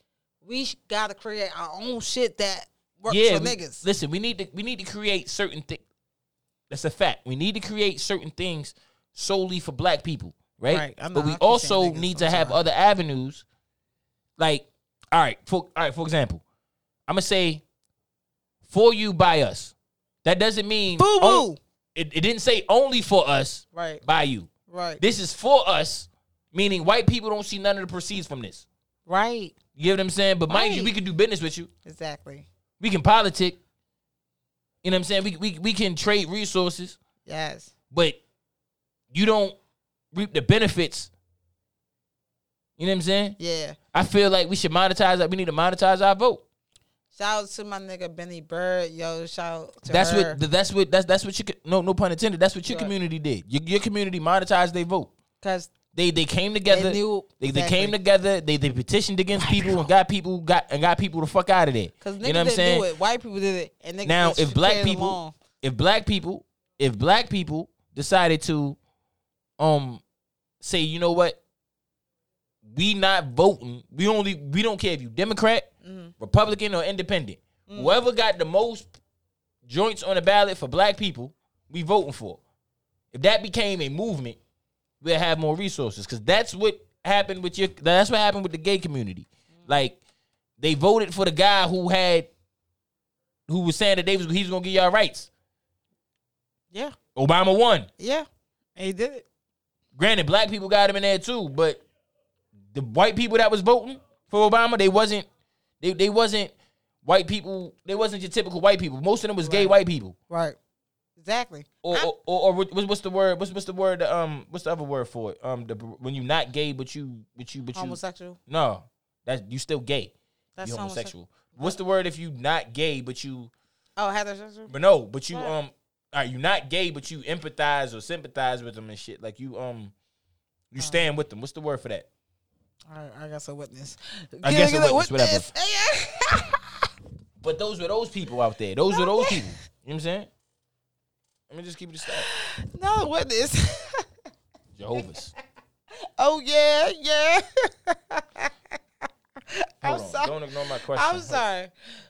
We 0.45 0.67
gotta 0.87 1.13
create 1.13 1.49
our 1.57 1.71
own 1.73 1.99
shit 2.01 2.37
that 2.37 2.67
works 3.01 3.15
yeah, 3.17 3.37
for 3.37 3.43
we- 3.43 3.49
niggas. 3.49 3.85
listen, 3.85 4.11
we 4.11 4.19
need 4.19 4.37
to 4.39 4.47
we 4.53 4.63
need 4.63 4.79
to 4.79 4.85
create 4.85 5.29
certain 5.29 5.61
things. 5.61 5.81
That's 6.69 6.85
a 6.85 6.89
fact. 6.89 7.25
We 7.25 7.35
need 7.35 7.53
to 7.55 7.59
create 7.61 7.99
certain 7.99 8.31
things 8.31 8.73
solely 9.13 9.59
for 9.59 9.71
black 9.71 10.03
people, 10.03 10.35
right? 10.59 10.77
Right, 10.77 10.93
I 11.01 11.07
know, 11.09 11.15
But 11.15 11.25
we 11.25 11.31
I 11.31 11.33
keep 11.35 11.39
saying 11.41 11.51
also 11.51 11.83
niggas 11.83 11.97
need 11.97 12.17
to 12.19 12.29
have 12.29 12.51
other 12.51 12.71
avenues. 12.71 13.45
Like, 14.37 14.67
all 15.11 15.21
right, 15.21 15.37
for 15.45 15.63
all 15.75 15.83
right, 15.83 15.93
for 15.95 16.01
example, 16.05 16.43
I'm 17.07 17.13
gonna 17.13 17.21
say, 17.21 17.63
for 18.69 18.93
you 18.93 19.13
by 19.13 19.41
us. 19.41 19.73
That 20.25 20.39
doesn't 20.39 20.67
mean 20.67 20.97
Boo 20.97 21.19
boo. 21.21 21.55
it, 21.93 22.07
it 22.17 22.21
didn't 22.21 22.41
say 22.41 22.63
only 22.67 23.01
for 23.03 23.29
us 23.29 23.67
Right. 23.71 24.03
by 24.05 24.23
you. 24.23 24.49
Right. 24.67 24.99
This 24.99 25.19
is 25.19 25.31
for 25.31 25.67
us, 25.69 26.09
meaning 26.51 26.83
white 26.83 27.05
people 27.07 27.29
don't 27.29 27.45
see 27.45 27.59
none 27.59 27.77
of 27.77 27.87
the 27.87 27.91
proceeds 27.91 28.25
from 28.27 28.41
this. 28.41 28.65
Right. 29.05 29.53
You 29.75 29.83
get 29.85 29.91
what 29.93 29.99
I'm 29.99 30.09
saying? 30.09 30.39
But 30.39 30.49
mind 30.49 30.73
you, 30.75 30.83
we 30.83 30.91
can 30.91 31.03
do 31.03 31.13
business 31.13 31.41
with 31.41 31.57
you. 31.57 31.67
Exactly. 31.85 32.47
We 32.79 32.89
can 32.89 33.01
politic. 33.01 33.57
You 34.83 34.91
know 34.91 34.95
what 34.95 34.99
I'm 34.99 35.03
saying? 35.05 35.23
We, 35.23 35.35
we, 35.37 35.59
we 35.59 35.73
can 35.73 35.95
trade 35.95 36.29
resources, 36.29 36.97
Yes. 37.25 37.71
but 37.91 38.13
you 39.11 39.25
don't 39.25 39.53
reap 40.13 40.33
the 40.33 40.41
benefits. 40.41 41.09
You 42.77 42.85
know 42.85 42.91
what 42.91 42.97
I'm 42.97 43.01
saying? 43.01 43.35
Yeah. 43.39 43.73
I 43.93 44.03
feel 44.03 44.29
like 44.29 44.49
we 44.49 44.55
should 44.55 44.71
monetize 44.71 45.17
that. 45.17 45.29
We 45.29 45.37
need 45.37 45.45
to 45.45 45.53
monetize 45.53 46.05
our 46.05 46.15
vote. 46.15 46.43
Shout 47.17 47.43
out 47.43 47.49
to 47.49 47.63
my 47.63 47.79
nigga 47.79 48.13
Benny 48.13 48.41
Bird. 48.41 48.91
Yo, 48.91 49.25
shout 49.25 49.61
out 49.69 49.83
to 49.85 49.91
That's 49.93 50.11
her. 50.11 50.35
what 50.37 50.51
that's 50.51 50.73
what 50.73 50.91
that's 50.91 51.05
that's 51.05 51.23
what 51.23 51.39
you 51.39 51.45
no 51.63 51.81
no 51.81 51.93
pun 51.93 52.11
intended. 52.11 52.39
That's 52.41 52.53
what 52.55 52.67
your 52.69 52.77
Right. 52.77 52.83
community 52.83 53.19
did. 53.19 53.45
Your, 53.47 53.61
your 53.63 53.79
community 53.79 54.19
monetized 54.19 54.73
their 54.73 54.83
vote. 54.83 55.11
Cause 55.41 55.69
They 55.95 56.11
they 56.11 56.25
came 56.25 56.53
together. 56.53 56.89
They, 56.91 56.93
knew- 57.01 57.23
they, 57.39 57.47
exactly. 57.47 57.77
came 57.77 57.91
together. 57.91 58.41
They 58.41 58.57
they 58.57 58.69
petitioned 58.69 59.19
against 59.21 59.47
people 59.47 59.79
and 59.79 59.87
got 59.87 60.09
people 60.09 60.41
got 60.41 60.65
and 60.69 60.81
got 60.81 60.97
people 60.97 61.21
the 61.21 61.27
fuck 61.27 61.49
out 61.49 61.67
of 61.69 61.73
there. 61.73 61.87
Cause 62.01 62.17
niggas 62.17 62.27
You 62.27 62.33
know 62.33 62.39
what 62.41 62.47
I'm 62.49 62.53
saying? 62.55 62.83
it. 62.83 62.99
White 62.99 63.21
people 63.21 63.39
did 63.39 63.55
it. 63.55 63.75
And 63.81 64.07
now 64.07 64.33
if 64.37 64.53
black 64.53 64.83
people 64.83 65.35
if 65.61 65.75
black 65.75 66.05
people 66.05 66.45
if 66.77 66.97
black 66.97 67.29
people 67.29 67.69
decided 67.93 68.41
to 68.43 68.75
um 69.57 70.01
say 70.59 70.79
you 70.79 70.99
know 70.99 71.13
what 71.13 71.41
we 72.75 72.93
not 72.93 73.27
voting 73.27 73.83
we 73.91 74.07
only 74.07 74.35
we 74.35 74.61
don't 74.61 74.79
care 74.79 74.91
if 74.93 75.01
you 75.01 75.09
democrat 75.09 75.71
Mm-hmm. 75.87 76.07
republican 76.19 76.73
or 76.75 76.83
independent 76.83 77.37
Mm. 77.71 77.81
whoever 77.81 78.11
got 78.11 78.37
the 78.37 78.45
most 78.45 78.87
joints 79.67 80.03
on 80.03 80.15
the 80.15 80.21
ballot 80.21 80.57
for 80.57 80.67
black 80.67 80.97
people 80.97 81.33
we 81.69 81.81
voting 81.83 82.11
for 82.11 82.39
if 83.13 83.21
that 83.21 83.41
became 83.41 83.81
a 83.81 83.89
movement 83.89 84.37
we'll 85.05 85.19
have 85.19 85.39
more 85.39 85.55
resources 85.55 86.05
because 86.05 86.19
that's 86.21 86.53
what 86.53 86.83
happened 87.05 87.41
with 87.43 87.57
your 87.57 87.69
that's 87.81 88.09
what 88.09 88.19
happened 88.19 88.43
with 88.43 88.51
the 88.51 88.57
gay 88.57 88.79
community 88.79 89.27
like 89.67 90.01
they 90.59 90.73
voted 90.73 91.13
for 91.13 91.23
the 91.23 91.31
guy 91.31 91.67
who 91.67 91.87
had 91.87 92.27
who 93.47 93.59
was 93.61 93.75
saying 93.75 93.97
that 93.97 94.05
they 94.05 94.17
was 94.17 94.25
he 94.25 94.39
was 94.39 94.49
gonna 94.49 94.63
give 94.63 94.73
y'all 94.73 94.91
rights 94.91 95.29
Yeah. 96.71 96.91
Obama 97.15 97.57
won. 97.57 97.85
Yeah. 97.97 98.25
And 98.75 98.87
he 98.87 98.91
did 98.93 99.11
it. 99.13 99.27
Granted, 99.95 100.25
black 100.25 100.49
people 100.49 100.67
got 100.67 100.89
him 100.89 100.97
in 100.97 101.03
there 101.03 101.19
too, 101.19 101.47
but 101.47 101.81
the 102.73 102.81
white 102.81 103.15
people 103.15 103.37
that 103.37 103.49
was 103.49 103.61
voting 103.61 103.97
for 104.27 104.49
Obama, 104.49 104.77
they 104.77 104.89
wasn't 104.89 105.25
they 105.79 105.93
they 105.93 106.09
wasn't 106.09 106.51
white 107.03 107.27
people. 107.27 107.73
They 107.85 107.95
wasn't 107.95 108.23
your 108.23 108.31
typical 108.31 108.59
white 108.59 108.79
people. 108.79 108.99
Most 108.99 109.23
of 109.23 109.29
them 109.29 109.37
was 109.37 109.47
gay 109.47 109.65
white 109.67 109.87
people. 109.87 110.17
Right. 110.27 110.55
Exactly. 111.25 111.65
Or 111.81 111.97
or, 111.97 112.19
or, 112.27 112.41
or 112.41 112.53
what's, 112.53 112.85
what's 112.85 113.01
the 113.01 113.09
word? 113.09 113.39
What's 113.39 113.51
what's 113.51 113.65
the 113.65 113.73
word? 113.73 114.03
Um, 114.03 114.45
what's 114.51 114.65
the 114.65 114.71
other 114.71 114.83
word 114.83 115.05
for 115.07 115.31
it? 115.31 115.39
Um, 115.43 115.65
the, 115.65 115.73
when 115.73 116.13
you're 116.13 116.23
not 116.23 116.51
gay, 116.51 116.71
but 116.71 116.93
you 116.93 117.25
but 117.35 117.55
you 117.55 117.63
but 117.63 117.75
you 117.75 117.81
homosexual. 117.81 118.39
no, 118.47 118.83
that's 119.25 119.41
you 119.49 119.57
still 119.57 119.79
gay. 119.79 120.13
That's 120.55 120.69
you 120.69 120.77
homosexual. 120.77 121.23
homosexual. 121.23 121.29
What's 121.57 121.77
the 121.77 121.85
word 121.85 122.05
if 122.05 122.19
you're 122.19 122.29
not 122.31 122.73
gay, 122.73 123.01
but 123.01 123.23
you 123.23 123.49
Oh, 123.97 124.13
heterosexual. 124.13 124.71
But 124.71 124.81
no, 124.81 125.01
but 125.01 125.27
you 125.27 125.37
What? 125.37 125.45
um, 125.45 125.69
right, 126.13 126.29
you 126.29 126.37
not 126.37 126.69
gay, 126.69 126.91
but 126.91 127.09
you 127.09 127.19
empathize 127.19 127.95
or 127.95 128.01
sympathize 128.01 128.61
with 128.61 128.75
them 128.75 128.89
and 128.91 128.99
shit. 128.99 129.23
Like 129.23 129.39
you 129.39 129.57
um, 129.57 129.93
you 130.71 130.81
stand 130.81 131.17
with 131.17 131.31
them. 131.31 131.41
What's 131.41 131.53
the 131.53 131.61
word 131.61 131.79
for 131.79 131.89
that? 131.89 132.09
Right, 132.87 133.09
I 133.19 133.27
guess 133.29 133.47
a 133.47 133.55
witness. 133.55 133.97
I 134.43 134.51
guess 134.51 134.69
a 134.69 134.73
get 134.73 134.93
witness, 134.93 135.09
whatever. 135.09 136.51
But 137.41 137.59
those 137.59 137.79
were 137.79 137.87
those 137.87 138.09
people 138.09 138.41
out 138.41 138.57
there. 138.57 138.73
Those 138.73 138.97
were 138.97 139.05
those 139.05 139.27
people. 139.27 139.49
You 139.49 139.51
know 139.51 139.59
what 139.83 139.93
I'm 139.93 139.99
saying? 139.99 140.27
Let 141.49 141.57
me 141.57 141.63
just 141.63 141.77
keep 141.77 141.89
it 141.89 141.95
a 141.95 141.99
stack. 141.99 142.15
no 142.81 143.07
witness. 143.09 143.85
Jehovah's. 144.77 145.33
oh 146.17 146.41
yeah, 146.43 146.91
yeah. 146.99 147.39
I'm 149.81 149.91
Hold 149.91 150.01
on. 150.01 150.07
sorry. 150.09 150.27
Don't 150.27 150.43
ignore 150.43 150.65
my 150.65 150.79
question. 150.79 151.05
I'm 151.07 151.21
sorry. 151.21 151.67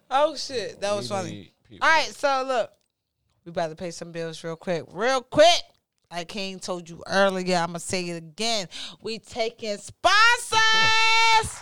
Oh 0.10 0.36
shit, 0.36 0.80
that 0.82 0.96
was 0.96 1.10
funny. 1.10 1.52
All 1.82 1.90
right, 1.90 2.06
so 2.06 2.44
look, 2.48 2.72
we 3.44 3.50
about 3.50 3.68
to 3.70 3.76
pay 3.76 3.92
some 3.92 4.12
bills 4.12 4.44
real 4.44 4.56
quick, 4.56 4.84
real 4.92 5.22
quick. 5.22 5.62
Like 6.12 6.28
King 6.30 6.60
told 6.60 6.90
you 6.90 7.04
earlier, 7.08 7.58
I'm 7.58 7.68
gonna 7.68 7.80
say 7.80 8.08
it 8.10 8.18
again. 8.18 8.68
We 9.02 9.20
taking 9.20 9.78
sponsors. 9.78 10.60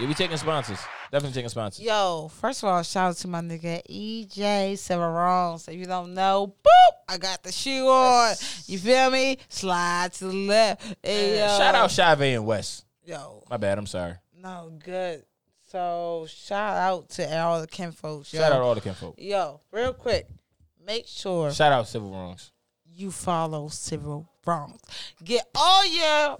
Yeah, 0.00 0.08
we 0.08 0.14
taking 0.14 0.38
sponsors. 0.38 0.78
Definitely 1.12 1.34
taking 1.34 1.50
sponsors. 1.50 1.84
Yo, 1.84 2.30
first 2.40 2.62
of 2.62 2.70
all, 2.70 2.82
shout 2.82 3.10
out 3.10 3.16
to 3.18 3.28
my 3.28 3.42
nigga 3.42 3.82
EJ 3.86 4.72
Severon. 4.72 5.60
So 5.60 5.70
if 5.70 5.78
you 5.78 5.84
don't 5.84 6.14
know, 6.14 6.54
boop, 6.64 6.92
I 7.06 7.18
got 7.18 7.42
the 7.42 7.52
shoe 7.52 7.86
on. 7.86 8.34
You 8.66 8.78
feel 8.78 9.10
me? 9.10 9.36
Slide 9.50 10.10
to 10.14 10.24
the 10.28 10.32
left. 10.32 10.96
Hey, 11.02 11.38
yo. 11.38 11.46
Shout 11.58 11.74
out 11.74 11.90
Chavez 11.90 12.36
and 12.36 12.46
West. 12.46 12.86
Yo, 13.04 13.44
My 13.50 13.58
bad. 13.58 13.76
I'm 13.76 13.86
sorry. 13.86 14.14
no, 14.40 14.72
good. 14.82 15.22
So 15.70 16.26
shout 16.28 16.76
out 16.78 17.08
to 17.10 17.38
all 17.40 17.60
the 17.60 17.66
kinfolks. 17.66 18.32
Yo. 18.32 18.40
Shout 18.40 18.52
out 18.52 18.62
all 18.62 18.74
the 18.74 18.80
kinfolk. 18.80 19.14
Yo, 19.18 19.60
real 19.70 19.92
quick, 19.92 20.26
make 20.86 21.06
sure 21.06 21.50
Shout 21.50 21.72
out 21.72 21.88
Civil 21.88 22.10
Wrongs. 22.10 22.52
you 22.90 23.10
follow 23.10 23.68
Civil 23.68 24.26
Wrongs. 24.46 24.80
Get 25.24 25.46
all 25.54 25.86
your 25.86 26.38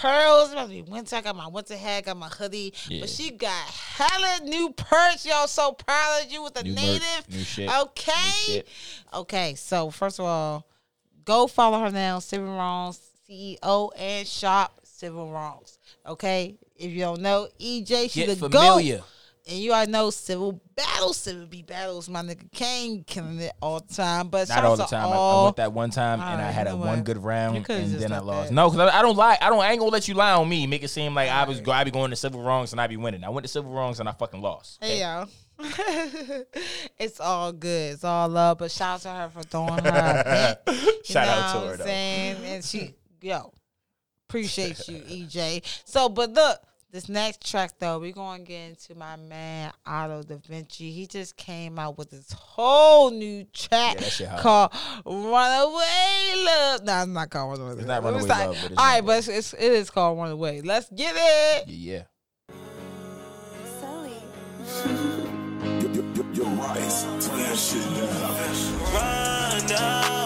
pearls. 0.00 0.44
It's 0.44 0.52
about 0.52 0.62
to 0.64 0.68
be 0.70 0.82
winter. 0.82 1.16
I 1.16 1.20
got 1.20 1.36
my 1.36 1.46
winter 1.48 1.76
hat, 1.76 2.04
got 2.04 2.16
my 2.16 2.28
hoodie. 2.28 2.72
Yeah. 2.88 3.00
But 3.00 3.08
she 3.10 3.30
got 3.30 3.50
hella 3.50 4.44
new 4.44 4.70
perks. 4.72 5.24
Y'all 5.26 5.46
so 5.46 5.72
proud 5.72 6.22
of 6.24 6.30
you 6.32 6.42
with 6.42 6.54
the 6.54 6.62
New 6.64 6.74
merch, 6.74 6.84
native. 6.84 7.28
new 7.30 7.42
shit, 7.44 7.70
Okay. 7.82 8.12
new 8.12 8.54
shit. 8.54 8.68
Okay. 9.14 9.54
So 9.54 9.90
first 9.90 10.18
of 10.18 10.26
all, 10.26 10.66
go 11.24 11.46
follow 11.46 11.80
her 11.80 11.90
now, 11.90 12.18
Civil 12.20 12.46
Wrongs 12.56 13.00
CEO 13.28 13.90
and 13.96 14.26
shop 14.26 14.80
Civil 14.84 15.30
Wrongs. 15.30 15.78
Okay. 16.06 16.56
If 16.76 16.90
you 16.92 17.00
don't 17.00 17.20
know, 17.20 17.48
EJ, 17.60 18.10
she's 18.10 18.14
Get 18.26 18.28
the 18.28 18.36
familiar. 18.48 18.98
GOAT. 18.98 19.04
And 19.48 19.56
you 19.58 19.72
all 19.72 19.86
know 19.86 20.10
Civil 20.10 20.60
Battles, 20.76 21.16
Civil 21.16 21.46
B 21.46 21.62
Battles. 21.62 22.06
My 22.10 22.20
nigga 22.22 22.52
Kane 22.52 23.02
killing 23.04 23.40
it 23.40 23.52
all 23.62 23.80
the 23.80 23.94
time. 23.94 24.28
But 24.28 24.50
Not 24.50 24.62
all 24.62 24.76
the 24.76 24.84
time. 24.84 25.06
I, 25.06 25.10
I 25.12 25.14
all- 25.16 25.44
went 25.44 25.56
that 25.56 25.72
one 25.72 25.88
time 25.88 26.20
and 26.20 26.42
I 26.42 26.50
had 26.50 26.66
a 26.66 26.76
one 26.76 27.02
good 27.02 27.16
round 27.16 27.56
and 27.56 27.90
then 27.94 28.12
I 28.12 28.18
lost. 28.18 28.52
No, 28.52 28.68
because 28.70 28.92
I, 28.92 28.98
I 28.98 29.02
don't 29.02 29.16
lie. 29.16 29.38
I 29.40 29.48
don't. 29.48 29.60
I 29.60 29.70
ain't 29.70 29.78
gonna 29.80 29.90
let 29.90 30.06
you 30.06 30.12
lie 30.14 30.32
on 30.32 30.46
me. 30.48 30.66
Make 30.66 30.82
it 30.82 30.88
seem 30.88 31.14
like 31.14 31.30
I 31.30 31.44
was. 31.44 31.60
go- 31.62 31.72
I 31.72 31.84
be 31.84 31.90
going 31.90 32.10
to 32.10 32.16
civil 32.16 32.42
wrongs 32.42 32.72
and 32.72 32.80
I 32.80 32.86
be 32.88 32.98
winning. 32.98 33.24
I 33.24 33.30
went 33.30 33.46
to 33.46 33.48
civil 33.50 33.72
wrongs 33.72 34.00
and 34.00 34.08
I 34.08 34.12
fucking 34.12 34.42
lost. 34.42 34.84
Hey 34.84 35.00
y'all. 35.00 35.28
it's 36.98 37.18
all 37.18 37.52
good. 37.52 37.94
It's 37.94 38.04
all 38.04 38.28
love. 38.28 38.58
But 38.58 38.70
shout 38.70 38.96
out 38.96 39.00
to 39.02 39.08
her 39.10 39.28
for 39.30 39.42
throwing 39.42 39.82
her 39.84 40.54
event. 40.64 41.04
Shout 41.06 41.26
out 41.26 41.52
to 41.52 41.58
what 41.58 41.66
her, 41.66 41.72
I'm 41.72 41.78
though. 41.78 41.84
saying? 41.84 42.36
And 42.44 42.64
she 42.64 42.94
yo, 43.22 43.52
appreciate 44.28 44.86
you, 44.88 44.98
EJ. 45.26 45.62
So 45.84 46.08
but 46.10 46.32
look, 46.32 46.58
this 46.90 47.08
next 47.08 47.46
track 47.48 47.72
though, 47.78 47.98
we're 47.98 48.12
gonna 48.12 48.42
get 48.42 48.70
into 48.70 48.94
my 48.94 49.16
man 49.16 49.72
Otto 49.86 50.22
Da 50.22 50.36
Vinci. 50.36 50.90
He 50.90 51.06
just 51.06 51.36
came 51.36 51.78
out 51.78 51.98
with 51.98 52.10
this 52.10 52.32
whole 52.32 53.10
new 53.10 53.44
track 53.52 53.94
Yeah, 53.96 54.00
that 54.00 54.10
shit 54.12 54.28
called 54.38 54.72
Runaway 55.04 56.44
Love. 56.44 56.84
No, 56.84 56.98
it's 57.02 57.06
not 57.08 57.30
called 57.30 57.50
Runaway 57.58 57.68
Love." 57.70 57.78
It's 57.80 57.86
not 57.88 58.02
Love. 58.04 58.14
Runaway 58.14 58.28
like- 58.28 58.46
Love, 58.46 58.58
but 58.62 58.70
it's 58.72 58.80
all 58.80 58.86
right, 58.86 59.04
but 59.04 59.18
it's, 59.18 59.28
it's, 59.28 59.52
it 59.54 59.72
is 59.72 59.90
called 59.90 60.18
Runaway. 60.18 60.60
Let's 60.62 60.88
get 60.90 61.14
it. 61.16 61.68
Yeah, 61.68 61.94
yeah. 61.94 62.02
Yo, 66.34 66.44
Rice, 66.44 67.02
turn 67.02 67.38
that 67.38 67.56
shit 67.56 67.82
down. 69.68 70.04
Run 70.04 70.12
away. 70.12 70.17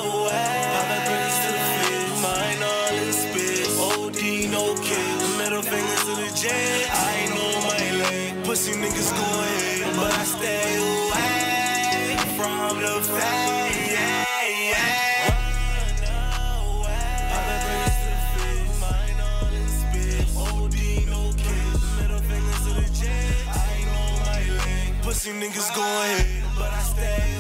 Jet. 6.42 6.90
I 6.90 7.26
know 7.34 7.52
my 7.70 7.84
lane. 8.02 8.42
Pussy 8.42 8.72
niggas 8.72 9.10
go 9.14 9.22
ahead, 9.22 9.94
but 9.96 10.12
I 10.12 10.24
stay 10.24 10.76
away 10.82 12.16
from 12.36 12.82
the 12.82 12.94
fade. 13.14 13.92
Yeah, 13.92 14.26
yeah. 14.72 15.02
Pussy 25.02 25.30
niggas 25.32 25.74
go 25.74 25.82
ahead, 25.82 26.44
but 26.56 26.70
I 26.72 26.80
stay 26.80 27.31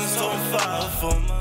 so 0.00 0.30
far 0.50 0.88
for 1.00 1.20
my 1.20 1.31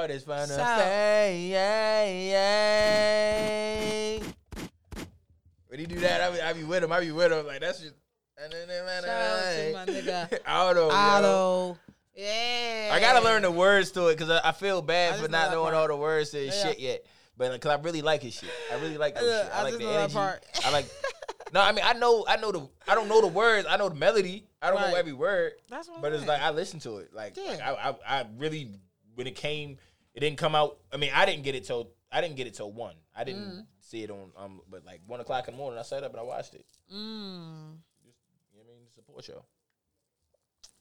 my 0.00 0.06
part 0.06 0.10
is 0.16 0.24
find 0.24 0.48
Shout 0.48 0.58
a 0.58 0.62
out. 0.62 0.80
hey, 0.80 1.48
hey, 1.50 2.28
hey. 4.20 4.32
When 5.68 5.78
he 5.78 5.86
do 5.86 6.00
that, 6.00 6.20
I 6.20 6.30
be, 6.30 6.40
I 6.40 6.52
be 6.54 6.64
with 6.64 6.82
him. 6.82 6.90
I 6.92 7.00
be 7.00 7.12
with 7.12 7.32
him. 7.32 7.46
Like 7.46 7.60
that's 7.60 7.80
just. 7.80 7.94
Shout 8.38 8.54
out 8.54 8.62
to 9.04 9.72
my 9.74 9.84
nigga 9.86 10.38
Auto. 10.48 10.88
Otto. 10.90 11.78
Yeah. 12.16 12.90
I 12.92 12.98
gotta 13.00 13.22
learn 13.24 13.42
the 13.42 13.50
words 13.50 13.90
to 13.92 14.06
it 14.08 14.16
because 14.16 14.30
I, 14.30 14.40
I 14.48 14.52
feel 14.52 14.80
bad 14.82 15.14
I 15.14 15.22
for 15.22 15.28
not 15.28 15.50
knowing 15.50 15.72
part. 15.72 15.74
all 15.74 15.88
the 15.88 15.96
words 15.96 16.30
to 16.30 16.38
his 16.38 16.54
Yeah. 16.56 16.62
shit 16.64 16.78
yet. 16.80 17.04
But 17.36 17.52
because 17.52 17.78
I 17.78 17.82
really 17.82 18.00
like 18.02 18.22
his 18.22 18.34
shit, 18.34 18.50
I 18.72 18.76
really 18.80 18.96
like 18.98 19.14
those 19.14 19.24
Yeah, 19.24 19.30
uh, 19.30 19.44
shit. 19.44 19.52
I, 19.52 19.58
I 19.58 19.62
like 19.62 19.78
the 19.78 19.88
energy. 19.88 20.16
I 20.64 20.70
like. 20.72 20.86
No, 21.52 21.60
I 21.60 21.72
mean 21.72 21.84
I 21.84 21.92
know 21.94 22.24
I 22.26 22.36
know 22.36 22.50
the 22.52 22.66
I 22.88 22.94
don't 22.94 23.08
know 23.08 23.20
the 23.20 23.26
words. 23.26 23.66
I 23.68 23.76
know 23.76 23.88
the 23.90 23.94
melody. 23.94 24.46
I 24.62 24.70
don't 24.70 24.80
know 24.80 24.94
every 24.96 25.12
word. 25.12 25.52
That's 25.68 25.88
what 25.88 25.96
I'm 25.96 26.02
But 26.02 26.12
it's 26.12 26.20
saying. 26.24 26.28
like 26.28 26.40
I 26.42 26.50
listen 26.50 26.80
to 26.80 26.98
it. 26.98 27.12
Like, 27.14 27.36
Yeah. 27.36 27.44
like, 27.50 27.60
I, 27.60 27.72
I 28.06 28.20
I 28.20 28.26
really 28.38 28.70
when 29.20 29.26
it 29.26 29.36
came, 29.36 29.76
it 30.14 30.20
didn't 30.20 30.38
come 30.38 30.54
out. 30.54 30.78
I 30.92 30.96
mean 30.96 31.10
I 31.14 31.26
didn't 31.26 31.44
get 31.44 31.54
it 31.54 31.64
till 31.64 31.90
I 32.10 32.20
didn't 32.22 32.36
get 32.36 32.46
it 32.46 32.54
till 32.54 32.72
one. 32.72 32.94
I 33.14 33.22
didn't 33.24 33.42
Mm. 33.42 33.66
see 33.80 34.02
it 34.02 34.10
on 34.10 34.32
um 34.36 34.60
but 34.70 34.84
like 34.86 35.00
one 35.06 35.20
o'clock 35.20 35.46
in 35.48 35.54
the 35.54 35.58
morning 35.58 35.78
I 35.78 35.82
sat 35.82 36.02
up 36.04 36.10
and 36.12 36.20
I 36.20 36.24
watched 36.24 36.54
it. 36.54 36.64
Mm. 36.92 37.76
You 38.02 38.10
know 38.56 38.64
what 38.64 38.66
I 38.74 38.78
mean 38.78 38.88
support 38.94 39.24
show. 39.24 39.44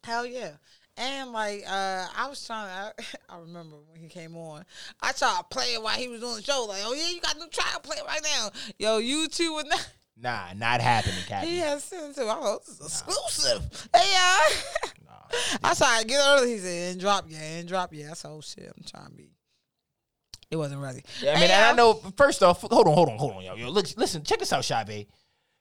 Hell 0.04 0.26
yeah. 0.26 0.52
And 0.98 1.32
like 1.32 1.64
uh 1.68 2.08
I 2.16 2.28
was 2.30 2.46
trying 2.46 2.68
to 2.68 3.04
I, 3.30 3.36
I 3.36 3.40
remember 3.40 3.76
when 3.92 4.00
he 4.00 4.08
came 4.08 4.36
on. 4.38 4.64
I 5.02 5.12
tried 5.12 5.38
to 5.40 5.44
play 5.50 5.74
it 5.74 5.84
while 5.84 5.98
he 5.98 6.08
was 6.08 6.22
doing 6.22 6.36
the 6.38 6.42
show. 6.44 6.66
Like, 6.68 6.82
oh 6.84 6.94
yeah, 6.94 7.10
you 7.10 7.20
got 7.22 7.38
new 7.38 7.48
try 7.50 7.72
to 7.74 7.80
play 7.82 7.98
it 7.98 8.06
right 8.06 8.24
now. 8.24 8.50
Yo, 8.78 8.98
you 8.98 9.28
two 9.28 9.54
would 9.56 9.68
not 9.68 9.88
Nah, 10.22 10.52
not 10.54 10.82
happening, 10.82 11.16
Captain. 11.28 11.50
he 11.50 11.60
has 11.60 11.82
sent 11.84 12.12
it 12.12 12.16
to. 12.22 12.26
I 12.28 12.56
is 12.68 12.80
exclusive. 12.82 13.88
Hey 13.96 14.14
y'all. 14.14 14.92
I 15.64 15.74
tried 15.74 16.02
to 16.02 16.08
get 16.08 16.22
early. 16.26 16.52
He 16.54 16.58
said, 16.60 16.92
and 16.92 17.00
drop 17.02 17.26
yeah, 17.28 17.42
and 17.42 17.68
drop 17.68 17.90
yeah. 17.94 18.12
I 18.12 18.14
said, 18.14 18.30
oh 18.32 18.42
shit, 18.42 18.72
I'm 18.76 18.84
trying 18.84 19.08
to 19.12 19.16
be. 19.16 19.32
It 20.52 20.56
wasn't 20.56 20.82
ready. 20.82 21.04
Yeah, 21.22 21.32
I 21.32 21.36
mean, 21.36 21.44
and 21.52 21.66
I 21.66 21.74
know. 21.74 21.94
First 22.18 22.42
off, 22.42 22.62
hold 22.62 22.88
on, 22.88 22.94
hold 22.94 23.10
on, 23.10 23.18
hold 23.20 23.34
on, 23.34 23.44
yo, 23.44 23.56
yo. 23.56 23.70
Look, 23.70 23.86
listen, 23.98 24.24
check 24.24 24.40
this 24.40 24.52
out, 24.52 24.64
Shabe. 24.64 25.06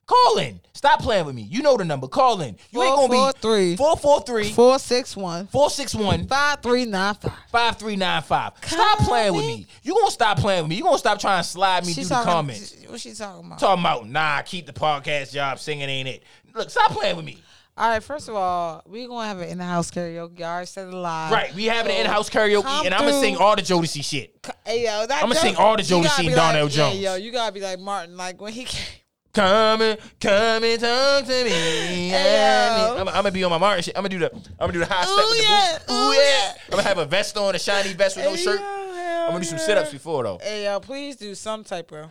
Call 0.06 0.38
in. 0.38 0.58
Stop 0.72 1.02
playing 1.02 1.26
with 1.26 1.34
me. 1.34 1.42
You 1.42 1.60
know 1.60 1.76
the 1.76 1.84
number. 1.84 2.08
Call 2.08 2.40
in. 2.40 2.56
You 2.70 2.82
ain't 2.82 2.96
gonna 2.96 3.08
be 3.08 3.16
443 3.42 3.76
four 3.76 3.94
four 3.98 4.22
three 4.22 4.50
461 4.50 5.48
four 5.48 5.68
six 5.68 5.94
one 5.94 6.26
5395. 6.26 7.32
five 7.52 7.76
three 7.76 7.96
nine 7.96 8.22
five. 8.22 8.52
Stop 8.64 9.00
playing 9.00 9.34
with 9.34 9.44
me. 9.44 9.66
You 9.82 9.92
gonna 9.92 10.10
stop 10.10 10.38
playing 10.38 10.62
with 10.62 10.70
me. 10.70 10.76
You 10.76 10.82
gonna 10.84 10.96
stop 10.96 11.18
trying 11.18 11.42
to 11.42 11.48
slide 11.48 11.84
me 11.84 11.92
She 11.92 12.00
through 12.00 12.08
the 12.08 12.14
talking- 12.14 12.32
comments. 12.32 12.74
What 12.88 13.00
she 13.00 13.12
talking 13.12 13.44
about? 13.46 13.58
Talking 13.58 13.82
about 13.82 14.08
nah, 14.08 14.40
keep 14.40 14.64
the 14.64 14.72
podcast 14.72 15.32
job. 15.32 15.58
Singing 15.58 15.90
ain't 15.90 16.08
it. 16.08 16.22
Look, 16.54 16.70
stop 16.70 16.90
playing 16.92 17.16
with 17.16 17.26
me. 17.26 17.42
All 17.78 17.88
right, 17.88 18.02
first 18.02 18.28
of 18.28 18.34
all, 18.34 18.82
we 18.88 19.06
gonna 19.06 19.28
have 19.28 19.38
an 19.38 19.50
in-house 19.50 19.92
karaoke. 19.92 20.40
I 20.40 20.50
already 20.50 20.66
said 20.66 20.88
it 20.88 20.94
live. 20.94 21.30
Right, 21.30 21.54
we 21.54 21.66
having 21.66 21.92
an 21.92 22.00
in-house 22.00 22.28
karaoke, 22.28 22.84
and 22.84 22.92
I'm 22.92 23.02
gonna 23.02 23.20
sing 23.20 23.36
all 23.36 23.54
the 23.54 23.62
Jodeci 23.62 24.04
shit. 24.04 24.34
Hey, 24.66 24.84
yo, 24.84 25.06
that 25.06 25.22
I'ma 25.22 25.34
sing 25.34 25.54
all 25.54 25.76
the 25.76 25.84
Jodeci 25.84 26.26
and 26.26 26.34
Darnell 26.34 26.64
like, 26.64 26.72
Jones. 26.72 26.98
Yeah, 26.98 27.14
yo, 27.14 27.24
you 27.24 27.30
gotta 27.30 27.52
be 27.52 27.60
like 27.60 27.78
Martin. 27.78 28.16
Like 28.16 28.40
when 28.40 28.52
he 28.52 28.64
came. 28.64 28.84
Come 29.32 29.82
and 29.82 30.00
come 30.20 30.64
and 30.64 30.80
talk 30.80 31.24
to 31.24 31.44
me. 31.44 31.50
Hey. 32.10 32.96
I'm, 32.98 33.06
I'm 33.06 33.14
gonna 33.14 33.30
be 33.30 33.44
on 33.44 33.50
my 33.50 33.58
Martin 33.58 33.84
shit. 33.84 33.96
I'm 33.96 34.02
gonna 34.02 34.08
do 34.08 34.18
the 34.18 34.34
I'm 34.34 34.42
gonna 34.58 34.72
do 34.72 34.78
the 34.80 34.86
high 34.86 35.04
step 35.04 35.24
Ooh, 35.24 35.28
with 35.28 35.38
the 35.38 35.44
yeah. 35.44 35.78
boots. 35.78 35.92
Ooh 35.92 35.94
Ooh, 35.94 36.12
yeah. 36.14 36.20
yeah. 36.20 36.52
I'm 36.64 36.70
gonna 36.70 36.82
have 36.82 36.98
a 36.98 37.04
vest 37.04 37.36
on, 37.36 37.54
a 37.54 37.58
shiny 37.60 37.92
vest 37.92 38.16
with 38.16 38.24
no 38.24 38.34
shirt. 38.34 38.58
yo, 38.58 38.66
I'm 38.66 39.28
gonna 39.28 39.38
do 39.38 39.44
some 39.44 39.58
yeah. 39.58 39.64
sit 39.64 39.78
ups 39.78 39.92
before 39.92 40.24
though. 40.24 40.38
Hey, 40.42 40.64
yo, 40.64 40.80
please 40.80 41.14
do 41.14 41.32
some 41.36 41.62
type 41.62 41.92
of. 41.92 42.10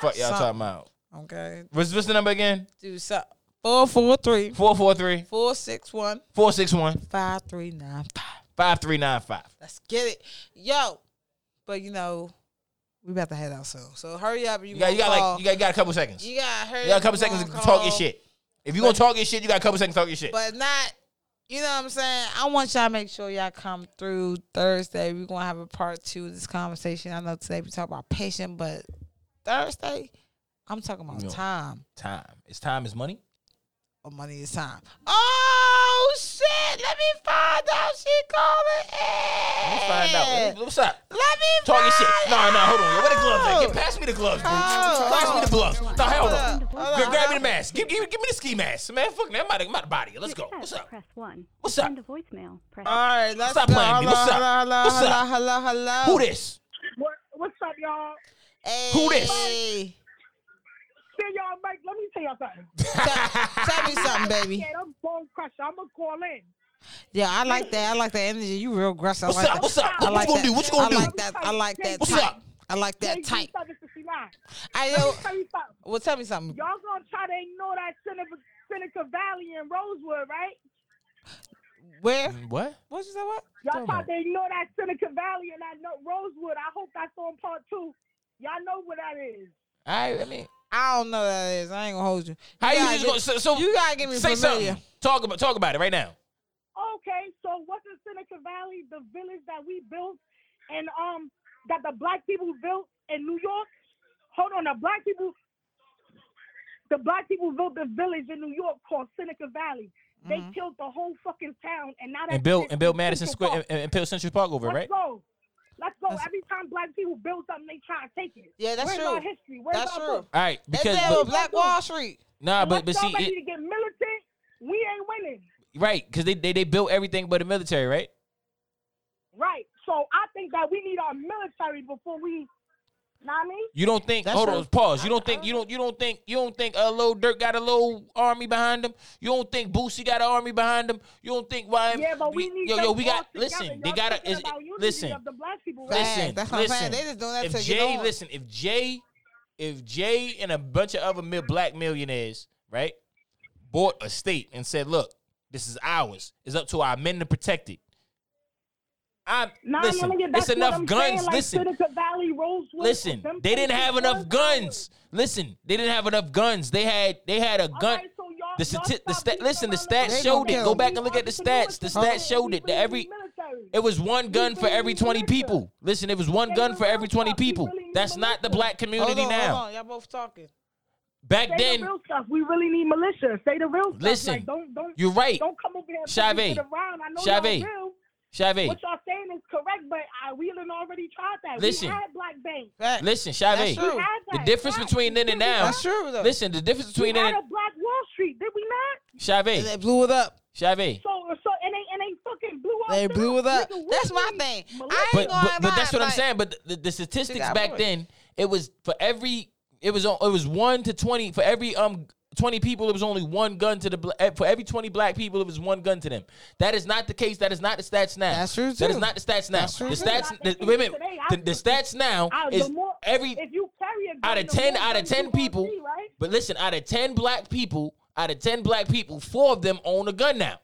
Fuck 0.00 0.16
y'all 0.16 0.28
Some- 0.28 0.38
talking 0.38 0.60
about. 0.60 0.90
Okay, 1.24 1.64
What's, 1.72 1.92
what's 1.92 2.06
the 2.06 2.12
number 2.12 2.30
again? 2.30 2.68
do 2.80 2.96
some. 3.00 3.22
Four 3.62 3.86
four 3.88 4.16
three 4.16 4.50
443 4.50 5.24
four 5.28 5.54
six 5.54 5.92
one 5.92 6.20
461 6.34 6.98
five 7.10 7.42
three 7.48 7.70
nine 7.70 8.04
five. 8.14 8.24
5395. 8.56 9.42
Let's 9.60 9.78
get 9.88 10.06
it, 10.08 10.22
yo. 10.54 11.00
But 11.66 11.80
you 11.82 11.92
know, 11.92 12.30
we 13.04 13.12
about 13.12 13.28
to 13.28 13.34
head 13.36 13.52
out 13.52 13.66
soon. 13.66 13.82
So 13.94 14.16
hurry 14.18 14.46
up. 14.48 14.62
You, 14.62 14.74
You 14.74 14.80
got 14.80 14.92
you 14.92 14.98
got 14.98 15.08
like 15.10 15.38
you 15.40 15.44
got, 15.44 15.52
you 15.52 15.58
got 15.58 15.70
a 15.70 15.74
couple 15.74 15.92
seconds. 15.92 16.26
You 16.26 16.40
got 16.40 16.68
hurry. 16.68 16.82
You 16.82 16.88
got 16.88 17.00
a 17.00 17.02
couple 17.02 17.18
seconds 17.18 17.44
to 17.44 17.50
talk 17.52 17.82
your 17.82 17.92
shit. 17.92 18.22
If 18.64 18.74
you 18.76 18.82
gonna 18.82 18.94
talk 18.94 19.16
your 19.16 19.24
shit, 19.24 19.42
you 19.42 19.48
got 19.48 19.58
a 19.58 19.60
couple 19.60 19.78
seconds 19.78 19.94
to 19.94 20.00
talk 20.00 20.08
your 20.08 20.16
shit. 20.16 20.32
but 20.32 20.54
not. 20.54 20.92
You 21.48 21.60
know 21.62 21.66
what 21.68 21.84
I'm 21.84 21.88
saying? 21.88 22.28
I 22.38 22.46
want 22.48 22.74
y'all 22.74 22.84
to 22.86 22.90
make 22.90 23.08
sure 23.08 23.30
y'all 23.30 23.50
come 23.50 23.86
through 23.96 24.36
Thursday. 24.52 25.12
We're 25.14 25.24
gonna 25.26 25.44
have 25.46 25.58
a 25.58 25.66
part 25.66 26.02
two 26.04 26.26
of 26.26 26.34
this 26.34 26.46
conversation. 26.46 27.12
I 27.12 27.20
know 27.20 27.36
today 27.36 27.60
we 27.62 27.70
talk 27.70 27.88
about 27.88 28.08
patience, 28.10 28.54
but 28.58 28.82
Thursday, 29.44 30.10
I'm 30.66 30.82
talking 30.82 31.08
about 31.08 31.22
Yeah. 31.22 31.30
time. 31.30 31.84
time. 31.96 32.26
It's 32.46 32.60
time 32.60 32.84
is 32.84 32.94
money. 32.94 33.20
Or 34.08 34.10
money 34.10 34.40
is 34.40 34.52
time. 34.52 34.80
Oh 35.06 36.14
shit! 36.18 36.80
Let 36.82 36.96
me 36.96 37.04
find 37.26 37.62
out. 37.74 37.92
She 37.94 38.08
calling 38.32 38.88
in. 38.88 39.68
Let's 39.68 39.84
find 39.84 40.14
out. 40.56 40.64
What's 40.64 40.78
up? 40.78 40.96
Let 41.10 41.18
me 41.18 41.46
Talk 41.66 41.82
your 41.82 41.90
find 41.90 42.08
shit. 42.08 42.30
No, 42.30 42.50
no, 42.50 42.58
hold 42.58 42.80
on. 42.80 43.02
Where 43.02 43.10
the 43.10 43.20
gloves 43.20 43.44
at? 43.48 43.60
Get 43.66 43.72
pass 43.84 44.00
me 44.00 44.06
the 44.06 44.12
gloves, 44.14 44.40
bro. 44.40 44.50
Oh, 44.50 45.10
Pass 45.12 45.34
me 45.34 45.40
the 45.42 45.50
gloves. 45.50 45.80
No, 45.82 46.04
hell 46.04 46.20
Hold 46.28 46.32
up, 46.32 46.60
no. 46.62 46.66
hold 46.68 46.96
Gra- 46.96 47.04
up. 47.04 47.10
Grab 47.10 47.28
me 47.28 47.34
the 47.36 47.40
mask. 47.42 47.74
Give, 47.74 47.86
give, 47.86 48.08
give 48.08 48.18
me 48.18 48.26
the 48.30 48.34
ski 48.34 48.54
mask. 48.54 48.90
Man, 48.94 49.10
fuck 49.10 49.30
that. 49.30 49.44
I'm 49.44 49.50
out 49.50 49.60
of, 49.60 49.68
I'm 49.68 49.76
out 49.76 49.84
of 49.84 49.90
body. 49.90 50.12
Let's 50.18 50.32
go. 50.32 50.48
What's 50.56 50.72
up? 50.72 50.88
Press 50.88 51.04
one. 51.14 51.44
What's 51.60 51.76
up? 51.76 51.84
Send 51.84 51.98
a 51.98 52.02
voicemail. 52.02 52.60
Press 52.70 52.86
All 52.86 52.94
right, 52.96 53.34
let's 53.36 53.50
Stop 53.52 53.68
go. 53.68 53.74
playing 53.74 53.96
with 53.98 54.06
me. 54.06 54.12
Hello, 54.14 54.24
What's 54.24 54.30
up? 54.32 54.40
Hello, 54.40 54.84
What's 54.84 54.98
hello, 55.00 55.10
up? 55.10 55.28
hello, 55.28 55.60
hello. 55.60 56.02
Who 56.14 56.18
this? 56.24 56.60
What, 56.96 57.12
what's 57.32 57.54
up, 57.62 57.74
y'all? 57.78 58.14
Hey. 58.64 58.90
Who 58.94 59.08
this? 59.10 59.92
See 61.18 61.26
y'all, 61.34 61.58
Mike. 61.62 61.80
Let 61.86 61.96
me 61.96 62.08
tell 62.14 62.22
y'all 62.22 62.36
something. 62.38 62.66
Tell 63.66 63.82
me 63.88 63.94
something, 63.94 64.28
baby. 64.28 64.56
Yeah, 64.58 64.78
I'm 64.80 64.94
bone 65.02 65.28
crusher. 65.34 65.62
I'm 65.62 65.74
gonna 65.76 65.88
call 65.94 66.14
in. 66.14 66.42
Yeah, 67.12 67.26
I 67.28 67.42
like 67.44 67.70
that. 67.72 67.90
I 67.94 67.98
like 67.98 68.12
that 68.12 68.20
energy. 68.20 68.46
You 68.62 68.72
real 68.72 68.90
aggressive. 68.90 69.24
I 69.24 69.32
What's 69.32 69.36
like 69.38 69.48
up? 69.48 69.54
that. 69.54 69.62
What's 69.62 69.78
up? 69.78 69.92
I 69.98 70.04
What 70.04 70.12
like 70.14 70.28
you 70.28 70.34
gonna 70.34 70.46
do? 70.46 70.52
What 70.52 70.66
you 70.66 70.72
gonna 70.72 70.86
I 70.86 70.90
do? 70.90 70.96
like 70.96 71.16
that. 71.16 71.34
I 71.36 71.50
like 71.50 71.76
that. 71.78 72.00
What's 72.00 72.12
type. 72.12 72.22
up? 72.22 72.42
I 72.70 72.74
like 72.76 72.98
that 73.00 73.24
type. 73.24 73.50
I 74.74 74.90
Let 74.92 74.98
yo. 74.98 75.12
tell 75.22 75.34
you 75.34 75.46
something. 75.50 75.76
Well, 75.84 76.00
tell 76.00 76.16
me 76.16 76.24
something. 76.24 76.54
Y'all 76.56 76.78
gonna 76.84 77.04
try 77.10 77.26
to 77.26 77.32
ignore 77.32 77.74
that 77.74 77.96
Seneca, 78.06 78.36
Seneca 78.70 79.08
Valley 79.10 79.56
in 79.56 79.68
Rosewood, 79.72 80.28
right? 80.28 80.56
Where? 82.02 82.28
Mm, 82.30 82.50
what? 82.50 82.76
What 82.88 83.04
you 83.06 83.12
say? 83.12 83.24
What? 83.24 83.44
Y'all 83.64 83.86
tried 83.86 84.04
to 84.06 84.14
ignore 84.20 84.48
that 84.52 84.68
Seneca 84.78 85.08
Valley 85.16 85.50
and 85.56 85.62
that 85.64 85.80
Rosewood. 86.04 86.54
I 86.60 86.70
hope 86.76 86.90
that's 86.94 87.10
on 87.16 87.36
part 87.40 87.62
two. 87.70 87.92
Y'all 88.38 88.62
know 88.64 88.82
what 88.84 88.98
that 88.98 89.16
is. 89.18 89.48
I, 89.86 90.20
I 90.20 90.24
mean, 90.26 90.46
I 90.70 90.98
don't 90.98 91.10
know 91.10 91.20
what 91.20 91.28
that 91.28 91.50
is. 91.64 91.70
I 91.70 91.86
ain't 91.88 91.96
gonna 91.96 92.08
hold 92.08 92.28
you. 92.28 92.36
how 92.60 92.72
you 92.72 92.78
gotta 92.78 92.90
just 92.92 93.04
get- 93.04 93.08
going? 93.08 93.20
So, 93.20 93.38
so 93.38 93.58
you 93.58 93.72
gotta 93.74 93.96
give 93.96 94.10
me 94.10 94.16
say 94.16 94.34
familiar. 94.36 94.66
something. 94.68 94.82
Talk 95.00 95.24
about 95.24 95.38
talk 95.38 95.56
about 95.56 95.74
it 95.74 95.78
right 95.78 95.92
now. 95.92 96.12
Okay, 96.96 97.32
so 97.42 97.64
wasn't 97.66 97.98
Seneca 98.06 98.36
Valley 98.42 98.84
the 98.90 99.00
village 99.12 99.40
that 99.46 99.64
we 99.66 99.80
built 99.90 100.16
and 100.70 100.88
um 101.00 101.30
that 101.68 101.80
the 101.82 101.92
black 101.98 102.26
people 102.26 102.52
built 102.62 102.86
in 103.08 103.24
New 103.24 103.38
York? 103.42 103.68
Hold 104.36 104.52
on, 104.56 104.64
the 104.64 104.74
black 104.80 105.04
people 105.04 105.32
the 106.90 106.98
black 106.98 107.28
people 107.28 107.52
built 107.52 107.74
the 107.74 107.86
village 107.96 108.26
in 108.28 108.40
New 108.40 108.54
York 108.54 108.76
called 108.88 109.08
Seneca 109.18 109.46
Valley. 109.52 109.90
They 110.28 110.36
Mhm. 110.38 110.54
killed 110.54 110.74
the 110.78 110.90
whole 110.90 111.14
fucking 111.22 111.54
town 111.62 111.94
and 112.00 112.12
now 112.12 112.26
that 112.26 112.34
And 112.34 112.42
built 112.42 112.66
and 112.70 112.80
built 112.80 112.96
Madison 112.96 113.26
Central 113.28 113.48
Square 113.48 113.62
Park. 113.62 113.66
and, 113.70 113.78
and 113.80 113.90
built 113.92 114.08
Central 114.08 114.30
Park 114.32 114.50
over, 114.50 114.66
Let's 114.66 114.74
right? 114.76 114.88
go. 114.88 115.22
Let's 115.80 115.94
go. 116.00 116.08
That's- 116.10 116.26
Every 116.26 116.42
time 116.50 116.68
black 116.68 116.94
people 116.96 117.16
build 117.16 117.44
something, 117.46 117.66
they 117.66 117.80
try 117.86 118.02
to 118.04 118.10
take 118.18 118.36
it. 118.36 118.52
Yeah, 118.58 118.74
that's 118.76 118.86
Where's 118.86 118.98
true. 118.98 119.06
our 119.14 119.20
history? 119.20 119.60
Where's 119.62 119.76
That's 119.76 119.92
our 119.92 119.98
true. 119.98 120.06
book? 120.22 120.28
All 120.34 120.40
right, 120.42 120.60
because 120.68 120.96
there 120.96 121.08
but- 121.08 121.18
oh, 121.18 121.24
Black 121.24 121.52
Wall 121.52 121.82
Street. 121.82 122.20
nah, 122.40 122.64
but 122.66 122.84
but 122.84 122.96
see, 122.96 123.06
y'all 123.08 123.20
it, 123.20 123.34
to 123.34 123.42
get 123.42 123.60
militant, 123.60 124.20
we 124.60 124.76
ain't 124.76 125.06
winning. 125.08 125.42
right? 125.76 126.04
Because 126.06 126.24
they, 126.24 126.34
they 126.34 126.52
they 126.52 126.64
built 126.64 126.90
everything 126.90 127.28
but 127.28 127.38
the 127.38 127.44
military, 127.44 127.86
right? 127.86 128.08
Right. 129.36 129.66
So 129.86 129.92
I 130.12 130.26
think 130.34 130.52
that 130.52 130.70
we 130.70 130.82
need 130.82 130.98
our 130.98 131.14
military 131.14 131.82
before 131.82 132.20
we. 132.20 132.46
Know 133.24 133.32
what 133.32 133.46
I 133.46 133.48
mean? 133.48 133.66
You 133.74 133.84
don't 133.84 134.06
think? 134.06 134.24
That's 134.26 134.36
hold 134.36 134.48
true. 134.48 134.58
on, 134.58 134.64
pause. 134.66 135.02
You 135.02 135.10
don't 135.10 135.24
think? 135.24 135.44
You 135.44 135.52
don't? 135.52 135.68
You 135.68 135.76
don't 135.76 135.98
think? 135.98 136.20
You 136.26 136.36
don't 136.36 136.56
think? 136.56 136.76
Uh, 136.76 136.90
Lil 136.90 137.16
Durk 137.16 137.40
got 137.40 137.56
a 137.56 137.60
little 137.60 138.04
army 138.14 138.46
behind 138.46 138.84
him. 138.84 138.94
You 139.20 139.30
don't 139.30 139.50
think 139.50 139.72
Boosie 139.72 140.04
got 140.06 140.20
an 140.20 140.28
army 140.28 140.52
behind 140.52 140.88
him. 140.88 141.00
You 141.20 141.32
don't 141.32 141.50
think 141.50 141.66
why? 141.70 141.94
Yeah, 141.98 142.14
but 142.16 142.32
we 142.34 142.48
need 142.48 142.68
yo 142.70 142.76
yo. 142.76 142.92
We 142.92 143.04
got 143.04 143.26
listen. 143.34 143.80
They 143.82 143.90
gotta 143.92 144.30
is, 144.30 144.40
listen. 144.78 145.12
of 145.12 145.24
the 145.24 145.32
black 145.32 145.64
people, 145.64 145.88
right? 145.88 145.98
Listen, 145.98 146.34
That's 146.36 146.50
what 146.50 146.60
I'm 146.60 146.68
saying. 146.68 146.92
listen. 146.92 146.92
They 146.92 147.08
just 147.08 147.18
doing 147.18 147.32
that 147.32 147.44
if 147.46 147.50
to 147.52 147.58
get 147.58 147.64
Jay, 147.66 147.96
on. 147.96 148.02
listen, 148.04 148.28
if 148.30 148.46
Jay, 148.46 149.00
if 149.58 149.84
Jay 149.84 150.36
and 150.40 150.52
a 150.52 150.58
bunch 150.58 150.94
of 150.94 151.02
other 151.02 151.20
mil- 151.22 151.42
black 151.42 151.74
millionaires, 151.74 152.46
right, 152.70 152.92
bought 153.72 153.96
a 154.00 154.08
state 154.08 154.48
and 154.52 154.64
said, 154.64 154.86
"Look, 154.86 155.10
this 155.50 155.66
is 155.66 155.76
ours. 155.82 156.32
It's 156.44 156.54
up 156.54 156.68
to 156.68 156.82
our 156.82 156.96
men 156.96 157.18
to 157.18 157.26
protect 157.26 157.68
it." 157.68 157.80
I'm 159.30 159.50
Nah, 159.62 159.82
listen. 159.82 160.08
nigga, 160.10 160.32
that's 160.32 160.48
it's 160.48 160.56
enough 160.56 160.70
what 160.70 160.78
I'm 160.80 160.86
guns. 160.86 161.02
Saying, 161.02 161.22
like 161.24 161.34
listen, 161.34 161.76
Seneca 162.38 162.66
Valley, 162.76 162.88
listen. 162.88 163.22
They 163.42 163.54
didn't 163.54 163.76
have 163.76 163.96
enough 163.96 164.28
guns. 164.28 164.90
Listen, 165.12 165.56
they 165.64 165.76
didn't 165.76 165.92
have 165.92 166.06
enough 166.06 166.30
guns. 166.32 166.70
They 166.70 166.84
had 166.84 167.18
they 167.26 167.40
had 167.40 167.60
a 167.60 167.68
gun. 167.68 167.98
right, 167.98 168.10
so 168.16 168.24
y'all- 168.30 168.48
The 168.58 168.64
y'all 168.64 168.82
stati- 168.82 169.04
the 169.06 169.14
stop 169.14 169.20
stat. 169.20 169.40
Listen, 169.40 169.70
the 169.70 169.76
stats 169.76 170.22
showed 170.22 170.50
it. 170.50 170.64
Go 170.64 170.74
back 170.74 170.94
and 170.94 171.04
look 171.04 171.16
at 171.16 171.24
the 171.24 171.32
stats. 171.32 171.78
The 171.78 171.86
stats 171.88 172.28
showed 172.28 172.54
it. 172.54 172.66
That 172.66 172.76
every 172.76 173.08
it 173.72 173.82
was 173.82 174.00
one 174.00 174.30
gun 174.30 174.54
for 174.54 174.68
every 174.68 174.94
20 174.94 175.24
people. 175.24 175.72
Listen, 175.80 176.10
it 176.10 176.18
was 176.18 176.28
one 176.28 176.54
gun 176.54 176.76
for 176.76 176.84
every 176.84 177.08
20 177.08 177.34
people. 177.34 177.70
That's 177.94 178.16
not 178.16 178.42
the 178.42 178.50
black 178.50 178.78
community 178.78 179.14
hold 179.14 179.32
on, 179.32 179.38
now. 179.38 179.54
Hold 179.54 179.68
on, 179.68 179.74
y'all 179.74 179.84
both 179.84 180.08
talking. 180.08 180.48
Back 181.22 181.48
Say 181.50 181.56
then, 181.58 181.80
the 181.80 181.86
real 181.86 182.00
stuff. 182.04 182.26
We 182.28 182.40
really 182.40 182.68
need 182.68 182.86
militia. 182.86 183.38
Say 183.44 183.58
the 183.58 183.66
real 183.66 183.90
stuff. 183.90 184.02
Listen, 184.02 184.34
like, 184.34 184.46
don't 184.46 184.74
don't. 184.74 184.98
you're 184.98 185.12
right. 185.12 185.38
Don't 185.38 185.56
come 185.60 185.76
over 185.76 185.86
here 185.86 185.96
and 185.98 186.08
Chavez. 186.08 186.56
Chavez. 186.56 186.58
around. 186.58 187.00
I 187.02 187.08
know 187.10 187.22
Chavez. 187.24 187.64
Y'all 189.52 189.62
real. 189.62 189.68
Chavez. 189.70 189.88
What 189.88 189.88
y'all 189.88 189.88
saying 189.88 189.88
is 189.88 189.88
correct, 189.88 189.90
but 189.90 189.98
I, 190.24 190.32
we 190.34 190.52
done 190.52 190.70
already 190.70 191.08
tried 191.14 191.36
that. 191.44 191.60
Listen. 191.60 191.88
we 191.88 191.94
had 191.94 192.12
black 192.14 192.34
bank. 192.42 192.68
Fact. 192.78 193.02
Listen, 193.04 193.32
Chavez. 193.32 193.76
That's 193.76 193.88
true. 193.88 193.96
We 194.32 194.38
The 194.38 194.44
difference 194.44 194.78
Right. 194.78 194.88
between 194.88 195.14
then 195.14 195.28
and 195.28 195.38
now. 195.38 195.64
That's 195.66 195.82
true 195.82 196.10
though. 196.12 196.22
Listen, 196.22 196.52
the 196.52 196.62
difference 196.62 196.88
We 196.88 196.92
between 196.92 197.14
then 197.14 197.24
had 197.26 197.34
and 197.34 197.44
a 197.44 197.48
black 197.48 197.72
Wall 197.76 198.02
Street, 198.12 198.38
did 198.38 198.48
we 198.54 198.62
not? 198.62 199.20
Chavez. 199.20 199.64
they 199.64 199.76
blew 199.76 200.04
it 200.04 200.10
up. 200.10 200.38
Chavez. 200.54 200.98
So 201.02 201.10
so 201.44 201.50
and 201.62 201.72
they 201.72 201.84
and 201.92 202.00
they 202.00 202.20
fucking 202.24 202.60
blew 202.62 202.78
up. 202.88 202.90
They 202.90 203.06
too. 203.06 203.14
blew 203.14 203.38
it 203.38 203.46
up. 203.46 203.70
Nigga, 203.70 203.84
That's 203.90 204.12
my 204.12 204.30
thing. 204.38 204.64
I 204.90 205.06
But 205.12 205.28
gonna 205.28 205.48
but, 205.52 205.62
but 205.62 205.76
that's 205.76 205.92
lie, 205.92 205.98
what 205.98 206.06
I'm 206.06 206.12
saying. 206.12 206.36
But 206.36 206.56
the, 206.66 206.76
the 206.76 206.90
statistics 206.92 207.48
back 207.50 207.70
more. 207.70 207.78
then, 207.78 208.08
it 208.36 208.46
was 208.50 208.70
for 208.84 208.94
every 208.98 209.50
it 209.80 209.92
was 209.92 210.04
on 210.04 210.18
it 210.20 210.30
was 210.32 210.46
one 210.48 210.82
to 210.82 210.92
twenty 210.94 211.30
for 211.32 211.42
every 211.42 211.76
um 211.76 212.06
twenty 212.36 212.60
people. 212.60 212.88
It 212.88 212.92
was 212.92 213.02
only 213.02 213.22
one 213.22 213.56
gun 213.56 213.78
to 213.80 213.90
the 213.90 214.14
eh, 214.18 214.30
for 214.36 214.46
every 214.46 214.64
twenty 214.64 214.88
black 214.88 215.16
people. 215.16 215.40
It 215.40 215.46
was 215.46 215.58
one 215.60 215.80
gun 215.82 216.00
to 216.00 216.08
them. 216.08 216.22
That 216.58 216.74
is 216.74 216.86
not 216.86 217.06
the 217.06 217.14
case. 217.14 217.38
That 217.38 217.52
is 217.52 217.60
not 217.60 217.76
the 217.78 217.82
stats 217.82 218.16
now. 218.18 218.32
That's 218.32 218.54
true, 218.54 218.72
That 218.72 218.90
is 218.90 218.98
not 218.98 219.14
the 219.14 219.20
stats 219.20 219.50
now. 219.50 219.60
That's 219.60 219.76
true, 219.76 219.88
the 219.90 219.96
stats. 219.96 220.28
The 220.42 220.54
The, 220.58 220.66
wait 220.66 220.74
a 220.74 220.78
minute. 220.78 220.92
today. 220.92 221.18
The, 221.30 221.36
the 221.38 221.50
stats 221.52 221.94
now 221.94 222.28
Uh, 222.32 222.48
is 222.52 222.66
the 222.66 222.72
more, 222.72 222.94
every 223.02 223.30
if 223.32 223.52
you 223.52 223.70
carry 223.78 224.06
a 224.10 224.14
gun, 224.14 224.20
out 224.24 224.38
of 224.38 224.48
ten 224.48 224.76
out 224.76 224.96
of 224.96 225.04
ten 225.04 225.30
people. 225.30 225.66
see, 225.66 225.80
right? 225.84 226.08
But 226.18 226.30
listen, 226.30 226.56
out 226.56 226.74
of 226.74 226.84
ten 226.84 227.14
black 227.14 227.48
people, 227.48 227.94
out 228.16 228.30
of 228.30 228.38
ten 228.38 228.62
black 228.62 228.88
people, 228.88 229.20
four 229.20 229.52
of 229.52 229.62
them 229.62 229.78
own 229.84 230.08
a 230.08 230.12
gun 230.12 230.38
now. 230.38 230.60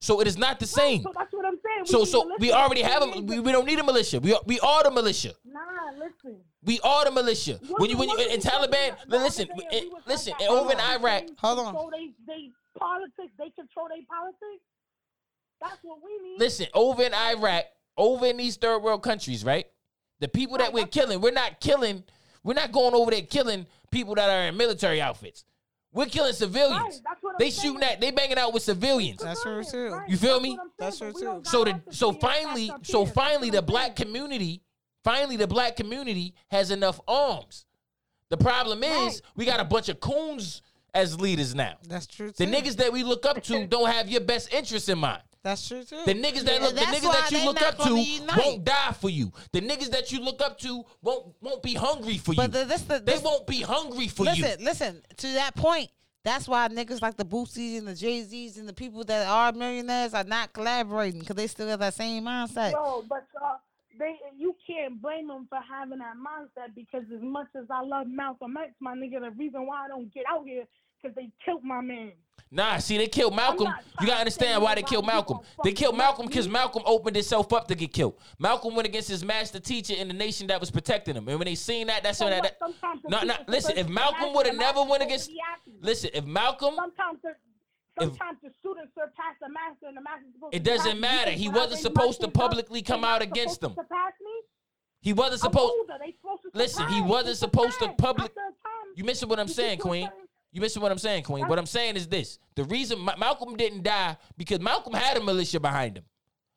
So 0.00 0.20
it 0.20 0.28
is 0.28 0.38
not 0.38 0.60
the 0.60 0.66
same. 0.66 1.02
So 1.02 1.12
that's 1.12 1.32
what 1.32 1.37
I'm 1.37 1.37
saying. 1.86 2.00
We 2.00 2.06
So 2.06 2.22
so 2.22 2.30
we 2.38 2.52
already 2.52 2.82
have 2.82 3.02
a 3.02 3.20
we, 3.20 3.40
we 3.40 3.52
don't 3.52 3.66
need 3.66 3.78
a 3.78 3.84
militia. 3.84 4.20
We 4.20 4.34
are, 4.34 4.40
we 4.46 4.58
are 4.60 4.82
the 4.84 4.90
militia. 4.90 5.32
Nah, 5.44 5.60
listen. 5.98 6.40
We 6.64 6.80
are 6.80 7.04
the 7.04 7.10
militia. 7.12 7.58
What- 7.68 7.80
When 7.80 7.90
you 7.90 7.96
when 7.98 8.08
you 8.08 8.16
what 8.16 8.30
in 8.30 8.40
Taliban, 8.40 8.96
the 9.08 9.16
other 9.16 9.24
listen, 9.24 9.46
day, 9.48 9.66
eh, 9.70 9.80
we 9.82 9.88
was 9.90 10.02
listen. 10.06 10.32
at 10.34 10.40
and 10.42 10.50
Over 10.50 10.72
in 10.72 10.78
Iraq, 10.80 11.00
Iraq, 11.00 11.26
they 11.26 11.32
Hold 11.38 11.58
on. 11.60 11.64
control 11.66 11.90
They, 11.90 12.10
they 12.26 12.50
politics. 12.78 13.32
They 13.38 13.50
control 13.50 13.88
their 13.88 13.98
politics. 14.08 14.64
That's 15.60 15.78
what 15.82 15.98
we 16.04 16.10
need. 16.28 16.38
listen. 16.38 16.66
Over 16.74 17.02
in 17.04 17.14
Iraq, 17.14 17.64
over 17.96 18.26
in 18.26 18.36
these 18.36 18.56
third 18.56 18.78
world 18.80 19.02
countries, 19.02 19.44
right? 19.44 19.66
The 20.20 20.28
people 20.28 20.58
that 20.58 20.72
we're 20.72 20.86
killing, 20.86 21.20
we're 21.20 21.32
not 21.32 21.60
killing. 21.60 22.04
We're 22.44 22.54
not 22.54 22.72
going 22.72 22.94
over 22.94 23.10
there 23.10 23.22
killing 23.22 23.66
people 23.90 24.14
that 24.14 24.28
are 24.30 24.48
in 24.48 24.56
military 24.56 25.00
outfits. 25.00 25.44
We're 25.92 26.06
killing 26.06 26.32
civilians. 26.32 26.80
Right, 26.80 27.00
that's 27.04 27.22
what 27.22 27.27
I'm 27.27 27.27
They 27.38 27.50
saying. 27.50 27.74
shooting 27.74 27.88
at. 27.88 28.00
They 28.00 28.10
banging 28.10 28.38
out 28.38 28.52
with 28.52 28.62
civilians. 28.62 29.22
That's 29.22 29.42
true 29.42 29.62
too. 29.64 29.98
You 30.08 30.16
feel 30.16 30.40
me? 30.40 30.58
That's 30.78 30.98
true, 30.98 31.12
but 31.12 31.16
we 31.16 31.22
don't 31.22 31.44
too. 31.44 31.50
So 31.50 31.64
got 31.64 31.86
the 31.86 31.92
so 31.94 32.12
to 32.12 32.12
be 32.12 32.18
attacked 32.18 32.42
finally 32.44 32.72
so 32.82 33.06
finally 33.06 33.50
the 33.50 33.56
That's 33.60 33.70
what 33.72 33.80
I'm 33.80 33.86
black 33.86 33.96
community 33.96 34.62
finally 35.04 35.36
the 35.36 35.46
black 35.46 35.76
community 35.76 36.34
has 36.50 36.70
enough 36.70 37.00
arms. 37.08 37.64
The 38.30 38.36
problem 38.36 38.82
is 38.82 38.90
Right. 38.90 39.20
we 39.36 39.44
got 39.46 39.60
a 39.60 39.64
bunch 39.64 39.88
of 39.88 40.00
coons 40.00 40.62
as 40.94 41.18
leaders 41.20 41.54
now. 41.54 41.74
That's 41.88 42.06
true 42.06 42.30
The 42.32 42.46
niggas 42.46 42.76
that 42.76 42.92
we 42.92 43.02
look 43.02 43.24
up 43.26 43.42
to 43.44 43.66
don't 43.66 43.90
have 43.90 44.08
your 44.08 44.20
best 44.20 44.52
interests 44.52 44.88
in 44.88 44.98
mind. 44.98 45.22
That's 45.42 45.66
true 45.66 45.82
too. 45.84 46.02
The 46.04 46.14
niggas 46.14 46.42
that 46.44 46.60
Yeah, 46.60 46.66
look, 46.66 46.74
the 46.74 46.80
niggas 46.82 47.12
that 47.12 47.30
you 47.30 47.44
look 47.44 47.62
up 47.62 47.78
to 47.78 47.94
unite. 47.98 48.36
won't 48.38 48.64
die 48.64 48.92
for 49.00 49.08
you. 49.08 49.32
The 49.52 49.60
niggas 49.60 49.90
that 49.90 50.10
you 50.12 50.20
look 50.20 50.42
up 50.42 50.58
to 50.58 50.84
won't 51.00 51.34
won't 51.40 51.62
be 51.62 51.74
hungry 51.74 52.18
for 52.18 52.32
you. 52.32 52.36
But 52.36 52.52
the, 52.52 52.64
this 52.64 52.82
the 52.82 52.98
they 52.98 53.12
this, 53.12 53.22
won't 53.22 53.46
be 53.46 53.62
hungry 53.62 54.08
for 54.08 54.24
listen, 54.24 54.36
you. 54.38 54.64
Listen, 54.64 54.64
listen. 54.64 55.02
To 55.18 55.26
that 55.34 55.54
point, 55.54 55.90
that's 56.24 56.48
why 56.48 56.68
niggas 56.68 57.00
like 57.00 57.16
the 57.16 57.24
Boosies 57.24 57.78
and 57.78 57.88
the 57.88 57.94
Jay 57.94 58.22
Z's 58.22 58.58
and 58.58 58.68
the 58.68 58.72
people 58.72 59.04
that 59.04 59.26
are 59.26 59.52
millionaires 59.52 60.14
are 60.14 60.24
not 60.24 60.52
collaborating 60.52 61.20
because 61.20 61.36
they 61.36 61.46
still 61.46 61.68
have 61.68 61.80
that 61.80 61.94
same 61.94 62.24
mindset. 62.24 62.72
Yo, 62.72 63.04
but 63.08 63.26
uh, 63.40 63.56
they 63.98 64.16
you 64.36 64.54
can't 64.66 65.00
blame 65.00 65.28
them 65.28 65.46
for 65.48 65.58
having 65.68 65.98
that 65.98 66.14
mindset 66.16 66.74
because 66.74 67.04
as 67.14 67.22
much 67.22 67.48
as 67.56 67.64
I 67.70 67.82
love 67.82 68.06
Malcolm 68.08 68.56
X, 68.56 68.72
my 68.80 68.94
nigga, 68.94 69.20
the 69.20 69.30
reason 69.30 69.66
why 69.66 69.84
I 69.84 69.88
don't 69.88 70.12
get 70.12 70.24
out 70.30 70.44
here 70.44 70.64
because 71.00 71.14
they 71.14 71.30
killed 71.44 71.64
my 71.64 71.80
man. 71.80 72.12
Nah, 72.50 72.78
see, 72.78 72.96
they 72.96 73.08
killed 73.08 73.36
Malcolm. 73.36 73.68
You 74.00 74.06
gotta 74.06 74.20
understand 74.20 74.62
why 74.62 74.74
they 74.74 74.82
killed 74.82 75.06
Malcolm. 75.06 75.40
They 75.62 75.72
killed 75.72 75.96
Malcolm 75.96 76.26
because 76.26 76.48
Malcolm 76.48 76.82
opened 76.86 77.16
himself 77.16 77.52
up 77.52 77.68
to 77.68 77.74
get 77.74 77.92
killed. 77.92 78.14
Malcolm 78.38 78.74
went 78.74 78.88
against 78.88 79.08
his 79.08 79.24
master 79.24 79.60
teacher 79.60 79.94
in 79.94 80.08
the 80.08 80.14
nation 80.14 80.46
that 80.46 80.60
was 80.60 80.70
protecting 80.70 81.14
him. 81.14 81.28
And 81.28 81.38
when 81.38 81.46
they 81.46 81.54
seen 81.54 81.88
that, 81.88 82.02
that's 82.02 82.20
when 82.20 82.30
that. 82.30 82.58
that 82.60 83.00
no, 83.08 83.22
no, 83.22 83.34
listen. 83.48 83.76
If 83.76 83.88
Malcolm 83.88 84.32
would 84.34 84.46
have 84.46 84.56
never 84.56 84.82
went 84.82 85.02
against, 85.02 85.26
supposed 85.26 85.38
to 85.64 85.70
be 85.70 85.74
acting. 85.74 85.86
listen, 85.86 86.10
if 86.14 86.24
Malcolm, 86.24 86.74
Sometimes 88.00 88.38
the 88.44 88.50
students 88.60 88.92
surpass 88.94 89.34
the 89.40 89.48
master 89.48 89.86
and 89.88 89.96
the 89.96 90.00
master 90.00 90.26
supposed 90.32 90.54
It 90.54 90.62
doesn't 90.62 91.00
matter. 91.00 91.32
He 91.32 91.48
wasn't 91.48 91.80
supposed 91.80 92.20
to 92.20 92.28
publicly 92.28 92.80
come 92.82 93.04
out 93.04 93.22
against 93.22 93.60
them. 93.60 93.72
to 93.72 93.76
surpass 93.82 94.12
me? 94.22 94.30
he 95.00 95.12
wasn't 95.12 95.40
supposed. 95.40 95.74
older. 95.78 95.94
They 95.98 96.14
supposed 96.20 96.42
to 96.42 96.50
Listen, 96.54 96.88
he 96.88 97.00
wasn't 97.00 97.36
supposed 97.36 97.78
to 97.80 97.88
public. 97.88 98.30
After 98.30 98.40
a 98.40 98.44
time, 98.44 98.92
You 98.94 99.04
missing 99.04 99.28
what 99.28 99.40
I'm 99.40 99.48
saying, 99.48 99.78
Queen? 99.78 100.08
You 100.52 100.60
missing 100.60 100.80
what 100.82 100.90
I'm 100.90 100.98
saying, 100.98 101.24
Queen? 101.24 101.46
What 101.46 101.58
I'm 101.58 101.66
saying 101.66 101.96
is 101.96 102.08
this: 102.08 102.38
the 102.54 102.64
reason 102.64 102.98
Ma- 102.98 103.16
Malcolm 103.16 103.56
didn't 103.56 103.82
die 103.82 104.16
because 104.36 104.60
Malcolm 104.60 104.94
had 104.94 105.16
a 105.16 105.22
militia 105.22 105.60
behind 105.60 105.98
him. 105.98 106.04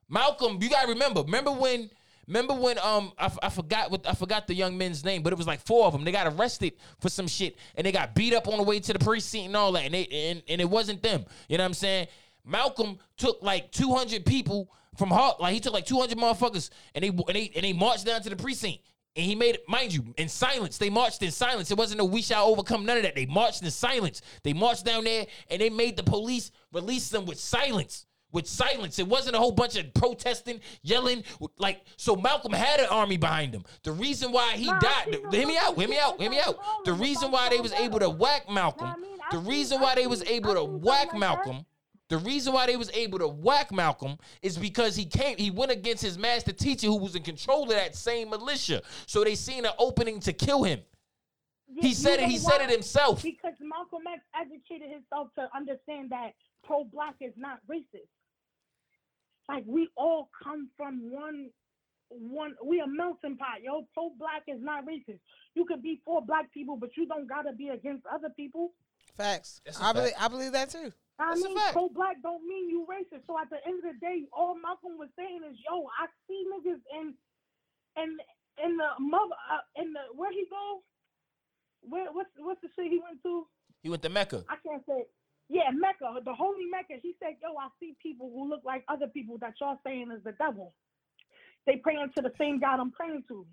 Malcolm, 0.10 0.60
you 0.62 0.70
gotta 0.70 0.88
remember. 0.90 1.22
Remember 1.22 1.52
when? 1.52 1.90
Remember 2.28 2.54
when? 2.54 2.78
Um, 2.80 3.12
I, 3.18 3.26
f- 3.26 3.40
I 3.44 3.50
forgot 3.50 3.92
what 3.92 4.08
I 4.08 4.14
forgot 4.14 4.48
the 4.48 4.54
young 4.54 4.78
men's 4.78 5.04
name, 5.04 5.24
but 5.24 5.34
it 5.34 5.38
was 5.38 5.48
like 5.48 5.60
four 5.66 5.86
of 5.88 5.94
them. 5.94 6.04
They 6.06 6.12
got 6.12 6.28
arrested 6.34 6.74
for 7.00 7.10
some 7.10 7.28
shit, 7.28 7.58
and 7.76 7.86
they 7.86 7.92
got 7.92 8.16
beat 8.16 8.34
up 8.34 8.48
on 8.48 8.58
the 8.58 8.64
way 8.64 8.80
to 8.80 8.94
the 8.94 9.00
precinct 9.00 9.48
and 9.48 9.56
all 9.56 9.74
that, 9.74 9.84
and 9.84 9.94
they 9.94 10.06
and, 10.06 10.44
and 10.48 10.62
it 10.62 10.70
wasn't 10.70 11.02
them. 11.04 11.26
You 11.50 11.58
know 11.58 11.64
what 11.64 11.70
I'm 11.70 11.74
saying? 11.74 12.08
Malcolm 12.46 12.98
took 13.18 13.42
like 13.42 13.72
200 13.72 14.26
people 14.26 14.72
from 14.98 15.10
Hart, 15.10 15.40
like 15.40 15.54
he 15.54 15.60
took 15.60 15.74
like 15.74 15.86
200 15.86 16.18
motherfuckers, 16.18 16.70
and 16.96 17.04
they 17.04 17.10
and 17.10 17.28
they 17.28 17.52
and 17.56 17.64
they 17.64 17.74
marched 17.74 18.06
down 18.06 18.22
to 18.22 18.30
the 18.30 18.36
precinct. 18.36 18.80
And 19.16 19.26
he 19.26 19.36
made 19.36 19.56
it, 19.56 19.68
mind 19.68 19.94
you, 19.94 20.14
in 20.18 20.30
silence. 20.30 20.78
They 20.78 20.90
marched 20.90 21.22
in 21.22 21.32
silence. 21.32 21.70
It 21.70 21.78
wasn't 21.78 22.00
a 22.00 22.06
we 22.06 22.22
shall 22.22 22.46
overcome 22.48 22.86
none 22.86 22.98
of 22.98 23.04
that. 23.04 23.16
They 23.16 23.26
marched 23.26 23.62
in 23.62 23.70
silence. 23.72 24.22
They 24.44 24.54
marched 24.54 24.86
down 24.86 25.04
there 25.04 25.26
and 25.50 25.62
they 25.62 25.70
made 25.70 25.98
the 25.98 26.04
police 26.04 26.52
release 26.72 27.10
them 27.10 27.26
with 27.26 27.40
silence. 27.40 28.06
With 28.32 28.48
silence. 28.48 28.98
It 28.98 29.08
wasn't 29.10 29.36
a 29.36 29.40
whole 29.40 29.52
bunch 29.52 29.76
of 29.76 29.94
protesting, 29.94 30.62
yelling. 30.82 31.26
Like, 31.58 31.82
so 31.98 32.16
Malcolm 32.16 32.54
had 32.54 32.80
an 32.80 32.86
army 32.90 33.18
behind 33.18 33.54
him. 33.54 33.66
The 33.84 33.92
reason 33.92 34.32
why 34.32 34.54
he 34.54 34.70
I 34.70 34.80
died, 34.80 35.08
seen 35.14 35.32
hear 35.32 35.46
me 35.46 35.58
out, 35.58 35.78
hear 35.78 35.90
me 35.90 36.00
out, 36.00 36.22
hear 36.22 36.32
me 36.32 36.40
out. 36.40 36.58
The 36.86 36.94
reason 36.94 37.32
why 37.32 37.50
they 37.50 37.60
was 37.60 37.74
able 37.74 38.00
to 38.00 38.10
whack 38.10 38.50
Malcolm, 38.50 38.88
Nah, 38.88 38.94
I 38.94 38.98
mean, 38.98 39.18
I 39.22 39.36
the 39.36 39.40
reason 39.40 39.82
why 39.82 39.96
they 39.96 40.08
was 40.08 40.24
able 40.24 40.54
to 40.54 40.64
whack. 40.64 41.14
Malcolm, 41.14 41.66
the 42.12 42.18
reason 42.18 42.52
why 42.52 42.66
they 42.66 42.76
was 42.76 42.92
able 42.94 43.20
to 43.20 43.28
whack 43.30 43.72
Malcolm 43.72 44.18
is 44.42 44.58
because 44.58 44.98
he 44.98 45.06
came, 45.06 45.38
he 45.38 45.50
went 45.50 45.72
against 45.72 46.04
his 46.04 46.18
master 46.18 46.52
teacher 46.52 46.88
who 46.88 46.98
was 46.98 47.16
in 47.16 47.24
control 47.24 47.64
of 47.64 47.70
that 47.70 47.96
same 47.96 48.30
militia. 48.30 48.82
So 49.06 49.24
they 49.24 49.34
seen 49.34 49.64
an 49.64 49.72
opening 49.80 50.20
to 50.20 50.34
kill 50.34 50.64
him. 50.64 50.82
Yeah, 51.74 51.82
He 51.84 51.88
you 51.88 51.94
said 51.96 52.16
it, 52.20 52.24
know 52.24 52.28
he 52.28 52.38
said 52.38 52.60
it 52.62 52.70
himself. 52.70 53.24
Because 53.24 53.54
Malcolm 53.62 54.02
X 54.14 54.22
educated 54.36 54.92
himself 54.92 55.30
to 55.40 55.48
understand 55.56 56.10
that 56.10 56.32
pro-black 56.66 57.16
is 57.22 57.32
not 57.38 57.60
racist. 57.72 58.12
Like 59.48 59.64
we 59.66 59.88
all 59.96 60.30
come 60.44 60.70
from 60.76 61.14
one, 61.14 61.50
one. 62.10 62.56
We 62.62 62.82
a 62.82 62.88
melting 62.88 63.38
pot, 63.38 63.64
yo. 63.64 63.88
Pro-black 63.94 64.44
is 64.50 64.62
not 64.62 64.86
racist. 64.86 65.20
You 65.56 65.64
could 65.64 65.82
be 65.82 66.02
for 66.04 66.22
black 66.22 66.52
people, 66.52 66.76
but 66.76 66.90
you 66.98 67.08
don't 67.08 67.28
gotta 67.28 67.54
be 67.54 67.70
against 67.70 68.06
other 68.14 68.30
people. 68.36 68.74
Facts. 69.16 69.62
That's 69.64 69.80
a 69.80 69.82
I 69.82 69.86
fact. 69.86 69.96
believe 69.96 70.14
I 70.20 70.28
believe 70.28 70.52
that 70.52 70.70
too. 70.72 70.92
I 71.22 71.38
That's 71.38 71.44
mean, 71.44 71.58
pro-black 71.72 72.18
don't 72.24 72.42
mean 72.48 72.70
you 72.70 72.88
racist. 72.90 73.28
So 73.28 73.38
at 73.38 73.50
the 73.50 73.62
end 73.68 73.86
of 73.86 73.94
the 73.94 74.00
day, 74.02 74.26
all 74.34 74.58
Malcolm 74.58 74.98
was 74.98 75.10
saying 75.16 75.42
is, 75.46 75.56
yo, 75.62 75.86
I 75.94 76.10
see 76.26 76.42
niggas 76.50 76.82
in, 76.98 77.14
in, 78.02 78.18
in 78.66 78.78
the 78.78 78.90
mother, 79.00 79.38
uh, 79.54 79.62
in 79.82 79.94
the 79.94 80.02
where 80.16 80.32
he 80.32 80.46
go. 80.50 80.82
Where 81.82 82.12
what's 82.12 82.30
what's 82.38 82.62
the 82.62 82.70
shit 82.76 82.92
he 82.92 83.00
went 83.04 83.22
to? 83.24 83.46
He 83.82 83.90
went 83.90 84.02
to 84.04 84.10
Mecca. 84.10 84.46
I 84.50 84.56
can't 84.66 84.84
say. 84.88 85.06
Yeah, 85.50 85.70
Mecca, 85.74 86.14
the 86.24 86.34
holy 86.34 86.66
Mecca. 86.72 87.02
He 87.02 87.16
said, 87.20 87.38
"Yo, 87.42 87.58
I 87.58 87.70
see 87.80 87.96
people 88.02 88.32
who 88.34 88.50
look 88.50 88.62
like 88.64 88.84
other 88.88 89.08
people 89.08 89.38
that 89.40 89.54
y'all 89.60 89.80
saying 89.84 90.12
is 90.16 90.24
the 90.24 90.34
devil. 90.34 90.74
They 91.66 91.78
praying 91.78 92.12
to 92.16 92.22
the 92.22 92.32
same 92.38 92.60
God 92.60 92.80
I'm 92.80 92.92
praying 92.92 93.24
to." 93.30 93.46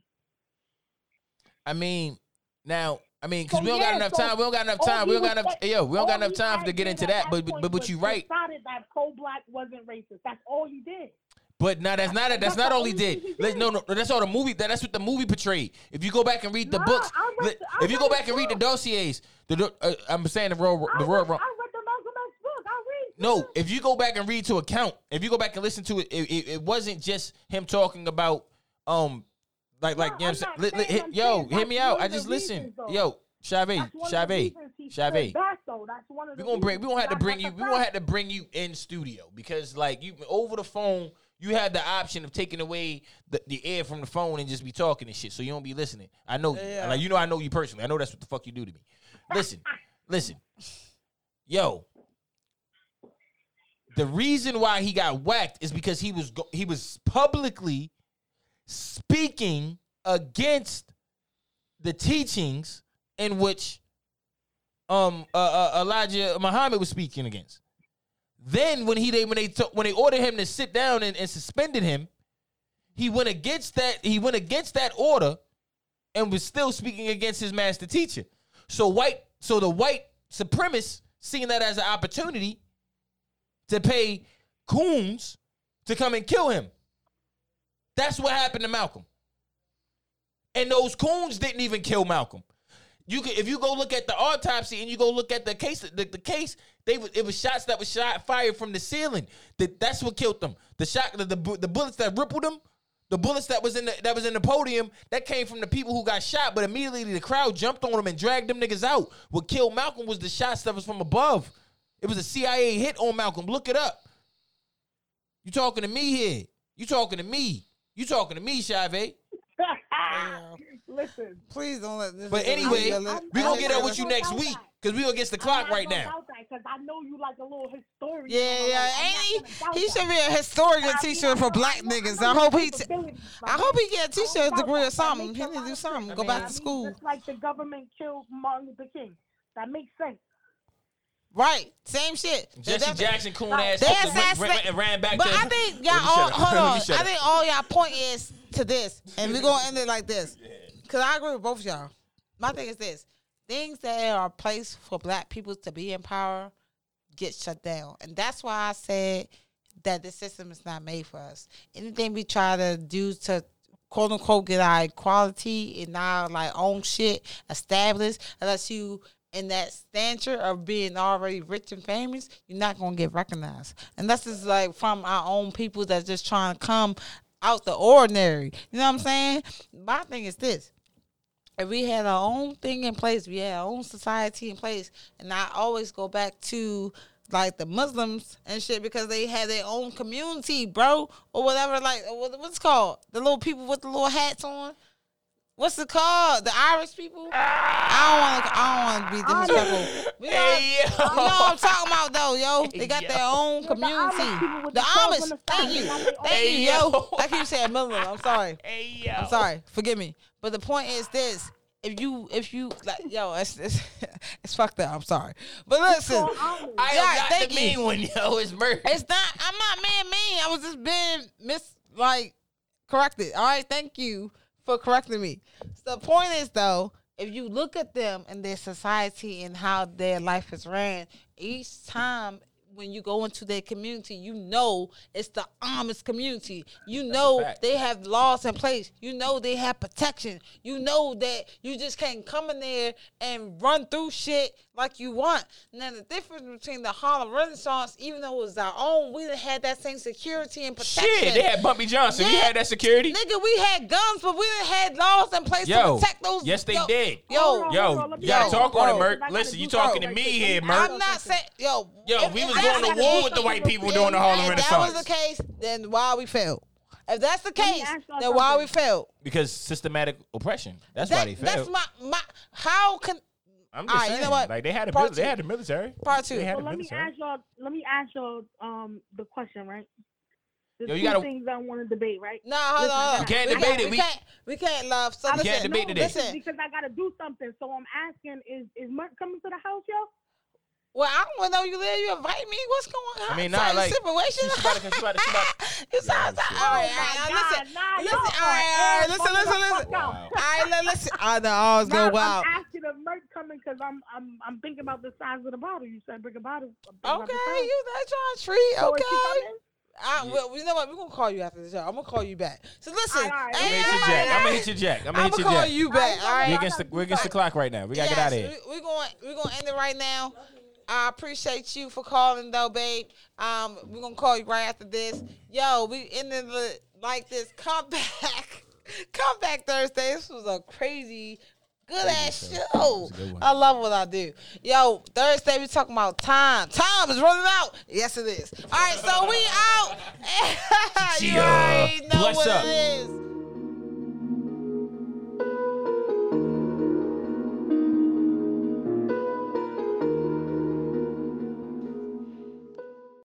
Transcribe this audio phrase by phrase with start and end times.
[1.65, 2.19] I mean,
[2.65, 4.37] now, I mean, because So, we don't yeah, got enough so time.
[4.37, 5.09] We don't got enough time.
[5.09, 5.55] We don't got enough.
[5.61, 7.31] saying- Yo, we don't got enough time to get into at that.
[7.31, 8.23] But but, but, you right.
[8.29, 10.21] Decided that pro-black wasn't racist.
[10.25, 11.11] That's all he did.
[11.59, 13.21] But now that's not that's That's not all he did.
[13.21, 13.57] he did.
[13.57, 14.53] No, no, that's all the movie.
[14.53, 15.73] That, that's what the movie portrayed.
[15.91, 18.29] If you go back and read the Nah, books, read the- if you go back
[18.29, 21.27] and read the dossiers, the uh, I'm saying the real the wrong.
[21.27, 22.65] I read the Malcolm X book.
[22.65, 23.15] I read.
[23.19, 25.83] No, if you go back and read to account, if you go back and listen
[25.85, 28.45] to it, it, it, it wasn't just him talking about
[28.87, 29.25] um
[29.81, 30.51] like like you know what I'm I'm saying.
[30.51, 32.01] not Li- li- saying- I'm yo, saying hear me out.
[32.01, 32.75] I just listen.
[32.89, 35.25] Yo, Chavez, That's one of the Chavez, reasons he Chavez.
[35.31, 35.85] stood back, though.
[35.87, 36.81] That's one of the We gonna bring.
[36.81, 37.51] We gonna have to bring you.
[37.53, 41.11] We a gonna have to bring you in studio because like you over the phone,
[41.39, 44.65] you have the option of taking away the, the air from the phone and just
[44.65, 46.09] be talking and shit, so you don't be listening.
[46.27, 46.61] I know you.
[46.87, 47.85] Like you know, I know you personally.
[47.85, 48.81] I know that's what the fuck you do to me.
[49.35, 49.61] Listen,
[50.09, 50.37] listen,
[51.47, 51.85] yo.
[53.97, 57.91] The reason why he got whacked is because he was go- he was publicly
[58.69, 60.93] speaking against
[61.81, 62.83] the teachings
[63.17, 63.81] in which
[64.89, 67.61] um uh, uh, Elijah Muhammad was speaking against.
[68.47, 71.17] Then when he they when they took when they ordered him to sit down and,
[71.17, 72.09] and suspended him,
[72.95, 75.37] he went against that he went against that order
[76.15, 78.25] and was still speaking against his master teacher.
[78.69, 82.61] So white so the white supremacists seeing that as an opportunity
[83.69, 84.27] to pay
[84.67, 85.39] coons
[85.87, 86.67] to come and kill him.
[87.99, 89.05] That's what happened to Malcolm.
[90.55, 92.45] And those coons didn't even kill Malcolm.
[93.09, 95.81] You if you go look at the autopsy and you go look at the case,
[95.81, 99.27] the, the case, they it was shots that was shot fired from the ceiling.
[99.57, 100.55] That that's what killed them.
[100.77, 102.61] The shot, the, the the bullets that rippled them,
[103.11, 105.67] the bullets that was in the that was in the podium, that came from the
[105.67, 106.55] people who got shot.
[106.55, 109.11] But immediately the crowd jumped on them and dragged them niggas out.
[109.31, 111.51] What killed Malcolm was the shots that was from above.
[112.01, 113.47] It was a CIA hit on Malcolm.
[113.47, 114.03] Look it up.
[115.43, 116.45] You talking to me here?
[116.77, 117.68] You talking to me?
[117.99, 119.11] You talking to me, Chavez?
[120.89, 121.37] Listen.
[121.51, 122.31] Please don't let this.
[122.31, 122.97] But anyway,
[123.35, 125.91] we gonna get up with you next week because we going against the clock right
[125.91, 126.23] now.
[126.39, 128.31] Because I know you like a little historian.
[128.31, 129.05] Yeah, yeah.
[129.05, 129.81] Ain't he?
[129.81, 132.23] He should be a historian I teacher for black niggas.
[132.23, 132.71] I hope he.
[132.71, 134.85] T- capabilities, I hope he get a I don't teacher's degree or that.
[134.85, 135.35] That something.
[135.35, 136.15] He a need to do something.
[136.15, 136.91] Go back to school.
[136.91, 139.17] Just like the government killed Martin Luther King.
[139.57, 140.19] That makes sense.
[141.39, 141.73] Right.
[141.85, 142.49] Same shit.
[142.61, 145.35] Jesse Jackson, coon ass, They took the- went- assassinate- ran, and ran back But to.
[145.35, 146.77] I think y'all all hold on.
[146.99, 150.37] I think all y'all point is to this, and we're gonna end it like this.
[150.89, 151.91] Cause I agree with both of y'all.
[152.41, 153.07] My thing is this:
[153.47, 156.51] things that are placed for black people to be in power
[157.15, 159.29] get shut down, and that's why I said
[159.85, 161.47] that the system is not made for us.
[161.73, 163.45] Anything we try to do to
[163.91, 169.01] quote unquote get our equality and our like own shit established, unless you
[169.39, 173.75] in that stature of being already rich and famous, you're not gonna get recognized.
[173.97, 176.97] And that's just like from our own people that's just trying to come
[177.41, 178.53] out the ordinary.
[178.71, 179.43] You know what I'm saying?
[179.73, 180.73] My thing is this.
[181.57, 184.91] If we had our own thing in place, we had our own society in place,
[185.19, 186.93] and I always go back to
[187.31, 191.79] like the Muslims and shit because they had their own community, bro, or whatever.
[191.81, 194.75] Like what's called the little people with the little hats on.
[195.59, 196.45] What's it called?
[196.45, 197.29] The Irish people?
[197.33, 198.51] I don't want to.
[198.55, 200.05] I don't want to be disrespectful.
[200.07, 200.13] Ah.
[200.21, 201.05] We know, Hey, yo.
[201.11, 202.67] you know what I'm talking about, though, yo.
[202.79, 203.09] They got Yo.
[203.09, 204.63] their own Yeah, the Amish community.
[204.67, 205.29] The the Amish.
[205.31, 205.83] the Thank you.
[205.83, 206.91] they got their Thank Hey, you, yo.
[206.93, 207.09] yo.
[207.19, 208.01] I keep saying Muslim.
[208.07, 208.57] I'm sorry.
[208.63, 209.63] Hey yo, I'm sorry.
[209.73, 210.15] Forgive me.
[210.41, 211.51] But the point is this:
[211.83, 213.81] if you, if you, like, yo, it's it's,
[214.45, 214.95] it's fucked up.
[214.95, 215.33] I'm sorry.
[215.67, 217.57] But listen, I Yeah, am not the you.
[217.61, 218.39] mean one, yo.
[218.39, 218.81] It's murder.
[218.85, 219.33] it's not.
[219.41, 220.41] I'm not being mean.
[220.45, 222.37] I was just being mis like
[222.89, 223.33] corrected.
[223.35, 223.67] All right.
[223.69, 224.31] Thank you
[224.69, 225.41] for correcting me.
[225.83, 229.87] So the point is though, if you look at them and their society and how
[229.87, 231.07] their life is ran,
[231.39, 232.41] each time
[232.75, 236.67] when you go into their community, you know it's the Amish community.
[236.87, 238.93] You know they have laws in place.
[239.01, 240.39] You know they have protection.
[240.63, 242.93] You know that you just can't come in there
[243.23, 245.45] and run through shit like you want.
[245.73, 249.39] Now the difference between the Harlem Renaissance, even though it was our own, we didn't
[249.41, 251.05] have that same security and protection.
[251.19, 252.27] Shit, they had Bumpy Johnson.
[252.27, 252.39] We Yeah.
[252.41, 253.13] had that security.
[253.13, 256.47] Nigga, we had guns, but we didn't had laws in place to protect those.
[256.47, 257.19] yes, they yo, did.
[257.29, 258.99] Yo, Hold on, Yo, hold on, let me you gotta talk you on it, something,
[259.01, 259.19] Merc.
[259.21, 260.69] 'cause I gotta Listen, you talking to me right here, quick.
[260.69, 260.91] Merc.
[260.91, 263.65] I'm not saying, yo, Yo, if- we if was going to war with the white
[263.65, 264.71] people during the Harlem Renaissance.
[264.71, 264.95] if Renaissance.
[264.95, 266.63] that was the case, then why we failed?
[267.11, 269.07] If that's the case, ask y'all then why we failed?
[269.23, 270.79] Because systematic oppression.
[270.95, 271.71] That's why That, they that's failed.
[271.73, 272.21] my my.
[272.53, 273.19] How can
[273.73, 274.49] I'm All just right, you know what?
[274.49, 275.29] Like they had a Part mil- they two.
[275.29, 275.93] had the military.
[276.05, 276.37] Part two.
[276.37, 277.01] They had So the let me military.
[277.03, 277.39] ask y'all.
[277.59, 279.85] Let me ask y'all um the question, right?
[280.79, 282.41] There's Yo, you two gotta- things I want to debate, right?
[282.47, 282.57] no?
[282.57, 283.21] Hold Listen, on, hold on.
[283.21, 283.85] You can't we debate can't, it.
[283.85, 284.21] We We- can't.
[284.47, 285.15] We can't love.
[285.15, 286.03] So I listen, can't debate no, today.
[286.05, 287.53] listen, Listen, because I gotta do something.
[287.59, 289.97] So I'm asking, is is Merc coming to the house, yo?
[290.99, 291.97] Well, I don't want to know you there.
[292.03, 292.59] You invite me.
[292.69, 293.31] What's going on?
[293.31, 294.51] I mean, Certain nah, like, situation.
[294.51, 295.49] she about to- she about to- she about
[295.95, 298.67] you sound so, all right, all right, my now listen, nah, listen, all y'all right,
[298.67, 299.79] all are right, listen, listen, listen.
[299.79, 300.13] fuck out.
[300.15, 300.29] Wow.
[300.35, 301.13] All right, listen.
[301.21, 302.45] I know I was going wild.
[302.47, 305.59] I'm asking if Merc coming because I'm I'm I'm thinking about the size of the
[305.59, 305.87] bottle.
[305.87, 306.71] You said bring a bottle.
[306.89, 308.71] I'm thinking about the Okay, you that John Tree.
[308.79, 309.23] So is she Okay.
[309.23, 309.59] coming?
[310.01, 310.89] I, well, you know what?
[310.89, 311.79] We're gonna call you after the show.
[311.79, 312.63] I'm gonna call you back.
[312.79, 313.55] So listen, All right, all right.
[313.57, 314.29] I'm ain't gonna hit your nobody- jack.
[314.37, 314.99] I'm gonna hit your jack.
[315.01, 315.71] I'm gonna I'm hit gonna call jack.
[315.73, 316.23] you back.
[316.23, 316.59] All We right.
[316.59, 317.87] against the we against the clock right now.
[317.87, 318.49] We gotta get out of here.
[318.69, 320.33] We, we're going we're gonna end it right now.
[320.89, 323.07] I appreciate you for calling though, babe.
[323.39, 325.23] Um, we're gonna call you right after this.
[325.51, 327.53] Yo, we ended it like this.
[327.57, 328.65] Come back,
[329.13, 330.15] come back Thursday.
[330.15, 331.39] This was a crazy.
[331.87, 333.09] Good ass show.
[333.17, 333.37] good.
[333.41, 334.33] I love what I do.
[334.63, 336.69] Yo, Thursday we talking about time.
[336.69, 337.71] Time is running out.
[337.89, 338.53] Yes, it is.
[338.65, 339.97] All right, so we out.
[341.23, 342.65] you already know Bless what up.
[342.67, 343.28] it is.